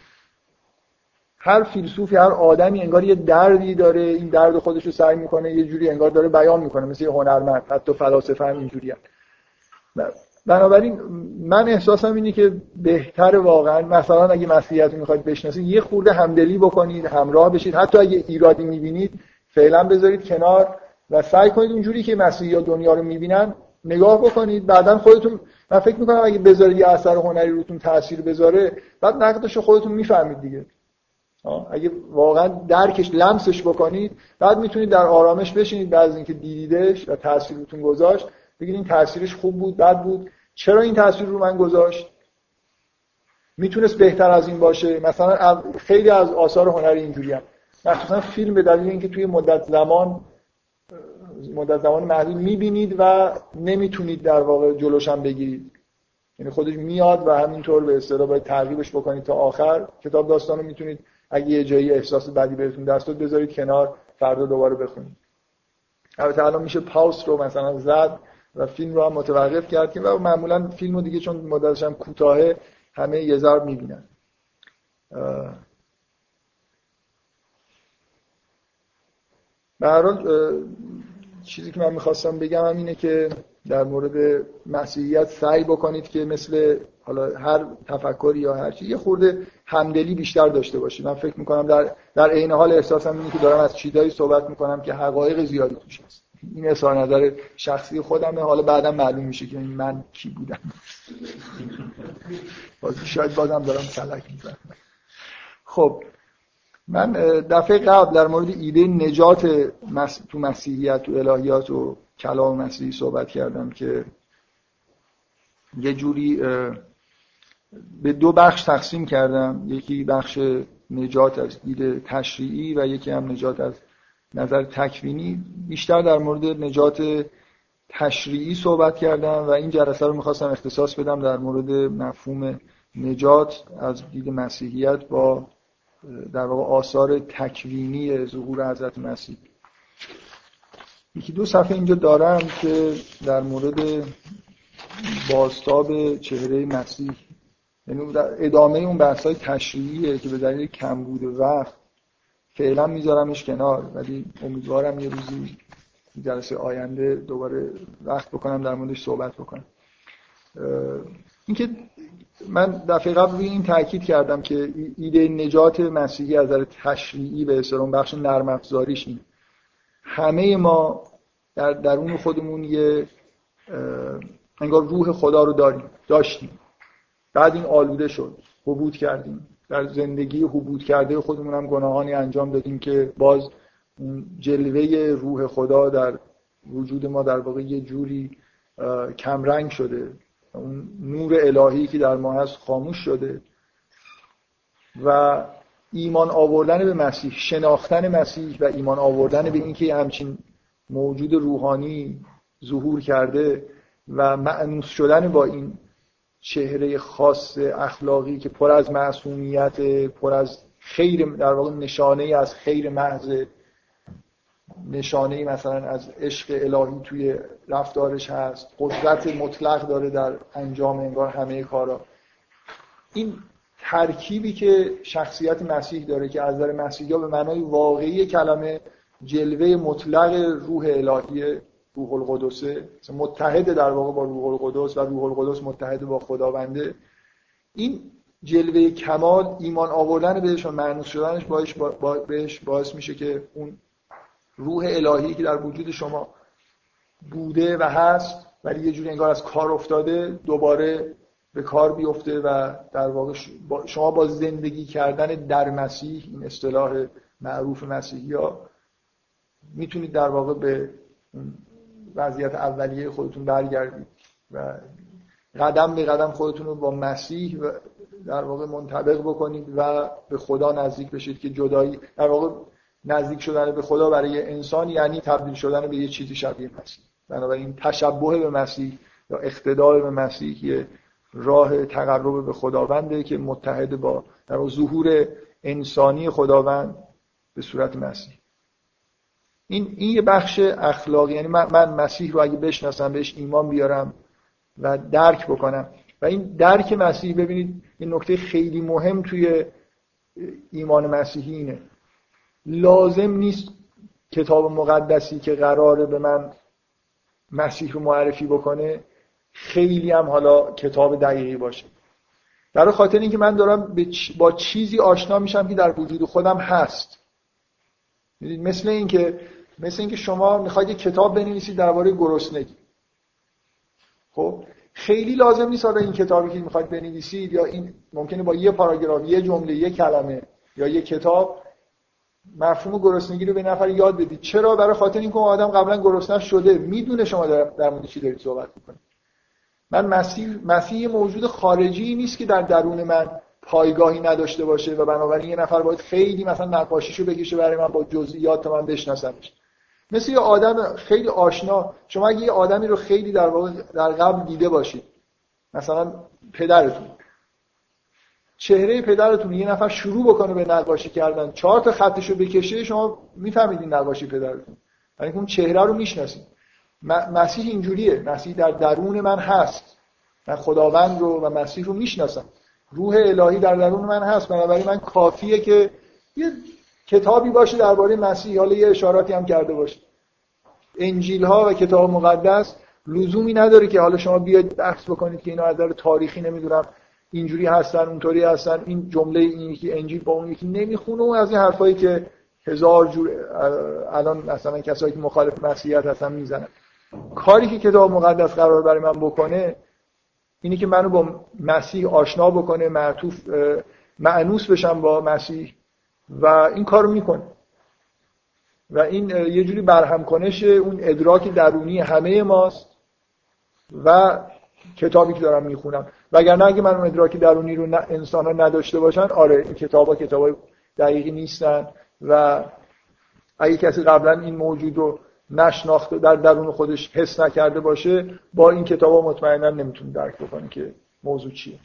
هر 1.44 1.62
فیلسوفی 1.62 2.16
هر 2.16 2.30
آدمی 2.32 2.82
انگار 2.82 3.04
یه 3.04 3.14
دردی 3.14 3.74
داره 3.74 4.00
این 4.00 4.28
درد 4.28 4.58
خودش 4.58 4.86
رو 4.86 4.92
سعی 4.92 5.16
می‌کنه 5.16 5.52
یه 5.52 5.64
جوری 5.64 5.90
انگار 5.90 6.10
داره 6.10 6.28
بیان 6.28 6.60
می‌کنه 6.60 6.86
مثل 6.86 7.04
یه 7.04 7.10
هنرمند 7.10 7.62
حتی 7.68 7.92
فلاسفه 7.92 8.44
هم 8.44 8.58
اینجوری 8.58 8.92
بنابراین 10.46 11.00
من 11.40 11.68
احساسم 11.68 12.14
اینه 12.14 12.32
که 12.32 12.52
بهتر 12.76 13.36
واقعا 13.36 13.80
مثلا 13.80 14.28
اگه 14.28 14.46
مسیحیت 14.46 14.92
رو 14.92 14.98
می‌خواید 14.98 15.24
بشناسید 15.24 15.68
یه 15.68 15.80
خورده 15.80 16.12
همدلی 16.12 16.58
بکنید 16.58 17.06
همراه 17.06 17.52
بشید. 17.52 17.74
حتی 17.74 17.98
اگه 17.98 18.24
ایرادی 18.28 18.64
می‌بینید 18.64 19.20
فعلا 19.48 19.84
بذارید 19.84 20.24
کنار 20.24 20.76
و 21.10 21.22
سعی 21.22 21.50
کنید 21.50 21.72
اونجوری 21.72 22.02
که 22.02 22.16
مسیحی 22.16 22.62
دنیا 22.62 22.94
رو 22.94 23.02
می‌بینن 23.02 23.54
نگاه 23.84 24.22
بکنید. 24.22 24.66
بعدا 24.66 24.98
خودتون 24.98 25.40
من 25.70 25.80
فکر 25.80 25.96
می‌کنم 25.96 26.20
اگه 26.24 26.38
بذارید 26.38 26.78
یه 26.78 26.88
اثر 26.88 27.16
هنری 27.16 27.50
روتون 27.50 27.78
تاثیر 27.78 28.22
بذاره 28.22 28.72
بعد 29.00 29.22
نقدش 29.22 29.58
خودتون 29.58 29.92
می‌فهمید 29.92 30.40
دیگه. 30.40 30.66
اگه 31.70 31.90
واقعا 32.10 32.48
درکش 32.48 33.10
لمسش 33.14 33.62
بکنید 33.62 34.12
بعد 34.38 34.58
می‌تونید 34.58 34.88
در 34.88 35.06
آرامش 35.06 35.52
بشینید 35.52 35.90
بعد 35.90 36.10
از 36.10 36.16
اینکه 36.16 36.32
دیدیدش 36.32 37.08
و 37.08 37.16
تاثیر 37.16 37.56
روتون 37.56 37.82
گذاشت 37.82 38.26
بگید 38.60 38.74
این 38.74 38.84
تاثیرش 38.84 39.34
خوب 39.34 39.58
بود 39.58 39.76
بد 39.76 40.02
بود. 40.02 40.30
چرا 40.54 40.80
این 40.80 40.94
تاثیر 40.94 41.26
رو 41.26 41.38
من 41.38 41.56
گذاشت؟ 41.56 42.08
می‌تونست 43.56 43.98
بهتر 43.98 44.30
از 44.30 44.48
این 44.48 44.58
باشه؟ 44.58 45.00
مثلا 45.00 45.62
خیلی 45.78 46.10
از 46.10 46.32
آثار 46.32 46.68
هنری 46.68 47.00
اینجوری 47.00 47.32
هم 47.32 47.42
مخصوصا 47.84 48.20
فیلم 48.20 48.54
به 48.54 48.62
دلیل 48.62 48.90
اینکه 48.90 49.08
توی 49.08 49.26
مدت 49.26 49.62
زمان 49.62 50.20
مدت 51.54 51.80
زمان 51.80 52.02
محدود 52.02 52.36
می‌بینید 52.36 52.94
و 52.98 53.32
نمی‌تونید 53.54 54.22
در 54.22 54.40
واقع 54.40 54.72
جلوشم 54.72 55.22
بگیرید. 55.22 55.70
یعنی 56.38 56.50
خودش 56.50 56.74
میاد 56.74 57.26
و 57.26 57.30
همینطور 57.30 57.84
به 57.84 57.96
اصطلاح 57.96 58.28
باید 58.28 58.42
ترغیبش 58.42 58.90
بکنید 58.90 59.22
تا 59.22 59.34
آخر. 59.34 59.86
کتاب 60.04 60.28
داستان 60.28 60.58
رو 60.58 60.64
می‌تونید 60.64 60.98
اگه 61.32 61.48
یه 61.48 61.64
جایی 61.64 61.90
احساس 61.90 62.30
بدی 62.30 62.54
بهتون 62.54 62.84
دست 62.84 63.06
داد 63.06 63.18
بذارید 63.18 63.52
کنار 63.52 63.94
فردا 64.18 64.46
دوباره 64.46 64.74
بخونید. 64.74 65.16
البته 66.18 66.44
الان 66.44 66.62
میشه 66.62 66.80
پاوس 66.80 67.28
رو 67.28 67.42
مثلا 67.42 67.78
زد 67.78 68.18
و 68.54 68.66
فیلم 68.66 68.94
رو 68.94 69.04
هم 69.04 69.12
متوقف 69.12 69.68
کرد 69.68 69.96
و 69.96 70.18
معمولا 70.18 70.68
فیلم 70.68 70.94
رو 70.96 71.02
دیگه 71.02 71.20
چون 71.20 71.36
مدتش 71.36 71.82
هم 71.82 71.94
کوتاهه 71.94 72.56
همه 72.94 73.22
یه 73.22 73.38
ذره 73.38 73.64
می‌بینن. 73.64 74.04
هر 79.80 80.02
چیزی 81.42 81.72
که 81.72 81.80
من 81.80 81.92
می‌خواستم 81.92 82.38
بگم 82.38 82.64
هم 82.64 82.76
اینه 82.76 82.94
که 82.94 83.28
در 83.68 83.84
مورد 83.84 84.46
مسیحیت 84.66 85.24
سعی 85.24 85.64
بکنید 85.64 86.08
که 86.08 86.24
مثل 86.24 86.78
حالا 87.04 87.38
هر 87.38 87.66
تفکری 87.86 88.38
یا 88.38 88.54
هر 88.54 88.70
چیزی 88.70 88.90
یه 88.90 88.96
خورده 88.96 89.46
همدلی 89.66 90.14
بیشتر 90.14 90.48
داشته 90.48 90.78
باشید 90.78 91.06
من 91.06 91.14
فکر 91.14 91.38
می‌کنم 91.38 91.66
در 91.66 91.92
در 92.14 92.30
عین 92.30 92.52
حال 92.52 92.72
احساسم 92.72 93.18
اینه 93.18 93.30
که 93.30 93.38
دارم 93.38 93.60
از 93.60 93.76
چیزایی 93.76 94.10
صحبت 94.10 94.50
می‌کنم 94.50 94.80
که 94.80 94.94
حقایق 94.94 95.44
زیادی 95.44 95.74
توش 95.74 96.00
هست. 96.00 96.22
این 96.54 96.70
اظهار 96.70 96.98
نظر 96.98 97.32
شخصی 97.56 98.00
خودمه. 98.00 98.42
حالا 98.42 98.62
بعدا 98.62 98.92
معلوم 98.92 99.24
میشه 99.24 99.46
که 99.46 99.58
من 99.58 100.04
کی 100.12 100.28
بودم. 100.28 100.58
شاید 103.04 103.34
بازم 103.34 103.62
دارم 103.62 103.82
کلک 103.82 104.24
می‌زنم. 104.30 104.56
خب 105.64 106.04
من 106.88 107.12
دفعه 107.50 107.78
قبل 107.78 108.14
در 108.14 108.26
مورد 108.26 108.48
ایده 108.48 108.80
نجات 108.86 109.46
تو 110.28 110.38
مسیحیت 110.38 111.08
و 111.08 111.16
الهیات 111.16 111.70
و 111.70 111.96
کلام 112.18 112.62
مسیحی 112.62 112.92
صحبت 112.92 113.28
کردم 113.28 113.70
که 113.70 114.04
یه 115.78 115.94
جوری 115.94 116.42
به 118.02 118.12
دو 118.12 118.32
بخش 118.32 118.62
تقسیم 118.62 119.06
کردم. 119.06 119.62
یکی 119.66 120.04
بخش 120.04 120.38
نجات 120.90 121.38
از 121.38 121.62
دید 121.62 122.04
تشریعی 122.04 122.74
و 122.74 122.86
یکی 122.86 123.10
هم 123.10 123.32
نجات 123.32 123.60
از 123.60 123.74
نظر 124.34 124.64
تکوینی. 124.64 125.44
بیشتر 125.68 126.02
در 126.02 126.18
مورد 126.18 126.44
نجات 126.44 127.26
تشریعی 127.88 128.54
صحبت 128.54 128.96
کردم 128.96 129.46
و 129.46 129.50
این 129.50 129.70
جلسه 129.70 130.06
رو 130.06 130.16
می‌خواستم 130.16 130.46
اختصاص 130.46 130.94
بدم 130.94 131.22
در 131.22 131.36
مورد 131.36 131.70
مفهوم 131.70 132.60
نجات 132.94 133.64
از 133.80 134.10
دید 134.10 134.28
مسیحیت 134.28 135.08
با 135.08 135.46
در 136.32 136.46
واقع 136.46 136.62
آثار 136.62 137.18
تکوینی 137.18 138.26
ظهور 138.26 138.70
حضرت 138.70 138.98
مسیح. 138.98 139.36
یکی 141.14 141.32
دو 141.32 141.44
صفحه 141.44 141.74
اینجا 141.74 141.94
دارم 141.94 142.38
که 142.60 142.94
در 143.26 143.40
مورد 143.40 144.04
باستاب 145.30 146.16
چهره 146.16 146.66
مسیح 146.66 147.10
یعنی 147.86 148.12
ادامه 148.16 148.78
اون 148.78 148.98
بحث 148.98 149.26
های 149.26 149.34
تشریعیه 149.34 150.18
که 150.18 150.28
به 150.28 150.38
دلیل 150.38 150.66
کمبود 150.66 151.24
وقت 151.24 151.74
فعلا 152.54 152.86
میذارمش 152.86 153.44
کنار. 153.44 153.90
ولی 153.94 154.24
امیدوارم 154.42 155.00
یه 155.00 155.08
روزی 155.08 155.56
جلسه 156.24 156.56
آینده 156.56 157.14
دوباره 157.14 157.70
وقت 158.04 158.28
بکنم 158.28 158.62
در 158.62 158.74
موردش 158.74 159.04
صحبت 159.04 159.32
بکنم. 159.32 159.64
اینکه 161.46 161.68
من 162.48 162.82
دفعه 162.88 163.12
قبل 163.12 163.32
روی 163.32 163.48
این 163.48 163.62
تاکید 163.62 164.04
کردم 164.04 164.42
که 164.42 164.74
ایده 164.98 165.28
نجات 165.28 165.80
مسیحی 165.80 166.36
از 166.36 166.46
نظر 166.46 166.64
تشریعی 166.82 167.44
به 167.44 167.58
اصطلاح 167.58 167.90
بخش 167.90 168.14
نرم 168.14 168.48
افزاریش 168.48 169.08
این 169.08 169.20
همه 170.02 170.56
ما 170.56 171.02
در 171.54 171.72
درون 171.72 172.16
خودمون 172.16 172.64
یه 172.64 173.06
انگار 174.60 174.84
روح 174.84 175.12
خدا 175.12 175.44
رو 175.44 175.52
داریم 175.52 175.84
داشتیم. 176.08 176.58
بعد 177.34 177.54
این 177.54 177.64
آلوده 177.64 178.08
شد. 178.08 178.38
حبود 178.66 178.96
کردیم. 178.96 179.46
در 179.68 179.88
زندگی 179.88 180.42
حبود 180.42 180.84
کرده 180.84 181.20
خودمون 181.20 181.54
هم 181.54 181.66
گناهانی 181.66 182.12
انجام 182.12 182.52
دادیم 182.52 182.78
که 182.78 183.12
باز 183.18 183.48
جلوه 184.38 185.16
روح 185.20 185.46
خدا 185.46 185.88
در 185.88 186.18
وجود 186.72 187.06
ما 187.06 187.22
در 187.22 187.38
واقع 187.38 187.60
یه 187.60 187.80
جوری 187.80 188.30
کمرنگ 189.18 189.70
شده. 189.70 190.12
اون 190.54 190.88
نور 191.00 191.34
الهی 191.40 191.86
که 191.86 191.98
در 191.98 192.16
ما 192.16 192.32
هست 192.32 192.56
خاموش 192.56 192.96
شده. 192.96 193.42
و 195.04 195.44
ایمان 195.92 196.30
آوردن 196.30 196.78
به 196.78 196.94
مسیح 196.94 197.32
شناختن 197.32 198.08
مسیح 198.08 198.56
و 198.60 198.64
ایمان 198.64 198.98
آوردن 198.98 199.42
به 199.42 199.58
اینکه 199.58 199.94
همچین 199.94 200.38
موجود 200.90 201.34
روحانی 201.34 202.20
ظهور 202.64 203.00
کرده 203.00 203.66
و 204.08 204.36
معنوس 204.36 204.84
شدن 204.84 205.32
با 205.32 205.44
این 205.44 205.78
چهره 206.44 206.98
خاص 206.98 207.58
اخلاقی 207.58 208.38
که 208.38 208.48
پر 208.48 208.70
از 208.70 208.90
معصومیت 208.90 209.80
پر 210.06 210.34
از 210.34 210.58
خیر 210.78 211.26
در 211.26 211.52
واقع 211.52 211.70
نشانه 211.70 212.36
از 212.36 212.54
خیر 212.54 212.90
محض 212.90 213.44
نشانه 214.90 215.44
مثلا 215.44 215.88
از 215.88 216.10
عشق 216.10 216.46
الهی 216.50 217.00
توی 217.04 217.38
رفتارش 217.68 218.30
هست. 218.30 218.68
قدرت 218.78 219.26
مطلق 219.26 219.88
داره 219.88 220.10
در 220.10 220.34
انجام 220.54 220.98
انگار 220.98 221.28
همه 221.28 221.62
کارا. 221.62 222.00
این 223.14 223.34
ترکیبی 223.80 224.52
که 224.52 224.92
شخصیت 225.02 225.62
مسیح 225.62 226.06
داره 226.06 226.28
که 226.28 226.42
از 226.42 226.54
نظر 226.54 226.72
مسیحا 226.72 227.18
به 227.18 227.26
معنای 227.26 227.60
واقعی 227.60 228.26
کلمه 228.26 228.80
جلوه 229.24 229.76
مطلق 229.76 230.32
روح 230.66 230.86
الهی 230.86 231.60
روح 231.94 232.12
القدسه 232.12 232.88
متحد 233.12 233.72
در 233.72 233.90
واقع 233.90 234.12
با 234.12 234.24
روح 234.24 234.44
القدس 234.46 234.96
و 234.96 235.00
روح 235.00 235.24
القدس 235.24 235.62
متحد 235.62 236.04
با 236.04 236.18
خداونده. 236.18 236.94
این 237.74 238.12
جلوه 238.42 238.90
کمال 238.90 239.56
ایمان 239.60 239.88
آوردن 239.88 240.40
بهش 240.40 240.66
و 240.66 240.70
معنوس 240.70 241.06
شدنش 241.06 241.44
باش 241.44 241.74
بهش 242.28 242.60
باعث 242.60 242.94
میشه 242.94 243.14
که 243.14 243.48
اون 243.54 243.78
روح 244.56 244.84
الهی 244.88 245.34
که 245.34 245.42
در 245.42 245.66
وجود 245.66 245.90
شما 245.90 246.28
بوده 247.30 247.76
و 247.76 247.82
هست 247.82 248.46
ولی 248.64 248.86
یه 248.86 248.92
جوری 248.92 249.10
انگار 249.10 249.30
از 249.30 249.42
کار 249.42 249.72
افتاده 249.72 250.28
دوباره 250.44 251.14
به 251.54 251.62
کار 251.62 251.92
بیفته 251.92 252.40
و 252.40 252.74
در 252.92 253.08
واقع 253.08 253.32
شما 253.86 254.10
با 254.10 254.26
زندگی 254.26 254.84
کردن 254.84 255.26
در 255.26 255.70
مسیح 255.70 256.24
این 256.32 256.44
اصطلاح 256.44 257.06
معروف 257.40 257.82
مسیحی 257.82 258.32
ها 258.32 258.60
می‌تونید 259.74 260.12
در 260.12 260.28
واقع 260.28 260.54
به 260.54 260.90
وضعیت 262.14 262.54
اولیه 262.54 263.10
خودتون 263.10 263.44
برگردید 263.44 264.06
و 264.50 264.74
قدم 265.60 265.94
به 265.94 266.04
قدم 266.04 266.30
خودتون 266.30 266.66
رو 266.66 266.74
با 266.74 266.90
مسیح 266.90 267.58
در 268.26 268.44
واقع 268.44 268.66
منطبق 268.66 269.20
بکنید 269.20 269.66
و 269.76 270.10
به 270.28 270.38
خدا 270.38 270.72
نزدیک 270.72 271.10
بشید 271.10 271.38
که 271.38 271.50
جدایی 271.50 272.00
در 272.16 272.28
واقع 272.28 272.48
نزدیک 273.04 273.40
شدن 273.40 273.72
به 273.72 273.82
خدا 273.82 274.10
برای 274.10 274.52
انسان 274.52 274.88
یعنی 274.88 275.20
تبدیل 275.20 275.54
شدن 275.54 275.86
به 275.86 275.96
یه 275.96 276.08
چیزی 276.08 276.34
شبیه 276.34 276.70
مسیح. 276.82 277.04
بنابراین 277.28 277.76
تشبه 277.76 278.38
به 278.38 278.50
مسیح 278.50 278.98
یا 279.30 279.38
اقتدار 279.38 280.02
به 280.02 280.10
مسیح 280.10 280.64
یه 280.64 280.88
راه 281.32 281.86
تقرب 281.86 282.46
به 282.46 282.52
خداونده 282.52 283.22
که 283.22 283.38
متحد 283.38 283.96
با 283.96 284.24
در 284.46 284.68
ظهور 284.68 285.26
انسانی 285.62 286.30
خداوند 286.30 286.94
به 287.54 287.62
صورت 287.62 287.96
مسیح. 287.96 288.41
این 289.66 289.94
این 289.96 290.10
یه 290.10 290.22
بخش 290.22 290.58
اخلاقی. 290.58 291.34
یعنی 291.34 291.48
من, 291.48 291.66
من 291.72 291.94
مسیح 291.94 292.32
رو 292.32 292.40
اگه 292.40 292.56
بشناسم 292.56 293.12
بهش 293.12 293.34
ایمان 293.36 293.68
بیارم 293.68 294.14
و 294.78 294.98
درک 294.98 295.46
بکنم. 295.46 295.88
و 296.22 296.26
این 296.26 296.56
درک 296.56 296.92
مسیح 296.92 297.36
ببینید 297.36 297.82
این 297.98 298.14
نکته 298.14 298.36
خیلی 298.36 298.80
مهم 298.80 299.22
توی 299.22 299.64
ایمان 300.70 301.06
مسیحی 301.06 301.54
اینه. 301.54 301.78
لازم 302.66 303.30
نیست 303.30 303.68
کتاب 304.32 304.72
مقدسی 304.72 305.38
که 305.38 305.54
قراره 305.54 306.06
به 306.06 306.18
من 306.18 306.52
مسیح 307.52 307.92
رو 307.92 308.00
معرفی 308.00 308.46
بکنه 308.46 309.04
خیلی 309.52 310.10
هم 310.10 310.30
حالا 310.30 310.72
کتاب 310.72 311.20
دقیقی 311.20 311.56
باشه. 311.56 311.86
برای 312.74 312.92
خاطر 312.92 313.18
اینکه 313.18 313.38
من 313.38 313.56
دارم 313.56 313.96
با 314.38 314.52
چیزی 314.52 314.98
آشنا 314.98 315.38
میشم 315.38 315.68
که 315.68 315.74
در 315.74 316.00
وجود 316.00 316.24
خودم 316.24 316.56
هست. 316.56 317.18
مثل 318.42 318.88
اینکه 318.88 319.40
مثل 319.78 320.00
اینکه 320.00 320.16
شما 320.16 320.58
می‌خواید 320.58 320.88
یه 320.88 320.94
کتاب 320.94 321.34
بنویسید 321.34 321.76
درباره 321.76 322.12
گرسنگی. 322.12 322.76
خب؟ 324.30 324.64
خیلی 324.92 325.34
لازم 325.34 325.68
نیست 325.68 325.84
حالا 325.84 326.00
این 326.00 326.12
کتابی 326.12 326.50
که 326.50 326.58
می‌خواید 326.58 326.90
بنویسید 326.90 327.52
یا 327.52 327.64
این 327.64 327.94
ممکنه 328.12 328.42
با 328.42 328.54
یه 328.54 328.70
پاراگراف 328.70 329.28
یه 329.28 329.42
جمله 329.42 329.74
یه 329.74 329.90
کلمه 329.90 330.42
یا 330.76 330.88
یه 330.88 331.02
کتاب 331.02 331.62
مفهوم 332.58 332.98
گرسنگی 332.98 333.44
رو 333.44 333.54
به 333.54 333.62
نفر 333.62 333.88
یاد 333.88 334.16
بدید. 334.16 334.40
چرا؟ 334.40 334.76
برای 334.76 334.94
خاطر 334.94 335.20
اینکه 335.20 335.38
آدم 335.38 335.68
قبلا 335.68 335.96
گرسنه 336.02 336.38
شده. 336.38 336.78
می‌دونه 336.78 337.24
شما 337.24 337.46
در, 337.46 337.64
در 337.64 337.90
مورد 337.90 338.06
چی 338.06 338.20
دارید 338.20 338.38
صحبت 338.38 338.68
می‌کنید. 338.76 339.00
من 339.90 340.06
مسیح 340.06 340.48
مسیح 340.64 341.08
موجود 341.08 341.46
خارجی 341.46 342.14
نیست 342.14 342.38
که 342.38 342.46
در 342.46 342.62
درون 342.62 343.04
من 343.04 343.40
پایگاهی 343.62 344.20
نداشته 344.20 344.64
باشه 344.64 344.94
و 344.94 345.04
بنابراین 345.04 345.50
یه 345.50 345.56
نفر 345.56 345.82
باید 345.82 346.00
خیلی 346.00 346.44
مثلا 346.44 346.66
نقاشیشو 346.66 347.24
بکشه 347.24 347.56
برای 347.56 347.76
من 347.76 347.88
با 347.88 348.04
جزئیات 348.04 348.64
تا 348.64 348.72
من 348.72 348.86
بشناسمش. 348.86 349.52
مثل 350.10 350.32
یه 350.32 350.38
آدم 350.38 350.96
خیلی 350.96 351.28
آشنا 351.28 351.94
شما 352.08 352.28
اگه 352.28 352.40
یه 352.40 352.52
آدمی 352.52 352.86
رو 352.86 352.96
خیلی 352.96 353.32
در 353.32 353.48
واقع 353.48 353.70
در 353.94 354.08
قبل 354.08 354.46
دیده 354.46 354.68
باشید 354.68 355.04
مثلا 355.74 356.12
پدرتون 356.52 357.06
چهره 358.56 359.02
پدرتون 359.02 359.52
یه 359.52 359.68
نفر 359.68 359.88
شروع 359.88 360.34
بکنه 360.34 360.54
به 360.54 360.64
نقاشی 360.64 361.08
کردن 361.08 361.52
چهار 361.52 361.80
تا 361.80 361.92
خطش 361.92 362.30
رو 362.30 362.36
بکشه 362.36 362.84
شما 362.84 363.18
می‌فهمید 363.36 363.80
این 363.80 363.94
نقاشی 363.94 364.26
پدرتون. 364.26 364.76
یعنی 365.20 365.32
اون 365.32 365.46
چهره 365.46 365.84
رو 365.84 365.94
می‌شناسید 365.94 366.42
مسیح 367.32 367.70
اینجوریه. 367.70 368.22
مسیح 368.26 368.54
در 368.54 368.70
درون 368.70 369.20
من 369.20 369.38
هست. 369.38 369.96
من 370.48 370.56
خداوند 370.56 371.20
رو 371.20 371.40
و 371.40 371.50
مسیح 371.50 371.84
رو 371.84 371.92
می‌شناسم. 371.92 372.44
روح 372.94 373.16
الهی 373.18 373.58
در 373.58 373.74
درون 373.74 374.04
من 374.04 374.22
هست 374.22 374.48
بنابراین 374.48 374.86
من 374.86 374.98
کافیه 374.98 375.58
که 375.58 375.90
یه 376.36 376.52
کتابی 377.06 377.50
باشه 377.50 377.78
درباره 377.78 378.16
مسیح. 378.16 378.58
حالا 378.58 378.74
یه 378.74 378.88
اشاراتی 378.88 379.32
هم 379.32 379.46
کرده 379.46 379.74
باشه. 379.74 380.00
انجیل 380.98 381.44
ها 381.44 381.66
و 381.68 381.72
کتاب 381.72 382.10
مقدس 382.10 382.76
لزومی 383.06 383.54
نداره 383.54 383.86
که 383.86 384.00
حالا 384.00 384.16
شما 384.16 384.38
بیاید 384.38 384.76
بحث 384.76 385.04
بکنید 385.04 385.40
که 385.40 385.50
اینا 385.50 385.64
از 385.64 385.74
نظر 385.74 385.92
تاریخی 385.92 386.40
نمی‌دونم 386.40 386.82
اینجوری 387.30 387.66
هستن 387.66 388.08
اونطوری 388.08 388.44
هستن. 388.44 388.82
این 388.86 389.10
جمله 389.10 389.40
این 389.40 389.60
یکی 389.60 389.92
انجیل 389.92 390.22
با 390.24 390.32
اون 390.32 390.52
یکی 390.52 390.66
نمی‌خونه. 390.66 391.38
از 391.38 391.50
این 391.50 391.58
حرفایی 391.58 391.94
که 391.94 392.26
هزار 392.66 393.06
جور 393.06 393.30
الان 394.12 394.42
مثلا 394.46 394.80
کسایی 394.80 395.12
که 395.12 395.18
مخالف 395.18 395.64
مسیحیت 395.64 396.06
هستن 396.06 396.32
می‌زنن. 396.32 396.68
کاری 397.34 397.66
که 397.66 397.78
کتاب 397.78 398.10
مقدس 398.10 398.54
قرار 398.54 398.82
برای 398.82 399.00
من 399.00 399.12
بکنه 399.12 399.76
اینی 400.62 400.76
که 400.76 400.86
منو 400.86 401.08
با 401.08 401.44
مسیح 401.60 402.14
آشنا 402.14 402.50
بکنه 402.50 402.88
معطوف 402.88 403.48
معنوس 404.18 404.70
بشم 404.70 405.00
با 405.00 405.20
مسیح 405.20 405.74
و 406.28 406.46
این 406.46 406.84
کارو 406.84 407.12
می‌کنه. 407.12 407.42
و 408.90 409.00
این 409.00 409.30
یه 409.30 409.64
جوری 409.64 409.82
برهم 409.82 410.24
کنش 410.24 410.62
اون 410.62 410.98
ادراک 411.02 411.54
درونی 411.54 411.98
همه 411.98 412.42
ماست 412.42 412.88
و 414.04 414.38
کتابی 414.96 415.32
که 415.32 415.40
دارم 415.40 415.62
می‌خونم. 415.62 416.06
وگرنه 416.32 416.64
اگه 416.64 416.82
من 416.82 416.94
اون 416.94 417.06
ادراک 417.06 417.36
درونی 417.36 417.76
رو 417.76 417.98
انسان 418.08 418.46
ها 418.46 418.52
نداشته 418.52 419.00
باشن 419.00 419.20
آره 419.20 419.56
این 419.64 419.74
کتاب 419.74 420.08
ها 420.08 420.14
کتاب 420.14 420.42
های 420.42 420.54
دقیقی 420.98 421.30
نیستن 421.30 421.88
و 422.20 422.64
اگه 423.58 423.76
کسی 423.76 424.02
قبلا 424.02 424.40
این 424.40 424.56
موجود 424.56 424.96
رو 424.96 425.18
نشناخته 425.52 426.18
در 426.18 426.36
درون 426.36 426.72
خودش 426.72 427.10
حس 427.16 427.40
نکرده 427.40 427.80
باشه 427.80 428.38
با 428.54 428.70
این 428.70 428.84
کتاب 428.84 429.24
مطمئنا 429.24 429.70
نمی‌تونه 429.70 430.12
درک 430.12 430.38
بکنه 430.38 430.68
که 430.68 430.94
موضوع 431.24 431.52
چیه. 431.52 431.78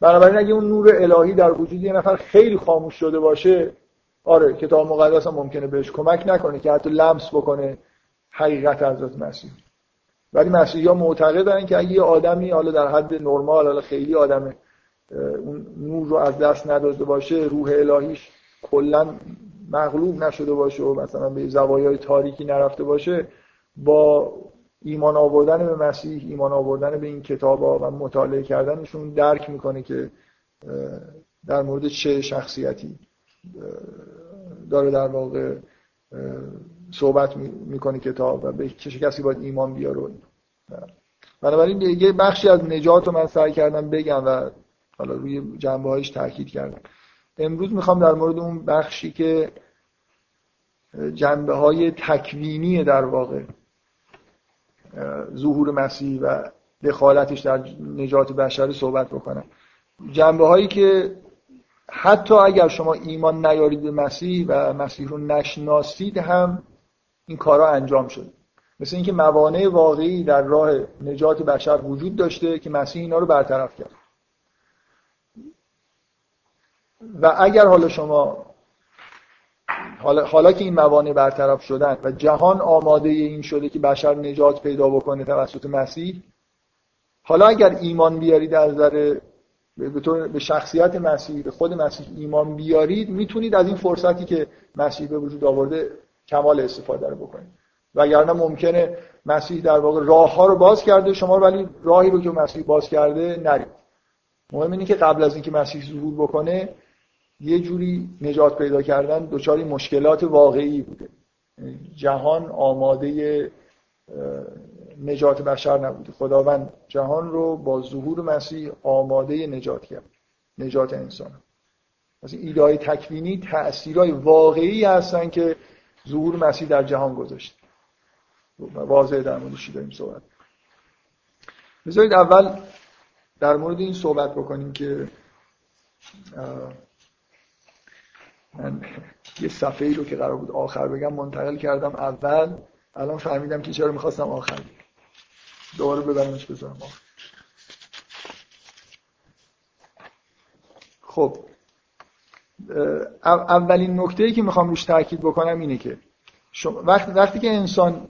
بنابراین 0.00 0.38
اگه 0.38 0.52
اون 0.52 0.68
نور 0.68 0.94
الهی 0.94 1.34
در 1.34 1.52
وجود 1.52 1.72
یه 1.72 1.92
نفر 1.92 2.16
خیلی 2.16 2.56
خاموش 2.56 2.94
شده 2.94 3.18
باشه 3.18 3.72
آره 4.24 4.52
کتاب 4.52 4.86
مقدس 4.86 5.26
هم 5.26 5.34
ممکنه 5.34 5.66
بهش 5.66 5.90
کمک 5.90 6.22
نکنه 6.26 6.58
که 6.58 6.72
حتی 6.72 6.90
لمس 6.90 7.28
بکنه 7.28 7.78
حقیقت 8.30 8.82
حضرت 8.82 9.18
مسیح. 9.18 9.50
ولی 10.32 10.48
مسیحی 10.48 10.86
ها 10.86 10.94
معتقدن 10.94 11.66
که 11.66 11.78
اگه 11.78 11.92
یه 11.92 12.02
آدمی 12.02 12.50
حالا 12.50 12.70
در 12.70 12.88
حد 12.88 13.14
نرمال 13.14 13.66
حالا 13.66 13.80
خیلی 13.80 14.14
آدم 14.14 14.54
اون 15.44 15.66
نور 15.76 16.06
رو 16.06 16.16
از 16.16 16.38
دست 16.38 16.70
نداده 16.70 17.04
باشه 17.04 17.36
روح 17.36 17.70
الهیش 17.72 18.30
کلا 18.62 19.14
مغلوب 19.70 20.24
نشده 20.24 20.52
باشه 20.52 20.82
و 20.82 21.00
مثلا 21.00 21.28
به 21.28 21.48
زوایای 21.48 21.98
تاریکی 21.98 22.44
نرفته 22.44 22.84
باشه 22.84 23.28
با 23.76 24.32
ایمان 24.82 25.16
آوردن 25.16 25.66
به 25.66 25.76
مسیح 25.76 26.24
ایمان 26.28 26.52
آوردن 26.52 27.00
به 27.00 27.06
این 27.06 27.22
کتاب 27.22 27.60
ها 27.60 27.78
و 27.78 27.90
مطالعه 27.90 28.42
کردنشون 28.42 29.10
درک 29.10 29.50
می‌کنه 29.50 29.82
که 29.82 30.10
در 31.46 31.62
مورد 31.62 31.88
چه 31.88 32.20
شخصیتی 32.20 32.98
داره 34.70 34.90
در 34.90 35.08
واقع 35.08 35.56
صحبت 36.90 37.36
می‌کنه 37.66 37.98
کتاب 37.98 38.44
و 38.44 38.52
به 38.52 38.68
چه 38.68 38.90
کسی 38.90 39.22
باید 39.22 39.40
ایمان 39.40 39.74
بیاره 39.74 40.00
بنابراین 41.42 41.80
یه 41.80 42.12
بخشی 42.12 42.48
از 42.48 42.64
نجات 42.64 43.06
رو 43.06 43.12
من 43.12 43.26
سعی 43.26 43.52
کردم 43.52 43.90
بگم 43.90 44.24
و 44.26 44.50
حالا 44.98 45.14
روی 45.14 45.58
جنبه 45.58 45.88
هایش 45.88 46.10
تاکید 46.10 46.48
کردم. 46.48 46.80
امروز 47.40 47.72
می‌خوام 47.72 48.00
در 48.00 48.12
مورد 48.12 48.38
اون 48.38 48.64
بخشی 48.64 49.10
که 49.10 49.52
جنبه 51.14 51.54
های 51.54 51.90
تکوینی 51.90 52.84
در 52.84 53.04
واقع 53.04 53.42
ظهور 55.34 55.70
مسیح 55.70 56.20
و 56.20 56.42
دخالتش 56.84 57.40
در 57.40 57.64
نجات 57.96 58.32
بشری 58.32 58.72
صحبت 58.72 59.08
بکنم. 59.08 59.44
جنبه 60.12 60.46
هایی 60.46 60.66
که 60.68 61.16
حتی 61.90 62.34
اگر 62.34 62.68
شما 62.68 62.92
ایمان 62.92 63.46
نیارید 63.46 63.82
به 63.82 63.90
مسیح 63.90 64.46
و 64.48 64.72
مسیح 64.72 65.08
رو 65.08 65.18
نشناسید 65.18 66.18
هم 66.18 66.62
این 67.26 67.38
کارا 67.38 67.68
انجام 67.68 68.08
شده 68.08 68.30
مثل 68.80 68.96
اینکه 68.96 69.12
موانع 69.12 69.68
واقعی 69.68 70.24
در 70.24 70.42
راه 70.42 70.70
نجات 71.00 71.42
بشر 71.42 71.80
وجود 71.84 72.16
داشته 72.16 72.58
که 72.58 72.70
مسیح 72.70 73.02
اینا 73.02 73.18
رو 73.18 73.26
برطرف 73.26 73.76
کرد. 73.76 73.90
و 77.22 77.34
اگر 77.38 77.66
حالا 77.66 77.88
شما 77.88 78.46
حالا, 80.02 80.24
حالا 80.24 80.52
که 80.52 80.64
این 80.64 80.74
موانع 80.74 81.12
برطرف 81.12 81.62
شدن 81.62 81.96
و 82.04 82.10
جهان 82.10 82.60
آماده 82.60 83.08
این 83.08 83.42
شده 83.42 83.68
که 83.68 83.78
بشر 83.78 84.14
نجات 84.14 84.62
پیدا 84.62 84.88
بکنه 84.88 85.24
توسط 85.24 85.66
مسیح 85.66 86.22
حالا 87.22 87.46
اگر 87.46 87.76
ایمان 87.80 88.18
بیارید 88.18 88.54
از 88.54 88.74
نظر 88.74 89.20
به, 89.76 89.88
به 90.28 90.38
شخصیت 90.38 90.94
مسیح 90.94 91.42
به 91.42 91.50
خود 91.50 91.74
مسیح 91.74 92.06
ایمان 92.16 92.56
بیارید 92.56 93.10
می‌تونید 93.10 93.54
از 93.54 93.66
این 93.66 93.76
فرصتی 93.76 94.24
که 94.24 94.46
مسیح 94.76 95.08
به 95.08 95.18
وجود 95.18 95.44
آورده 95.44 95.90
کمال 96.28 96.60
استفاده 96.60 97.08
رو 97.08 97.16
بکنید. 97.16 97.48
وگرنه 97.94 98.32
ممکنه 98.32 98.96
مسیح 99.26 99.62
در 99.62 99.78
واقع 99.78 100.04
راه 100.04 100.34
ها 100.34 100.46
رو 100.46 100.56
باز 100.56 100.82
کرده 100.82 101.12
شما 101.12 101.38
ولی 101.38 101.68
راهی 101.82 102.10
رو 102.10 102.20
که 102.20 102.30
مسیح 102.30 102.64
باز 102.64 102.88
کرده 102.88 103.40
نرید. 103.44 103.66
مهم 104.52 104.72
اینه 104.72 104.84
که 104.84 104.94
قبل 104.94 105.22
از 105.22 105.34
اینکه 105.34 105.50
مسیح 105.50 105.82
ظهور 105.84 106.14
بکنه 106.14 106.68
یه 107.40 107.60
جوری 107.60 108.08
نجات 108.20 108.58
پیدا 108.58 108.82
کردن 108.82 109.26
دچار 109.26 109.64
مشکلات 109.64 110.22
واقعی 110.22 110.82
بوده. 110.82 111.08
جهان 111.96 112.46
آماده 112.46 113.50
نجات 115.04 115.42
بشر 115.42 115.78
نبوده. 115.78 116.12
خداوند 116.12 116.72
جهان 116.88 117.30
رو 117.30 117.56
با 117.56 117.82
ظهور 117.82 118.20
مسیح 118.20 118.72
آماده 118.82 119.46
نجات 119.46 119.84
کرد. 119.84 120.04
نجات 120.58 120.92
انسان. 120.92 121.30
این 122.22 122.46
ایده 122.46 122.62
های 122.62 122.76
تکوینی 122.78 123.38
تأثیرهای 123.38 124.10
واقعی 124.10 124.84
هستن 124.84 125.30
که 125.30 125.56
ظهور 126.08 126.36
مسیح 126.36 126.68
در 126.68 126.82
جهان 126.82 127.14
گذاشت 127.14 127.56
واضح 128.58 129.22
در 129.22 129.38
موردش 129.38 129.68
داریم 129.68 129.90
صحبت؟ 129.90 130.22
بذارید 131.86 132.12
اول 132.12 132.60
در 133.40 133.56
مورد 133.56 133.80
این 133.80 133.92
صحبت 133.92 134.30
بکنیم 134.30 134.72
که 134.72 135.08
من 138.58 138.80
یه 139.40 139.48
صفحه 139.48 139.88
ای 139.88 139.94
رو 139.94 140.04
که 140.04 140.16
قرار 140.16 140.36
بود 140.36 140.50
آخر 140.50 140.88
بگم 140.88 141.12
منتقل 141.12 141.56
کردم 141.56 141.96
اول. 141.96 142.56
الان 142.94 143.18
فهمیدم 143.18 143.62
که 143.62 143.72
چرا 143.72 143.92
می‌خواستم 143.92 144.28
آخر 144.28 144.58
دوباره 145.78 146.00
ببرمش 146.00 146.46
بذارم 146.46 146.76
آخر 146.80 147.00
خب. 151.00 151.36
اولین 153.24 154.00
نکته 154.00 154.24
ای 154.24 154.32
که 154.32 154.42
می‌خوام 154.42 154.68
روش 154.68 154.84
تاکید 154.84 155.20
بکنم 155.20 155.60
اینه 155.60 155.78
که 155.78 155.98
وقتی, 156.84 157.12
وقتی 157.12 157.38
که 157.38 157.50
انسان 157.50 158.06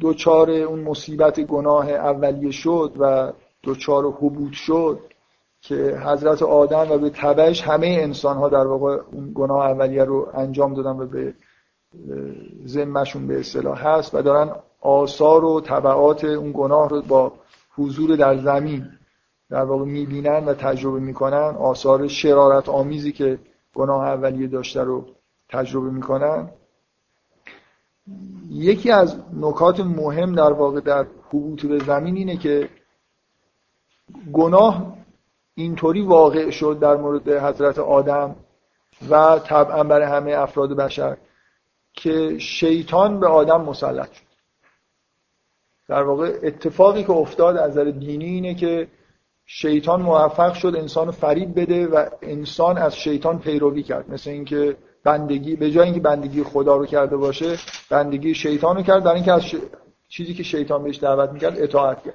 دوچار 0.00 0.50
اون 0.50 0.80
مصیبت 0.80 1.40
گناه 1.40 1.90
اولیه 1.90 2.50
شد 2.50 2.92
و 2.98 3.32
دوچار 3.62 4.04
حبوط 4.04 4.52
شد 4.52 5.00
که 5.68 6.00
حضرت 6.04 6.42
آدم 6.42 6.92
و 6.92 6.98
به 6.98 7.10
تبعش 7.10 7.62
همه 7.62 7.86
انسان 8.00 8.36
ها 8.36 8.48
در 8.48 8.66
واقع 8.66 8.98
اون 9.12 9.32
گناه 9.34 9.70
اولیه 9.70 10.04
رو 10.04 10.28
انجام 10.34 10.74
دادن 10.74 10.90
و 10.90 11.06
به 11.06 11.34
ذمهشون 12.66 13.26
به 13.26 13.40
اصطلاح 13.40 13.88
هست 13.88 14.14
و 14.14 14.22
دارن 14.22 14.52
آثار 14.80 15.44
و 15.44 15.60
طبعات 15.60 16.24
اون 16.24 16.52
گناه 16.54 16.88
رو 16.88 17.02
با 17.02 17.32
حضور 17.76 18.16
در 18.16 18.36
زمین 18.36 18.88
در 19.50 19.64
واقع 19.64 19.84
می‌بینن 19.84 20.44
و 20.44 20.54
تجربه 20.54 21.00
می‌کنن. 21.00 21.56
آثار 21.58 22.08
شرارت 22.08 22.68
آمیزی 22.68 23.12
که 23.12 23.38
گناه 23.74 24.06
اولیه 24.06 24.46
داشته 24.48 24.82
رو 24.82 25.04
تجربه 25.48 25.90
می‌کنن. 25.90 26.48
یکی 28.50 28.90
از 28.90 29.16
نکات 29.40 29.80
مهم 29.80 30.34
در 30.34 30.52
واقع 30.52 30.80
در 30.80 31.06
حبوط 31.28 31.66
به 31.66 31.78
زمین 31.78 32.16
اینه 32.16 32.36
که 32.36 32.68
گناه 34.32 34.96
اینطوری 35.58 36.02
واقع 36.02 36.50
شد 36.50 36.78
در 36.80 36.96
مورد 36.96 37.28
حضرت 37.28 37.78
آدم 37.78 38.36
و 39.10 39.38
طبعا 39.38 39.84
برای 39.84 40.06
همه 40.06 40.32
افراد 40.32 40.76
بشر 40.76 41.16
که 41.92 42.38
شیطان 42.38 43.20
به 43.20 43.26
آدم 43.26 43.60
مسلط 43.60 44.12
شد. 44.12 44.26
در 45.88 46.02
واقع 46.02 46.38
اتفاقی 46.42 47.04
که 47.04 47.10
افتاد 47.10 47.56
از 47.56 47.70
نظر 47.70 47.84
دینی 47.84 48.24
اینه 48.24 48.54
که 48.54 48.88
شیطان 49.46 50.02
موفق 50.02 50.54
شد 50.54 50.74
انسان 50.76 51.10
فریب 51.10 51.60
بده 51.60 51.86
و 51.86 52.06
انسان 52.22 52.78
از 52.78 52.96
شیطان 52.96 53.38
پیروی 53.38 53.82
کرد. 53.82 54.10
مثل 54.10 54.30
اینکه 54.30 54.76
بندگی 55.04 55.56
به 55.56 55.70
جای 55.70 55.84
اینکه 55.84 56.00
بندگی 56.00 56.42
خدا 56.42 56.76
رو 56.76 56.86
کرده 56.86 57.16
باشه 57.16 57.56
بندگی 57.90 58.34
شیطان 58.34 58.76
رو 58.76 58.82
کرد. 58.82 59.04
در 59.04 59.14
اینکه 59.14 59.32
از 59.32 59.42
چیزی 60.08 60.34
که 60.34 60.42
شیطان 60.42 60.82
بهش 60.82 60.98
دعوت 60.98 61.30
می‌کرد 61.30 61.62
اطاعت 61.62 62.02
کرد. 62.02 62.14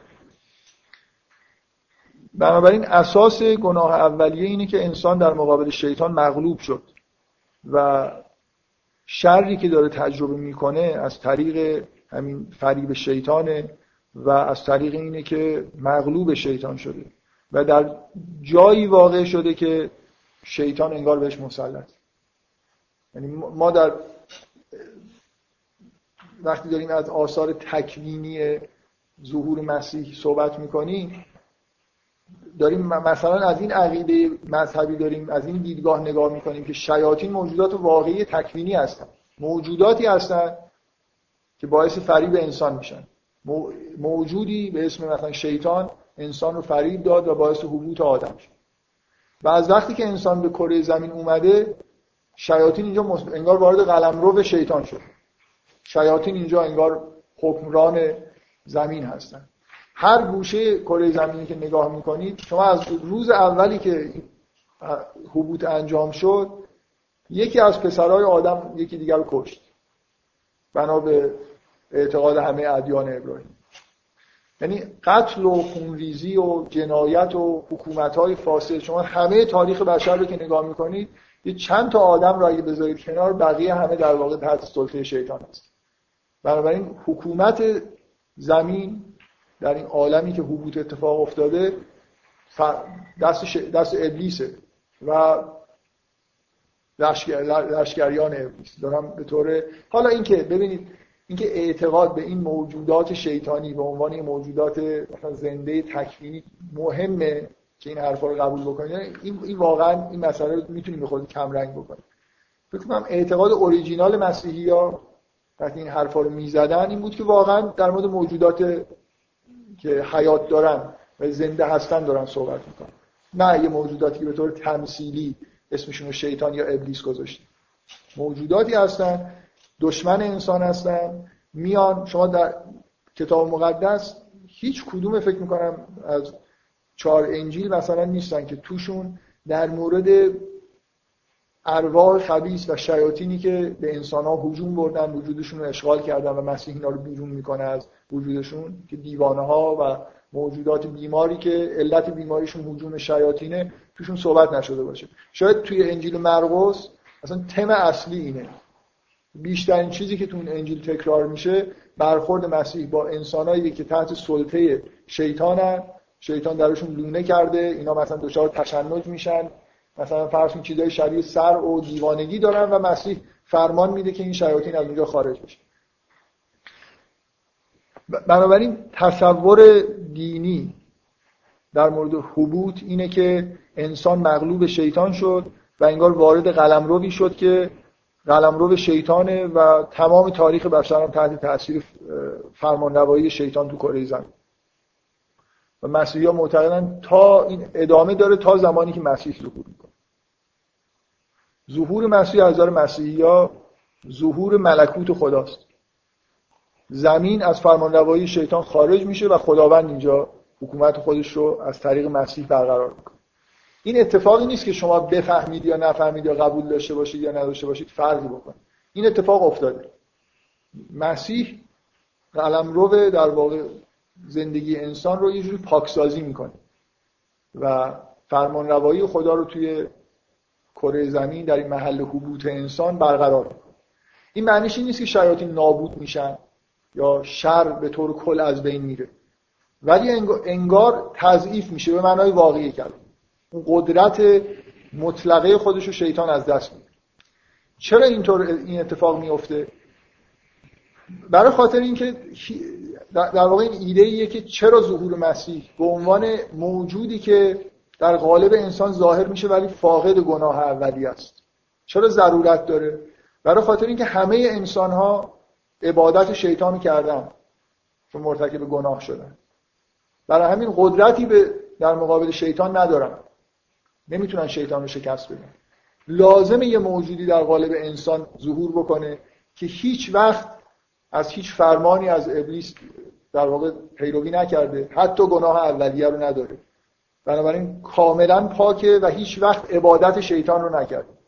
بنابراین 2.33 2.85
اساس 2.85 3.43
گناه 3.43 3.93
اولیه 3.93 4.47
اینه 4.47 4.65
که 4.65 4.85
انسان 4.85 5.17
در 5.17 5.33
مقابل 5.33 5.69
شیطان 5.69 6.11
مغلوب 6.11 6.59
شد 6.59 6.83
و 7.71 8.11
شری 9.05 9.57
که 9.57 9.69
داره 9.69 9.89
تجربه 9.89 10.35
می‌کنه 10.35 10.79
از 10.79 11.19
طریق 11.19 11.83
همین 12.09 12.47
فریب 12.59 12.93
شیطانه 12.93 13.69
و 14.15 14.29
از 14.29 14.65
طریق 14.65 14.93
اینه 14.93 15.23
که 15.23 15.67
مغلوب 15.79 16.33
شیطان 16.33 16.77
شده 16.77 17.05
و 17.51 17.63
در 17.63 17.95
جایی 18.41 18.87
واقع 18.87 19.23
شده 19.23 19.53
که 19.53 19.91
شیطان 20.43 20.93
انگار 20.93 21.19
بهش 21.19 21.39
مسلط. 21.39 21.89
یعنی 23.15 23.27
ما 23.27 23.71
در 23.71 23.91
وقتی 26.43 26.69
داریم 26.69 26.89
از 26.89 27.09
آثار 27.09 27.53
تکوینی 27.53 28.59
ظهور 29.25 29.61
مسیح 29.61 30.13
صحبت 30.13 30.59
می‌کنیم 30.59 31.25
داریم 32.59 32.87
مثلا 32.87 33.49
از 33.49 33.61
این 33.61 33.71
عقیده 33.71 34.37
مذهبی 34.49 34.95
داریم 34.95 35.29
از 35.29 35.45
این 35.45 35.57
دیدگاه 35.57 35.99
نگاه 35.99 36.33
می‌کنیم 36.33 36.63
که 36.63 36.73
شیاطین 36.73 37.31
موجودات 37.31 37.73
واقعی 37.73 38.25
تکوینی 38.25 38.73
هستن. 38.73 39.05
موجوداتی 39.39 40.05
هستن 40.05 40.57
که 41.57 41.67
باعث 41.67 41.97
فریب 41.97 42.35
انسان 42.35 42.75
میشن. 42.75 43.03
موجودی 43.97 44.71
به 44.71 44.85
اسم 44.85 45.07
مثلا 45.07 45.31
شیطان 45.31 45.89
انسان 46.17 46.55
رو 46.55 46.61
فریب 46.61 47.03
داد 47.03 47.27
و 47.27 47.35
باعث 47.35 47.63
حبوط 47.63 48.01
آدم 48.01 48.37
شد. 48.37 48.51
و 49.43 49.49
از 49.49 49.69
وقتی 49.69 49.93
که 49.93 50.07
انسان 50.07 50.41
به 50.41 50.49
کره 50.49 50.81
زمین 50.81 51.11
اومده 51.11 51.75
شیاطین 52.35 52.85
اینجا 52.85 53.03
انگار 53.33 53.57
وارد 53.57 53.79
قلمرو 53.79 54.43
شیطان 54.43 54.83
شد. 54.83 55.01
شیاطین 55.83 56.35
اینجا 56.35 56.61
انگار 56.61 57.07
حکمران 57.37 58.13
زمین 58.65 59.03
هستن. 59.03 59.49
هر 60.01 60.21
گوشه 60.21 60.79
کره 60.79 61.11
زمینی 61.11 61.45
که 61.45 61.55
نگاه 61.55 61.95
می‌کنید 61.95 62.39
شما 62.39 62.63
از 62.63 62.87
روز 63.03 63.29
اولی 63.29 63.79
که 63.79 64.13
حبوط 65.29 65.63
انجام 65.63 66.11
شد 66.11 66.49
یکی 67.29 67.59
از 67.59 67.81
پسرهای 67.81 68.23
آدم 68.23 68.73
یکی 68.75 68.97
دیگر 68.97 69.15
رو 69.15 69.25
کشت. 69.27 69.61
بنا 70.73 70.99
به 70.99 71.33
اعتقاد 71.91 72.37
همه 72.37 72.67
ادیان 72.67 73.13
ابراهیم. 73.13 73.57
یعنی 74.61 74.83
قتل 75.03 75.45
و 75.45 75.55
خونریزی 75.61 76.37
و 76.37 76.67
جنایت 76.69 77.35
و 77.35 77.63
حکومت 77.69 78.15
های 78.15 78.35
فاسد. 78.35 78.77
شما 78.77 79.01
همه 79.01 79.45
تاریخ 79.45 79.81
بشر 79.81 80.15
رو 80.15 80.25
که 80.25 80.43
نگاه 80.43 80.65
می‌کنید 80.65 81.09
یه 81.45 81.53
چند 81.53 81.91
تا 81.91 81.99
آدم 81.99 82.39
رو 82.39 82.45
اگه 82.45 82.61
بذارید 82.61 83.05
کنار 83.05 83.33
بقیه 83.33 83.73
همه 83.73 83.95
در 83.95 84.15
واقع 84.15 84.37
تحت 84.37 84.65
سلطه 84.65 85.03
شیطان 85.03 85.41
هست 85.49 85.63
بنابراین 86.43 86.95
حکومت 87.05 87.63
زمین 88.37 89.10
در 89.61 89.73
این 89.73 89.85
عالمی 89.85 90.33
که 90.33 90.41
حبوط 90.41 90.77
اتفاق 90.77 91.21
افتاده 91.21 91.73
دست, 93.21 93.45
ش... 93.45 93.57
دست 93.57 93.95
ابلیسه 93.99 94.57
و 95.07 95.43
لشکریان 96.99 98.33
ابلیس. 98.33 98.79
دارم 98.81 99.15
به 99.15 99.23
طور 99.23 99.63
حالا 99.89 100.09
اینکه 100.09 100.35
ببینید 100.35 100.87
اینکه 101.27 101.57
اعتقاد 101.57 102.15
به 102.15 102.21
این 102.21 102.37
موجودات 102.37 103.13
شیطانی 103.13 103.73
به 103.73 103.81
عنوان 103.81 104.21
موجودات 104.21 104.79
زنده 105.31 105.81
تکوینی 105.81 106.43
مهمه 106.73 107.49
که 107.79 107.89
این 107.89 107.99
حرفا 107.99 108.27
رو 108.27 108.35
قبول 108.35 108.61
بکنید. 108.61 108.91
این, 109.23 109.39
این 109.43 109.57
واقعا 109.57 110.09
این 110.09 110.25
مسئله 110.25 110.55
رو 110.55 110.63
می‌تونیم 110.69 110.99
به 110.99 111.25
کم 111.25 111.51
رنگ 111.51 111.71
بکنیم. 111.71 112.03
فکر 112.71 112.83
کنم 112.83 113.05
اعتقاد 113.09 113.51
اوریجینال 113.51 114.17
مسیحی 114.17 114.69
ها 114.69 115.01
وقتی 115.59 115.79
این 115.79 115.87
حرفا 115.87 116.21
رو 116.21 116.29
می‌زدن 116.29 116.89
این 116.89 116.99
بود 116.99 117.15
که 117.15 117.23
واقعا 117.23 117.61
در 117.61 117.91
مورد 117.91 118.05
موجودات 118.05 118.85
که 119.81 120.03
حیات 120.03 120.49
دارن 120.49 120.93
و 121.19 121.31
زنده 121.31 121.65
هستن 121.65 122.05
دارن 122.05 122.25
صحبت 122.25 122.67
می‌کنن. 122.67 122.89
نه 123.33 123.63
یه 123.63 123.69
موجوداتی 123.69 124.19
که 124.19 124.25
به 124.25 124.33
طور 124.33 124.51
تمثیلی 124.51 125.35
اسمشون 125.71 126.07
رو 126.07 126.13
شیطان 126.13 126.53
یا 126.53 126.65
ابلیس 126.65 127.01
گذاشتیم 127.01 127.47
موجوداتی 128.17 128.73
هستن 128.73 129.33
دشمن 129.81 130.21
انسان 130.21 130.61
هستن 130.61 131.25
میان 131.53 132.05
شما 132.05 132.27
در 132.27 132.55
کتاب 133.15 133.49
مقدس 133.49 134.15
هیچ 134.47 134.85
کدوم 134.85 135.19
فکر 135.19 135.37
می‌کنم 135.37 135.87
از 136.07 136.33
چهار 136.95 137.27
انجیل 137.31 137.67
مثلا 137.67 138.05
نیستن 138.05 138.45
که 138.45 138.55
توشون 138.55 139.19
در 139.47 139.67
مورد 139.69 140.07
ارواح 141.65 142.19
خبیث 142.19 142.69
و 142.69 142.75
شیاطینی 142.75 143.37
که 143.37 143.75
به 143.81 143.95
انسان 143.95 144.25
ها 144.25 144.35
هجوم 144.35 144.75
بردن 144.75 145.11
وجودشون 145.11 145.59
رو 145.59 145.65
اشغال 145.65 146.01
کردن 146.01 146.31
و 146.31 146.41
مسیح 146.41 146.75
اینا 146.75 146.89
رو 146.89 147.01
بیرون 147.01 147.29
می‌کنه 147.29 147.63
از 147.63 147.87
وجودشون 148.11 148.83
که 148.89 148.95
دیوانه 148.95 149.41
ها 149.41 149.77
و 149.79 149.97
موجودات 150.33 150.87
بیماری 150.87 151.37
که 151.37 151.71
علت 151.77 152.09
بیماریشون 152.09 152.75
هجوم 152.75 152.97
شیاطینه 152.97 153.73
توشون 153.95 154.15
صحبت 154.15 154.53
نشده 154.53 154.83
باشه. 154.83 155.07
شاید 155.33 155.61
توی 155.61 155.89
انجیل 155.89 156.17
مرقس 156.17 156.87
اصلا 157.23 157.43
تم 157.55 157.69
اصلی 157.69 158.19
اینه. 158.19 158.49
بیشترین 159.35 159.89
چیزی 159.89 160.17
که 160.17 160.27
تو 160.27 160.37
اون 160.37 160.47
انجیل 160.47 160.81
تکرار 160.81 161.27
میشه 161.27 161.65
برخورد 161.97 162.45
مسیح 162.45 162.87
با 162.87 163.07
انسانایی 163.07 163.71
که 163.71 163.83
تحت 163.83 164.13
سلطه 164.13 164.83
شیطانن. 165.07 165.83
شیطان 166.19 166.57
درشون 166.57 166.95
لونه 166.95 167.23
کرده 167.23 167.59
اینا 167.59 167.93
مثلا 167.93 168.17
دچار 168.17 168.49
تشنج 168.49 169.05
میشن. 169.05 169.49
مثلا 169.97 170.27
فرض 170.27 170.51
کنید 170.51 170.63
چیزای 170.65 170.89
شبیه 170.89 171.21
سر 171.21 171.57
و 171.57 171.81
دیوانگی 171.81 172.39
دارن 172.39 172.69
و 172.69 172.79
مسیح 172.79 173.17
فرمان 173.45 173.93
میده 173.93 174.11
که 174.11 174.23
این 174.23 174.33
شیاطین 174.33 174.75
از 174.75 174.85
اونجا 174.85 175.05
خارج 175.05 175.39
بشه. 175.39 175.57
بنابراین 178.27 178.77
تصور 178.93 179.81
دینی 180.13 180.73
در 181.73 181.89
مورد 181.89 182.13
حبوط 182.13 182.79
اینه 182.85 183.07
که 183.07 183.57
انسان 183.77 184.19
مغلوب 184.19 184.65
شیطان 184.65 185.11
شد 185.11 185.45
و 185.79 185.85
انگار 185.85 186.17
وارد 186.17 186.47
قلمروی 186.47 187.11
شد 187.11 187.35
که 187.35 187.69
قلمرو 188.25 188.75
شیطانه 188.75 189.47
و 189.47 189.83
تمام 189.91 190.29
تاریخ 190.29 190.65
بشر 190.65 191.01
هم 191.01 191.07
تحت 191.07 191.41
تاثیر 191.41 191.83
فرمانروایی 192.53 193.29
شیطان 193.29 193.69
تو 193.69 193.77
کره 193.77 194.05
زمین. 194.05 194.33
و 195.83 195.87
مسیحی 195.87 196.25
ها 196.25 196.31
معتقدن 196.31 196.99
تا 197.01 197.43
این 197.43 197.65
ادامه 197.73 198.15
داره 198.15 198.35
تا 198.35 198.57
زمانی 198.57 198.91
که 198.91 199.01
مسیح 199.01 199.35
ظهور 199.41 199.65
ظهور 201.71 202.07
مسیح 202.07 202.45
از 202.45 202.53
نظر 202.53 202.69
مسیحی 202.69 203.21
ها 203.21 203.51
ظهور 204.11 204.57
ملکوت 204.57 205.13
خداست. 205.13 205.59
زمین 206.89 207.43
از 207.43 207.61
فرمانروایی 207.61 208.27
شیطان 208.27 208.61
خارج 208.61 209.05
میشه 209.05 209.27
و 209.27 209.37
خداوند 209.37 209.89
اینجا 209.89 210.29
حکومت 210.61 210.97
خودش 210.97 211.31
رو 211.31 211.61
از 211.61 211.79
طریق 211.79 212.07
مسیح 212.07 212.47
برقرار 212.47 212.89
می‌کنه. 212.89 213.15
این 213.83 213.99
اتفاقی 213.99 214.45
نیست 214.45 214.65
که 214.65 214.73
شما 214.73 214.99
بفهمید 214.99 215.65
یا 215.65 215.77
نفهمید 215.77 216.25
یا 216.25 216.33
قبول 216.33 216.67
داشته 216.69 216.93
باشید 216.93 217.21
یا 217.21 217.31
نداشته 217.31 217.67
باشید 217.67 217.87
فرقی 217.87 218.27
بکنه. 218.27 218.55
این 218.93 219.05
اتفاق 219.05 219.43
افتاده. 219.43 219.89
مسیح 220.93 221.63
قلمرو 222.33 223.09
در 223.09 223.29
واقع 223.29 223.63
زندگی 224.27 224.77
انسان 224.77 225.19
رو 225.19 225.31
یه 225.31 225.43
جوری 225.43 225.57
پاکسازی 225.57 226.21
می‌کنه 226.21 226.51
و 227.55 227.93
فرمان 228.29 228.67
روایی 228.67 229.05
خدا 229.05 229.33
رو 229.33 229.45
توی 229.45 229.87
کره 230.81 231.09
زمین 231.09 231.45
در 231.45 231.57
این 231.57 231.67
محل 231.67 232.01
حبوط 232.01 232.45
انسان 232.45 232.97
برقرار 232.97 233.55
این 234.33 234.45
معنیش 234.45 234.77
این 234.77 234.87
نیست 234.87 234.99
که 234.99 235.05
شیاطین 235.05 235.51
نابود 235.51 235.97
میشن 235.97 236.37
یا 236.95 237.23
شر 237.23 237.71
به 237.71 237.89
طور 237.89 238.13
کل 238.13 238.39
از 238.39 238.63
بین 238.63 238.81
میره. 238.81 239.09
ولی 239.83 240.09
انگار 240.45 241.11
تضعیف 241.15 241.71
میشه 241.71 241.91
به 241.91 242.01
معنای 242.01 242.31
واقعی 242.31 242.71
کرد 242.71 242.93
اون 243.49 243.63
قدرت 243.67 244.41
مطلقه 244.93 245.57
خودش 245.57 245.87
رو 245.87 245.93
شیطان 245.93 246.29
از 246.29 246.45
دست 246.45 246.73
میده. 246.73 246.85
چرا 247.77 248.05
اینطور 248.05 248.41
این 248.41 248.79
اتفاق 248.79 249.19
میفته 249.19 249.67
برای 251.29 251.51
خاطر 251.51 251.79
اینکه 251.79 252.15
در 253.13 253.47
واقع 253.47 253.63
این 253.63 253.87
ایده 253.87 254.01
ایه 254.01 254.27
که 254.27 254.41
چرا 254.41 254.81
ظهور 254.81 255.15
مسیح 255.15 255.69
به 255.79 255.85
عنوان 255.85 256.35
موجودی 256.53 257.19
که 257.19 257.70
در 258.01 258.17
قالب 258.17 258.53
انسان 258.53 258.91
ظاهر 258.91 259.27
میشه 259.27 259.47
ولی 259.47 259.67
فاقد 259.67 260.19
گناه 260.19 260.59
اولی 260.59 261.05
است. 261.05 261.43
چرا 261.85 262.07
ضرورت 262.07 262.65
داره؟ 262.65 262.99
برای 263.43 263.63
خاطر 263.63 263.85
اینکه 263.85 264.03
همه 264.03 264.47
انسان 264.51 264.91
ها 264.91 265.33
عبادت 265.83 266.33
شیطان 266.33 266.79
کردن 266.79 267.29
چون 268.11 268.21
مرتکب 268.21 268.57
گناه 268.57 268.99
شدن. 268.99 269.37
برای 270.27 270.51
همین 270.51 270.73
قدرتی 270.77 271.25
به 271.25 271.53
در 271.79 271.95
مقابل 271.95 272.31
شیطان 272.31 272.77
ندارن. 272.77 273.17
نمی‌تونن 274.07 274.47
شیطان 274.47 274.81
رو 274.81 274.87
شکست 274.87 275.31
بدن. 275.31 275.53
لازم 276.07 276.61
یه 276.61 276.79
موجودی 276.79 277.25
در 277.25 277.43
قالب 277.43 277.71
انسان 277.75 278.27
ظهور 278.41 278.71
بکنه 278.71 279.19
که 279.55 279.65
هیچ 279.65 280.11
وقت 280.13 280.49
از 281.11 281.29
هیچ 281.29 281.53
فرمانی 281.53 282.09
از 282.09 282.29
ابلیس 282.29 282.73
در 283.33 283.47
واقع 283.47 283.71
پیروی 283.95 284.31
نکرده. 284.31 284.89
حتی 284.91 285.27
گناه 285.27 285.55
اولیه 285.55 286.07
رو 286.07 286.23
نداره. 286.23 286.57
بنابراین 287.25 287.81
کاملا 287.81 288.47
پاکه 288.47 288.99
و 289.01 289.07
هیچ 289.07 289.41
وقت 289.41 289.73
عبادت 289.73 290.19
شیطان 290.21 290.61
رو 290.61 290.79
نکرده 290.79 291.21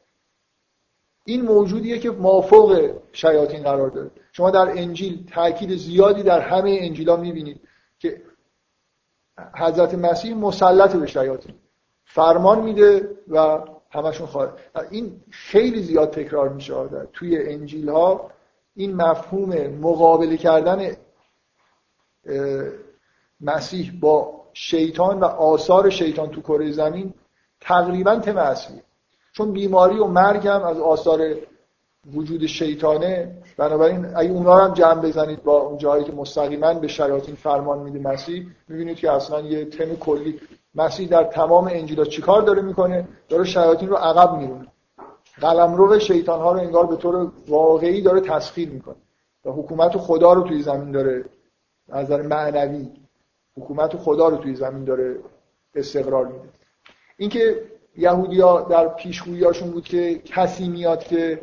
این 1.26 1.42
موجودیه 1.42 2.00
که 2.00 2.12
مافوق 2.12 2.92
شیاطین 3.12 3.64
قرار 3.64 3.90
داره. 3.90 4.12
شما 4.32 4.52
در 4.52 4.70
انجیل 4.70 5.26
تاکید 5.34 5.76
زیادی 5.76 6.24
در 6.24 6.40
همه 6.42 6.78
انجیلا 6.82 7.18
می‌بینید 7.18 7.62
که 8.00 8.22
حضرت 9.56 9.94
مسیح 9.94 10.36
مسلط 10.36 10.96
به 10.96 11.08
شیاطین. 11.08 11.56
فرمان 12.06 12.64
میده 12.64 13.10
و 13.28 13.60
همشون 13.92 14.28
خارج 14.28 14.52
این 14.92 15.22
خیلی 15.32 15.84
زیاد 15.84 16.12
تکرار 16.12 16.50
میشه 16.50 16.88
توی 17.14 17.38
انجیل 17.38 17.90
ها 17.90 18.32
این 18.76 18.96
مفهوم 18.96 19.68
مقابله 19.68 20.38
کردن 20.38 20.96
مسیح 23.42 24.00
با 24.00 24.43
شیطان 24.54 25.20
و 25.20 25.26
آثار 25.26 25.90
شیطان 25.90 26.30
تو 26.30 26.42
کره 26.42 26.72
زمین 26.72 27.14
تقریبا 27.62 28.16
تم 28.16 28.38
اصلی 28.38 28.82
چون 29.34 29.52
بیماری 29.52 30.00
و 30.00 30.06
مرگ 30.06 30.48
هم 30.48 30.64
از 30.64 30.80
آثار 30.80 31.36
وجود 32.14 32.46
شیطانه 32.46 33.36
بنابراین 33.58 34.06
اگه 34.16 34.32
اونا 34.32 34.56
هم 34.56 34.74
جمع 34.74 35.02
بزنید 35.02 35.44
با 35.44 35.58
اون 35.62 35.78
جایی 35.78 36.04
که 36.04 36.12
مستقیما 36.12 36.74
به 36.74 36.88
شیاطین 36.88 37.36
فرمان 37.36 37.80
میده 37.80 38.00
مسیح 38.00 38.48
می‌بینید 38.68 38.98
که 38.98 39.12
اصلا 39.12 39.42
یه 39.42 39.66
تم 39.66 39.96
کلی. 39.96 40.40
مسیح 40.76 41.10
در 41.10 41.24
تمام 41.24 41.68
انجیلا 41.68 42.06
چیکار 42.06 42.42
داره 42.42 42.62
می‌کنه؟ 42.62 43.08
داره 43.30 43.44
شیاطین 43.44 43.90
رو 43.90 43.96
عقب 43.96 44.38
میرونه. 44.38 44.68
قلمرو 45.42 46.00
شیطان 46.00 46.40
ها 46.40 46.52
رو 46.52 46.60
انگار 46.60 46.86
به 46.86 46.96
طور 46.96 47.32
واقعی 47.48 48.02
داره 48.02 48.22
تسخیر 48.22 48.70
می‌کنه. 48.70 48.96
و 49.46 49.52
حکومت 49.52 49.98
خدا 49.98 50.34
رو 50.34 50.42
توی 50.42 50.62
زمین 50.62 50.92
داره 50.92 51.26
از 51.90 52.06
نظر 52.06 52.22
معنوی 52.22 52.92
حکومت 53.58 53.98
خدا 53.98 54.28
رو 54.28 54.38
توی 54.38 54.56
زمین 54.56 54.84
داره 54.84 55.16
استقرار 55.76 56.26
میده. 56.26 56.50
اینکه 57.18 57.64
یهودیا 57.98 58.62
در 58.62 58.88
پیشگوییاشون 58.88 59.72
بود 59.72 59.86
که 59.86 60.20
کسی 60.20 60.68
میاد 60.70 61.04
که 61.04 61.42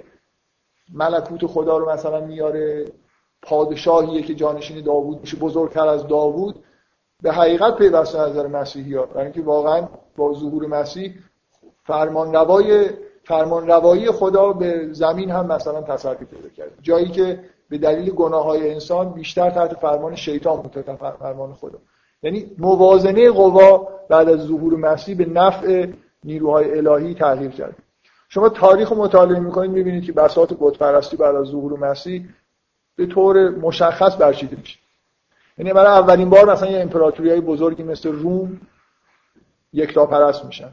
ملکوت 0.92 1.46
خدا 1.46 1.78
رو 1.78 1.90
مثلا 1.90 2.20
میاره 2.20 2.92
پادشاهیه 3.42 4.22
که 4.22 4.34
جانشین 4.34 4.80
داوود 4.80 5.20
میشه 5.20 5.36
بزرگتر 5.36 5.88
از 5.88 6.06
داوود 6.06 6.64
به 7.22 7.32
حقیقت 7.32 7.76
پیوسته 7.76 8.18
نظر 8.18 8.46
مسیحی 8.46 8.94
ها 8.94 9.06
برای 9.06 9.24
اینکه 9.24 9.42
واقعا 9.42 9.88
با 10.16 10.34
ظهور 10.34 10.66
مسیح 10.66 11.14
فرمان 11.84 12.32
روای 12.32 12.90
فرمان 13.24 13.66
روایی 13.66 14.10
خدا 14.10 14.52
به 14.52 14.88
زمین 14.92 15.30
هم 15.30 15.46
مثلا 15.46 15.82
تصرفی 15.82 16.24
پیدا 16.24 16.48
کرد 16.48 16.70
جایی 16.82 17.08
که 17.08 17.44
به 17.68 17.78
دلیل 17.78 18.10
گناه 18.10 18.44
های 18.44 18.70
انسان 18.70 19.12
بیشتر 19.12 19.50
تحت 19.50 19.74
فرمان 19.74 20.14
شیطان 20.14 20.62
بود 20.62 20.82
تا 20.82 20.96
فرمان 20.96 21.54
خدا. 21.54 21.78
یعنی 22.22 22.50
موازنه 22.58 23.30
قوا 23.30 23.88
بعد 24.08 24.28
از 24.28 24.40
ظهور 24.40 24.76
مسیح 24.76 25.16
به 25.16 25.24
نفع 25.24 25.86
نیروهای 26.24 26.78
الهی 26.78 27.14
تغییر 27.14 27.50
کرد. 27.50 27.76
شما 28.28 28.48
تاریخ 28.48 28.92
مطالعه 28.92 29.40
می‌کنید 29.40 29.70
می‌بینید 29.70 30.04
که 30.04 30.12
بساط 30.12 30.52
بت 30.60 30.78
پرستی 30.78 31.16
بعد 31.16 31.34
از 31.34 31.46
ظهور 31.46 31.78
مسیح 31.78 32.28
به 32.96 33.06
طور 33.06 33.48
مشخص 33.50 34.16
برچیده 34.20 34.56
میشه. 34.56 34.78
یعنی 35.58 35.72
برای 35.72 35.98
اولین 35.98 36.30
بار 36.30 36.52
مثلا 36.52 36.70
یه 36.70 36.80
امپراتوری 36.80 37.30
های 37.30 37.40
بزرگی 37.40 37.82
مثل 37.82 38.12
روم 38.12 38.60
یکتا 39.72 40.06
پرست 40.06 40.44
میشن. 40.44 40.70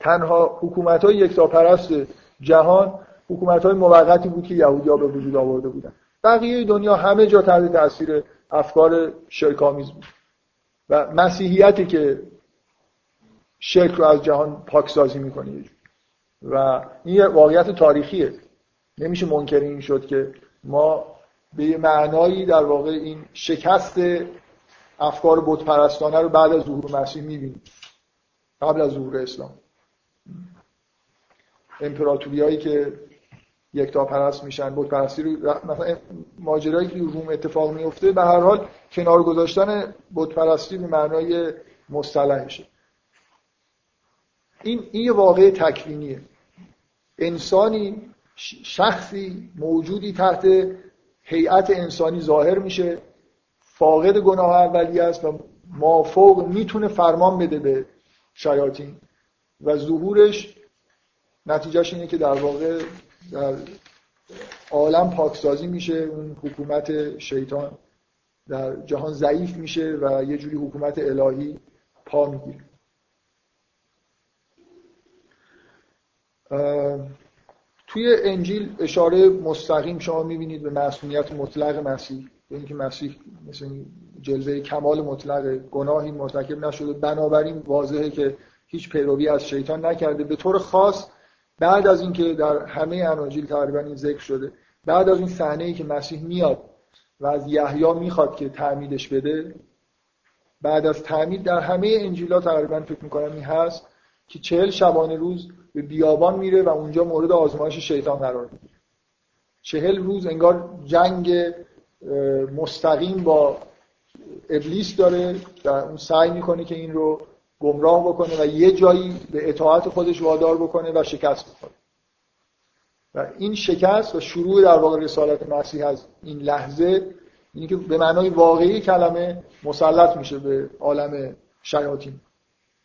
تنها 0.00 0.58
حکومت 0.60 1.04
های 1.04 1.16
یکتا 1.16 1.46
پرست 1.46 1.92
جهان 2.40 2.94
حکومت 3.30 3.64
های 3.64 3.74
موقتی 3.74 4.28
بود 4.28 4.44
که 4.44 4.54
یهودی 4.54 4.88
به 4.88 5.06
وجود 5.06 5.36
آورده 5.36 5.68
بودن. 5.68 5.92
بقیه 6.24 6.64
دنیا 6.64 6.96
همه 6.96 7.26
جا 7.26 7.42
تحت 7.42 7.72
تاثیر 7.72 8.22
افکار 8.52 9.12
شرکامیز 9.28 9.90
بود. 9.90 10.06
و 10.88 11.10
مسیحیتی 11.10 11.86
که 11.86 12.22
شرک 13.58 13.90
رو 13.94 14.04
از 14.04 14.22
جهان 14.22 14.62
پاکسازی 14.66 15.18
می‌کنه. 15.18 15.64
و 16.42 16.54
این 17.04 17.14
یه 17.14 17.26
واقعیت 17.26 17.70
تاریخیه. 17.70 18.34
نمیشه 18.98 19.26
منکر 19.26 19.60
این 19.60 19.80
شد 19.80 20.06
که 20.06 20.34
ما 20.64 21.06
به 21.56 21.64
یه 21.64 21.76
معنایی 21.76 22.46
در 22.46 22.64
واقع 22.64 22.90
این 22.90 23.24
شکست 23.32 24.00
افکار 24.98 25.44
بتپرستانه 25.46 26.20
رو 26.20 26.28
بعد 26.28 26.52
از 26.52 26.62
ظهور 26.62 27.00
مسیح 27.00 27.22
می‌بینیم. 27.22 27.62
قبل 28.62 28.80
از 28.80 28.90
ظهور 28.90 29.16
اسلام. 29.16 29.52
امپراتوری 31.80 32.56
که 32.56 32.92
یکتا 33.74 34.04
پرست 34.04 34.44
میشن 34.44 34.74
بود 34.74 34.88
پرستی 34.88 35.22
رو 35.22 35.30
مثلا 35.64 35.96
ماجرایی 36.38 36.88
که 36.88 36.98
روم 36.98 37.28
اتفاق 37.28 37.72
میفته 37.72 38.12
به 38.12 38.22
هر 38.22 38.40
حال 38.40 38.68
کنار 38.92 39.22
گذاشتن 39.22 39.94
بود 40.10 40.34
پرستی 40.34 40.78
به 40.78 40.86
معنای 40.86 41.52
مصطلحشه 41.88 42.66
این 44.62 44.88
این 44.92 45.10
واقع 45.10 45.50
تکوینیه. 45.50 46.20
انسانی 47.18 48.02
شخصی 48.64 49.50
موجودی 49.56 50.12
تحت 50.12 50.46
هیئت 51.22 51.70
انسانی 51.70 52.20
ظاهر 52.20 52.58
میشه 52.58 52.98
فاقد 53.60 54.18
گناه 54.18 54.50
اولی 54.50 55.00
است 55.00 55.24
و 55.24 55.38
مافوق 55.66 56.46
می‌تونه 56.48 56.88
فرمان 56.88 57.38
بده 57.38 57.58
به 57.58 57.86
شیاطین. 58.34 58.96
و 59.60 59.76
ظهورش 59.76 60.54
نتیجهش 61.46 61.94
اینه 61.94 62.06
که 62.06 62.16
در 62.16 62.32
واقع 62.32 62.82
در 63.32 63.54
عالم 64.70 65.10
پاکسازی 65.10 65.66
میشه 65.66 65.94
اون 65.94 66.36
حکومت 66.42 67.18
شیطان 67.18 67.78
در 68.48 68.76
جهان 68.76 69.12
ضعیف 69.12 69.56
میشه 69.56 69.98
و 70.02 70.24
یه 70.24 70.38
جوری 70.38 70.56
حکومت 70.56 70.98
الهی 70.98 71.58
پا 72.06 72.30
می‌گیره. 72.30 72.64
توی 77.86 78.16
انجیل 78.24 78.76
اشاره 78.78 79.28
مستقیم 79.28 79.98
شما 79.98 80.22
می‌بینید 80.22 80.62
به 80.62 80.70
معصومیت 80.70 81.32
مطلق 81.32 81.88
مسیح 81.88 82.28
به 82.50 82.56
اینکه 82.56 82.74
مسیح 82.74 83.16
مثل 83.48 83.84
جلوه 84.20 84.60
کمال 84.60 85.00
مطلق 85.00 85.56
گناهی 85.56 86.10
مرتکب 86.10 86.64
نشده. 86.64 86.92
بنابراین 86.92 87.58
واضحه 87.58 88.10
که 88.10 88.36
هیچ 88.66 88.88
پیروی 88.90 89.28
از 89.28 89.44
شیطان 89.48 89.86
نکرده. 89.86 90.24
به 90.24 90.36
طور 90.36 90.58
خاص 90.58 91.10
بعد 91.60 91.86
از 91.86 92.00
اینکه 92.00 92.34
در 92.34 92.64
همه 92.64 92.96
اناجیل 92.96 93.46
تقریبا 93.46 93.78
این 93.78 93.96
ذکر 93.96 94.18
شده 94.18 94.52
بعد 94.86 95.08
از 95.08 95.18
این 95.18 95.28
صحنه 95.28 95.64
ای 95.64 95.74
که 95.74 95.84
مسیح 95.84 96.22
میاد 96.22 96.58
و 97.20 97.26
از 97.26 97.46
یحیی 97.46 97.92
می‌خواد 97.92 98.36
که 98.36 98.48
تعمیدش 98.48 99.08
بده 99.08 99.54
بعد 100.62 100.86
از 100.86 101.02
تعمید 101.02 101.42
در 101.42 101.60
همه 101.60 101.98
انجیلا 102.00 102.40
تقریبا 102.40 102.80
فکر 102.80 103.02
می‌کنم 103.02 103.32
این 103.32 103.44
هست 103.44 103.86
که 104.28 104.38
چهل 104.38 104.70
شبانه 104.70 105.16
روز 105.16 105.48
به 105.74 105.82
بیابان 105.82 106.38
میره 106.38 106.62
و 106.62 106.68
اونجا 106.68 107.04
مورد 107.04 107.32
آزمایش 107.32 107.88
شیطان 107.88 108.18
قرار 108.18 108.48
می‌گیره. 108.52 108.74
چهل 109.62 109.96
روز 109.96 110.26
انگار 110.26 110.78
جنگ 110.84 111.54
مستقیم 112.56 113.24
با 113.24 113.58
ابلیس 114.50 114.96
داره 114.96 115.36
و 115.64 115.68
اون 115.68 115.96
سعی 115.96 116.30
می‌کنه 116.30 116.64
که 116.64 116.74
این 116.74 116.92
رو 116.92 117.20
گمراه 117.60 118.04
بکنه 118.08 118.42
و 118.42 118.46
یه 118.46 118.72
جایی 118.72 119.20
به 119.32 119.48
اطاعت 119.48 119.88
خودش 119.88 120.22
وادار 120.22 120.56
بکنه 120.56 120.92
و 120.94 121.02
شکست 121.02 121.44
بخوره. 121.46 121.72
و 123.14 123.26
این 123.38 123.54
شکست 123.54 124.14
و 124.14 124.20
شروع 124.20 124.62
در 124.62 124.78
واقع 124.78 125.00
رسالت 125.00 125.48
مسیح 125.48 125.86
از 125.86 126.04
این 126.22 126.38
لحظه 126.38 127.06
اینی 127.54 127.66
که 127.66 127.76
به 127.76 127.98
معنای 127.98 128.28
واقعی 128.28 128.80
کلمه 128.80 129.42
مسلط 129.64 130.16
میشه 130.16 130.38
به 130.38 130.70
عالم 130.80 131.36
شیاطین. 131.62 132.20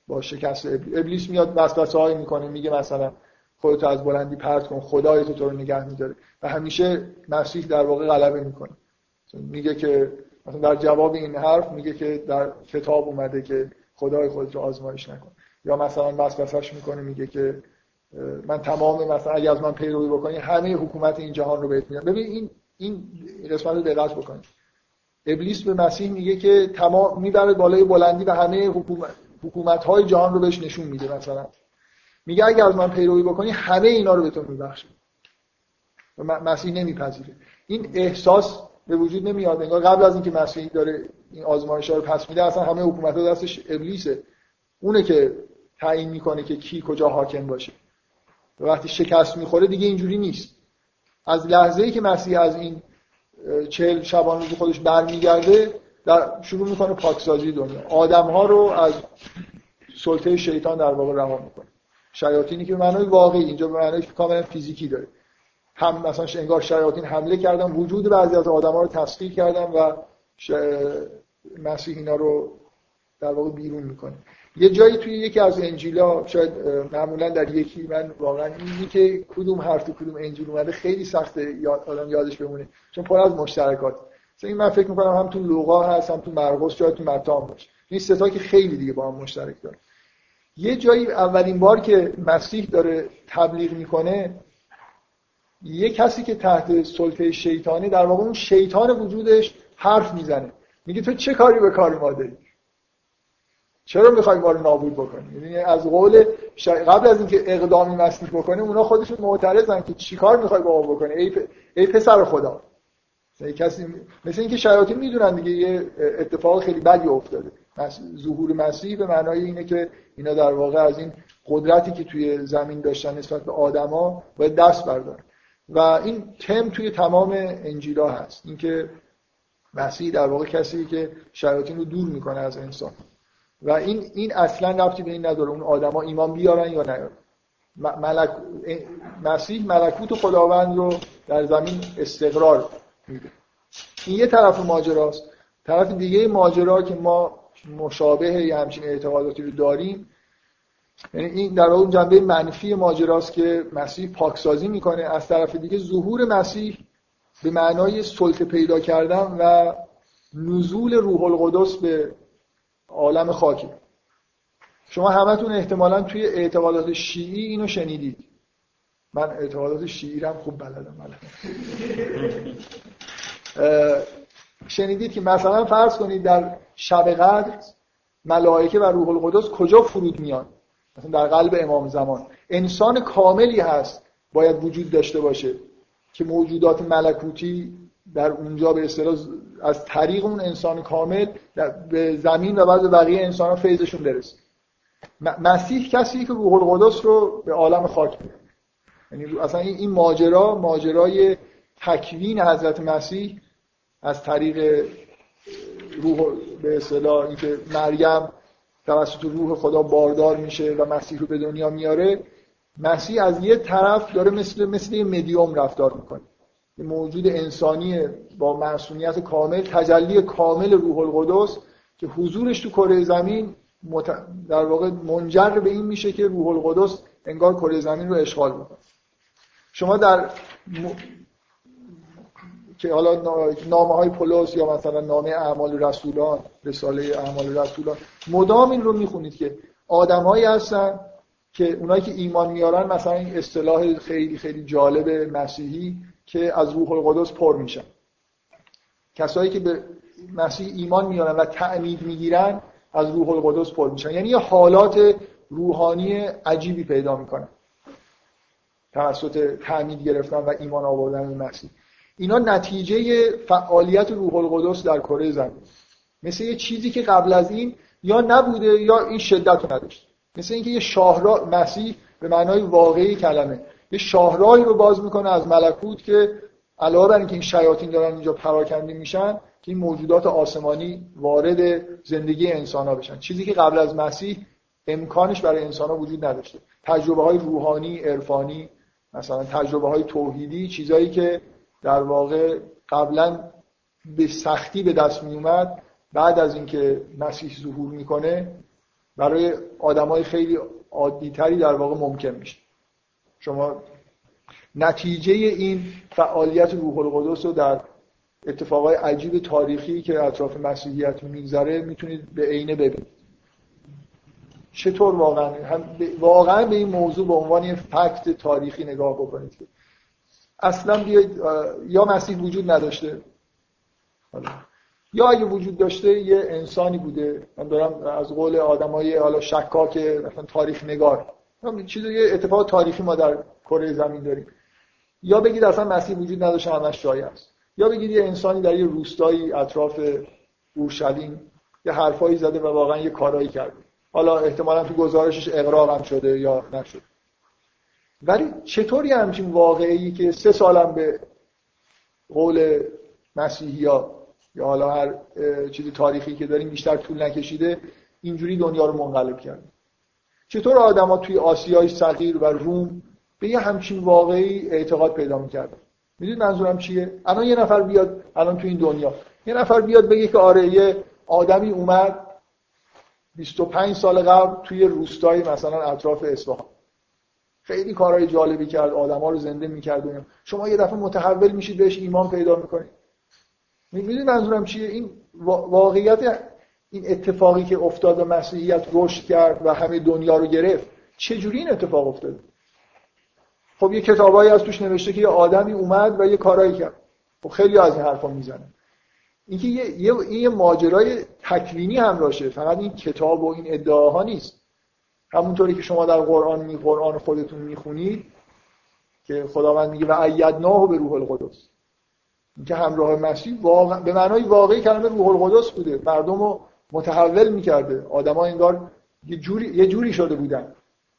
با 0.07 0.21
شکست 0.21 0.65
ابلیس, 0.65 0.97
ابلیس 0.97 1.29
میاد 1.29 1.53
وسوسه 1.55 1.97
هایی 1.97 2.15
می‌کنه 2.15 2.47
میگه 2.47 2.69
مثلا 2.69 3.11
خودتو 3.57 3.87
از 3.87 4.03
بلندی 4.03 4.35
پرت 4.35 4.67
کن 4.67 4.79
خدای 4.79 5.23
تو 5.23 5.33
تو 5.33 5.49
رو 5.49 5.57
نگه 5.57 5.85
میداره. 5.85 6.15
و 6.43 6.49
همیشه 6.49 7.07
مسیح 7.29 7.65
در 7.65 7.85
واقع 7.85 8.07
غلبه 8.07 8.41
می‌کنه. 8.41 8.71
میگه 9.33 9.75
که 9.75 10.11
مثلا 10.45 10.59
در 10.59 10.75
جواب 10.75 11.13
این 11.13 11.35
حرف 11.35 11.71
میگه 11.71 11.93
که 11.93 12.23
در 12.27 12.51
کتاب 12.67 13.07
اومده 13.07 13.41
که 13.41 13.71
خدای 13.95 14.29
خودت 14.29 14.55
رو 14.55 14.61
آزمایش 14.61 15.09
نکن. 15.09 15.31
یا 15.65 15.75
مثلا 15.75 16.25
وسوسهش 16.25 16.73
می‌کنه 16.73 17.01
میگه 17.01 17.27
که 17.27 17.63
من 18.47 18.57
تمام 18.57 19.07
مثلا 19.07 19.33
اگه 19.33 19.51
از 19.51 19.61
من 19.61 19.71
پیروی 19.71 20.07
بکنی 20.07 20.37
همه 20.37 20.73
حکومت 20.73 21.19
این 21.19 21.33
جهان 21.33 21.61
رو 21.61 21.67
بهت 21.67 21.91
میدم 21.91 22.05
ببین 22.05 22.25
این 22.25 22.49
این 22.77 23.11
قسمت 23.49 23.73
رو 23.73 23.81
دقت 23.81 24.15
بکنید 24.15 24.45
ابلیس 25.25 25.63
به 25.63 25.73
مسیح 25.73 26.11
میگه 26.11 26.35
که 26.35 26.67
تمام 26.67 27.21
می‌بره 27.21 27.53
بالای 27.53 27.83
بلندی 27.83 28.23
و 28.23 28.31
همه 28.31 28.67
حکومت 28.67 29.15
حکومت 29.43 29.83
های 29.83 30.03
جهان 30.03 30.33
رو 30.33 30.39
بهش 30.39 30.63
نشون 30.63 30.85
میده 30.85 31.15
مثلا. 31.17 31.47
میگه 32.25 32.45
اگه 32.45 32.65
از 32.65 32.75
من 32.75 32.91
پیروی 32.91 33.23
بکنی 33.23 33.51
همه 33.51 33.87
اینا 33.87 34.13
رو 34.13 34.23
به 34.23 34.29
تو 34.29 34.43
میبخشه 34.47 34.87
و 36.17 36.23
مسیح 36.23 36.73
نمیپذیره. 36.73 37.35
این 37.67 37.91
احساس 37.93 38.59
به 38.87 38.95
وجود 38.95 39.27
نمیاد. 39.27 39.61
انگار 39.61 39.81
قبل 39.81 40.03
از 40.03 40.13
اینکه 40.13 40.31
مسیح 40.31 40.67
داره 40.67 41.09
این 41.31 41.43
آزمایش 41.43 41.89
ها 41.89 41.95
رو 41.95 42.01
پس 42.01 42.29
میده 42.29 42.43
اصلا 42.43 42.63
همه 42.63 42.81
حکومت 42.81 43.17
ها 43.17 43.23
دستش 43.23 43.59
ابلیسه. 43.69 44.23
اونه 44.79 45.03
که 45.03 45.35
تعیین 45.79 46.09
می‌کنه 46.09 46.43
که 46.43 46.55
کی 46.55 46.83
کجا 46.87 47.09
حاکم 47.09 47.47
باشه. 47.47 47.71
و 48.59 48.65
وقتی 48.65 48.87
شکست 48.87 49.37
می‌خوره 49.37 49.67
دیگه 49.67 49.87
اینجوری 49.87 50.17
نیست. 50.17 50.55
از 51.25 51.47
لحظه 51.47 51.83
ای 51.83 51.91
که 51.91 52.01
مسیح 52.01 52.41
از 52.41 52.55
این 52.55 52.81
چهل 53.69 54.01
شبان 54.01 54.41
روز 54.41 54.53
خودش 54.53 54.79
برمیگرده 54.79 55.73
در 56.05 56.41
شروع 56.41 56.69
می‌کنه 56.69 56.93
پاکسازی 56.93 57.51
دنیا. 57.51 57.81
آدم 57.89 58.23
ها 58.23 58.45
رو 58.45 58.59
از 58.59 58.93
سلطه 59.97 60.37
شیطان 60.37 60.77
در 60.77 60.93
واقع 60.93 61.13
رها 61.13 61.37
می‌کنه. 61.37 61.65
شیاطینی 62.13 62.65
که 62.65 62.75
به 62.75 62.79
معنای 62.79 63.05
واقعی 63.05 63.43
اینجا 63.43 63.67
به 63.67 63.73
معنای 63.73 64.01
کاملا 64.01 64.41
فیزیکی 64.41 64.87
داره. 64.87 65.07
هم 65.75 66.07
مثلا 66.07 66.41
انگار 66.41 66.61
شیاطین 66.61 67.05
حمله 67.05 67.37
کردن 67.37 67.71
وجود 67.71 68.09
بعضی 68.09 68.35
از 68.35 68.47
آدم 68.47 68.71
ها 68.71 68.81
رو 68.81 68.87
تسخیر 68.87 69.33
کردن 69.33 69.63
و 69.63 69.95
مسیح 71.63 71.97
اینا 71.97 72.15
رو 72.15 72.51
در 73.19 73.33
واقع 73.33 73.49
بیرون 73.49 73.83
می‌کنه. 73.83 74.13
یه 74.57 74.69
جایی 74.69 74.97
توی 74.97 75.17
یکی 75.17 75.39
از 75.39 75.61
انجیلا 75.61 76.27
شاید 76.27 76.51
معمولا 76.91 77.29
در 77.29 77.55
یکی 77.55 77.87
من 77.87 78.11
واقعا 78.19 78.45
اینی 78.45 78.85
که 78.85 79.25
کدوم 79.35 79.61
حرف 79.61 79.83
تو 79.83 79.93
کدوم 79.93 80.15
انجیل 80.15 80.49
اومده 80.49 80.71
خیلی 80.71 81.05
سخته 81.05 81.53
یاد 81.61 81.83
آدم 81.87 82.09
یادش 82.09 82.37
بمونه 82.37 82.67
چون 82.91 83.03
پر 83.03 83.19
از 83.19 83.31
مشترکات. 83.33 83.95
مثلا 84.37 84.47
این 84.47 84.57
من 84.57 84.69
فکر 84.69 84.87
می‌کنم 84.87 85.15
هم 85.15 85.29
تو 85.29 85.39
لوقا 85.39 85.83
هست 85.83 86.09
هم 86.09 86.19
تو 86.19 86.31
مرقس 86.31 86.71
شاید 86.71 86.93
تو 86.93 87.03
متی 87.03 87.31
باشه. 87.31 87.69
این 87.87 87.99
ستا 87.99 88.29
که 88.29 88.39
خیلی 88.39 88.77
دیگه 88.77 88.93
با 88.93 89.11
هم 89.11 89.15
مشترک 89.15 89.61
داره 89.61 89.77
یه 90.57 90.75
جایی 90.75 91.07
اولین 91.07 91.59
بار 91.59 91.79
که 91.79 92.13
مسیح 92.25 92.65
داره 92.65 93.09
تبلیغ 93.27 93.71
می‌کنه 93.71 94.35
یه 95.65 95.89
کسی 95.89 96.23
که 96.23 96.35
تحت 96.35 96.83
سلطه 96.83 97.31
شیطانی 97.31 97.89
در 97.89 98.05
واقع 98.05 98.23
اون 98.23 98.33
شیطان 98.33 98.89
وجودش 98.99 99.53
حرف 99.75 100.13
می‌زنه. 100.13 100.51
میگه 100.85 101.01
تو 101.01 101.13
چه 101.13 101.33
کاری 101.33 101.59
به 101.59 101.69
کار 101.69 101.99
ما 101.99 102.13
داری 102.13 102.37
چرا 103.85 104.11
می‌خوای 104.11 104.39
ما 104.39 104.51
رو 104.51 104.61
نابود 104.61 104.93
بکنی؟ 104.93 105.41
یعنی 105.41 105.57
از 105.57 105.83
قول 105.83 106.23
قبل 106.87 107.07
از 107.07 107.17
اینکه 107.17 107.43
اقدامی 107.47 107.95
مسیح 107.95 108.29
بکنه 108.29 108.61
اونا 108.61 108.83
خودشون 108.83 109.17
معترضن 109.21 109.81
که 109.81 109.93
چیکار 109.93 110.37
می‌خوای 110.37 110.61
با 110.61 110.81
ما 110.81 110.95
بکنه 110.95 111.13
ای, 111.15 111.29
پ... 111.29 111.49
ای 111.77 111.87
پسر 111.87 112.23
خدا. 112.23 112.61
ای 113.41 113.53
کسی 113.53 113.85
مثل 114.25 114.41
اینکه 114.41 114.57
شیاطین 114.57 114.97
می‌دونن 114.97 115.35
دیگه 115.35 115.51
یه 115.51 115.91
اتفاق 116.19 116.63
خیلی 116.63 116.79
بدی 116.79 117.07
افتاده. 117.07 117.51
ظهور 118.17 118.53
مسیح 118.53 118.97
به 118.97 119.07
معنای 119.07 119.43
اینه 119.43 119.63
که 119.63 119.89
اینا 120.17 120.33
در 120.33 120.53
واقع 120.53 120.79
از 120.79 120.99
این 120.99 121.13
قدرتی 121.45 121.91
که 121.91 122.03
توی 122.03 122.45
زمین 122.45 122.81
داشتن 122.81 123.17
نسبت 123.17 123.45
به 123.45 123.51
آدما 123.51 124.23
باید 124.37 124.55
دست 124.55 124.85
بردارن. 124.85 125.23
و 125.69 125.79
این 125.79 126.33
تم 126.39 126.69
توی 126.69 126.91
تمام 126.91 127.31
انجیلا 127.37 128.09
هست. 128.09 128.41
اینکه 128.45 128.89
مسیح 129.73 130.11
در 130.11 130.27
واقع 130.27 130.45
کسی 130.45 130.85
که 130.85 131.11
شیاطین 131.33 131.77
رو 131.77 131.85
دور 131.85 132.05
می‌کنه 132.05 132.39
از 132.39 132.57
انسان. 132.57 132.91
و 133.61 133.71
این 133.71 134.11
این 134.13 134.33
اصلا 134.33 134.85
ربطی 134.85 135.03
به 135.03 135.11
این 135.11 135.25
نداره 135.25 135.49
اون 135.49 135.61
آدما 135.61 136.01
ایمان 136.01 136.33
بیارن 136.33 136.71
یا 136.71 136.83
نیارن 136.83 137.09
ملک... 137.75 138.29
مسیح 139.23 139.65
ملکوت 139.65 140.13
خداوند 140.13 140.77
رو 140.77 140.93
در 141.27 141.45
زمین 141.45 141.81
استقرار 141.97 142.69
میده. 143.07 143.31
این 144.05 144.19
یه 144.19 144.27
طرف 144.27 144.59
ماجراست. 144.59 145.23
طرف 145.65 145.91
دیگه 145.91 146.27
ماجرا 146.27 146.81
که 146.81 146.95
ما 146.95 147.39
مشابه 147.77 148.27
یه 148.27 148.57
همچین 148.57 148.83
اعتقاداتی 148.83 149.43
رو 149.43 149.51
داریم 149.51 150.09
یعنی 151.13 151.29
این 151.29 151.53
در 151.53 151.65
اون 151.65 151.89
جنبه 151.89 152.19
منفی 152.19 152.73
ماجراست 152.73 153.33
که 153.33 153.65
مسیح 153.73 154.11
پاکسازی 154.11 154.67
می‌کنه. 154.67 155.03
از 155.03 155.27
طرف 155.27 155.55
دیگه 155.55 155.77
ظهور 155.77 156.25
مسیح 156.25 156.77
به 157.43 157.51
معنای 157.51 158.03
سلطه 158.03 158.45
پیدا 158.45 158.79
کردن 158.79 159.37
و 159.39 159.73
نزول 160.33 160.93
روح 160.93 161.23
القدس 161.23 161.75
به 161.75 162.15
عالم 162.87 163.31
خاکی 163.31 163.69
شما 164.89 165.09
همتون 165.09 165.51
احتمالا 165.51 166.01
توی 166.01 166.25
اعتقادات 166.25 166.93
شیعی 166.93 167.45
اینو 167.45 167.67
شنیدید. 167.67 168.25
من 169.13 169.29
اعتقادات 169.29 169.85
شیعی 169.85 170.19
هم 170.19 170.33
خوب 170.33 170.57
بلدم. 170.57 170.97
بلدم 170.97 171.17
شنیدید 174.67 175.11
که 175.11 175.21
مثلا 175.21 175.65
فرض 175.65 175.97
کنید 175.97 176.23
در 176.23 176.57
شب 176.75 177.09
قدر 177.09 177.59
ملائکه 178.25 178.79
و 178.79 178.83
روح 178.83 179.09
القدس 179.09 179.49
کجا 179.49 179.81
فرود 179.81 180.19
میان؟ 180.19 180.45
مثلا 180.97 181.11
در 181.11 181.27
قلب 181.27 181.57
امام 181.59 181.87
زمان. 181.87 182.25
انسان 182.49 182.99
کاملی 182.99 183.59
هست 183.59 184.03
باید 184.33 184.63
وجود 184.63 184.91
داشته 184.91 185.19
باشه 185.19 185.53
که 186.13 186.23
موجودات 186.23 186.81
ملکوتی 186.81 187.73
در 188.13 188.31
اونجا 188.31 188.73
به 188.73 188.85
اصطلاح 188.85 189.15
از 189.61 189.85
طریق 189.85 190.25
اون 190.25 190.39
انسان 190.39 190.83
کامل 190.83 191.25
به 191.89 192.17
زمین 192.17 192.59
و 192.59 192.65
بعد 192.65 192.91
بقیه 192.91 193.21
انسان 193.25 193.49
ها 193.49 193.55
فیضشون 193.55 194.03
برسه. 194.03 194.35
مسیح 195.21 195.89
کسی 195.89 196.25
که 196.25 196.33
روح 196.33 196.53
القدس 196.53 197.05
رو 197.05 197.43
به 197.45 197.53
عالم 197.53 197.87
خاک 197.87 198.17
میده 198.21 198.35
یعنی 199.11 199.39
اصلا 199.39 199.61
این 199.61 199.89
ماجرا 199.89 200.55
ماجرای 200.55 201.37
تکوین 201.81 202.39
حضرت 202.41 202.79
مسیح 202.79 203.41
از 204.01 204.23
طریق 204.23 204.85
روح 206.01 206.35
به 206.61 206.77
اصطلاح 206.77 207.25
اینکه 207.25 207.57
مریم 207.73 208.29
توسط 208.85 209.23
روح 209.23 209.55
خدا 209.55 209.81
باردار 209.81 210.37
میشه 210.37 210.75
و 210.79 210.85
مسیح 210.85 211.19
رو 211.19 211.27
به 211.27 211.37
دنیا 211.37 211.69
میاره 211.69 212.23
مسیح 212.77 213.23
از 213.23 213.43
یه 213.43 213.55
طرف 213.55 214.13
داره 214.13 214.31
مثل 214.31 214.65
مثل 214.65 214.93
یه 214.93 215.03
مدیوم 215.03 215.53
رفتار 215.53 215.93
می‌کنه. 215.93 216.21
یه 216.77 216.85
موجود 216.85 217.27
انسانی 217.27 218.07
با 218.37 218.57
معصومیت 218.57 219.19
کامل 219.19 219.61
تجلی 219.61 220.21
کامل 220.21 220.73
روح 220.73 220.97
القدس 220.97 221.57
که 221.97 222.07
حضورش 222.07 222.59
تو 222.59 222.69
کره 222.69 223.03
زمین 223.03 223.55
در 224.49 224.65
واقع 224.65 224.89
منجر 224.89 225.49
به 225.49 225.69
این 225.69 225.85
میشه 225.85 226.11
که 226.11 226.27
روح 226.27 226.47
القدس 226.47 227.01
انگار 227.25 227.55
کره 227.55 227.79
زمین 227.79 228.09
رو 228.09 228.15
اشغال 228.15 228.51
می‌کنه. 228.51 228.77
شما 229.73 229.97
در 229.97 230.29
که 232.87 232.93
حالا 232.93 233.21
نامه 233.69 233.95
های 233.95 234.09
پولس 234.09 234.55
یا 234.55 234.75
مثلا 234.75 235.01
نامه 235.01 235.29
اعمال 235.29 235.83
رسولان 235.83 236.39
رساله 236.63 237.17
اعمال 237.17 237.57
رسولان 237.57 237.97
مدام 238.27 238.71
این 238.71 238.81
رو 238.81 238.93
می‌خونید 238.93 239.35
که 239.35 239.57
آدمایی 239.87 240.43
هستن 240.43 240.99
که 241.53 241.73
اونایی 241.73 242.01
که 242.01 242.11
ایمان 242.11 242.51
میارن 242.51 242.87
مثلا 242.87 243.13
این 243.13 243.37
اصطلاح 243.37 243.97
خیلی 243.99 244.37
خیلی 244.37 244.63
جالب 244.63 245.37
مسیحی 245.37 245.97
که 246.25 246.59
از 246.59 246.71
روح 246.71 246.91
القدس 246.91 247.31
پر 247.31 247.55
میشن. 247.55 247.83
کسایی 249.15 249.49
که 249.49 249.59
به 249.59 249.83
مسیح 250.33 250.73
ایمان 250.75 251.07
میارن 251.07 251.35
و 251.35 251.45
تعمید 251.45 252.01
می‌گیرن 252.01 252.61
از 252.93 253.09
روح 253.09 253.29
القدس 253.29 253.71
پر 253.71 253.89
میشن. 253.89 254.11
یعنی 254.11 254.29
یه 254.29 254.37
حالات 254.37 255.15
روحانی 255.49 256.17
عجیبی 256.45 256.83
پیدا 256.83 257.15
می‌کنن. 257.15 257.47
توسط 258.93 259.59
تعمید 259.67 260.03
گرفتن 260.03 260.37
و 260.37 260.53
ایمان 260.59 260.85
آوردن 260.85 261.37
به 261.37 261.45
مسیح. 261.45 261.69
اینا 262.17 262.39
نتیجه 262.39 263.31
فعالیت 263.47 264.11
روح 264.11 264.35
القدس 264.35 264.83
در 264.83 264.99
کره 264.99 265.31
زمین. 265.31 265.61
مثل 266.23 266.43
یه 266.43 266.55
چیزی 266.55 266.89
که 266.89 267.01
قبل 267.01 267.33
از 267.33 267.51
این 267.51 267.75
یا 268.03 268.21
نبوده 268.21 268.81
یا 268.81 269.07
این 269.07 269.17
شدت 269.17 269.63
رو 269.63 269.73
نداشت. 269.73 270.07
مثل 270.37 270.53
اینکه 270.53 270.69
یه 270.69 270.79
شاهراه 270.79 271.49
مسیح 271.49 271.95
به 272.19 272.27
معنای 272.27 272.61
واقعی 272.61 273.15
کلمه. 273.15 273.59
یه 273.91 273.99
شاهراهی 273.99 274.63
رو 274.63 274.73
باز 274.73 275.03
می‌کنه 275.03 275.29
از 275.29 275.47
ملکوت 275.47 276.03
که 276.03 276.41
علاوه 276.79 277.07
بر 277.07 277.17
اینکه 277.17 277.33
این 277.33 277.41
شیاطین 277.41 277.89
دارن 277.89 278.13
اینجا 278.13 278.33
پراکنده 278.33 278.93
میشن 278.93 279.33
که 279.33 279.71
این 279.71 279.77
موجودات 279.77 280.25
آسمانی 280.25 281.05
وارد 281.15 281.81
زندگی 282.03 282.51
انسان 282.51 282.87
ها 282.87 282.95
بشن. 282.95 283.19
چیزی 283.19 283.45
که 283.45 283.53
قبل 283.53 283.79
از 283.79 283.95
مسیح 283.95 284.37
امکانش 284.87 285.41
برای 285.41 285.63
انسان 285.63 285.89
ها 285.89 285.97
وجود 285.97 286.25
نداشته. 286.25 286.59
تجربه 286.83 287.23
های 287.23 287.37
روحانی 287.37 287.99
عرفانی 287.99 288.69
مثلا 289.13 289.43
تجربه 289.43 289.89
های 289.89 290.03
توحیدی 290.03 290.67
چیزایی 290.67 291.09
که 291.09 291.41
در 291.85 292.03
واقع 292.03 292.59
قبلا 292.89 293.39
به 294.17 294.27
سختی 294.27 294.83
به 294.83 294.93
دست 294.93 295.23
می 295.23 295.35
اومد 295.35 295.81
بعد 296.13 296.39
از 296.39 296.55
اینکه 296.55 297.01
مسیح 297.19 297.57
ظهور 297.61 297.91
می‌کنه 297.91 298.51
برای 299.17 299.53
آدمای 299.79 300.23
خیلی 300.23 300.57
عادیتری 300.91 301.57
در 301.57 301.73
واقع 301.73 301.97
ممکن 301.97 302.29
میشه. 302.29 302.57
شما 303.39 303.81
نتیجه 304.75 305.33
این 305.33 305.83
فعالیت 306.11 306.73
روح 306.73 306.97
القدس 306.97 307.45
رو 307.45 307.51
در 307.51 307.81
اتفاقای 308.47 308.95
عجیب 308.95 309.39
تاریخی 309.39 310.01
که 310.01 310.23
اطراف 310.23 310.57
مسیحیت 310.57 311.23
میگذره 311.23 311.81
می‌تونید 311.81 312.35
به 312.35 312.45
عینه 312.45 312.75
ببینید. 312.75 313.15
چطور 314.73 315.15
واقعا؟ 315.15 315.65
هم 315.65 315.83
واقعا 316.19 316.65
به 316.65 316.75
این 316.75 316.89
موضوع 316.89 317.27
به 317.27 317.33
عنوان 317.33 317.63
یه 317.63 317.75
فکت 317.75 318.29
تاریخی 318.29 318.83
نگاه 318.83 319.13
بکنید 319.13 319.67
اصلا 320.59 321.03
بیاید 321.03 321.41
یا 321.87 322.05
مسیح 322.05 322.37
وجود 322.37 322.71
نداشته. 322.71 323.21
یا 325.13 325.27
اگه 325.27 325.45
وجود 325.45 325.77
داشته 325.77 326.19
یه 326.19 326.45
انسانی 326.49 326.97
بوده. 326.97 327.47
من 327.57 327.67
دارم 327.67 328.03
از 328.03 328.27
قول 328.27 328.55
آدمای 328.55 329.17
حالا 329.17 329.41
شکاک 329.41 329.97
مثلا 329.97 330.43
تاریخ 330.43 330.83
نگار. 330.83 331.31
چیزی 331.85 332.13
یه 332.13 332.33
اتفاق 332.33 332.65
تاریخی 332.69 333.03
ما 333.03 333.15
در 333.15 333.37
کره 333.65 333.93
زمین 333.93 334.23
داریم. 334.23 334.47
یا 335.23 335.41
بگید 335.41 335.63
اصلا 335.63 335.85
مسیح 335.85 336.17
وجود 336.17 336.43
نداشته 336.43 336.71
همش 336.71 337.03
جایه 337.03 337.25
است. 337.25 337.53
یا 337.77 337.89
بگید 337.89 338.11
یه 338.11 338.23
انسانی 338.23 338.61
در 338.61 338.75
یه 338.75 338.85
روستایی 338.85 339.53
اطراف 339.53 339.99
اورشلیم 340.75 341.51
یه 341.85 341.91
حرفایی 341.91 342.37
زده 342.37 342.59
و 342.59 342.67
واقعا 342.67 342.97
یه 342.97 343.09
کارایی 343.09 343.47
کرده. 343.47 343.77
حالا 344.13 344.39
احتمالا 344.39 344.83
تو 344.83 344.93
گزارشش 344.93 345.49
اقرار 345.53 345.89
هم 345.89 346.03
شده 346.03 346.39
یا 346.39 346.65
نشده. 346.73 347.01
ولی 348.27 348.53
چطوری 348.63 349.11
همچین 349.11 349.51
واقعی 349.51 350.11
که 350.11 350.31
سه 350.31 350.51
سالم 350.51 350.91
به 350.91 351.19
قول 352.29 352.79
مسیحی 353.35 353.71
یا 353.71 354.11
یا 354.55 354.65
حالا 354.65 354.91
هر 354.91 355.13
چیز 355.71 355.93
تاریخی 355.93 356.35
که 356.35 356.47
داریم 356.47 356.69
بیشتر 356.69 356.97
طول 356.97 357.23
نکشیده 357.23 357.77
اینجوری 358.21 358.57
دنیا 358.57 358.85
رو 358.85 358.93
منقلب 358.93 359.39
کرد 359.39 359.63
چطور 360.47 360.77
آدما 360.77 361.17
توی 361.17 361.37
آسیای 361.37 361.87
صغیر 361.87 362.37
و 362.37 362.45
روم 362.45 363.01
به 363.39 363.47
یه 363.47 363.59
همچین 363.59 363.99
واقعی 363.99 364.69
اعتقاد 364.69 365.13
پیدا 365.13 365.37
می‌کردن؟ 365.37 365.77
می‌دونید 366.19 366.43
منظورم 366.43 366.77
چیه؟ 366.77 367.21
الان 367.25 367.45
یه 367.45 367.55
نفر 367.55 367.81
بیاد 367.81 368.23
الان 368.35 368.57
تو 368.57 368.67
این 368.67 368.77
دنیا 368.77 369.13
یه 369.45 369.53
نفر 369.53 369.81
بیاد 369.81 370.09
بگه 370.09 370.27
که 370.27 370.37
آره 370.37 370.67
یه 370.67 371.03
آدمی 371.25 371.69
اومد 371.69 372.19
25 373.35 373.95
سال 373.95 374.21
قبل 374.21 374.63
توی 374.63 374.83
روستای 374.83 375.43
مثلا 375.43 375.81
اطراف 375.81 376.23
اصفهان. 376.23 376.65
خیلی 377.65 377.93
کارهای 377.93 378.27
جالبی 378.27 378.65
کرد 378.65 378.93
آدما 378.93 379.29
رو 379.29 379.37
زنده 379.37 379.67
می‌کرد 379.67 380.25
شما 380.43 380.69
یه 380.69 380.77
دفعه 380.77 380.95
متحول 380.95 381.51
میشید 381.51 381.77
بهش 381.77 381.97
ایمان 381.97 382.29
پیدا 382.29 382.55
می‌کنید. 382.55 382.89
می‌دونید 383.91 384.21
منظورم 384.21 384.65
چیه؟ 384.65 384.89
این 384.89 385.09
واقعیت 385.43 386.39
این 386.89 387.11
اتفاقی 387.11 387.63
که 387.63 387.79
افتاد 387.79 388.19
و 388.19 388.25
مسیحیت 388.25 388.87
رشد 388.93 389.25
کرد 389.25 389.65
و 389.65 389.73
همه 389.73 389.99
دنیا 389.99 390.37
رو 390.37 390.45
گرفت 390.45 390.87
چه 391.17 391.37
جوری 391.37 391.57
این 391.57 391.71
اتفاق 391.71 392.07
افتاد؟ 392.07 392.39
خب 393.79 393.93
یه 393.93 394.01
کتابایی 394.01 394.49
از 394.49 394.63
توش 394.63 394.81
نوشته 394.81 395.13
که 395.13 395.21
یه 395.21 395.27
آدمی 395.27 395.71
اومد 395.71 396.19
و 396.19 396.25
یه 396.25 396.37
کارایی 396.37 396.73
کرد. 396.73 396.93
خب 397.43 397.49
خیلی 397.49 397.77
از 397.77 397.95
این 397.95 398.05
حرفا 398.05 398.27
می‌زنن 398.27 398.73
اینکه 399.47 399.67
یه 399.67 400.01
یه 400.01 400.15
این 400.15 400.47
ماجرای 400.47 401.25
تکوینی 401.43 401.97
هم 401.97 402.19
راشه 402.19 402.49
فقط 402.49 402.77
این 402.77 402.95
کتاب 402.95 403.43
و 403.43 403.53
این 403.53 403.65
ادعاها 403.67 404.23
نیست. 404.23 404.64
همونطوری 405.31 405.73
که 405.73 405.81
شما 405.81 406.05
در 406.05 406.21
قرآن 406.21 406.65
می 406.65 406.77
قرآن 406.77 407.17
خودتون 407.17 407.59
می‌خونید 407.59 408.25
که 409.23 409.45
خداوند 409.53 409.89
میگه 409.89 410.05
و 410.05 410.21
ایدناه 410.21 410.89
به 410.89 410.97
روح 410.97 411.13
القدس. 411.13 411.57
اینکه 412.57 412.75
همراه 412.75 413.15
مسیح 413.15 413.61
واقع... 413.61 413.99
به 413.99 414.13
معنای 414.13 414.43
واقعی 414.43 414.81
کلمه 414.81 415.09
روح 415.09 415.27
القدس 415.27 415.71
بوده. 415.71 416.01
مردم 416.05 416.39
رو 416.39 416.61
متحول 416.91 417.49
می‌کرده. 417.49 418.07
آدما 418.09 418.45
انگار 418.45 418.91
یه 419.27 419.37
جوری 419.37 419.75
یه 419.75 419.87
جوری 419.87 420.13
شده 420.13 420.35
بودن. 420.35 420.75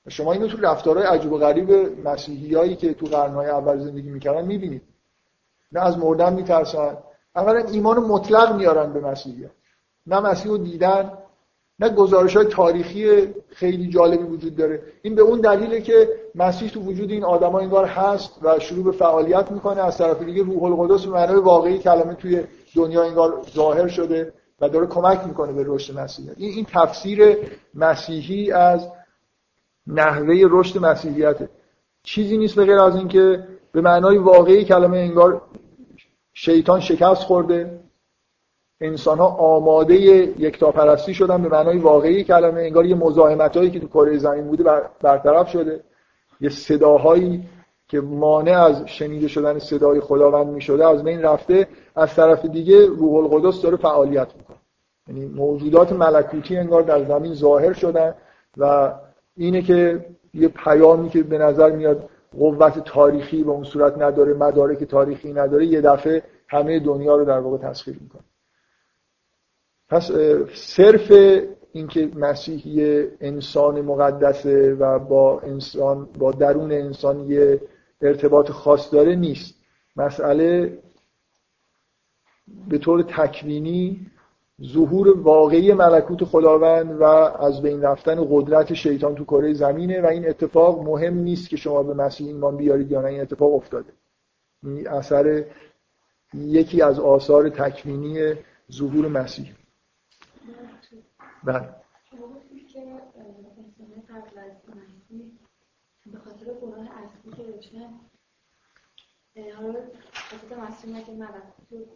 شما 0.09 0.33
اینو 0.33 0.49
تو 0.49 0.59
رفتارهای 0.61 1.07
عجیب 1.07 1.33
و 1.33 1.39
غریب 1.39 1.71
مسیحیایی 2.09 2.77
که 2.77 2.95
تو 2.95 3.07
قرنهای 3.07 3.49
اول 3.49 3.79
زندگی 3.79 4.11
می‌کردن 4.11 4.45
می‌بینید. 4.45 4.83
نه 5.73 5.81
از 5.81 5.99
مردن 5.99 6.33
میترسن. 6.33 6.97
اولا 7.37 7.59
ایمان 7.59 7.99
مطلق 7.99 8.57
میارن 8.57 8.93
به 8.93 9.01
مسیحیت. 9.01 9.51
نه 10.07 10.21
مسیح 10.21 10.51
رو 10.51 10.59
دیدن. 10.59 11.13
نه 11.79 11.89
گزارش 11.89 12.37
های 12.37 12.47
تاریخی 12.47 13.27
خیلی 13.49 13.89
جالبی 13.89 14.25
وجود 14.25 14.57
داره. 14.57 14.83
این 15.03 15.15
به 15.15 15.23
اون 15.23 15.41
دلیله 15.41 15.81
که 15.81 16.09
مسیح 16.35 16.71
تو 16.71 16.81
وجود 16.81 17.11
این 17.11 17.25
آدما 17.25 17.59
انگار 17.59 17.85
هست 17.85 18.39
و 18.43 18.59
شروع 18.59 18.85
به 18.85 18.93
فعالیت 18.93 19.53
می‌کنه. 19.53 19.85
از 19.85 19.99
طرف 19.99 20.23
دیگه 20.23 20.43
روح 20.43 20.63
القدس 20.63 21.05
به 21.05 21.13
معنای 21.13 21.41
واقعی 21.41 21.79
کلمه 21.79 22.15
توی 22.15 22.45
دنیا 22.75 23.03
انگار 23.03 23.43
ظاهر 23.55 23.89
شده 23.89 24.33
و 24.61 24.69
داره 24.69 24.87
کمک 24.87 25.27
می‌کنه 25.27 25.53
به 25.53 25.65
رشد 25.67 25.99
مسیحیت 25.99 26.35
این 26.37 26.51
این 26.51 26.67
تفسیر 26.73 27.37
مسیحی 27.75 28.53
از 28.53 28.89
نحوه 29.87 30.45
رشد 30.51 30.79
مسیحیته. 30.79 31.49
چیزی 32.03 32.39
نیست 32.39 32.55
به 32.55 32.65
غیر 32.65 32.79
از 32.79 32.97
اینکه 32.97 33.45
به 33.73 33.81
معنای 33.81 34.19
واقعی 34.19 34.65
کلمه 34.65 34.99
انگار 34.99 35.43
شیطان 36.35 36.81
شکست 36.81 37.23
خورده. 37.23 37.81
انسان 38.81 39.19
ها 39.19 39.27
آماده 39.27 39.95
یکتاپرستی 40.39 41.15
شدن 41.15 41.43
به 41.43 41.49
معنای 41.49 41.79
واقعی 41.79 42.25
کلمه 42.25 42.61
انگار 42.61 42.87
یه 42.87 42.95
مزاحمت 42.95 43.57
هایی 43.57 43.71
که 43.71 43.81
تو 43.81 43.87
کره 43.87 44.19
زمین 44.19 44.47
بوده 44.47 44.65
برطرف 45.03 45.49
شده. 45.49 45.81
یه 46.41 46.51
صداهایی 46.51 47.43
که 47.89 48.01
مانع 48.01 48.63
از 48.63 48.83
شنیده 48.87 49.29
شدن 49.29 49.59
صدای 49.59 50.01
خداوند 50.01 50.47
می 50.47 50.61
شده 50.61 50.89
از 50.89 51.05
بین 51.05 51.23
رفته 51.23 51.69
از 51.97 52.15
طرف 52.15 52.45
دیگه 52.45 52.87
روح 52.87 53.15
القدس 53.15 53.63
داره 53.63 53.77
فعالیت 53.77 54.29
می‌کنه. 54.37 54.57
یعنی 55.09 55.27
موجودات 55.27 55.93
ملکوتی 55.93 56.57
انگار 56.57 56.83
در 56.83 57.05
زمین 57.05 57.35
ظاهر 57.35 57.73
شدن 57.73 58.15
و 58.57 58.93
اینه 59.37 59.63
که 59.63 60.07
یه 60.35 60.49
پیامی 60.49 61.09
که 61.09 61.23
به 61.23 61.39
نظر 61.39 61.71
میاد 61.71 62.09
قوت 62.39 62.85
تاریخی 62.85 63.43
به 63.43 63.51
اون 63.51 63.65
صورت 63.65 63.99
نداره 63.99 64.35
مدارک 64.35 64.85
تاریخی 64.85 65.33
نداره 65.33 65.67
یه 65.67 65.81
دفعه 65.81 66.23
همه 66.49 66.81
دنیا 66.81 67.17
رو 67.17 67.25
در 67.25 67.39
واقع 67.39 67.59
تسخیر 67.59 67.97
می‌کنه. 68.01 68.23
پس 69.89 70.11
صرف 70.55 71.13
اینکه 71.73 72.11
مسیح 72.15 72.69
یه 72.69 73.13
انسان 73.21 73.81
مقدسه 73.81 74.75
و 74.75 74.99
با 74.99 75.41
انسان 75.41 76.09
با 76.19 76.33
درون 76.33 76.73
انسان 76.73 77.31
یه 77.31 77.61
ارتباط 78.03 78.51
خاص 78.51 78.93
داره 78.95 79.15
نیست. 79.15 79.55
مسئله 79.97 80.79
به 82.69 82.79
طور 82.79 83.03
تکوینی 83.03 84.07
ظهور 84.63 85.21
واقعی 85.21 85.73
ملکوت 85.73 86.25
خداوند 86.25 87.01
و 87.01 87.05
از 87.05 87.63
بین 87.63 87.83
رفتن 87.83 88.27
قدرت 88.31 88.75
شیطان 88.75 89.15
تو 89.15 89.25
کره 89.25 89.53
زمینه 89.53 90.01
و 90.01 90.07
این 90.07 90.29
اتفاق 90.29 90.83
مهم 90.83 91.15
نیست 91.15 91.49
که 91.49 91.57
شما 91.57 91.83
به 91.83 91.95
مسیح 91.95 92.27
ایمان 92.27 92.57
بیارید 92.57 92.91
یا 92.91 93.01
نه. 93.01 93.09
این 93.09 93.21
اتفاق 93.21 93.55
افتاده. 93.55 93.93
اثر 94.87 95.45
یکی 96.35 96.83
از 96.83 97.01
آثار 97.01 97.49
تکوینی 97.49 98.35
ظهور 98.73 99.09
مسیح. 99.09 99.47
بله. 101.47 101.75
به 106.13 106.19
خاطر 106.19 106.47
گناه 106.63 106.89
اصلی 107.05 107.33
که 107.37 107.43
داشتن 107.43 108.01
حالا 109.57 109.75
خاطر 110.31 110.57
مسیح 110.69 110.97
نگه 110.97 111.13
ملکوت 111.13 111.89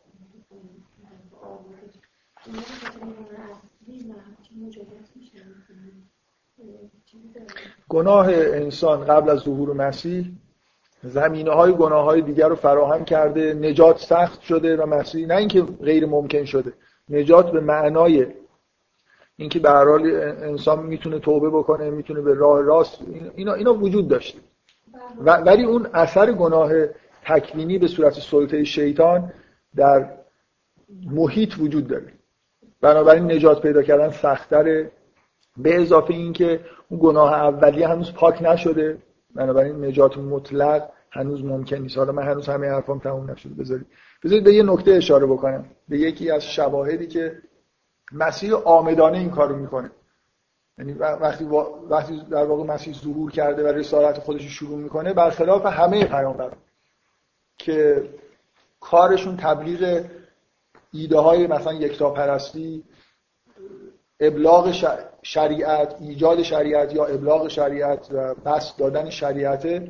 گناه 7.88 8.26
انسان 8.28 9.04
قبل 9.04 9.30
از 9.30 9.38
ظهور 9.38 9.72
مسیح 9.72 10.32
زمینه 11.02 11.50
های 11.50 11.72
گناه 11.72 12.04
های 12.04 12.22
دیگر 12.22 12.48
رو 12.48 12.56
فراهم 12.56 13.04
کرده 13.04 13.54
نجات 13.54 13.98
سخت 13.98 14.40
شده 14.40 14.76
و 14.76 14.86
مسیح 14.86 15.26
نه 15.26 15.36
اینکه 15.36 15.62
غیر 15.62 16.06
ممکن 16.06 16.44
شده 16.44 16.72
نجات 17.08 17.52
به 17.52 17.60
معنای 17.60 18.26
اینکه 19.40 19.58
به 19.58 19.70
هر 19.70 19.84
حال 19.84 20.06
انسان 20.42 20.86
می‌تونه 20.86 21.18
توبه 21.18 21.50
بکنه 21.50 21.90
می‌تونه 21.90 22.20
به 22.20 22.34
راه 22.34 22.60
راست 22.60 23.00
اینا, 23.36 23.52
اینا 23.52 23.74
وجود 23.74 24.08
داشته. 24.08 24.38
ولی 25.20 25.64
اون 25.64 25.86
اثر 25.94 26.32
گناه 26.32 26.72
تکوینی 27.24 27.78
به 27.78 27.86
صورت 27.86 28.12
سلطه 28.12 28.64
شیطان 28.64 29.32
در 29.76 30.10
محیط 31.10 31.58
وجود 31.58 31.86
داره. 31.88 32.12
بنابراین 32.80 33.32
نجات 33.32 33.62
پیدا 33.62 33.82
کردن 33.82 34.10
سختره 34.10 34.90
به 35.56 35.80
اضافه 35.80 36.14
اینکه 36.14 36.60
اون 36.88 37.00
گناه 37.02 37.32
اولیه 37.32 37.88
هنوز 37.88 38.12
پاک 38.12 38.42
نشده. 38.42 38.98
بنابراین 39.34 39.84
نجات 39.84 40.18
مطلق 40.18 40.88
هنوز 41.10 41.44
ممکن 41.44 41.76
نیست. 41.76 41.98
حالا 41.98 42.12
من 42.12 42.22
هنوز 42.22 42.48
همه 42.48 42.68
حرفام 42.68 42.98
تموم 42.98 43.30
نشده. 43.30 43.54
بذارید 43.54 43.86
بذارید 44.24 44.44
به 44.44 44.54
یه 44.54 44.62
نکته 44.62 44.90
اشاره 44.90 45.26
بکنم. 45.26 45.64
به 45.88 45.98
یکی 45.98 46.30
از 46.30 46.44
شواهدی 46.44 47.06
که 47.06 47.32
مسیح 48.12 48.54
آمدانه 48.54 49.18
این 49.18 49.30
کارو 49.30 49.56
می‌کنه. 49.56 49.90
یعنی 50.78 50.92
وقتی 50.92 51.44
وقتی 51.90 52.22
در 52.30 52.44
واقع 52.44 52.64
مسیح 52.64 52.94
ظهور 52.94 53.30
کرده 53.30 53.64
و 53.64 53.66
رسالت 53.66 54.18
خودش 54.18 54.42
شروع 54.42 54.78
می‌کنه 54.78 55.12
برخلاف 55.12 55.66
همه 55.66 56.04
پیامبران 56.04 56.56
که 57.58 58.08
کارشون 58.80 59.36
تبلیغ 59.36 60.04
ایده 60.92 61.18
های 61.18 61.46
مثلا 61.46 61.72
یکتا 61.72 62.10
پرستی 62.10 62.84
ابلاغ 64.20 64.72
شریعت 65.22 65.96
ایجاد 66.00 66.42
شریعت 66.42 66.94
یا 66.94 67.04
ابلاغ 67.04 67.48
شریعت 67.48 68.08
و 68.12 68.34
بس 68.34 68.76
دادن 68.76 69.10
شریعت 69.10 69.82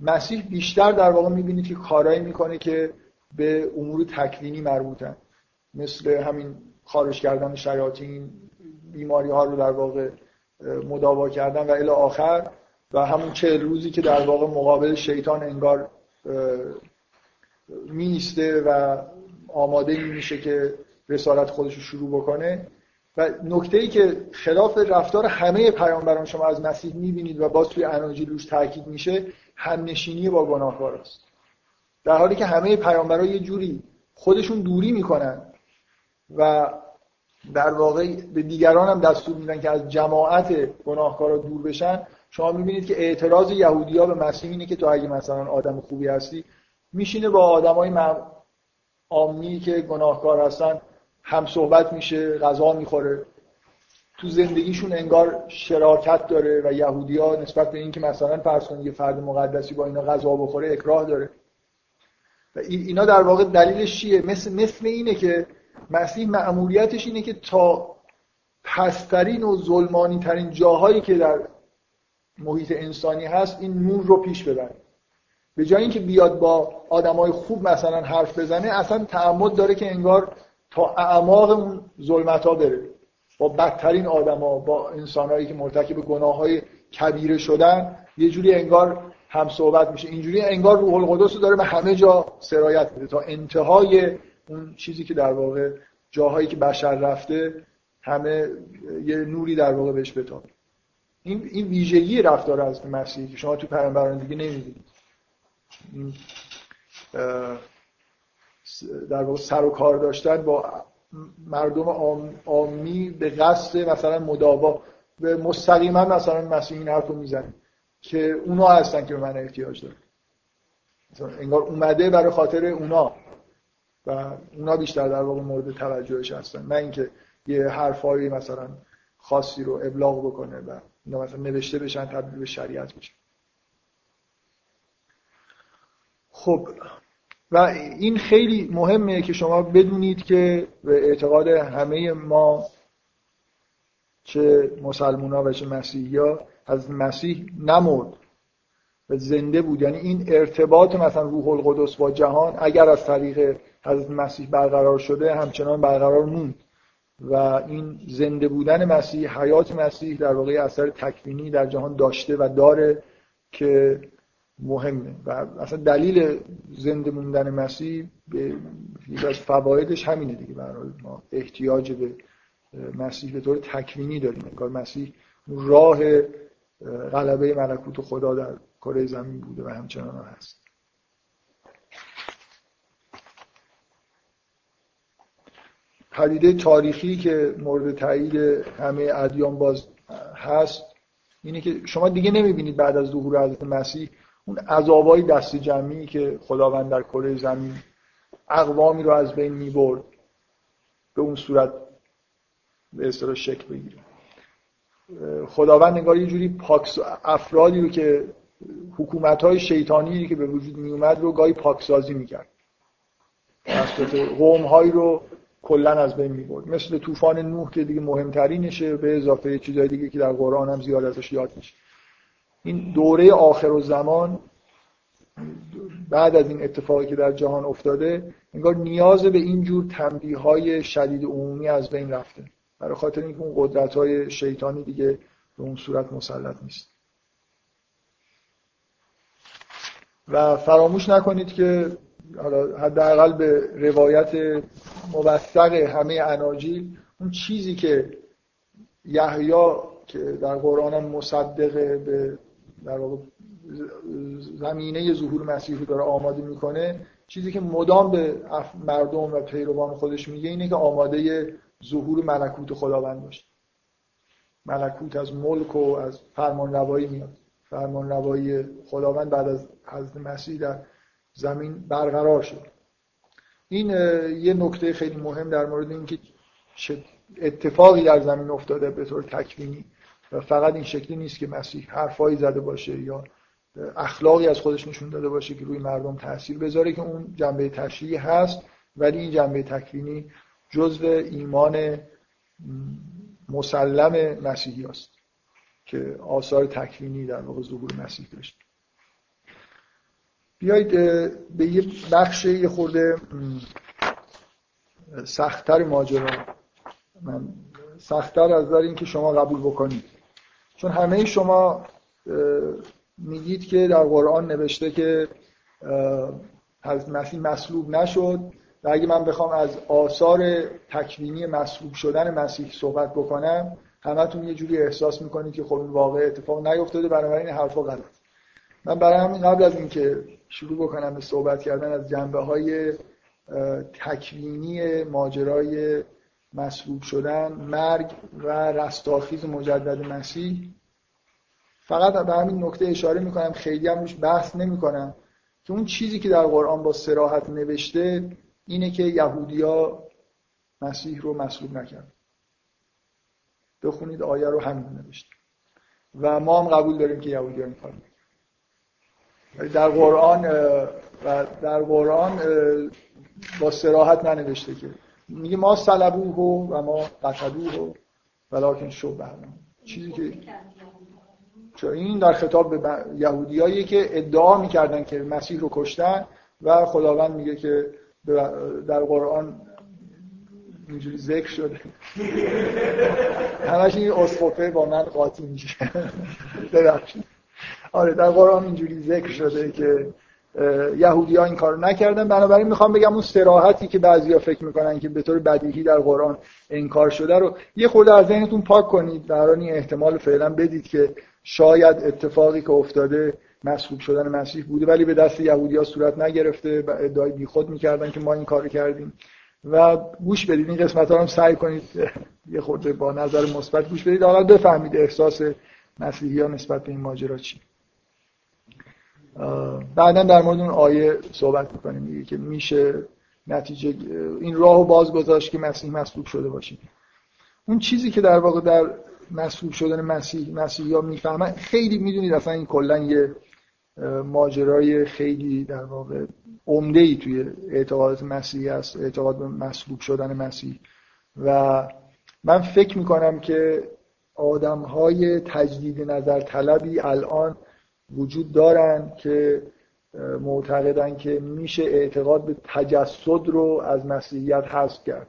مسیح 0.00 0.48
بیشتر 0.48 0.92
در 0.92 1.10
واقع 1.10 1.28
می‌بینید 1.28 1.66
که 1.66 1.74
کارایی 1.74 2.20
می‌کنه 2.20 2.58
که 2.58 2.92
به 3.36 3.70
امور 3.76 4.04
تکوینی 4.04 4.60
مربوطن. 4.60 5.16
مثل 5.74 6.22
همین 6.22 6.56
خارج 6.88 7.20
کردن 7.20 7.54
شیاطین 7.54 8.30
بیماری 8.92 9.30
ها 9.30 9.44
رو 9.44 9.56
در 9.56 9.70
واقع 9.70 10.08
مداوا 10.88 11.28
کردن 11.28 11.66
و 11.66 11.70
الی 11.70 11.88
آخر. 11.88 12.50
و 12.92 13.06
همون 13.06 13.32
چهل 13.32 13.60
روزی 13.60 13.90
که 13.90 14.00
در 14.00 14.26
واقع 14.26 14.46
مقابل 14.46 14.94
شیطان 14.94 15.42
انگار 15.42 15.90
میسته 17.68 18.62
و 18.66 18.98
آماده 19.48 19.96
میشه 20.04 20.38
که 20.38 20.74
رسالت 21.08 21.50
خودش 21.50 21.74
رو 21.74 21.80
شروع 21.80 22.20
بکنه. 22.20 22.66
و 23.16 23.30
نکته 23.44 23.76
ای 23.76 23.88
که 23.88 24.26
خلاف 24.32 24.78
رفتار 24.78 25.26
همه 25.26 25.70
پیامبران 25.70 26.24
شما 26.24 26.46
از 26.46 26.60
مسیح 26.60 26.94
می‌بینید 26.94 27.40
و 27.40 27.48
باز 27.48 27.68
توی 27.68 27.84
اناجیل 27.84 28.30
روش 28.30 28.44
تاکید 28.44 28.86
میشه 28.86 29.26
همنشینی 29.56 30.30
با 30.30 30.46
گناهکار 30.46 30.94
است. 30.94 31.20
در 32.04 32.16
حالی 32.16 32.36
که 32.36 32.44
همه 32.44 32.76
پیامبران 32.76 33.24
یه 33.24 33.38
جوری 33.38 33.82
خودشون 34.14 34.60
دوری 34.60 34.92
می‌کنن 34.92 35.47
و 36.36 36.70
در 37.54 37.72
واقع 37.72 38.16
به 38.34 38.42
دیگران 38.42 38.88
هم 38.88 39.00
دستور 39.00 39.36
میدن 39.36 39.60
که 39.60 39.70
از 39.70 39.88
جماعت 39.88 40.52
گناهکارا 40.84 41.36
دور 41.36 41.62
بشن 41.62 42.06
شما 42.30 42.52
می‌بینید 42.52 42.86
که 42.86 43.00
اعتراض 43.00 43.50
یهودیا 43.50 44.06
به 44.06 44.14
مسیح 44.14 44.50
اینه 44.50 44.66
که 44.66 44.76
تو 44.76 44.86
اگه 44.86 45.08
مثلا 45.08 45.46
آدم 45.46 45.80
خوبی 45.80 46.08
هستی 46.08 46.44
میشینه 46.92 47.28
با 47.28 47.46
آدمای 47.46 47.90
عامی 49.10 49.60
که 49.60 49.80
گناهکار 49.80 50.46
هستن 50.46 50.80
هم 51.22 51.46
صحبت 51.46 51.92
میشه 51.92 52.38
غذا 52.38 52.72
می‌خوره. 52.72 53.26
تو 54.18 54.28
زندگیشون 54.28 54.92
انگار 54.92 55.44
شراکت 55.48 56.26
داره 56.26 56.62
و 56.64 56.72
یهودی 56.72 57.18
ها 57.18 57.36
نسبت 57.36 57.70
به 57.70 57.78
اینکه 57.78 58.00
مثلا 58.00 58.38
فرض 58.38 58.68
یه 58.82 58.92
فرد 58.92 59.20
مقدسی 59.20 59.74
با 59.74 59.86
اینا 59.86 60.02
غذا 60.02 60.36
بخوره 60.36 60.72
اکراه 60.72 61.04
داره. 61.04 61.30
و 62.56 62.58
اینا 62.58 63.04
در 63.04 63.22
واقع 63.22 63.44
دلیلش 63.44 64.00
چیه؟ 64.00 64.22
مثل, 64.22 64.52
مثل 64.52 64.86
اینه 64.86 65.14
که 65.14 65.46
مسیح 65.90 66.28
معمولیتش 66.28 67.06
اینه 67.06 67.22
که 67.22 67.32
تا 67.32 67.96
پسترین 68.64 69.42
و 69.42 69.56
ظلمانی 69.56 70.18
ترین 70.18 70.50
جاهایی 70.50 71.00
که 71.00 71.14
در 71.14 71.48
محیط 72.38 72.72
انسانی 72.76 73.24
هست 73.24 73.56
این 73.60 73.74
نور 73.74 74.04
رو 74.04 74.16
پیش 74.16 74.44
ببره. 74.44 74.74
به 75.56 75.64
جای 75.64 75.82
اینکه 75.82 76.00
بیاد 76.00 76.38
با 76.38 76.82
آدمای 76.88 77.32
خوب 77.32 77.68
مثلا 77.68 78.00
حرف 78.00 78.38
بزنه 78.38 78.68
اصلا 78.68 79.04
تعمد 79.04 79.54
داره 79.54 79.74
که 79.74 79.90
انگار 79.90 80.36
تا 80.70 80.94
اعماق 80.98 81.50
اون 81.50 81.80
ظلمت 82.02 82.46
ها 82.46 82.54
بره. 82.54 82.80
با 83.38 83.48
بدترین 83.48 84.06
آدما 84.06 84.58
با 84.58 84.90
انسانهایی 84.90 85.46
که 85.46 85.54
مرتکب 85.54 85.96
گناه 85.96 86.36
های 86.36 86.62
کبیره 87.00 87.38
شدن 87.38 87.96
یه 88.18 88.30
جوری 88.30 88.54
انگار 88.54 89.12
هم 89.28 89.48
صحبت 89.48 89.90
میشه. 89.90 90.08
اینجوری 90.08 90.40
انگار 90.40 90.80
روح 90.80 90.94
القدس 90.94 91.36
داره 91.40 91.56
به 91.56 91.64
همه 91.64 91.94
جا 91.94 92.26
سرایت 92.38 92.92
میده. 92.92 93.06
تا 93.06 93.20
انتهای 93.20 94.18
اون 94.48 94.74
چیزی 94.74 95.04
که 95.04 95.14
در 95.14 95.32
واقع 95.32 95.70
جاهایی 96.10 96.46
که 96.46 96.56
بشر 96.56 96.94
رفته 96.94 97.66
همه 98.02 98.50
یه 99.04 99.16
نوری 99.16 99.54
در 99.54 99.74
واقع 99.74 99.92
بهش 99.92 100.18
بتابه 100.18 100.48
این 101.22 101.48
این 101.52 101.68
ویژگی 101.68 102.22
رفتار 102.22 102.60
از 102.60 102.86
مسیحی 102.86 103.28
که 103.28 103.36
شما 103.36 103.56
تو 103.56 103.66
پیامبران 103.66 104.18
دیگه 104.18 104.36
نمی‌دید 104.36 104.84
در 109.10 109.22
واقع 109.22 109.40
سر 109.40 109.64
و 109.64 109.70
کار 109.70 109.98
داشتن 109.98 110.42
با 110.42 110.84
مردم 111.46 111.88
عامی 112.46 113.10
به 113.10 113.30
قصد 113.30 113.88
مثلا 113.88 114.18
مداوا 114.18 114.82
به 115.20 115.36
مستقیما 115.36 116.04
مثلا 116.04 116.48
مسیح 116.48 116.78
این 116.78 116.88
حرف 116.88 117.10
که 118.00 118.30
اونا 118.32 118.66
هستن 118.66 119.06
که 119.06 119.14
به 119.14 119.20
من 119.20 119.36
احتیاج 119.36 119.82
داره 119.82 121.40
انگار 121.40 121.62
اومده 121.62 122.10
برای 122.10 122.30
خاطر 122.30 122.64
اونا. 122.66 123.12
و 124.08 124.36
اونا 124.52 124.76
بیشتر 124.76 125.08
در 125.08 125.22
واقع 125.22 125.40
مورد 125.40 125.70
توجهش 125.70 126.32
هستن. 126.32 126.66
نه 126.66 126.74
اینکه 126.74 127.10
یه 127.46 127.68
حرفایی 127.68 128.28
مثلا 128.28 128.68
خاصی 129.18 129.64
رو 129.64 129.80
ابلاغ 129.84 130.26
بکنه 130.26 130.60
و 130.60 130.80
اینا 131.06 131.22
مثلا 131.22 131.38
نوشته 131.38 131.78
بشن 131.78 132.04
تبدیل 132.04 132.38
به 132.38 132.46
شریعت 132.46 132.94
بشن 132.94 133.14
خب 136.30 136.68
و 137.50 137.56
این 137.98 138.18
خیلی 138.18 138.68
مهمه 138.72 139.22
که 139.22 139.32
شما 139.32 139.62
بدونید 139.62 140.24
که 140.24 140.68
به 140.84 141.08
اعتقاد 141.08 141.48
همه 141.48 142.12
ما 142.12 142.66
چه 144.24 144.70
مسلمان 144.82 145.32
ها 145.32 145.42
و 145.42 145.52
چه 145.52 145.66
مسیحی 145.66 146.18
از 146.66 146.90
مسیح 146.90 147.46
نمرد. 147.58 148.27
زنده 149.16 149.62
بود. 149.62 149.82
یعنی 149.82 149.98
این 149.98 150.24
ارتباط 150.28 150.96
مثلا 150.96 151.22
روح 151.22 151.48
القدس 151.48 151.96
با 151.96 152.10
جهان 152.10 152.54
اگر 152.58 152.88
از 152.88 153.04
طریق 153.04 153.56
حضرت 153.84 154.10
مسیح 154.10 154.48
برقرار 154.50 154.98
شده 154.98 155.34
همچنان 155.34 155.80
برقرار 155.80 156.24
موند. 156.24 156.54
و 157.20 157.34
این 157.34 158.00
زنده 158.08 158.48
بودن 158.48 158.84
مسیح 158.84 159.40
حیات 159.40 159.74
مسیح 159.74 160.18
در 160.18 160.34
واقع 160.34 160.52
اثر 160.52 160.90
تکوینی 160.90 161.50
در 161.50 161.66
جهان 161.66 161.96
داشته 161.96 162.36
و 162.36 162.48
داره 162.56 163.02
که 163.52 164.00
مهمه. 164.58 165.14
و 165.26 165.30
اصلا 165.30 165.78
دلیل 165.78 166.40
زنده 166.78 167.10
موندن 167.10 167.50
مسیح 167.50 168.06
به 168.28 168.54
یکی 169.08 169.26
از 169.26 169.38
فوایدش 169.38 170.08
همینه 170.08 170.34
دیگه. 170.34 170.54
برای 170.54 170.88
ما 171.02 171.22
احتیاج 171.32 171.92
به 171.92 172.14
مسیح 172.94 173.32
به 173.32 173.40
طور 173.40 173.56
تکوینی 173.56 174.20
داریم. 174.20 174.42
کار 174.56 174.68
مسیح 174.68 175.12
راه 175.48 175.98
غلبه 177.12 177.54
ملکوت 177.54 178.00
خدا 178.00 178.34
در 178.34 178.54
کره 178.80 179.06
زمین 179.06 179.40
بوده 179.40 179.64
و 179.64 179.68
همچنان 179.68 180.24
هست. 180.24 180.68
پدیده 186.10 186.52
تاریخی 186.52 187.16
که 187.16 187.54
مورد 187.58 187.94
تایید 187.94 188.36
همه 188.36 189.10
ادیان 189.14 189.58
باز 189.58 189.86
هست 190.36 190.82
اینه 191.42 191.60
که 191.60 191.86
شما 191.86 192.08
دیگه 192.08 192.30
نمی‌بینید 192.30 192.76
بعد 192.76 192.96
از 192.96 193.06
ظهور 193.06 193.44
حضرت 193.44 193.62
مسیح 193.62 194.10
اون 194.44 194.58
عذابای 194.58 195.22
دست 195.22 195.56
جمعی 195.56 196.06
که 196.06 196.38
خداوند 196.42 196.90
در 196.90 197.02
کره 197.02 197.36
زمین 197.36 197.74
اقوامی 198.48 199.02
رو 199.02 199.10
از 199.10 199.32
بین 199.32 199.52
می‌برد 199.52 200.02
به 201.14 201.22
اون 201.22 201.34
صورت 201.34 201.72
به 202.92 203.08
اصطلاح 203.08 203.34
شکل 203.34 203.68
بگیره. 203.68 203.98
خداوند 205.46 205.96
انگار 205.96 206.16
یه 206.16 206.26
جوری 206.26 206.48
پاکس 206.48 206.98
افرادی 207.24 207.80
رو 207.80 207.88
که 207.88 208.34
حکومت 208.96 209.42
های 209.42 209.60
شیطانی 209.60 210.28
که 210.28 210.36
به 210.36 210.46
وجود 210.46 210.76
می 210.76 210.90
اومد 210.90 211.20
رو 211.20 211.32
گاهی 211.32 211.52
پاکسازی 211.52 212.14
می‌کرد. 212.14 212.48
قوم 214.38 214.62
هایی 214.62 214.90
رو 214.90 215.22
کلا 215.62 215.90
از 215.90 216.16
بین 216.16 216.32
می‌برد. 216.32 216.68
مثل 216.68 216.98
طوفان 216.98 217.38
نوح 217.38 217.70
که 217.70 217.84
دیگه 217.84 218.00
مهمترینشه 218.00 218.96
به 218.96 219.16
اضافه 219.16 219.58
چیزهای 219.58 219.88
دیگه 219.88 220.08
که 220.08 220.18
در 220.18 220.32
قرآن 220.32 220.68
هم 220.68 220.82
زیاد 220.82 221.04
ازش 221.04 221.32
یاد 221.32 221.52
میشه 221.56 221.74
این 222.64 222.92
دوره 222.92 223.32
آخر 223.32 223.70
و 223.70 223.80
زمان 223.80 224.38
بعد 226.10 226.36
از 226.36 226.48
این 226.48 226.62
اتفاقی 226.62 227.06
که 227.06 227.16
در 227.16 227.32
جهان 227.32 227.64
افتاده 227.64 228.34
انگار 228.54 228.76
نیاز 228.76 229.24
به 229.24 229.38
این 229.38 229.62
جور 229.62 229.84
تنبیه 229.90 230.38
های 230.38 230.82
شدید 230.82 231.24
عمومی 231.24 231.68
از 231.68 231.90
بین 231.90 232.10
رفته. 232.10 232.44
برای 232.78 232.94
خاطر 232.94 233.22
اینکه 233.22 233.40
اون 233.40 233.52
قدرت 233.56 233.94
های 233.94 234.30
شیطانی 234.30 234.84
دیگه 234.84 235.18
به 235.58 235.62
اون 235.62 235.76
صورت 235.76 236.12
مسلط 236.12 236.62
نیست. 236.62 236.97
و 240.28 240.56
فراموش 240.56 241.08
نکنید 241.08 241.52
که 241.52 241.96
حداقل 242.78 243.32
به 243.32 243.70
روایت 243.74 244.62
موثق 245.12 245.72
همه 245.72 246.20
اناجیل 246.26 246.98
اون 247.20 247.30
چیزی 247.30 247.74
که 247.74 248.18
یحیی 249.04 249.52
که 250.06 250.18
در 250.18 250.54
قرآن 250.54 250.94
هم 250.94 251.04
مصدق 251.04 251.72
به 252.04 252.38
در 252.84 252.98
واقع 252.98 253.16
زمینه 254.58 255.14
ظهور 255.14 255.42
مسیح 255.42 255.78
رو 255.78 255.84
داره 255.84 256.02
آماده 256.02 256.42
می‌کنه 256.42 257.06
چیزی 257.26 257.52
که 257.52 257.60
مدام 257.60 258.10
به 258.10 258.36
مردم 258.86 259.18
و 259.18 259.40
پیروان 259.40 259.94
خودش 259.94 260.28
میگه 260.28 260.50
اینه 260.50 260.68
که 260.68 260.74
آماده 260.74 261.54
ظهور 261.84 262.24
ملکوت 262.24 262.74
خداوند 262.74 263.22
باشه. 263.22 263.44
ملکوت 264.66 265.16
از 265.16 265.32
ملک 265.32 265.76
و 265.76 265.94
از 265.94 266.20
فرمان 266.34 266.72
روایی 266.72 267.06
میاد. 267.06 267.36
فرمان 267.70 268.08
روایی 268.08 268.64
خداوند 268.86 269.30
بعد 269.30 269.48
از 269.48 269.68
حضرت 269.86 270.16
مسیح 270.16 270.60
در 270.60 270.78
زمین 271.32 271.78
برقرار 271.88 272.42
شد. 272.42 272.66
این 273.68 273.90
یه 274.36 274.54
نکته 274.54 274.92
خیلی 274.92 275.16
مهم 275.16 275.50
در 275.50 275.66
مورد 275.66 275.90
اینکه 275.90 276.18
چه 276.76 277.04
اتفاقی 277.42 278.04
در 278.04 278.20
زمین 278.20 278.50
افتاده 278.50 278.90
به 278.90 279.04
طور 279.04 279.22
تکوینی. 279.22 279.84
و 280.32 280.40
فقط 280.40 280.74
این 280.74 280.84
شکلی 280.84 281.16
نیست 281.16 281.38
که 281.38 281.46
مسیح 281.46 281.86
حرفایی 281.90 282.36
زده 282.36 282.60
باشه 282.60 282.98
یا 282.98 283.24
اخلاقی 283.96 284.48
از 284.48 284.60
خودش 284.60 284.88
نشون 284.88 285.10
داده 285.10 285.28
باشه 285.28 285.54
که 285.54 285.64
روی 285.64 285.78
مردم 285.78 286.16
تاثیر 286.16 286.58
بذاره 286.58 286.92
که 286.92 287.02
اون 287.02 287.34
جنبه 287.36 287.68
تشریعی 287.68 288.16
هست 288.16 288.62
ولی 288.96 289.18
این 289.18 289.30
جنبه 289.30 289.62
تکوینی 289.62 290.30
جزء 290.70 291.06
ایمان 291.06 291.98
مسلم 293.48 294.38
مسیحی 294.42 294.84
است 294.84 295.10
که 295.88 296.16
آثار 296.28 296.66
تکوینی 296.66 297.26
در 297.26 297.40
واقع 297.40 297.62
ظهور 297.62 297.92
مسیح 298.04 298.26
داشت. 298.32 298.58
بیایید 300.58 300.90
به 301.56 301.66
یه 301.66 301.84
بخش 302.12 302.44
یه 302.44 302.68
خورده 302.68 303.16
سختتر 305.24 305.84
ماجرا. 305.84 306.44
من 307.22 307.48
سختتر 307.98 308.52
از 308.52 308.70
در 308.70 308.76
اینکه 308.76 309.04
شما 309.04 309.32
قبول 309.32 309.60
بکنید. 309.60 310.04
چون 310.76 310.90
همه 310.90 311.24
شما 311.24 311.86
میگید 313.18 313.66
که 313.66 313.88
در 313.88 314.04
قرآن 314.04 314.46
نوشته 314.46 314.90
که 314.90 315.28
از 316.82 317.10
مسیح 317.10 317.40
مصلوب 317.40 317.90
نشد 317.90 318.40
و 318.84 318.88
اگه 318.88 319.06
من 319.06 319.24
بخوام 319.24 319.50
از 319.50 319.78
آثار 319.88 320.62
تکوینی 320.90 321.46
مصلوب 321.46 321.94
شدن 321.94 322.34
مسیح 322.34 322.72
صحبت 322.72 323.12
بکنم 323.12 323.78
همتون 324.08 324.44
یه 324.44 324.54
جوری 324.54 324.78
احساس 324.78 325.22
می‌کنید 325.22 325.54
که 325.54 325.64
خب 325.64 325.74
این 325.74 325.90
واقع 325.90 326.20
اتفاق 326.26 326.66
نیفتاده 326.66 327.08
بنابراین 327.08 327.46
این 327.46 327.56
حرفا 327.56 327.82
غلط. 327.82 328.04
من 328.84 328.94
برای 328.94 329.18
همین 329.18 329.40
قبل 329.42 329.62
از 329.62 329.76
اینکه 329.76 330.24
شروع 330.48 330.78
بکنم 330.78 331.14
به 331.14 331.20
صحبت 331.20 331.62
کردن 331.62 331.92
از 331.92 332.08
جنبه 332.08 332.40
های 332.40 332.92
تکوینی 333.92 335.04
ماجرای 335.04 336.04
مصلوب 336.54 337.02
شدن 337.02 337.52
مرگ 337.52 338.12
و 338.38 338.72
رستاخیز 338.72 339.44
مجدد 339.44 340.06
مسیح 340.06 340.74
فقط 341.80 342.26
به 342.26 342.32
همین 342.32 342.64
نکته 342.64 342.86
اشاره 342.86 343.20
می‌کنم 343.20 343.52
خیلی 343.52 343.88
هم 343.88 344.00
روش 344.00 344.16
بحث 344.20 344.56
نمی‌کنم 344.56 345.14
که 345.64 345.72
اون 345.72 345.84
چیزی 345.84 346.18
که 346.18 346.28
در 346.28 346.46
قرآن 346.46 346.82
با 346.82 346.92
سراحت 346.92 347.50
نوشته 347.50 348.30
اینه 348.66 348.90
که 348.90 349.02
یهودیا 349.02 350.04
مسیح 350.82 351.20
رو 351.20 351.34
مصلوب 351.34 351.76
نکرد 351.76 352.12
بخونید 353.82 354.22
آیه 354.22 354.48
رو 354.48 354.60
همین 354.60 354.84
نوشته. 354.84 355.30
و 356.20 356.40
ما 356.40 356.62
هم 356.62 356.68
قبول 356.68 356.98
داریم 356.98 357.20
که 357.20 357.30
یهودیا 357.30 357.64
این 357.64 357.74
کار 357.74 357.92
در 359.68 359.88
قرآن 359.88 360.44
و 361.24 361.46
در 361.62 361.82
قرآن 361.82 362.40
با 363.60 363.70
سراحت 363.70 364.24
ننوشته 364.24 364.74
که. 364.74 364.90
میگه 365.28 365.56
ما 365.56 365.76
صلبوه 365.76 366.68
و 366.70 366.82
ما 366.82 367.04
قتلوه 367.22 367.94
ولکن 368.52 368.90
شبه 368.90 369.24
چیزی 369.84 370.12
که 370.12 370.32
چون 371.74 371.92
این 371.92 372.18
در 372.18 372.32
خطاب 372.32 372.82
به 372.82 373.04
یهودیایی 373.16 373.84
که 373.84 374.18
ادعا 374.18 374.58
می‌کردن 374.58 375.04
که 375.04 375.18
مسیح 375.18 375.60
رو 375.60 375.68
کشتن 375.72 376.26
و 376.62 376.86
خداوند 376.86 377.34
میگه 377.34 377.56
که 377.56 377.90
در 378.88 379.04
قرآن 379.04 379.60
اینجوری 380.88 381.18
ذکر 381.18 381.48
شده. 381.48 381.80
همش 383.66 383.96
این 383.96 384.12
اسقفه 384.12 384.70
با 384.70 384.86
من 384.86 385.02
قاطی 385.02 385.42
میشه. 385.42 385.76
ببخشید. 386.72 387.24
آره 387.92 388.14
در 388.14 388.30
قرآن 388.30 388.64
اینجوری 388.64 389.00
ذکر 389.00 389.28
شده 389.28 389.70
که 389.70 390.06
یهودی 390.96 391.36
ها 391.36 391.44
این 391.44 391.56
کار 391.56 391.78
نکردن. 391.78 392.28
بنابراین 392.28 392.68
می‌خوام 392.68 392.92
بگم 392.92 393.12
اون 393.12 393.22
سراحتی 393.22 393.86
که 393.86 393.98
بعضیا 393.98 394.38
فکر 394.38 394.64
می‌کنن 394.64 394.98
که 394.98 395.08
به 395.08 395.22
طور 395.22 395.38
بدیهی 395.38 395.82
در 395.82 395.98
قرآن 395.98 396.38
انکار 396.70 397.10
شده 397.10 397.38
رو 397.38 397.56
یه 397.76 397.88
خورده 397.88 398.14
از 398.14 398.26
ذهنتون 398.26 398.62
پاک 398.62 398.88
کنید. 398.88 399.26
در 399.26 399.40
این 399.40 399.72
احتمال 399.72 400.18
فعلا 400.18 400.50
بدید 400.50 400.88
که 400.88 401.14
شاید 401.42 401.96
اتفاقی 402.04 402.60
که 402.60 402.70
افتاده 402.70 403.32
مسلوب 403.64 404.00
شدن 404.00 404.28
مسیح 404.28 404.64
بوده 404.64 404.86
ولی 404.86 405.04
به 405.04 405.14
دست 405.14 405.40
یهودی 405.40 405.76
ها 405.76 405.84
صورت 405.84 406.18
نگرفته 406.18 406.82
و 406.82 406.90
ادعای 406.90 407.32
بیخود 407.32 407.68
می‌کردن 407.68 408.10
که 408.10 408.20
ما 408.20 408.32
این 408.32 408.44
کار 408.44 408.68
کردیم. 408.68 409.12
و 409.64 409.96
گوش 409.96 410.46
بدید. 410.46 410.70
این 410.70 410.78
قسمت 410.78 411.10
ها 411.10 411.16
رو 411.16 411.26
سعی 411.26 411.56
کنید. 411.56 411.82
یه 412.50 412.60
خورده 412.60 412.92
با 412.92 413.12
نظر 413.12 413.46
مثبت 413.56 413.88
گوش 413.88 414.02
بدید. 414.02 414.22
حالا 414.22 414.44
بفهمید 414.44 414.96
احساس 414.96 415.42
مسیحی 416.00 416.40
ها 416.40 416.48
نسبت 416.48 416.84
به 416.84 416.90
این 416.92 417.00
ماجرا 417.00 417.38
چی. 417.38 417.60
بعدا 419.94 420.22
در 420.22 420.42
مورد 420.42 420.60
اون 420.60 420.70
آیه 420.70 421.18
صحبت 421.32 421.72
می‌کنیم. 421.72 422.02
میگه 422.02 422.24
که 422.24 422.36
میشه 422.36 423.02
نتیجه 423.46 423.94
این 424.40 424.56
راهو 424.56 424.84
باز 424.84 425.12
گذاشت 425.12 425.50
که 425.50 425.58
مسیح 425.58 425.90
مسلوب 425.90 426.26
شده 426.26 426.48
باشیم 426.48 426.78
اون 427.66 427.78
چیزی 427.78 428.10
که 428.10 428.20
در 428.20 428.38
واقع 428.38 428.60
در 428.60 428.90
مسلوب 429.30 429.72
شدن 429.72 430.00
مسیح 430.00 430.54
مسیحی 430.54 430.94
ها 430.94 431.00
می‌فهمن 431.00 431.52
خیلی 431.52 431.98
می‌دونید 431.98 432.32
اصلا 432.32 432.52
این 432.52 432.66
کلا 432.66 432.98
یه 432.98 433.34
ماجرای 434.24 435.04
خیلی 435.04 435.64
در 435.64 435.84
واقع 435.84 436.26
عمده 436.66 437.00
ای 437.00 437.16
توی 437.16 437.44
اعتقادات 437.70 438.22
مسیحی 438.22 438.68
است 438.68 438.96
اعتقاد 438.96 439.38
به 439.38 439.48
مسلوب 439.48 440.00
شدن 440.00 440.32
مسیح. 440.32 440.80
و 441.36 441.88
من 442.44 442.62
فکر 442.62 442.98
می‌کنم 442.98 443.40
که 443.40 443.82
آدم 444.34 444.78
های 444.78 445.40
تجدید 445.40 446.10
نظر 446.10 446.40
طلبی 446.40 447.00
الان 447.00 447.56
وجود 448.16 448.52
دارن 448.52 449.12
که 449.16 449.62
معتقدن 450.40 451.16
که 451.16 451.40
میشه 451.40 451.82
اعتقاد 451.82 452.44
به 452.44 452.56
تجسد 452.64 453.46
رو 453.48 453.82
از 453.84 454.06
مسیحیت 454.06 454.64
حذف 454.68 455.04
کرد. 455.04 455.26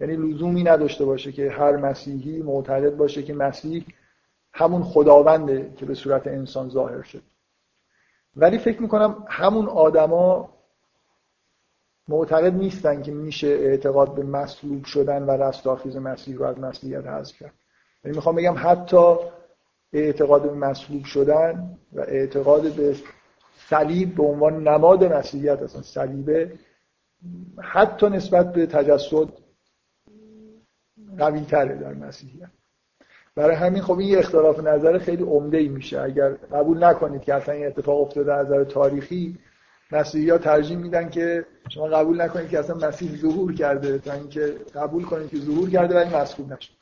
یعنی 0.00 0.16
لزومی 0.16 0.62
نداشته 0.62 1.04
باشه 1.04 1.32
که 1.32 1.50
هر 1.50 1.76
مسیحی 1.76 2.42
معتقد 2.42 2.96
باشه 2.96 3.22
که 3.22 3.34
مسیح 3.34 3.84
همون 4.52 4.82
خداونده 4.82 5.72
که 5.76 5.86
به 5.86 5.94
صورت 5.94 6.26
انسان 6.26 6.68
ظاهر 6.68 7.02
شد. 7.02 7.22
ولی 8.36 8.58
فکر 8.58 8.82
می‌کنم 8.82 9.24
همون 9.28 9.68
آدما 9.68 10.50
معتقد 12.08 12.54
نیستن 12.54 13.02
که 13.02 13.12
میشه 13.12 13.46
اعتقاد 13.46 14.14
به 14.14 14.22
مصلوب 14.22 14.84
شدن 14.84 15.22
و 15.22 15.30
رستاخیز 15.30 15.96
مسیح 15.96 16.36
رو 16.36 16.44
از 16.44 16.58
مسیحیت 16.58 17.06
حذف 17.06 17.36
کرد. 17.38 17.54
یعنی 18.04 18.16
می‌خوام 18.16 18.34
بگم 18.34 18.54
حتی 18.58 19.16
اعتقاد 19.92 20.42
به 20.42 20.52
مصلوب 20.52 21.04
شدن 21.04 21.78
و 21.92 22.00
اعتقاد 22.00 22.72
به 22.72 22.96
صلیب 23.68 24.14
به 24.14 24.22
عنوان 24.22 24.68
نماد 24.68 25.04
مسیحیت 25.04 25.62
اصلا 25.62 25.82
صلیبه 25.82 26.58
حتی 27.62 28.06
نسبت 28.08 28.52
به 28.52 28.66
تجسد 28.66 29.28
قوی 31.18 31.40
تره 31.40 31.74
در 31.74 31.94
مسیحیت. 31.94 32.50
برای 33.36 33.56
همین 33.56 33.82
خب 33.82 33.98
این 33.98 34.18
اختلاف 34.18 34.58
نظر 34.60 34.98
خیلی 34.98 35.22
عمده 35.22 35.58
ای 35.58 35.68
میشه. 35.68 36.00
اگر 36.00 36.30
قبول 36.30 36.84
نکنید 36.84 37.22
که 37.22 37.34
اصلا 37.34 37.54
این 37.54 37.66
اتفاق 37.66 38.00
افتاده 38.00 38.34
از 38.34 38.46
نظر 38.46 38.64
تاریخی 38.64 39.38
مسیحی 39.92 40.30
ها 40.30 40.38
ترجیح 40.38 40.76
میدن 40.76 41.10
که 41.10 41.46
شما 41.68 41.86
قبول 41.86 42.20
نکنید 42.20 42.48
که 42.48 42.58
اصلا 42.58 42.88
مسیح 42.88 43.16
ظهور 43.16 43.54
کرده 43.54 43.98
تا 43.98 44.12
اینکه 44.12 44.54
قبول 44.74 45.04
کنید 45.04 45.30
که 45.30 45.36
ظهور 45.36 45.70
کرده 45.70 45.94
ولی 45.94 46.16
مسئول 46.16 46.46
نشد. 46.52 46.72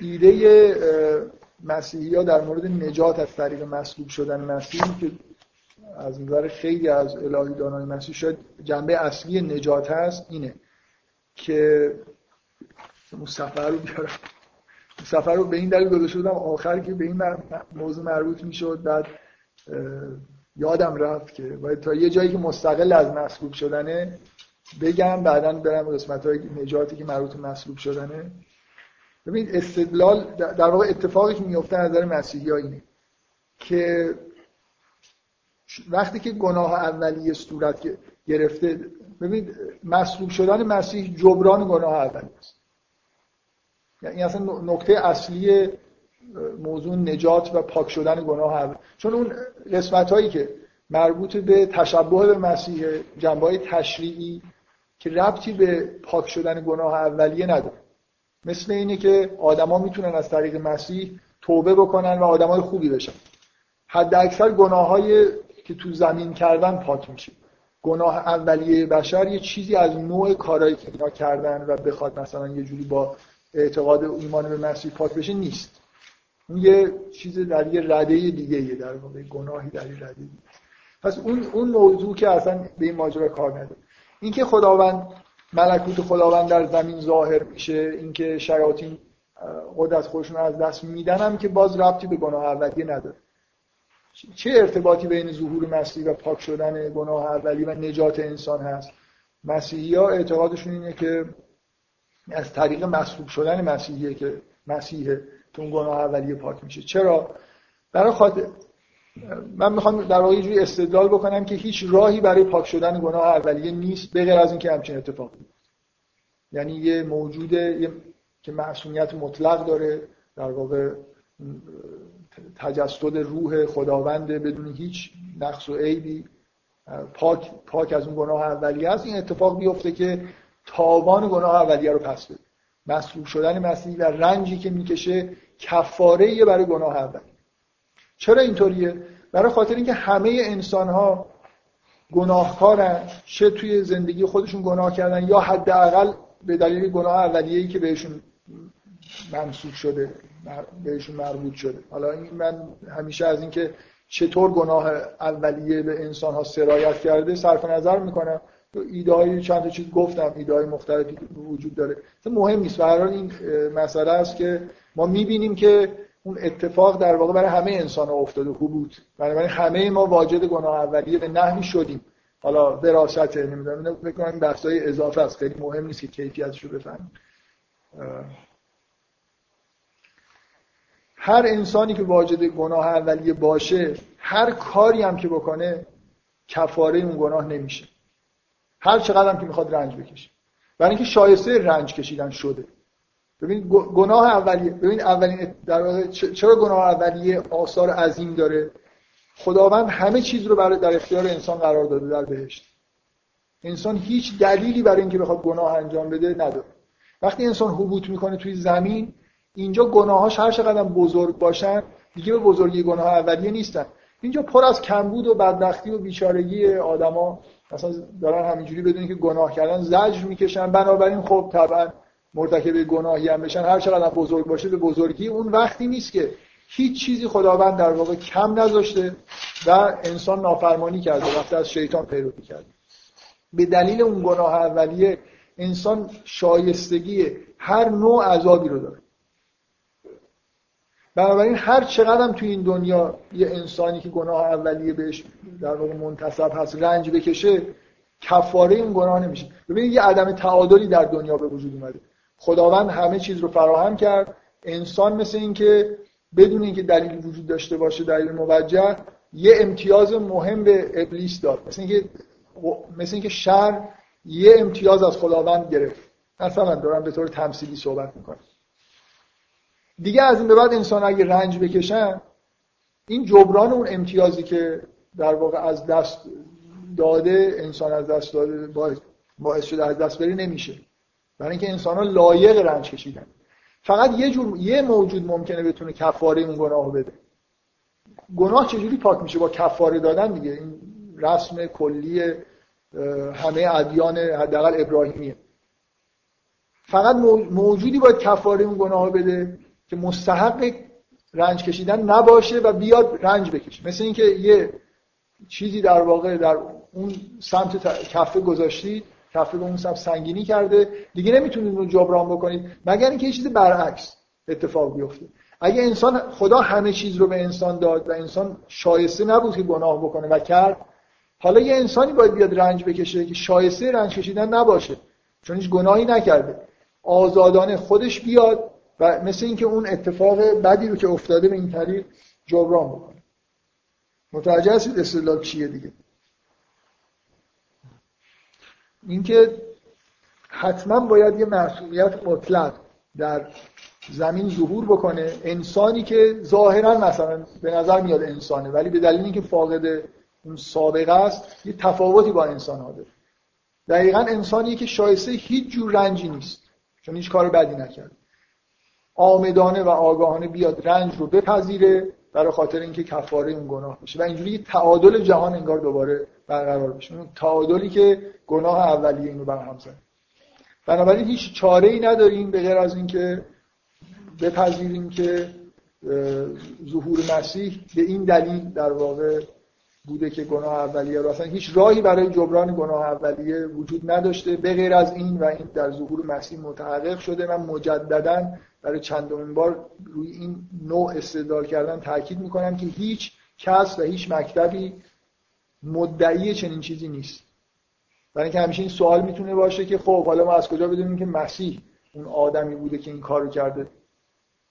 ایده 0.00 0.76
مسیحی 1.64 2.14
ها 2.14 2.22
در 2.22 2.40
مورد 2.40 2.66
نجات 2.66 3.18
از 3.18 3.36
طریق 3.36 3.62
مسلوب 3.62 4.08
شدن 4.08 4.40
مسیح 4.40 4.82
که 5.00 5.10
از 5.96 6.20
نظر 6.20 6.48
خیلی 6.48 6.88
از 6.88 7.16
الهی 7.16 7.54
دانای 7.54 7.84
مسیح 7.84 8.14
شاید 8.14 8.38
جنبه 8.64 8.96
اصلی 8.96 9.40
نجات 9.40 9.90
هست 9.90 10.26
اینه 10.30 10.54
که 11.34 11.94
سفر 13.26 13.68
رو 13.70 13.78
بیارم. 13.78 14.10
سفر 15.04 15.34
رو 15.34 15.44
به 15.44 15.56
این 15.56 15.68
دلیل 15.68 15.88
گذاشته 15.88 16.18
بودم. 16.18 16.30
آخر 16.30 16.80
که 16.80 16.94
به 16.94 17.04
این 17.04 17.22
موضوع 17.72 18.04
مربوط 18.04 18.44
می‌شد 18.44 18.82
بعد 18.82 19.06
یادم 20.56 20.96
رفت 20.96 21.34
که 21.34 21.42
باید 21.42 21.80
تا 21.80 21.94
یه 21.94 22.10
جایی 22.10 22.32
که 22.32 22.38
مستقل 22.38 22.92
از 22.92 23.10
مسلوب 23.12 23.52
شدنه 23.52 24.18
بگم 24.80 25.22
بعدا 25.22 25.52
برم 25.52 25.88
قسمت 25.88 26.26
های 26.26 26.38
نجاتی 26.38 26.96
که 26.96 27.04
مربوط 27.04 27.36
مسلوب 27.36 27.76
شدنه. 27.76 28.30
ببین 29.26 29.48
استدلال 29.56 30.34
در 30.38 30.70
واقع 30.70 30.86
اتفاقی 30.88 31.34
که 31.34 31.44
میفته 31.44 31.76
از 31.76 31.90
نظر 31.90 32.04
مسیحی 32.04 32.50
ها 32.50 32.56
اینه 32.56 32.82
که 33.58 34.14
وقتی 35.90 36.18
که 36.18 36.30
گناه 36.30 36.72
اولیه 36.72 37.32
صورت 37.32 37.88
گرفته 38.26 38.80
ببین 39.20 39.54
مسلوب 39.84 40.30
شدن 40.30 40.62
مسیح 40.62 41.16
جبران 41.16 41.68
گناه 41.68 41.94
اولیه 41.94 42.38
است. 42.38 42.61
یعنی 44.02 44.22
اصلا 44.22 44.60
نکته 44.60 45.06
اصلی 45.06 45.68
موضوع 46.58 46.96
نجات 46.96 47.54
و 47.54 47.62
پاک 47.62 47.90
شدن 47.90 48.24
گناه 48.24 48.52
اول 48.54 48.74
چون 48.96 49.14
اون 49.14 49.32
قسمت 49.72 50.12
هایی 50.12 50.28
که 50.28 50.48
مربوط 50.90 51.36
به 51.36 51.66
تشبه 51.66 52.26
به 52.26 52.38
مسیح 52.38 52.86
جنبه 53.18 53.46
های 53.46 53.58
تشریعی 53.58 54.42
که 54.98 55.10
ربطی 55.10 55.52
به 55.52 55.90
پاک 56.02 56.28
شدن 56.28 56.64
گناه 56.66 56.94
اولیه 56.94 57.46
نداره. 57.46 57.82
مثل 58.44 58.72
اینه 58.72 58.96
که 58.96 59.30
آدما 59.40 59.78
می‌تونن 59.78 60.14
از 60.14 60.28
طریق 60.28 60.56
مسیح 60.56 61.20
توبه 61.40 61.74
بکنن 61.74 62.18
و 62.18 62.24
آدمای 62.24 62.60
خوبی 62.60 62.88
بشن. 62.88 63.12
حد 63.86 64.14
اکثر 64.14 64.52
گناه 64.52 64.88
های 64.88 65.26
که 65.64 65.74
تو 65.74 65.92
زمین 65.92 66.34
کردن 66.34 66.76
پاک 66.76 67.10
میشه. 67.10 67.32
گناه 67.82 68.16
اولیه 68.16 68.86
بشر 68.86 69.26
یه 69.26 69.38
چیزی 69.38 69.76
از 69.76 69.96
نوع 69.96 70.34
کارهایی 70.34 70.76
که 70.76 70.92
اینا 70.92 71.10
کردن 71.10 71.64
و 71.68 71.76
بخواد 71.76 72.20
مثلا 72.20 72.48
یه 72.48 72.62
جوری 72.62 72.84
با 72.84 73.16
اعتقاد 73.54 74.04
و 74.04 74.14
ایمان 74.14 74.48
به 74.48 74.56
مسیح 74.56 74.92
پاک 74.92 75.14
بشه 75.14 75.34
نیست. 75.34 75.80
اون 76.48 76.58
یه 76.58 76.92
چیز 77.12 77.38
در 77.38 77.74
یه 77.74 77.80
رده 77.80 78.14
دیگه 78.14 78.60
یه 78.60 78.74
در 78.74 78.96
واقع 78.96 79.22
گناهی 79.22 79.70
در 79.70 79.86
یه 79.86 79.96
رده 79.96 80.14
دیگه 80.14 80.42
پس 81.02 81.18
اون 81.18 81.42
اون 81.52 81.68
موضوع 81.68 82.14
که 82.14 82.28
اصلا 82.28 82.68
به 82.78 82.86
این 82.86 82.94
ماجرا 82.94 83.28
کار 83.28 83.50
نداره. 83.50 83.80
اینکه 84.20 84.44
خداوند 84.44 85.08
ملکوت 85.52 86.00
خداوند 86.00 86.48
در 86.48 86.66
زمین 86.66 87.00
ظاهر 87.00 87.42
میشه 87.42 87.92
اینکه 87.98 88.38
شیاطین 88.38 88.98
قدرت 89.76 90.06
خودشون 90.06 90.36
از 90.36 90.58
دست 90.58 90.84
میدن 90.84 91.18
هم 91.18 91.38
که 91.38 91.48
باز 91.48 91.80
ربطی 91.80 92.06
به 92.06 92.16
گناه 92.16 92.44
اولیه 92.44 92.84
نداره. 92.84 93.16
چه 94.34 94.50
ارتباطی 94.50 95.06
بین 95.06 95.32
ظهور 95.32 95.66
مسیح 95.66 96.10
و 96.10 96.14
پاک 96.14 96.40
شدن 96.40 96.92
گناه 96.94 97.24
اولی 97.24 97.64
و 97.64 97.74
نجات 97.74 98.18
انسان 98.18 98.60
هست؟ 98.60 98.90
مسیحی 99.44 99.94
ها 99.94 100.08
اعتقادشون 100.08 100.72
اینه 100.72 100.92
که 100.92 101.24
از 102.30 102.52
طریق 102.52 102.84
مصلوب 102.84 103.28
شدن 103.28 103.60
مسیحیه 103.60 104.14
که 104.14 104.42
مسیحه 104.66 105.22
تو 105.52 105.62
اون 105.62 105.70
گناه 105.70 106.00
اولیه 106.00 106.34
پاک 106.34 106.64
میشه. 106.64 106.82
چرا؟ 106.82 107.34
برای 107.92 108.12
خاطر 108.12 108.46
من 109.56 109.72
می‌خوام 109.72 110.08
در 110.08 110.20
واقع 110.20 110.40
جوری 110.40 110.58
استدلال 110.58 111.08
بکنم 111.08 111.44
که 111.44 111.54
هیچ 111.54 111.84
راهی 111.88 112.20
برای 112.20 112.44
پاک 112.44 112.66
شدن 112.66 113.00
گناه 113.00 113.26
اولیه 113.26 113.70
نیست 113.70 114.12
به 114.12 114.24
غیر 114.24 114.38
از 114.38 114.50
اینکه 114.50 114.72
همچین 114.72 114.96
اتفاقی 114.96 115.46
یعنی 116.52 116.72
یه 116.72 117.02
موجوده 117.02 117.92
که 118.42 118.52
معصومیت 118.52 119.14
مطلق 119.14 119.66
داره 119.66 120.02
در 120.36 120.50
واقع 120.50 120.92
تجسد 122.56 123.16
روح 123.16 123.66
خداوند 123.66 124.26
بدون 124.26 124.74
هیچ 124.74 125.12
نقص 125.40 125.68
و 125.68 125.76
عیبی 125.76 126.24
پاک, 127.14 127.50
پاک 127.66 127.92
از 127.92 128.06
اون 128.06 128.16
گناه 128.16 128.42
اولیه 128.42 128.88
است. 128.88 129.06
این 129.06 129.16
اتفاق 129.16 129.58
بیفته 129.58 129.92
که 129.92 130.24
تاوان 130.66 131.28
گناه 131.28 131.54
اولیه 131.54 131.92
رو 131.92 131.98
پس 131.98 132.26
بده. 132.26 132.38
مصلوب 132.86 133.26
شدن 133.26 133.58
مسیحی 133.58 133.96
و 133.96 134.04
رنجی 134.04 134.58
که 134.58 134.70
می‌کشه 134.70 135.28
کفاره 135.58 136.44
برای 136.44 136.64
گناه 136.64 136.96
اول 136.96 137.20
چرا 138.18 138.40
اینطوریه؟ 138.40 139.02
برای 139.32 139.52
خاطر 139.52 139.74
اینکه 139.74 139.92
همه 139.92 140.40
انسان 140.44 140.88
ها 140.88 141.26
گناهکارن 142.12 143.00
چه 143.24 143.50
توی 143.50 143.82
زندگی 143.82 144.24
خودشون 144.24 144.62
گناه 144.62 144.92
کردن 144.92 145.28
یا 145.28 145.40
حداقل 145.40 146.12
به 146.46 146.56
دلیل 146.56 146.90
گناه 146.90 147.14
اولیه‌ای 147.14 147.68
که 147.68 147.78
بهشون 147.78 148.20
منصوب 149.32 149.72
شده 149.72 150.14
بهشون 150.84 151.16
مربوط 151.16 151.54
شده. 151.54 151.78
حالا 151.90 152.10
این 152.10 152.34
من 152.34 152.68
همیشه 152.96 153.26
از 153.26 153.40
اینکه 153.40 153.74
چطور 154.08 154.50
گناه 154.50 154.90
اولیه 155.20 155.82
به 155.82 156.04
انسان 156.04 156.34
ها 156.34 156.44
سرایت 156.44 157.00
کرده 157.00 157.34
صرف 157.34 157.64
نظر 157.64 157.98
می‌کنم. 157.98 158.40
ایده 158.80 159.40
چند 159.40 159.62
تا 159.62 159.68
چیز 159.68 159.90
گفتم 159.90 160.32
ایده 160.36 160.54
های 160.54 160.66
مختلفی 160.66 161.16
وجود 161.36 161.74
داره. 161.74 161.96
مهم 162.26 162.60
نیست. 162.60 162.76
به 162.76 163.02
این 163.02 163.32
مسئله 163.74 164.10
است 164.10 164.36
که 164.36 164.62
ما 164.96 165.06
می‌بینیم 165.06 165.54
که 165.54 165.92
اون 166.22 166.38
اتفاق 166.42 167.00
در 167.00 167.16
واقع 167.16 167.32
برای 167.32 167.48
همه 167.48 167.70
انسان 167.70 168.08
ها 168.08 168.14
افتاده 168.14 168.50
حبوط. 168.50 168.94
برای 169.18 169.46
همه 169.46 169.90
ما 169.90 170.06
واجد 170.06 170.44
گناه 170.44 170.74
اولیه 170.74 171.18
به 171.18 171.28
نحوی 171.28 171.62
شدیم. 171.62 172.04
حالا 172.40 172.76
وراثت 172.76 173.36
نمی‌دونم 173.36 173.96
فکر 174.02 174.12
کنم 174.12 174.38
بحث 174.38 174.66
های 174.66 174.88
اضافه 174.88 175.20
است. 175.20 175.36
خیلی 175.36 175.54
مهم 175.54 175.86
نیست 175.86 176.00
که 176.00 176.06
کیفیتش 176.06 176.64
رو 176.64 176.78
بفهمیم 176.78 177.10
هر 181.16 181.42
انسانی 181.46 181.94
که 181.94 182.02
واجد 182.02 182.44
گناه 182.44 182.86
اولیه 182.86 183.32
باشه 183.32 183.94
هر 184.18 184.50
کاری 184.50 185.02
هم 185.02 185.16
که 185.16 185.28
بکنه 185.28 185.86
کفاره 186.48 186.98
اون 186.98 187.16
گناه 187.18 187.46
نمیشه. 187.46 187.91
هر 188.84 188.98
چقدر 188.98 189.28
هم 189.28 189.38
که 189.38 189.46
می‌خواد 189.46 189.74
رنج 189.74 189.96
بکشه. 189.96 190.30
برای 190.78 190.90
اینکه 190.90 191.04
شایسته 191.04 191.58
رنج 191.58 191.94
کشیدن 191.94 192.30
شده. 192.30 192.64
ببین 193.42 193.68
گناه 193.68 194.26
اولیه 194.26 194.70
ببین 194.70 195.00
اولین 195.00 195.54
در 195.66 196.06
چرا 196.10 196.56
گناه 196.56 196.78
اولیه 196.78 197.42
آثار 197.50 197.90
عظیم 197.90 198.34
داره؟ 198.34 198.70
خداوند 199.36 199.88
همه 199.88 200.20
چیز 200.20 200.46
رو 200.46 200.56
برای 200.56 200.78
در 200.78 200.96
اختیار 200.96 201.26
انسان 201.26 201.58
قرار 201.58 201.84
داده 201.84 202.08
در 202.08 202.24
بهشت. 202.24 202.64
انسان 203.62 203.96
هیچ 203.96 204.38
دلیلی 204.38 204.82
برای 204.82 205.00
اینکه 205.00 205.18
بخواد 205.18 205.42
گناه 205.42 205.74
انجام 205.74 206.10
بده 206.10 206.28
نداره. 206.28 206.64
وقتی 207.22 207.46
انسان 207.46 207.74
حبوط 207.74 208.08
می‌کنه 208.08 208.36
توی 208.36 208.54
زمین 208.54 209.14
اینجا 209.54 209.84
گناهاش 209.84 210.38
هر 210.38 210.50
چقدر 210.50 210.84
بزرگ 210.84 211.38
باشن 211.38 211.82
دیگه 212.14 212.32
به 212.32 212.38
بزرگی 212.38 212.82
گناه 212.82 213.06
اولیه 213.06 213.50
نیستن. 213.50 213.86
اینجا 214.22 214.42
پر 214.42 214.64
از 214.64 214.82
کمبود 214.82 215.26
و 215.26 215.34
بدبختی 215.34 215.90
و 215.90 215.98
بیچارگی 215.98 216.74
آدما. 216.74 217.40
مثلا 217.72 217.90
دارن 218.22 218.50
همینجوری 218.50 218.82
بدونی 218.82 219.08
که 219.08 219.14
گناه 219.14 219.52
کردن 219.52 219.82
زجر 219.82 220.24
می‌کشن. 220.24 220.72
بنابراین 220.72 221.22
خب 221.22 221.50
طبعا 221.52 221.88
مرتکب 222.34 222.84
گناهی 222.84 223.28
هم 223.28 223.42
بشن. 223.42 223.62
هر 223.62 223.80
چقدر 223.80 224.10
بزرگ 224.10 224.46
باشه 224.46 224.68
به 224.68 224.76
بزرگی 224.76 225.28
اون 225.28 225.48
وقتی 225.48 225.86
نیست 225.86 226.12
که 226.12 226.30
هیچ 226.68 227.04
چیزی 227.06 227.28
خداوند 227.28 227.78
در 227.78 227.92
واقع 227.92 228.14
کم 228.14 228.60
نذاشته 228.60 229.16
و 229.66 229.70
انسان 230.04 230.40
نافرمانی 230.40 231.00
کرده 231.00 231.38
وقتی 231.38 231.56
از 231.56 231.68
شیطان 231.68 232.06
پیروی 232.06 232.42
کرده. 232.42 232.66
به 233.52 233.66
دلیل 233.66 234.02
اون 234.02 234.22
گناه 234.22 234.54
اولیه 234.54 235.18
انسان 235.58 236.10
شایستگی 236.24 237.26
هر 237.58 237.88
نوع 237.88 238.24
عذابی 238.24 238.68
رو 238.68 238.78
داره. 238.78 239.01
بنابراین 241.14 241.54
هر 241.54 241.84
چقدر 241.84 242.22
هم 242.22 242.32
توی 242.32 242.48
این 242.48 242.62
دنیا 242.62 243.18
یه 243.32 243.46
انسانی 243.46 244.00
که 244.00 244.08
گناه 244.08 244.44
اولیه 244.44 244.92
بهش 244.92 245.24
در 245.60 245.74
واقع 245.74 245.94
منتصب 245.94 246.50
هست 246.54 246.82
رنج 246.82 247.10
بکشه 247.10 247.62
کفاره 248.20 248.76
این 248.76 248.92
گناه 248.92 249.20
نمیشه. 249.20 249.46
ببینید 249.68 249.92
یه 249.92 250.02
عدم 250.02 250.32
تعادلی 250.32 250.86
در 250.86 251.04
دنیا 251.04 251.36
به 251.36 251.46
وجود 251.46 251.74
اومده. 251.74 252.00
خداوند 252.36 252.90
همه 252.90 253.18
چیز 253.18 253.38
رو 253.38 253.48
فراهم 253.48 253.96
کرد. 253.96 254.36
انسان 254.62 255.12
مثل 255.12 255.38
اینکه 255.38 255.98
بدون 256.36 256.62
اینکه 256.62 256.82
دلیلی 256.82 257.16
وجود 257.16 257.46
داشته 257.46 257.76
باشه 257.76 258.04
دلیل 258.04 258.32
موجه 258.32 258.96
یه 259.32 259.54
امتیاز 259.60 260.12
مهم 260.12 260.64
به 260.64 260.90
ابلیس 260.94 261.40
داد. 261.40 261.58
مثل 261.66 261.82
اینکه 261.82 262.04
مثل 262.96 263.14
اینکه 263.14 263.28
شر 263.28 263.80
یه 264.24 264.54
امتیاز 264.58 265.02
از 265.02 265.16
خداوند 265.16 265.72
گرفت. 265.72 266.10
مثلا 266.40 266.74
دارم 266.74 267.02
به 267.02 267.10
طور 267.10 267.28
تمثیلی 267.28 267.76
صحبت 267.76 268.16
می‌کنم. 268.16 268.36
دیگه 269.98 270.22
از 270.22 270.38
این 270.38 270.48
به 270.48 270.54
بعد 270.54 270.74
انسان 270.74 271.02
اگه 271.02 271.24
رنج 271.24 271.58
بکشن 271.58 272.20
این 273.08 273.24
جبران 273.24 273.72
اون 273.72 273.86
امتیازی 273.90 274.42
که 274.42 274.82
در 275.16 275.34
واقع 275.34 275.58
از 275.58 275.86
دست 275.86 276.20
داده 276.96 277.56
انسان 277.58 277.92
از 277.92 278.06
دست 278.06 278.34
داده 278.34 278.68
باعث 279.38 279.64
شده 279.64 279.86
از 279.86 279.98
دست 279.98 280.18
بری 280.18 280.34
نمیشه. 280.34 280.78
برای 281.38 281.50
اینکه 281.50 281.70
انسان 281.70 281.96
ها 281.96 282.02
لایق 282.02 282.58
رنج 282.58 282.90
کشیدن. 282.90 283.26
فقط 283.82 284.18
یه 284.18 284.30
جور 284.30 284.56
یه 284.56 284.82
موجود 284.82 285.26
ممکنه 285.26 285.62
بتونه 285.62 285.92
کفاره 285.92 286.42
اون 286.42 286.56
گناه 286.56 286.92
بده. 286.92 287.12
گناه 288.36 288.66
چجوری 288.66 288.96
پاک 288.96 289.22
میشه؟ 289.22 289.38
با 289.38 289.48
کفاره 289.48 290.00
دادن 290.00 290.32
دیگه. 290.32 290.52
این 290.52 290.80
رسم 291.16 291.66
کلی 291.66 292.22
همه 293.34 293.68
ادیان 293.74 294.18
حداقل 294.18 294.80
ابراهیمیه. 294.80 295.36
فقط 296.82 297.16
موجودی 297.50 297.98
باید 297.98 298.18
کفاره 298.18 298.64
اون 298.64 298.78
گناه 298.78 299.10
به 299.10 299.58
که 299.92 299.98
مستحق 299.98 300.74
رنج 301.34 301.64
کشیدن 301.64 302.02
نباشه 302.02 302.58
و 302.58 302.72
بیاد 302.72 303.18
رنج 303.22 303.50
بکشه. 303.50 303.86
مثل 303.86 304.04
اینکه 304.04 304.24
یه 304.24 304.72
چیزی 305.48 305.80
در 305.80 306.02
واقع 306.02 306.36
در 306.36 306.56
اون 306.92 307.14
سمت 307.40 307.86
کفه 308.08 308.40
گذاشتید 308.40 309.04
کفه 309.34 309.58
به 309.58 309.64
اون 309.64 309.76
سمت 309.76 309.96
سنگینی 309.96 310.44
کرده 310.44 310.88
دیگه 311.14 311.32
نمی‌تونید 311.32 311.78
اون 311.78 311.88
جبران 311.88 312.28
بکنید 312.28 312.70
مگر 312.86 313.10
اینکه 313.10 313.26
یه 313.26 313.32
چیز 313.32 313.46
برعکس 313.46 314.16
اتفاق 314.48 314.94
بیفته. 314.96 315.26
اگه 315.60 315.82
انسان 315.82 316.18
خدا 316.18 316.58
همه 316.58 316.92
چیز 316.92 317.16
رو 317.16 317.26
به 317.26 317.42
انسان 317.42 317.78
داد 317.78 318.08
و 318.08 318.12
انسان 318.12 318.56
شایسته 318.68 319.24
نبود 319.24 319.56
که 319.56 319.62
گناه 319.62 320.04
بکنه 320.04 320.28
و 320.28 320.38
کرد 320.38 320.76
حالا 321.38 321.60
یه 321.60 321.74
انسانی 321.74 322.12
باید 322.12 322.34
بیاد 322.34 322.60
رنج 322.60 322.84
بکشه 322.84 323.26
که 323.26 323.34
شایسته 323.34 323.92
رنج 323.92 324.14
کشیدن 324.14 324.54
نباشه 324.54 324.96
چون 325.42 325.56
هیچ 325.56 325.70
گناهی 325.70 326.04
نکرده. 326.04 326.56
آزادانه 327.02 327.76
خودش 327.76 328.20
بیاد 328.20 328.71
و 329.00 329.20
مثل 329.20 329.46
اینکه 329.46 329.64
اون 329.64 329.86
اتفاق 329.86 330.40
بدی 330.40 330.88
رو 330.88 330.96
که 330.96 331.08
افتاده 331.08 331.48
به 331.48 331.56
این 331.56 331.72
طریق 331.72 332.06
جبران 332.46 332.88
بکنه. 332.88 333.22
متوجه 334.32 334.74
هستید 334.74 334.98
استدلال 334.98 335.40
چیه 335.40 335.68
دیگه؟ 335.68 335.92
اینکه 339.08 339.62
حتما 340.48 341.00
باید 341.00 341.40
یه 341.40 341.44
مسئولیت 341.44 342.26
مطلق 342.26 342.74
در 343.16 343.46
زمین 344.10 344.48
ظهور 344.48 344.84
بکنه. 344.84 345.32
انسانی 345.44 346.02
که 346.02 346.40
ظاهرا 346.42 346.98
مثلا 346.98 347.46
به 347.62 347.70
نظر 347.70 348.00
میاد 348.00 348.22
انسانه 348.22 348.68
ولی 348.68 348.90
به 348.90 349.00
دلیل 349.00 349.24
اینکه 349.24 349.40
فاقد 349.40 350.02
اون 350.44 350.56
سابقه 350.56 351.12
است 351.12 351.66
یه 351.66 351.72
تفاوتی 351.72 352.32
با 352.32 352.44
انسان 352.44 352.80
ها 352.80 352.92
داره 352.92 353.08
دقیقا 353.88 354.18
انسانی 354.18 354.76
که 354.76 354.86
شایسته 354.86 355.30
هیچ 355.30 355.72
جور 355.72 355.92
رنجی 355.92 356.28
نیست 356.28 356.62
چون 357.02 357.16
هیچ 357.16 357.30
کار 357.30 357.50
بدی 357.50 357.74
نکرد 357.74 358.16
آمدانه 359.22 359.82
و 359.82 359.88
آگاهانه 359.88 360.48
بیاد 360.48 360.88
رنج 360.88 361.16
رو 361.18 361.26
بپذیره 361.26 362.08
برای 362.32 362.50
خاطر 362.50 362.80
اینکه 362.80 363.04
کفاره 363.04 363.52
اون 363.52 363.66
گناه 363.68 363.98
بشه. 364.02 364.18
و 364.18 364.22
اینجوری 364.22 364.58
تعادل 364.58 365.22
جهان 365.22 365.54
انگار 365.54 365.78
دوباره 365.78 366.26
برقرار 366.46 366.92
بشه. 366.92 367.14
اون 367.14 367.28
تعادلی 367.36 367.88
که 367.88 368.18
گناه 368.46 368.78
اولیه 368.78 369.30
اینو 369.30 369.44
برهم 369.44 369.78
زد. 369.78 369.94
بنابراین 370.86 371.26
هیچ 371.26 371.54
چاره 371.54 371.88
ای 371.88 372.00
نداریم 372.00 372.50
به 372.50 372.60
غیر 372.60 372.76
از 372.76 372.96
اینکه 372.96 373.44
بپذیریم 374.40 375.08
که 375.08 375.48
ظهور 376.90 377.18
مسیح 377.38 377.80
به 377.96 378.02
این 378.02 378.24
دلیل 378.24 378.70
در 378.70 378.92
واقع 378.92 379.40
بوده 380.04 380.30
که 380.30 380.44
گناه 380.44 380.74
اولیه 380.74 381.20
رو 381.20 381.28
اصلا 381.28 381.46
هیچ 381.46 381.76
راهی 381.76 382.02
برای 382.02 382.30
جبران 382.30 382.74
گناه 382.76 383.02
اولیه 383.02 383.66
وجود 383.66 384.10
نداشته 384.10 384.56
به 384.56 384.74
غیر 384.74 384.94
از 384.94 385.12
این 385.12 385.36
و 385.38 385.44
این 385.44 385.68
در 385.74 385.90
ظهور 385.90 386.26
مسیح 386.26 386.60
متحقق 386.60 387.18
شده. 387.18 387.46
من 387.46 387.66
مجددا 387.66 388.52
برای 388.82 389.00
چندمین 389.00 389.54
بار 389.54 389.90
روی 390.04 390.30
این 390.30 390.56
نوع 390.82 391.12
استدلال 391.16 391.66
کردن 391.66 392.00
تاکید 392.00 392.38
می‌کنم 392.38 392.76
که 392.76 392.86
هیچ 392.86 393.32
کس 393.58 393.98
و 393.98 394.02
هیچ 394.02 394.32
مکتبی 394.32 394.94
مدعی 395.82 396.54
چنین 396.54 396.80
چیزی 396.80 397.08
نیست. 397.08 397.42
برای 398.34 398.44
اینکه 398.44 398.60
همیشه 398.60 398.82
این 398.82 398.90
سوال 398.90 399.22
می‌تونه 399.22 399.54
باشه 399.54 399.86
که 399.86 399.98
خب 399.98 400.26
حالا 400.26 400.44
ما 400.44 400.52
از 400.52 400.68
کجا 400.68 400.88
بدونیم 400.88 401.18
که 401.18 401.26
مسیح 401.26 401.80
اون 402.14 402.26
آدمی 402.26 402.74
بوده 402.74 402.98
که 402.98 403.10
این 403.10 403.20
کارو 403.20 403.48
کرده؟ 403.48 403.86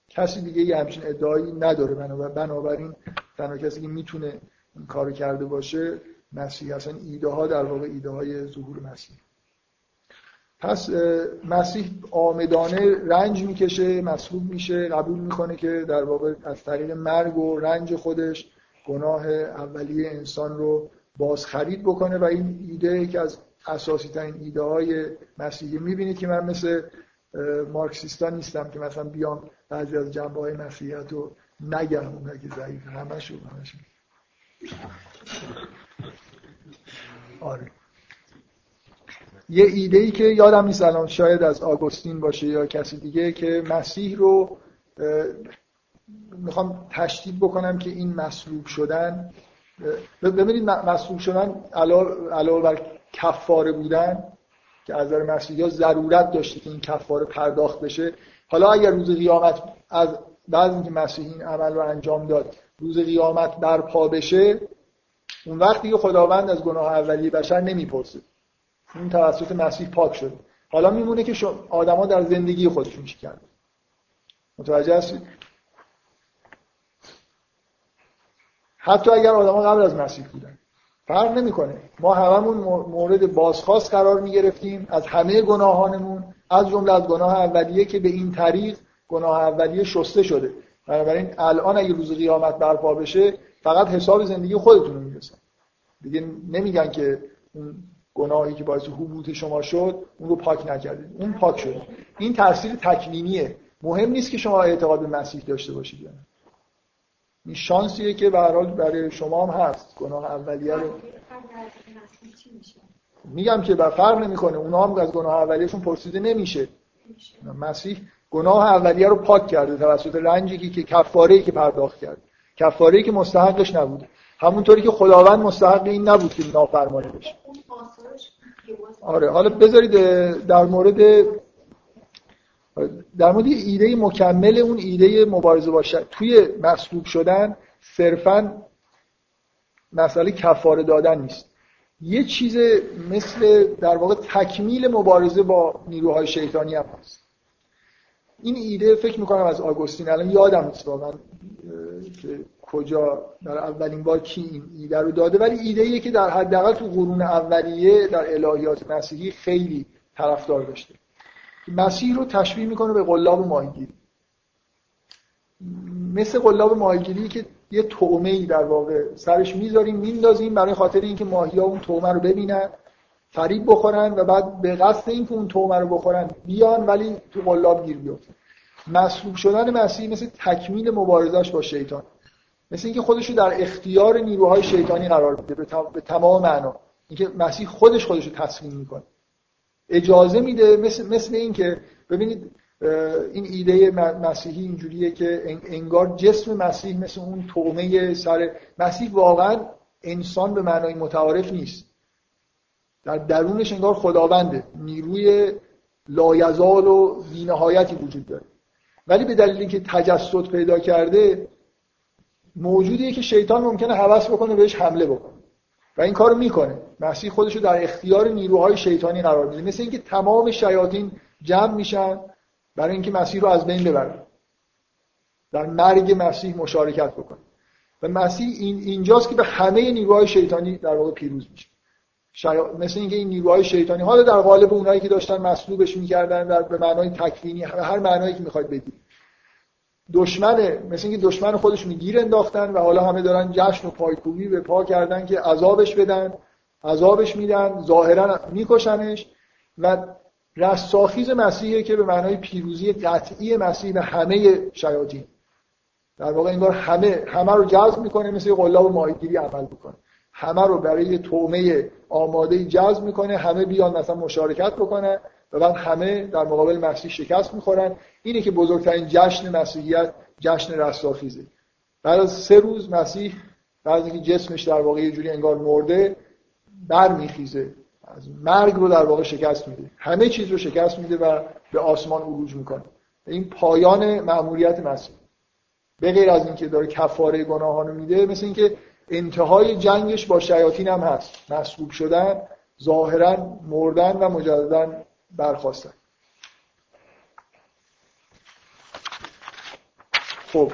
کسی 0.08 0.40
دیگه 0.40 0.62
یه 0.62 0.76
همچین 0.76 1.06
ادعایی 1.06 1.52
نداره. 1.52 1.94
بنابراین 2.28 2.94
تنها 3.38 3.58
کسی 3.58 3.80
که 3.80 3.88
می‌تونه 3.88 4.40
این 4.76 4.86
کارو 4.86 5.12
کرده 5.12 5.44
باشه 5.44 6.00
مسیح 6.32 6.76
اصلا 6.76 6.94
ایده 7.04 7.28
ها 7.28 7.46
در 7.46 7.64
واقع 7.64 7.86
ایده 7.86 8.10
های 8.10 8.46
ظهور 8.46 8.80
مسیح. 8.80 9.16
پس 10.60 10.90
مسیح 11.44 11.90
آمدانه 12.10 13.08
رنج 13.08 13.44
می‌کشه 13.44 14.02
مصلوب 14.02 14.50
میشه 14.50 14.88
قبول 14.88 15.18
می‌کنه 15.18 15.56
که 15.56 15.84
در 15.88 16.04
واقع 16.04 16.34
از 16.44 16.64
طریق 16.64 16.90
مرگ 16.90 17.38
و 17.38 17.58
رنج 17.58 17.96
خودش 17.96 18.50
گناه 18.86 19.26
اولیه 19.26 20.10
انسان 20.10 20.56
رو 20.56 20.90
باز 21.18 21.46
خرید 21.46 21.82
بکنه 21.82 22.18
و 22.18 22.24
این 22.24 22.66
ایده 22.70 23.06
که 23.06 23.20
از 23.20 23.38
اساسی 23.66 24.08
ترین 24.08 24.34
ایده 24.40 24.62
های 24.62 25.06
مسیحی 25.38 25.78
می‌بینید 25.78 26.18
که 26.18 26.26
من 26.26 26.44
مثل 26.44 26.82
مارکسیستا 27.72 28.30
نیستم 28.30 28.70
که 28.70 28.78
مثلا 28.78 29.04
بیام 29.04 29.50
بعضی 29.68 29.96
از 29.96 30.10
جنبه 30.10 30.40
های 30.40 30.52
مسیحیت 30.52 31.12
رو 31.12 31.36
نگم 31.60 32.06
اون 32.06 32.38
که 32.38 32.48
ضعیف 32.56 32.86
همشون 32.86 33.38
همشون 33.38 33.80
آره. 37.40 37.70
یه 39.48 39.64
ایده 39.64 39.98
ای 39.98 40.10
که 40.10 40.24
یادم 40.24 40.66
نیست 40.66 40.82
الان 40.82 41.06
شاید 41.06 41.42
از 41.42 41.62
آگوستین 41.62 42.20
باشه 42.20 42.46
یا 42.46 42.66
کسی 42.66 42.96
دیگه 42.96 43.32
که 43.32 43.62
مسیح 43.68 44.16
رو 44.16 44.56
می‌خوام 46.38 46.86
تشدید 46.90 47.40
بکنم 47.40 47.78
که 47.78 47.90
این 47.90 48.14
مصلوب 48.14 48.66
شدن 48.66 49.30
ببینید 50.22 50.62
مصلوب 50.64 51.18
شدن 51.18 51.64
علاوه 52.32 52.62
بر 52.62 52.80
کفاره 53.12 53.72
بودن 53.72 54.24
که 54.84 54.96
از 54.96 55.06
نظر 55.06 55.22
مسیحی 55.22 55.62
ها 55.62 55.68
ضرورت 55.68 56.30
داشته 56.30 56.60
که 56.60 56.70
این 56.70 56.80
کفاره 56.80 57.24
پرداخت 57.24 57.80
بشه. 57.80 58.12
حالا 58.48 58.72
اگر 58.72 58.90
روز 58.90 59.16
قیامت 59.16 59.62
از 59.90 60.08
بعد 60.48 60.72
اینکه 60.72 60.90
مسیح 60.90 61.32
این 61.32 61.42
عمل 61.42 61.72
رو 61.74 61.80
انجام 61.80 62.26
داد 62.26 62.56
روز 62.82 62.98
قیامت 62.98 63.56
برپا 63.56 64.08
بشه 64.08 64.60
اون 65.46 65.58
وقتی 65.58 65.90
که 65.90 65.96
خداوند 65.96 66.50
از 66.50 66.62
گناه 66.62 66.92
اولیه 66.92 67.30
بشر 67.30 67.60
نمی‌پرسه. 67.60 68.20
این 68.94 69.10
توسط 69.10 69.52
مسیح 69.52 69.88
پاک 69.88 70.14
شده. 70.14 70.38
حالا 70.70 70.90
میمونه 70.90 71.24
که 71.24 71.46
آدما 71.70 72.06
در 72.06 72.22
زندگی 72.22 72.68
خودشون 72.68 73.04
چی 73.04 73.18
کردن؟ 73.18 73.40
متوجه 74.58 74.96
هستید 74.96 75.22
حتی 78.76 79.10
اگر 79.10 79.30
آدما 79.30 79.62
قبل 79.62 79.82
از 79.82 79.94
مسیح 79.94 80.26
بودن. 80.26 80.58
فرق 81.06 81.38
نمی‌کنه. 81.38 81.80
ما 82.00 82.14
هممون 82.14 82.56
مورد 82.88 83.34
بازخواست 83.34 83.90
قرار 83.90 84.20
می‌گرفتیم 84.20 84.86
از 84.90 85.06
همه 85.06 85.42
گناهانمون 85.42 86.34
از 86.50 86.68
جمله 86.68 86.92
از 86.92 87.02
گناه 87.02 87.34
اولیه 87.40 87.84
که 87.84 88.00
به 88.00 88.08
این 88.08 88.32
طریق 88.32 88.78
گناه 89.08 89.42
اولیه 89.42 89.84
شسته 89.84 90.22
شده. 90.22 90.52
بنابراین 90.86 91.34
الان 91.38 91.78
اگه 91.78 91.94
روز 91.94 92.12
قیامت 92.12 92.58
برپا 92.58 92.94
بشه 92.94 93.38
فقط 93.62 93.88
حساب 93.88 94.24
زندگی 94.24 94.56
خودتون 94.56 94.94
رو 94.94 95.00
می‌رسن 95.00 95.38
دیگه 96.00 96.20
نمیگن 96.48 96.90
که 96.90 97.22
اون 97.54 97.74
گناهی 98.14 98.54
که 98.54 98.64
باعث 98.64 98.82
حبوط 98.82 99.30
شما 99.30 99.62
شد 99.62 100.04
اون 100.18 100.28
رو 100.28 100.36
پاک 100.36 100.66
نکردید. 100.70 101.22
اون 101.22 101.32
پاک 101.32 101.60
شد 101.60 101.82
این 102.18 102.32
تاثیر 102.34 102.74
تکوینیه. 102.74 103.56
مهم 103.82 104.10
نیست 104.10 104.30
که 104.30 104.38
شما 104.38 104.62
اعتقاد 104.62 105.00
به 105.00 105.06
مسیح 105.06 105.40
داشته 105.40 105.72
باشید 105.72 106.00
یا 106.00 106.10
این 107.46 107.54
شانسیه 107.54 108.14
که 108.14 108.30
به 108.30 108.66
برای 108.66 109.10
شما 109.10 109.46
هم 109.46 109.60
هست. 109.60 109.94
گناه 109.96 110.24
اولیه 110.24 110.74
رو 110.74 110.90
میگم 113.24 113.62
که 113.62 113.74
بر 113.74 113.90
فرق 113.90 114.18
نمی‌کنه. 114.18 114.56
اونا 114.56 114.86
هم 114.86 114.94
از 114.94 115.12
گناه 115.12 115.34
اولیهشون 115.34 115.80
پرسیده 115.80 116.20
نمیشه. 116.20 116.68
مسیح 117.60 117.98
گناه 118.32 118.66
اولیه 118.66 119.08
رو 119.08 119.16
پاک 119.16 119.46
کرده 119.46 119.76
توسط 119.76 120.14
رنجی 120.14 120.70
که 120.70 120.82
کفاره 120.82 121.42
که 121.42 121.52
پرداخت 121.52 121.98
کرد 121.98 122.18
کفاره 122.56 123.02
که 123.02 123.12
مستحقش 123.12 123.74
نبوده. 123.74 124.08
همونطوری 124.38 124.82
که 124.82 124.90
خداوند 124.90 125.38
مستحق 125.38 125.86
این 125.86 126.08
نبود 126.08 126.34
که 126.34 126.42
نافرمانی 126.54 127.08
بشه. 127.08 127.34
آره 129.00 129.30
حالا 129.30 129.48
بذارید 129.48 129.90
در 130.46 130.64
مورد 130.64 131.26
در 133.18 133.32
مورد 133.32 133.46
ایده 133.46 133.96
مکمل 133.96 134.58
اون 134.58 134.78
ایده 134.78 135.24
مبارزه 135.24 135.70
باشه 135.70 136.06
توی 136.10 136.48
مصلوب 136.62 137.04
شدن 137.04 137.56
صرفا 137.80 138.62
مسئله 139.92 140.32
کفاره 140.32 140.82
دادن 140.82 141.20
نیست. 141.20 141.46
یه 142.00 142.24
چیز 142.24 142.56
مثل 143.10 143.64
در 143.74 143.96
واقع 143.96 144.14
تکمیل 144.14 144.88
مبارزه 144.88 145.42
با 145.42 145.80
نیروهای 145.88 146.26
شیطانی 146.26 146.74
هم 146.74 146.84
هست. 146.98 147.21
این 148.42 148.56
ایده 148.56 148.94
فکر 148.94 149.20
می‌کنم 149.20 149.46
از 149.46 149.60
آگوستین. 149.60 150.08
الان 150.08 150.30
یادم 150.30 150.64
نیست 150.64 150.88
واقعا 150.88 151.12
که 152.22 152.40
کجا 152.62 153.22
در 153.44 153.58
اولین 153.58 154.02
بار 154.02 154.18
کی 154.18 154.48
این 154.52 154.62
ایده 154.78 154.98
رو 155.00 155.10
داده. 155.12 155.38
ولی 155.38 155.58
ایده 155.58 155.82
ایه 155.82 156.00
که 156.00 156.10
در 156.10 156.30
حداقل 156.30 156.72
تو 156.72 156.86
قرون 156.86 157.22
اولیه 157.22 158.06
در 158.06 158.34
الهیات 158.34 158.90
مسیحی 158.90 159.30
خیلی 159.30 159.86
طرفدار 160.16 160.62
داشته. 160.62 160.94
مسیح 161.68 162.16
رو 162.16 162.24
تشبیه 162.24 162.66
می‌کنه 162.66 162.92
به 162.92 163.02
قلاب 163.02 163.46
ماهیگیری. 163.46 163.92
مثل 166.14 166.38
قلاب 166.38 166.78
ماهیگیری 166.78 167.28
که 167.28 167.44
یه 167.70 167.82
تومه 167.82 168.30
ای 168.30 168.46
در 168.46 168.64
واقع 168.64 169.14
سرش 169.14 169.56
می‌ذاریم 169.56 169.96
میندازیم 169.96 170.54
برای 170.54 170.74
خاطر 170.74 171.00
اینکه 171.00 171.24
ماهی 171.24 171.58
ها 171.58 171.64
اون 171.64 171.80
تومه 171.80 172.12
رو 172.12 172.20
ببینن. 172.20 172.68
فریب 173.32 173.62
بخورن 173.66 174.12
و 174.12 174.24
بعد 174.24 174.60
به 174.60 174.76
قصد 174.76 175.10
اینکه 175.10 175.32
اون 175.32 175.48
تومه 175.48 175.78
رو 175.78 175.88
بخورن 175.88 176.30
بیان 176.46 176.86
ولی 176.86 177.16
تو 177.30 177.40
قلاب 177.40 177.86
گیر 177.86 177.96
بیفتن. 177.96 178.34
مصلوب 178.86 179.36
شدن 179.36 179.70
مسیح 179.70 180.10
مثل 180.10 180.26
تکمیل 180.26 180.90
مبارزش 180.90 181.50
با 181.50 181.62
شیطان. 181.62 182.02
مثل 182.70 182.86
اینکه 182.86 183.02
خودش 183.02 183.30
رو 183.30 183.36
در 183.36 183.62
اختیار 183.62 184.18
نیروهای 184.18 184.62
شیطانی 184.62 185.08
قرار 185.08 185.36
میده 185.36 185.54
به 185.92 186.00
تمام 186.00 186.42
معنا. 186.42 186.76
اینکه 187.08 187.28
مسیح 187.38 187.66
خودش 187.66 188.06
خودش 188.06 188.26
رو 188.26 188.32
تسلیم 188.32 188.72
می‌کنه. 188.72 189.02
اجازه 189.88 190.40
میده 190.40 190.76
مثل, 190.76 191.08
مثل 191.08 191.34
اینکه 191.34 191.80
ببینید 192.10 192.50
این 193.32 193.44
ایده 193.44 193.90
مسیحی 194.22 194.62
اینجوریه 194.62 195.10
که 195.10 195.58
انگار 195.64 196.16
جسم 196.16 196.56
مسیح 196.56 196.98
مثل 196.98 197.20
اون 197.20 197.44
تومه 197.54 198.14
سر 198.14 198.50
مسیح 198.78 199.12
واقعا 199.12 199.60
انسان 200.02 200.54
به 200.54 200.62
معنای 200.62 200.94
متعارف 200.94 201.52
نیست. 201.52 201.91
در 203.04 203.18
درونش 203.18 203.72
انگار 203.72 203.94
خداونده. 203.94 204.64
نیروی 204.74 205.52
لایزال 206.08 206.86
و 206.86 207.22
بینهایتی 207.32 207.96
وجود 207.96 208.26
داره. 208.26 208.44
ولی 209.06 209.24
به 209.24 209.34
دلیل 209.34 209.56
اینکه 209.56 209.80
تجسد 209.80 210.48
پیدا 210.48 210.78
کرده 210.78 211.48
موجودیه 212.56 213.12
که 213.12 213.22
شیطان 213.22 213.62
ممکنه 213.62 213.94
حوض 213.94 214.28
بکنه 214.28 214.54
بهش 214.54 214.74
حمله 214.74 215.06
بکنه. 215.06 215.32
و 215.96 216.02
این 216.02 216.12
کارو 216.12 216.36
می‌کنه. 216.36 216.78
مسیح 217.00 217.30
خودش 217.30 217.56
رو 217.56 217.62
در 217.62 217.82
اختیار 217.82 218.28
نیروهای 218.28 218.76
شیطانی 218.76 219.22
قرار 219.22 219.46
میده. 219.46 219.62
مثل 219.62 219.82
اینکه 219.82 219.98
تمام 219.98 220.50
شیاطین 220.50 221.10
جمع 221.42 221.74
میشن 221.74 222.20
برای 222.76 222.92
اینکه 222.92 223.10
مسیح 223.10 223.40
رو 223.40 223.48
از 223.48 223.66
بین 223.66 223.84
ببرن. 223.84 224.22
در 225.52 225.66
مرگ 225.66 226.14
مسیح 226.18 226.56
مشارکت 226.56 227.12
بکنه. 227.12 227.38
و 228.02 228.08
مسیح 228.08 228.56
این 228.60 228.78
اینجاست 228.78 229.28
که 229.28 229.34
به 229.34 229.44
همه 229.44 229.90
نیروهای 229.90 230.26
شیطانی 230.26 230.78
در 230.78 230.96
واقع 230.96 231.10
پیروز 231.10 231.46
میشه. 231.50 231.71
شاید 232.32 232.60
مثل 232.78 233.00
اینکه 233.00 233.16
این 233.16 233.28
نیروهای 233.28 233.64
شیطانی 233.64 234.02
حالا 234.02 234.22
در 234.22 234.40
قالب 234.40 234.74
اونایی 234.74 235.00
که 235.00 235.08
داشتن 235.08 235.36
مصلوبش 235.36 235.96
می‌کردن 235.96 236.46
در 236.46 236.62
به 236.62 236.78
معنای 236.78 237.10
تکوینی 237.10 237.64
هر 237.64 237.98
معنایی 237.98 238.34
که 238.34 238.40
می‌خواید 238.40 238.66
بدید 238.66 238.94
دشمن 240.12 240.78
مثل 240.90 241.08
اینکه 241.08 241.26
دشمن 241.26 241.56
خودشون 241.56 241.92
گیر 241.92 242.18
انداختن 242.18 242.72
و 242.72 242.78
حالا 242.78 243.02
همه 243.02 243.22
دارن 243.22 243.52
جشن 243.52 243.88
و 243.88 243.90
پایکوبی 243.90 244.48
به 244.48 244.60
پا 244.60 244.84
کردن 244.84 245.26
که 245.26 245.40
عذابش 245.40 245.94
بدن 245.94 246.34
عذابش 246.84 247.36
میدن 247.36 247.82
ظاهرا 247.86 248.40
میکشنش 248.52 249.26
و 249.78 250.06
رستاخیز 250.56 251.30
مسیحه 251.30 251.82
که 251.82 251.96
به 251.96 252.02
معنای 252.02 252.36
پیروزی 252.36 252.92
قطعی 252.92 253.56
مسیح 253.56 253.92
به 253.92 254.00
همه 254.00 254.70
شیاطین. 254.72 255.24
در 256.18 256.32
واقع 256.32 256.50
انگار 256.50 256.70
همه 256.70 257.24
همه 257.26 257.54
رو 257.54 257.64
جذب 257.64 257.98
می‌کنه 257.98 258.30
مثل 258.30 258.54
قلاب 258.54 258.92
ماهیگیری 258.92 259.36
عمل 259.36 259.66
می‌کنه. 259.70 259.94
همه 260.32 260.66
رو 260.66 260.78
برای 260.78 261.18
تومه 261.18 261.90
آماده 262.08 262.64
جذب 262.64 263.04
می‌کنه 263.04 263.36
همه 263.36 263.64
بیان 263.64 263.96
مثلا 263.96 264.16
مشارکت 264.16 264.72
بکنه 264.72 265.20
و 265.52 265.58
بعد 265.58 265.76
همه 265.76 266.26
در 266.26 266.44
مقابل 266.44 266.78
مسیح 266.78 267.10
شکست 267.10 267.54
می‌خورن. 267.54 267.96
اینه 268.22 268.40
که 268.40 268.50
بزرگترین 268.50 269.06
جشن 269.08 269.56
مسیحیت 269.56 270.14
جشن 270.40 270.80
رستاخیزه. 270.80 271.42
بعد 272.02 272.20
از 272.20 272.32
سه 272.32 272.60
روز 272.60 272.90
مسیح 272.90 273.34
بعد 273.84 274.04
اینکه 274.04 274.32
جسمش 274.32 274.62
در 274.62 274.80
واقع 274.80 275.00
یه 275.00 275.12
جوری 275.12 275.30
انگار 275.30 275.56
مرده 275.56 276.16
برمیخیزه. 276.88 277.74
از 278.16 278.28
مرگ 278.42 278.74
رو 278.74 278.88
در 278.88 279.04
واقع 279.04 279.22
شکست 279.22 279.68
میده. 279.68 279.90
همه 279.96 280.28
چیز 280.28 280.50
رو 280.50 280.58
شکست 280.58 280.98
میده 280.98 281.16
و 281.16 281.42
به 281.72 281.80
آسمان 281.80 282.22
عروج 282.22 282.56
می‌کنه. 282.56 282.82
این 283.26 283.44
پایان 283.44 284.20
مأموریت 284.20 284.80
مسیح. 284.80 285.14
به 286.00 286.12
غیر 286.12 286.30
از 286.30 286.46
اینکه 286.46 286.68
داره 286.68 286.86
کفاره 286.86 287.44
گناهان 287.44 287.88
رو 287.88 287.94
میده 287.94 288.26
مثل 288.26 288.44
اینکه 288.44 288.76
انتهای 289.08 289.76
جنگش 289.76 290.26
با 290.26 290.40
شیاطین 290.40 290.88
هم 290.88 291.00
هست. 291.00 291.52
مصلوب 291.52 291.90
شدن 291.90 292.42
ظاهرا 292.82 293.36
مردن 293.68 294.12
و 294.12 294.28
مجددا 294.28 294.92
برخواستن. 295.30 295.92
خب. 300.52 300.72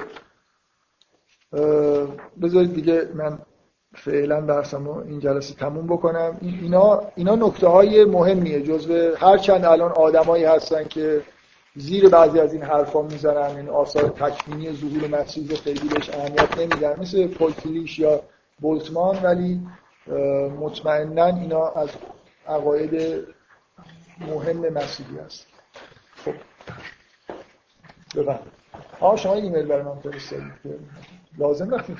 بذارید 2.41 2.73
دیگه 2.73 3.09
من 3.13 3.39
فعلا 3.95 4.41
درسم 4.41 4.85
رو 4.85 5.03
این 5.07 5.19
جلسه 5.19 5.53
تموم 5.53 5.87
بکنم. 5.87 6.37
اینا 6.41 7.01
اینا 7.15 7.35
نکته 7.35 7.67
های 7.67 8.05
مهمیه 8.05 8.63
هر 9.17 9.37
چند 9.37 9.65
الان 9.65 9.91
آدمایی 9.91 10.43
هستن 10.43 10.83
که 10.83 11.21
زیر 11.75 12.09
بعضی 12.09 12.39
از 12.39 12.53
این 12.53 12.63
حرفا 12.63 13.01
می‌زنن 13.01 13.55
این 13.55 13.69
آثار 13.69 14.09
تکوینی 14.09 14.73
ظهور 14.73 15.07
مسیح 15.21 15.55
خیلی 15.55 15.87
بهش 15.89 16.09
اهمیت 16.09 16.57
نمیدن. 16.57 16.99
مثل 16.99 17.27
پولکلیش 17.27 17.99
یا 17.99 18.21
بولتمان 18.59 19.23
ولی 19.23 19.61
مطمئنا 20.59 21.25
اینا 21.25 21.67
از 21.67 21.89
عقاید 22.47 23.25
مهم 24.19 24.73
مسیحی 24.73 25.17
هست. 25.25 25.47
خب. 26.25 26.33
ببند 28.15 28.39
آه 28.99 29.17
شما 29.17 29.33
ایمیل 29.33 29.65
برای 29.65 29.83
من 29.83 29.95
فرستادید. 29.95 30.51
لازم 31.37 31.75
نکنید 31.75 31.99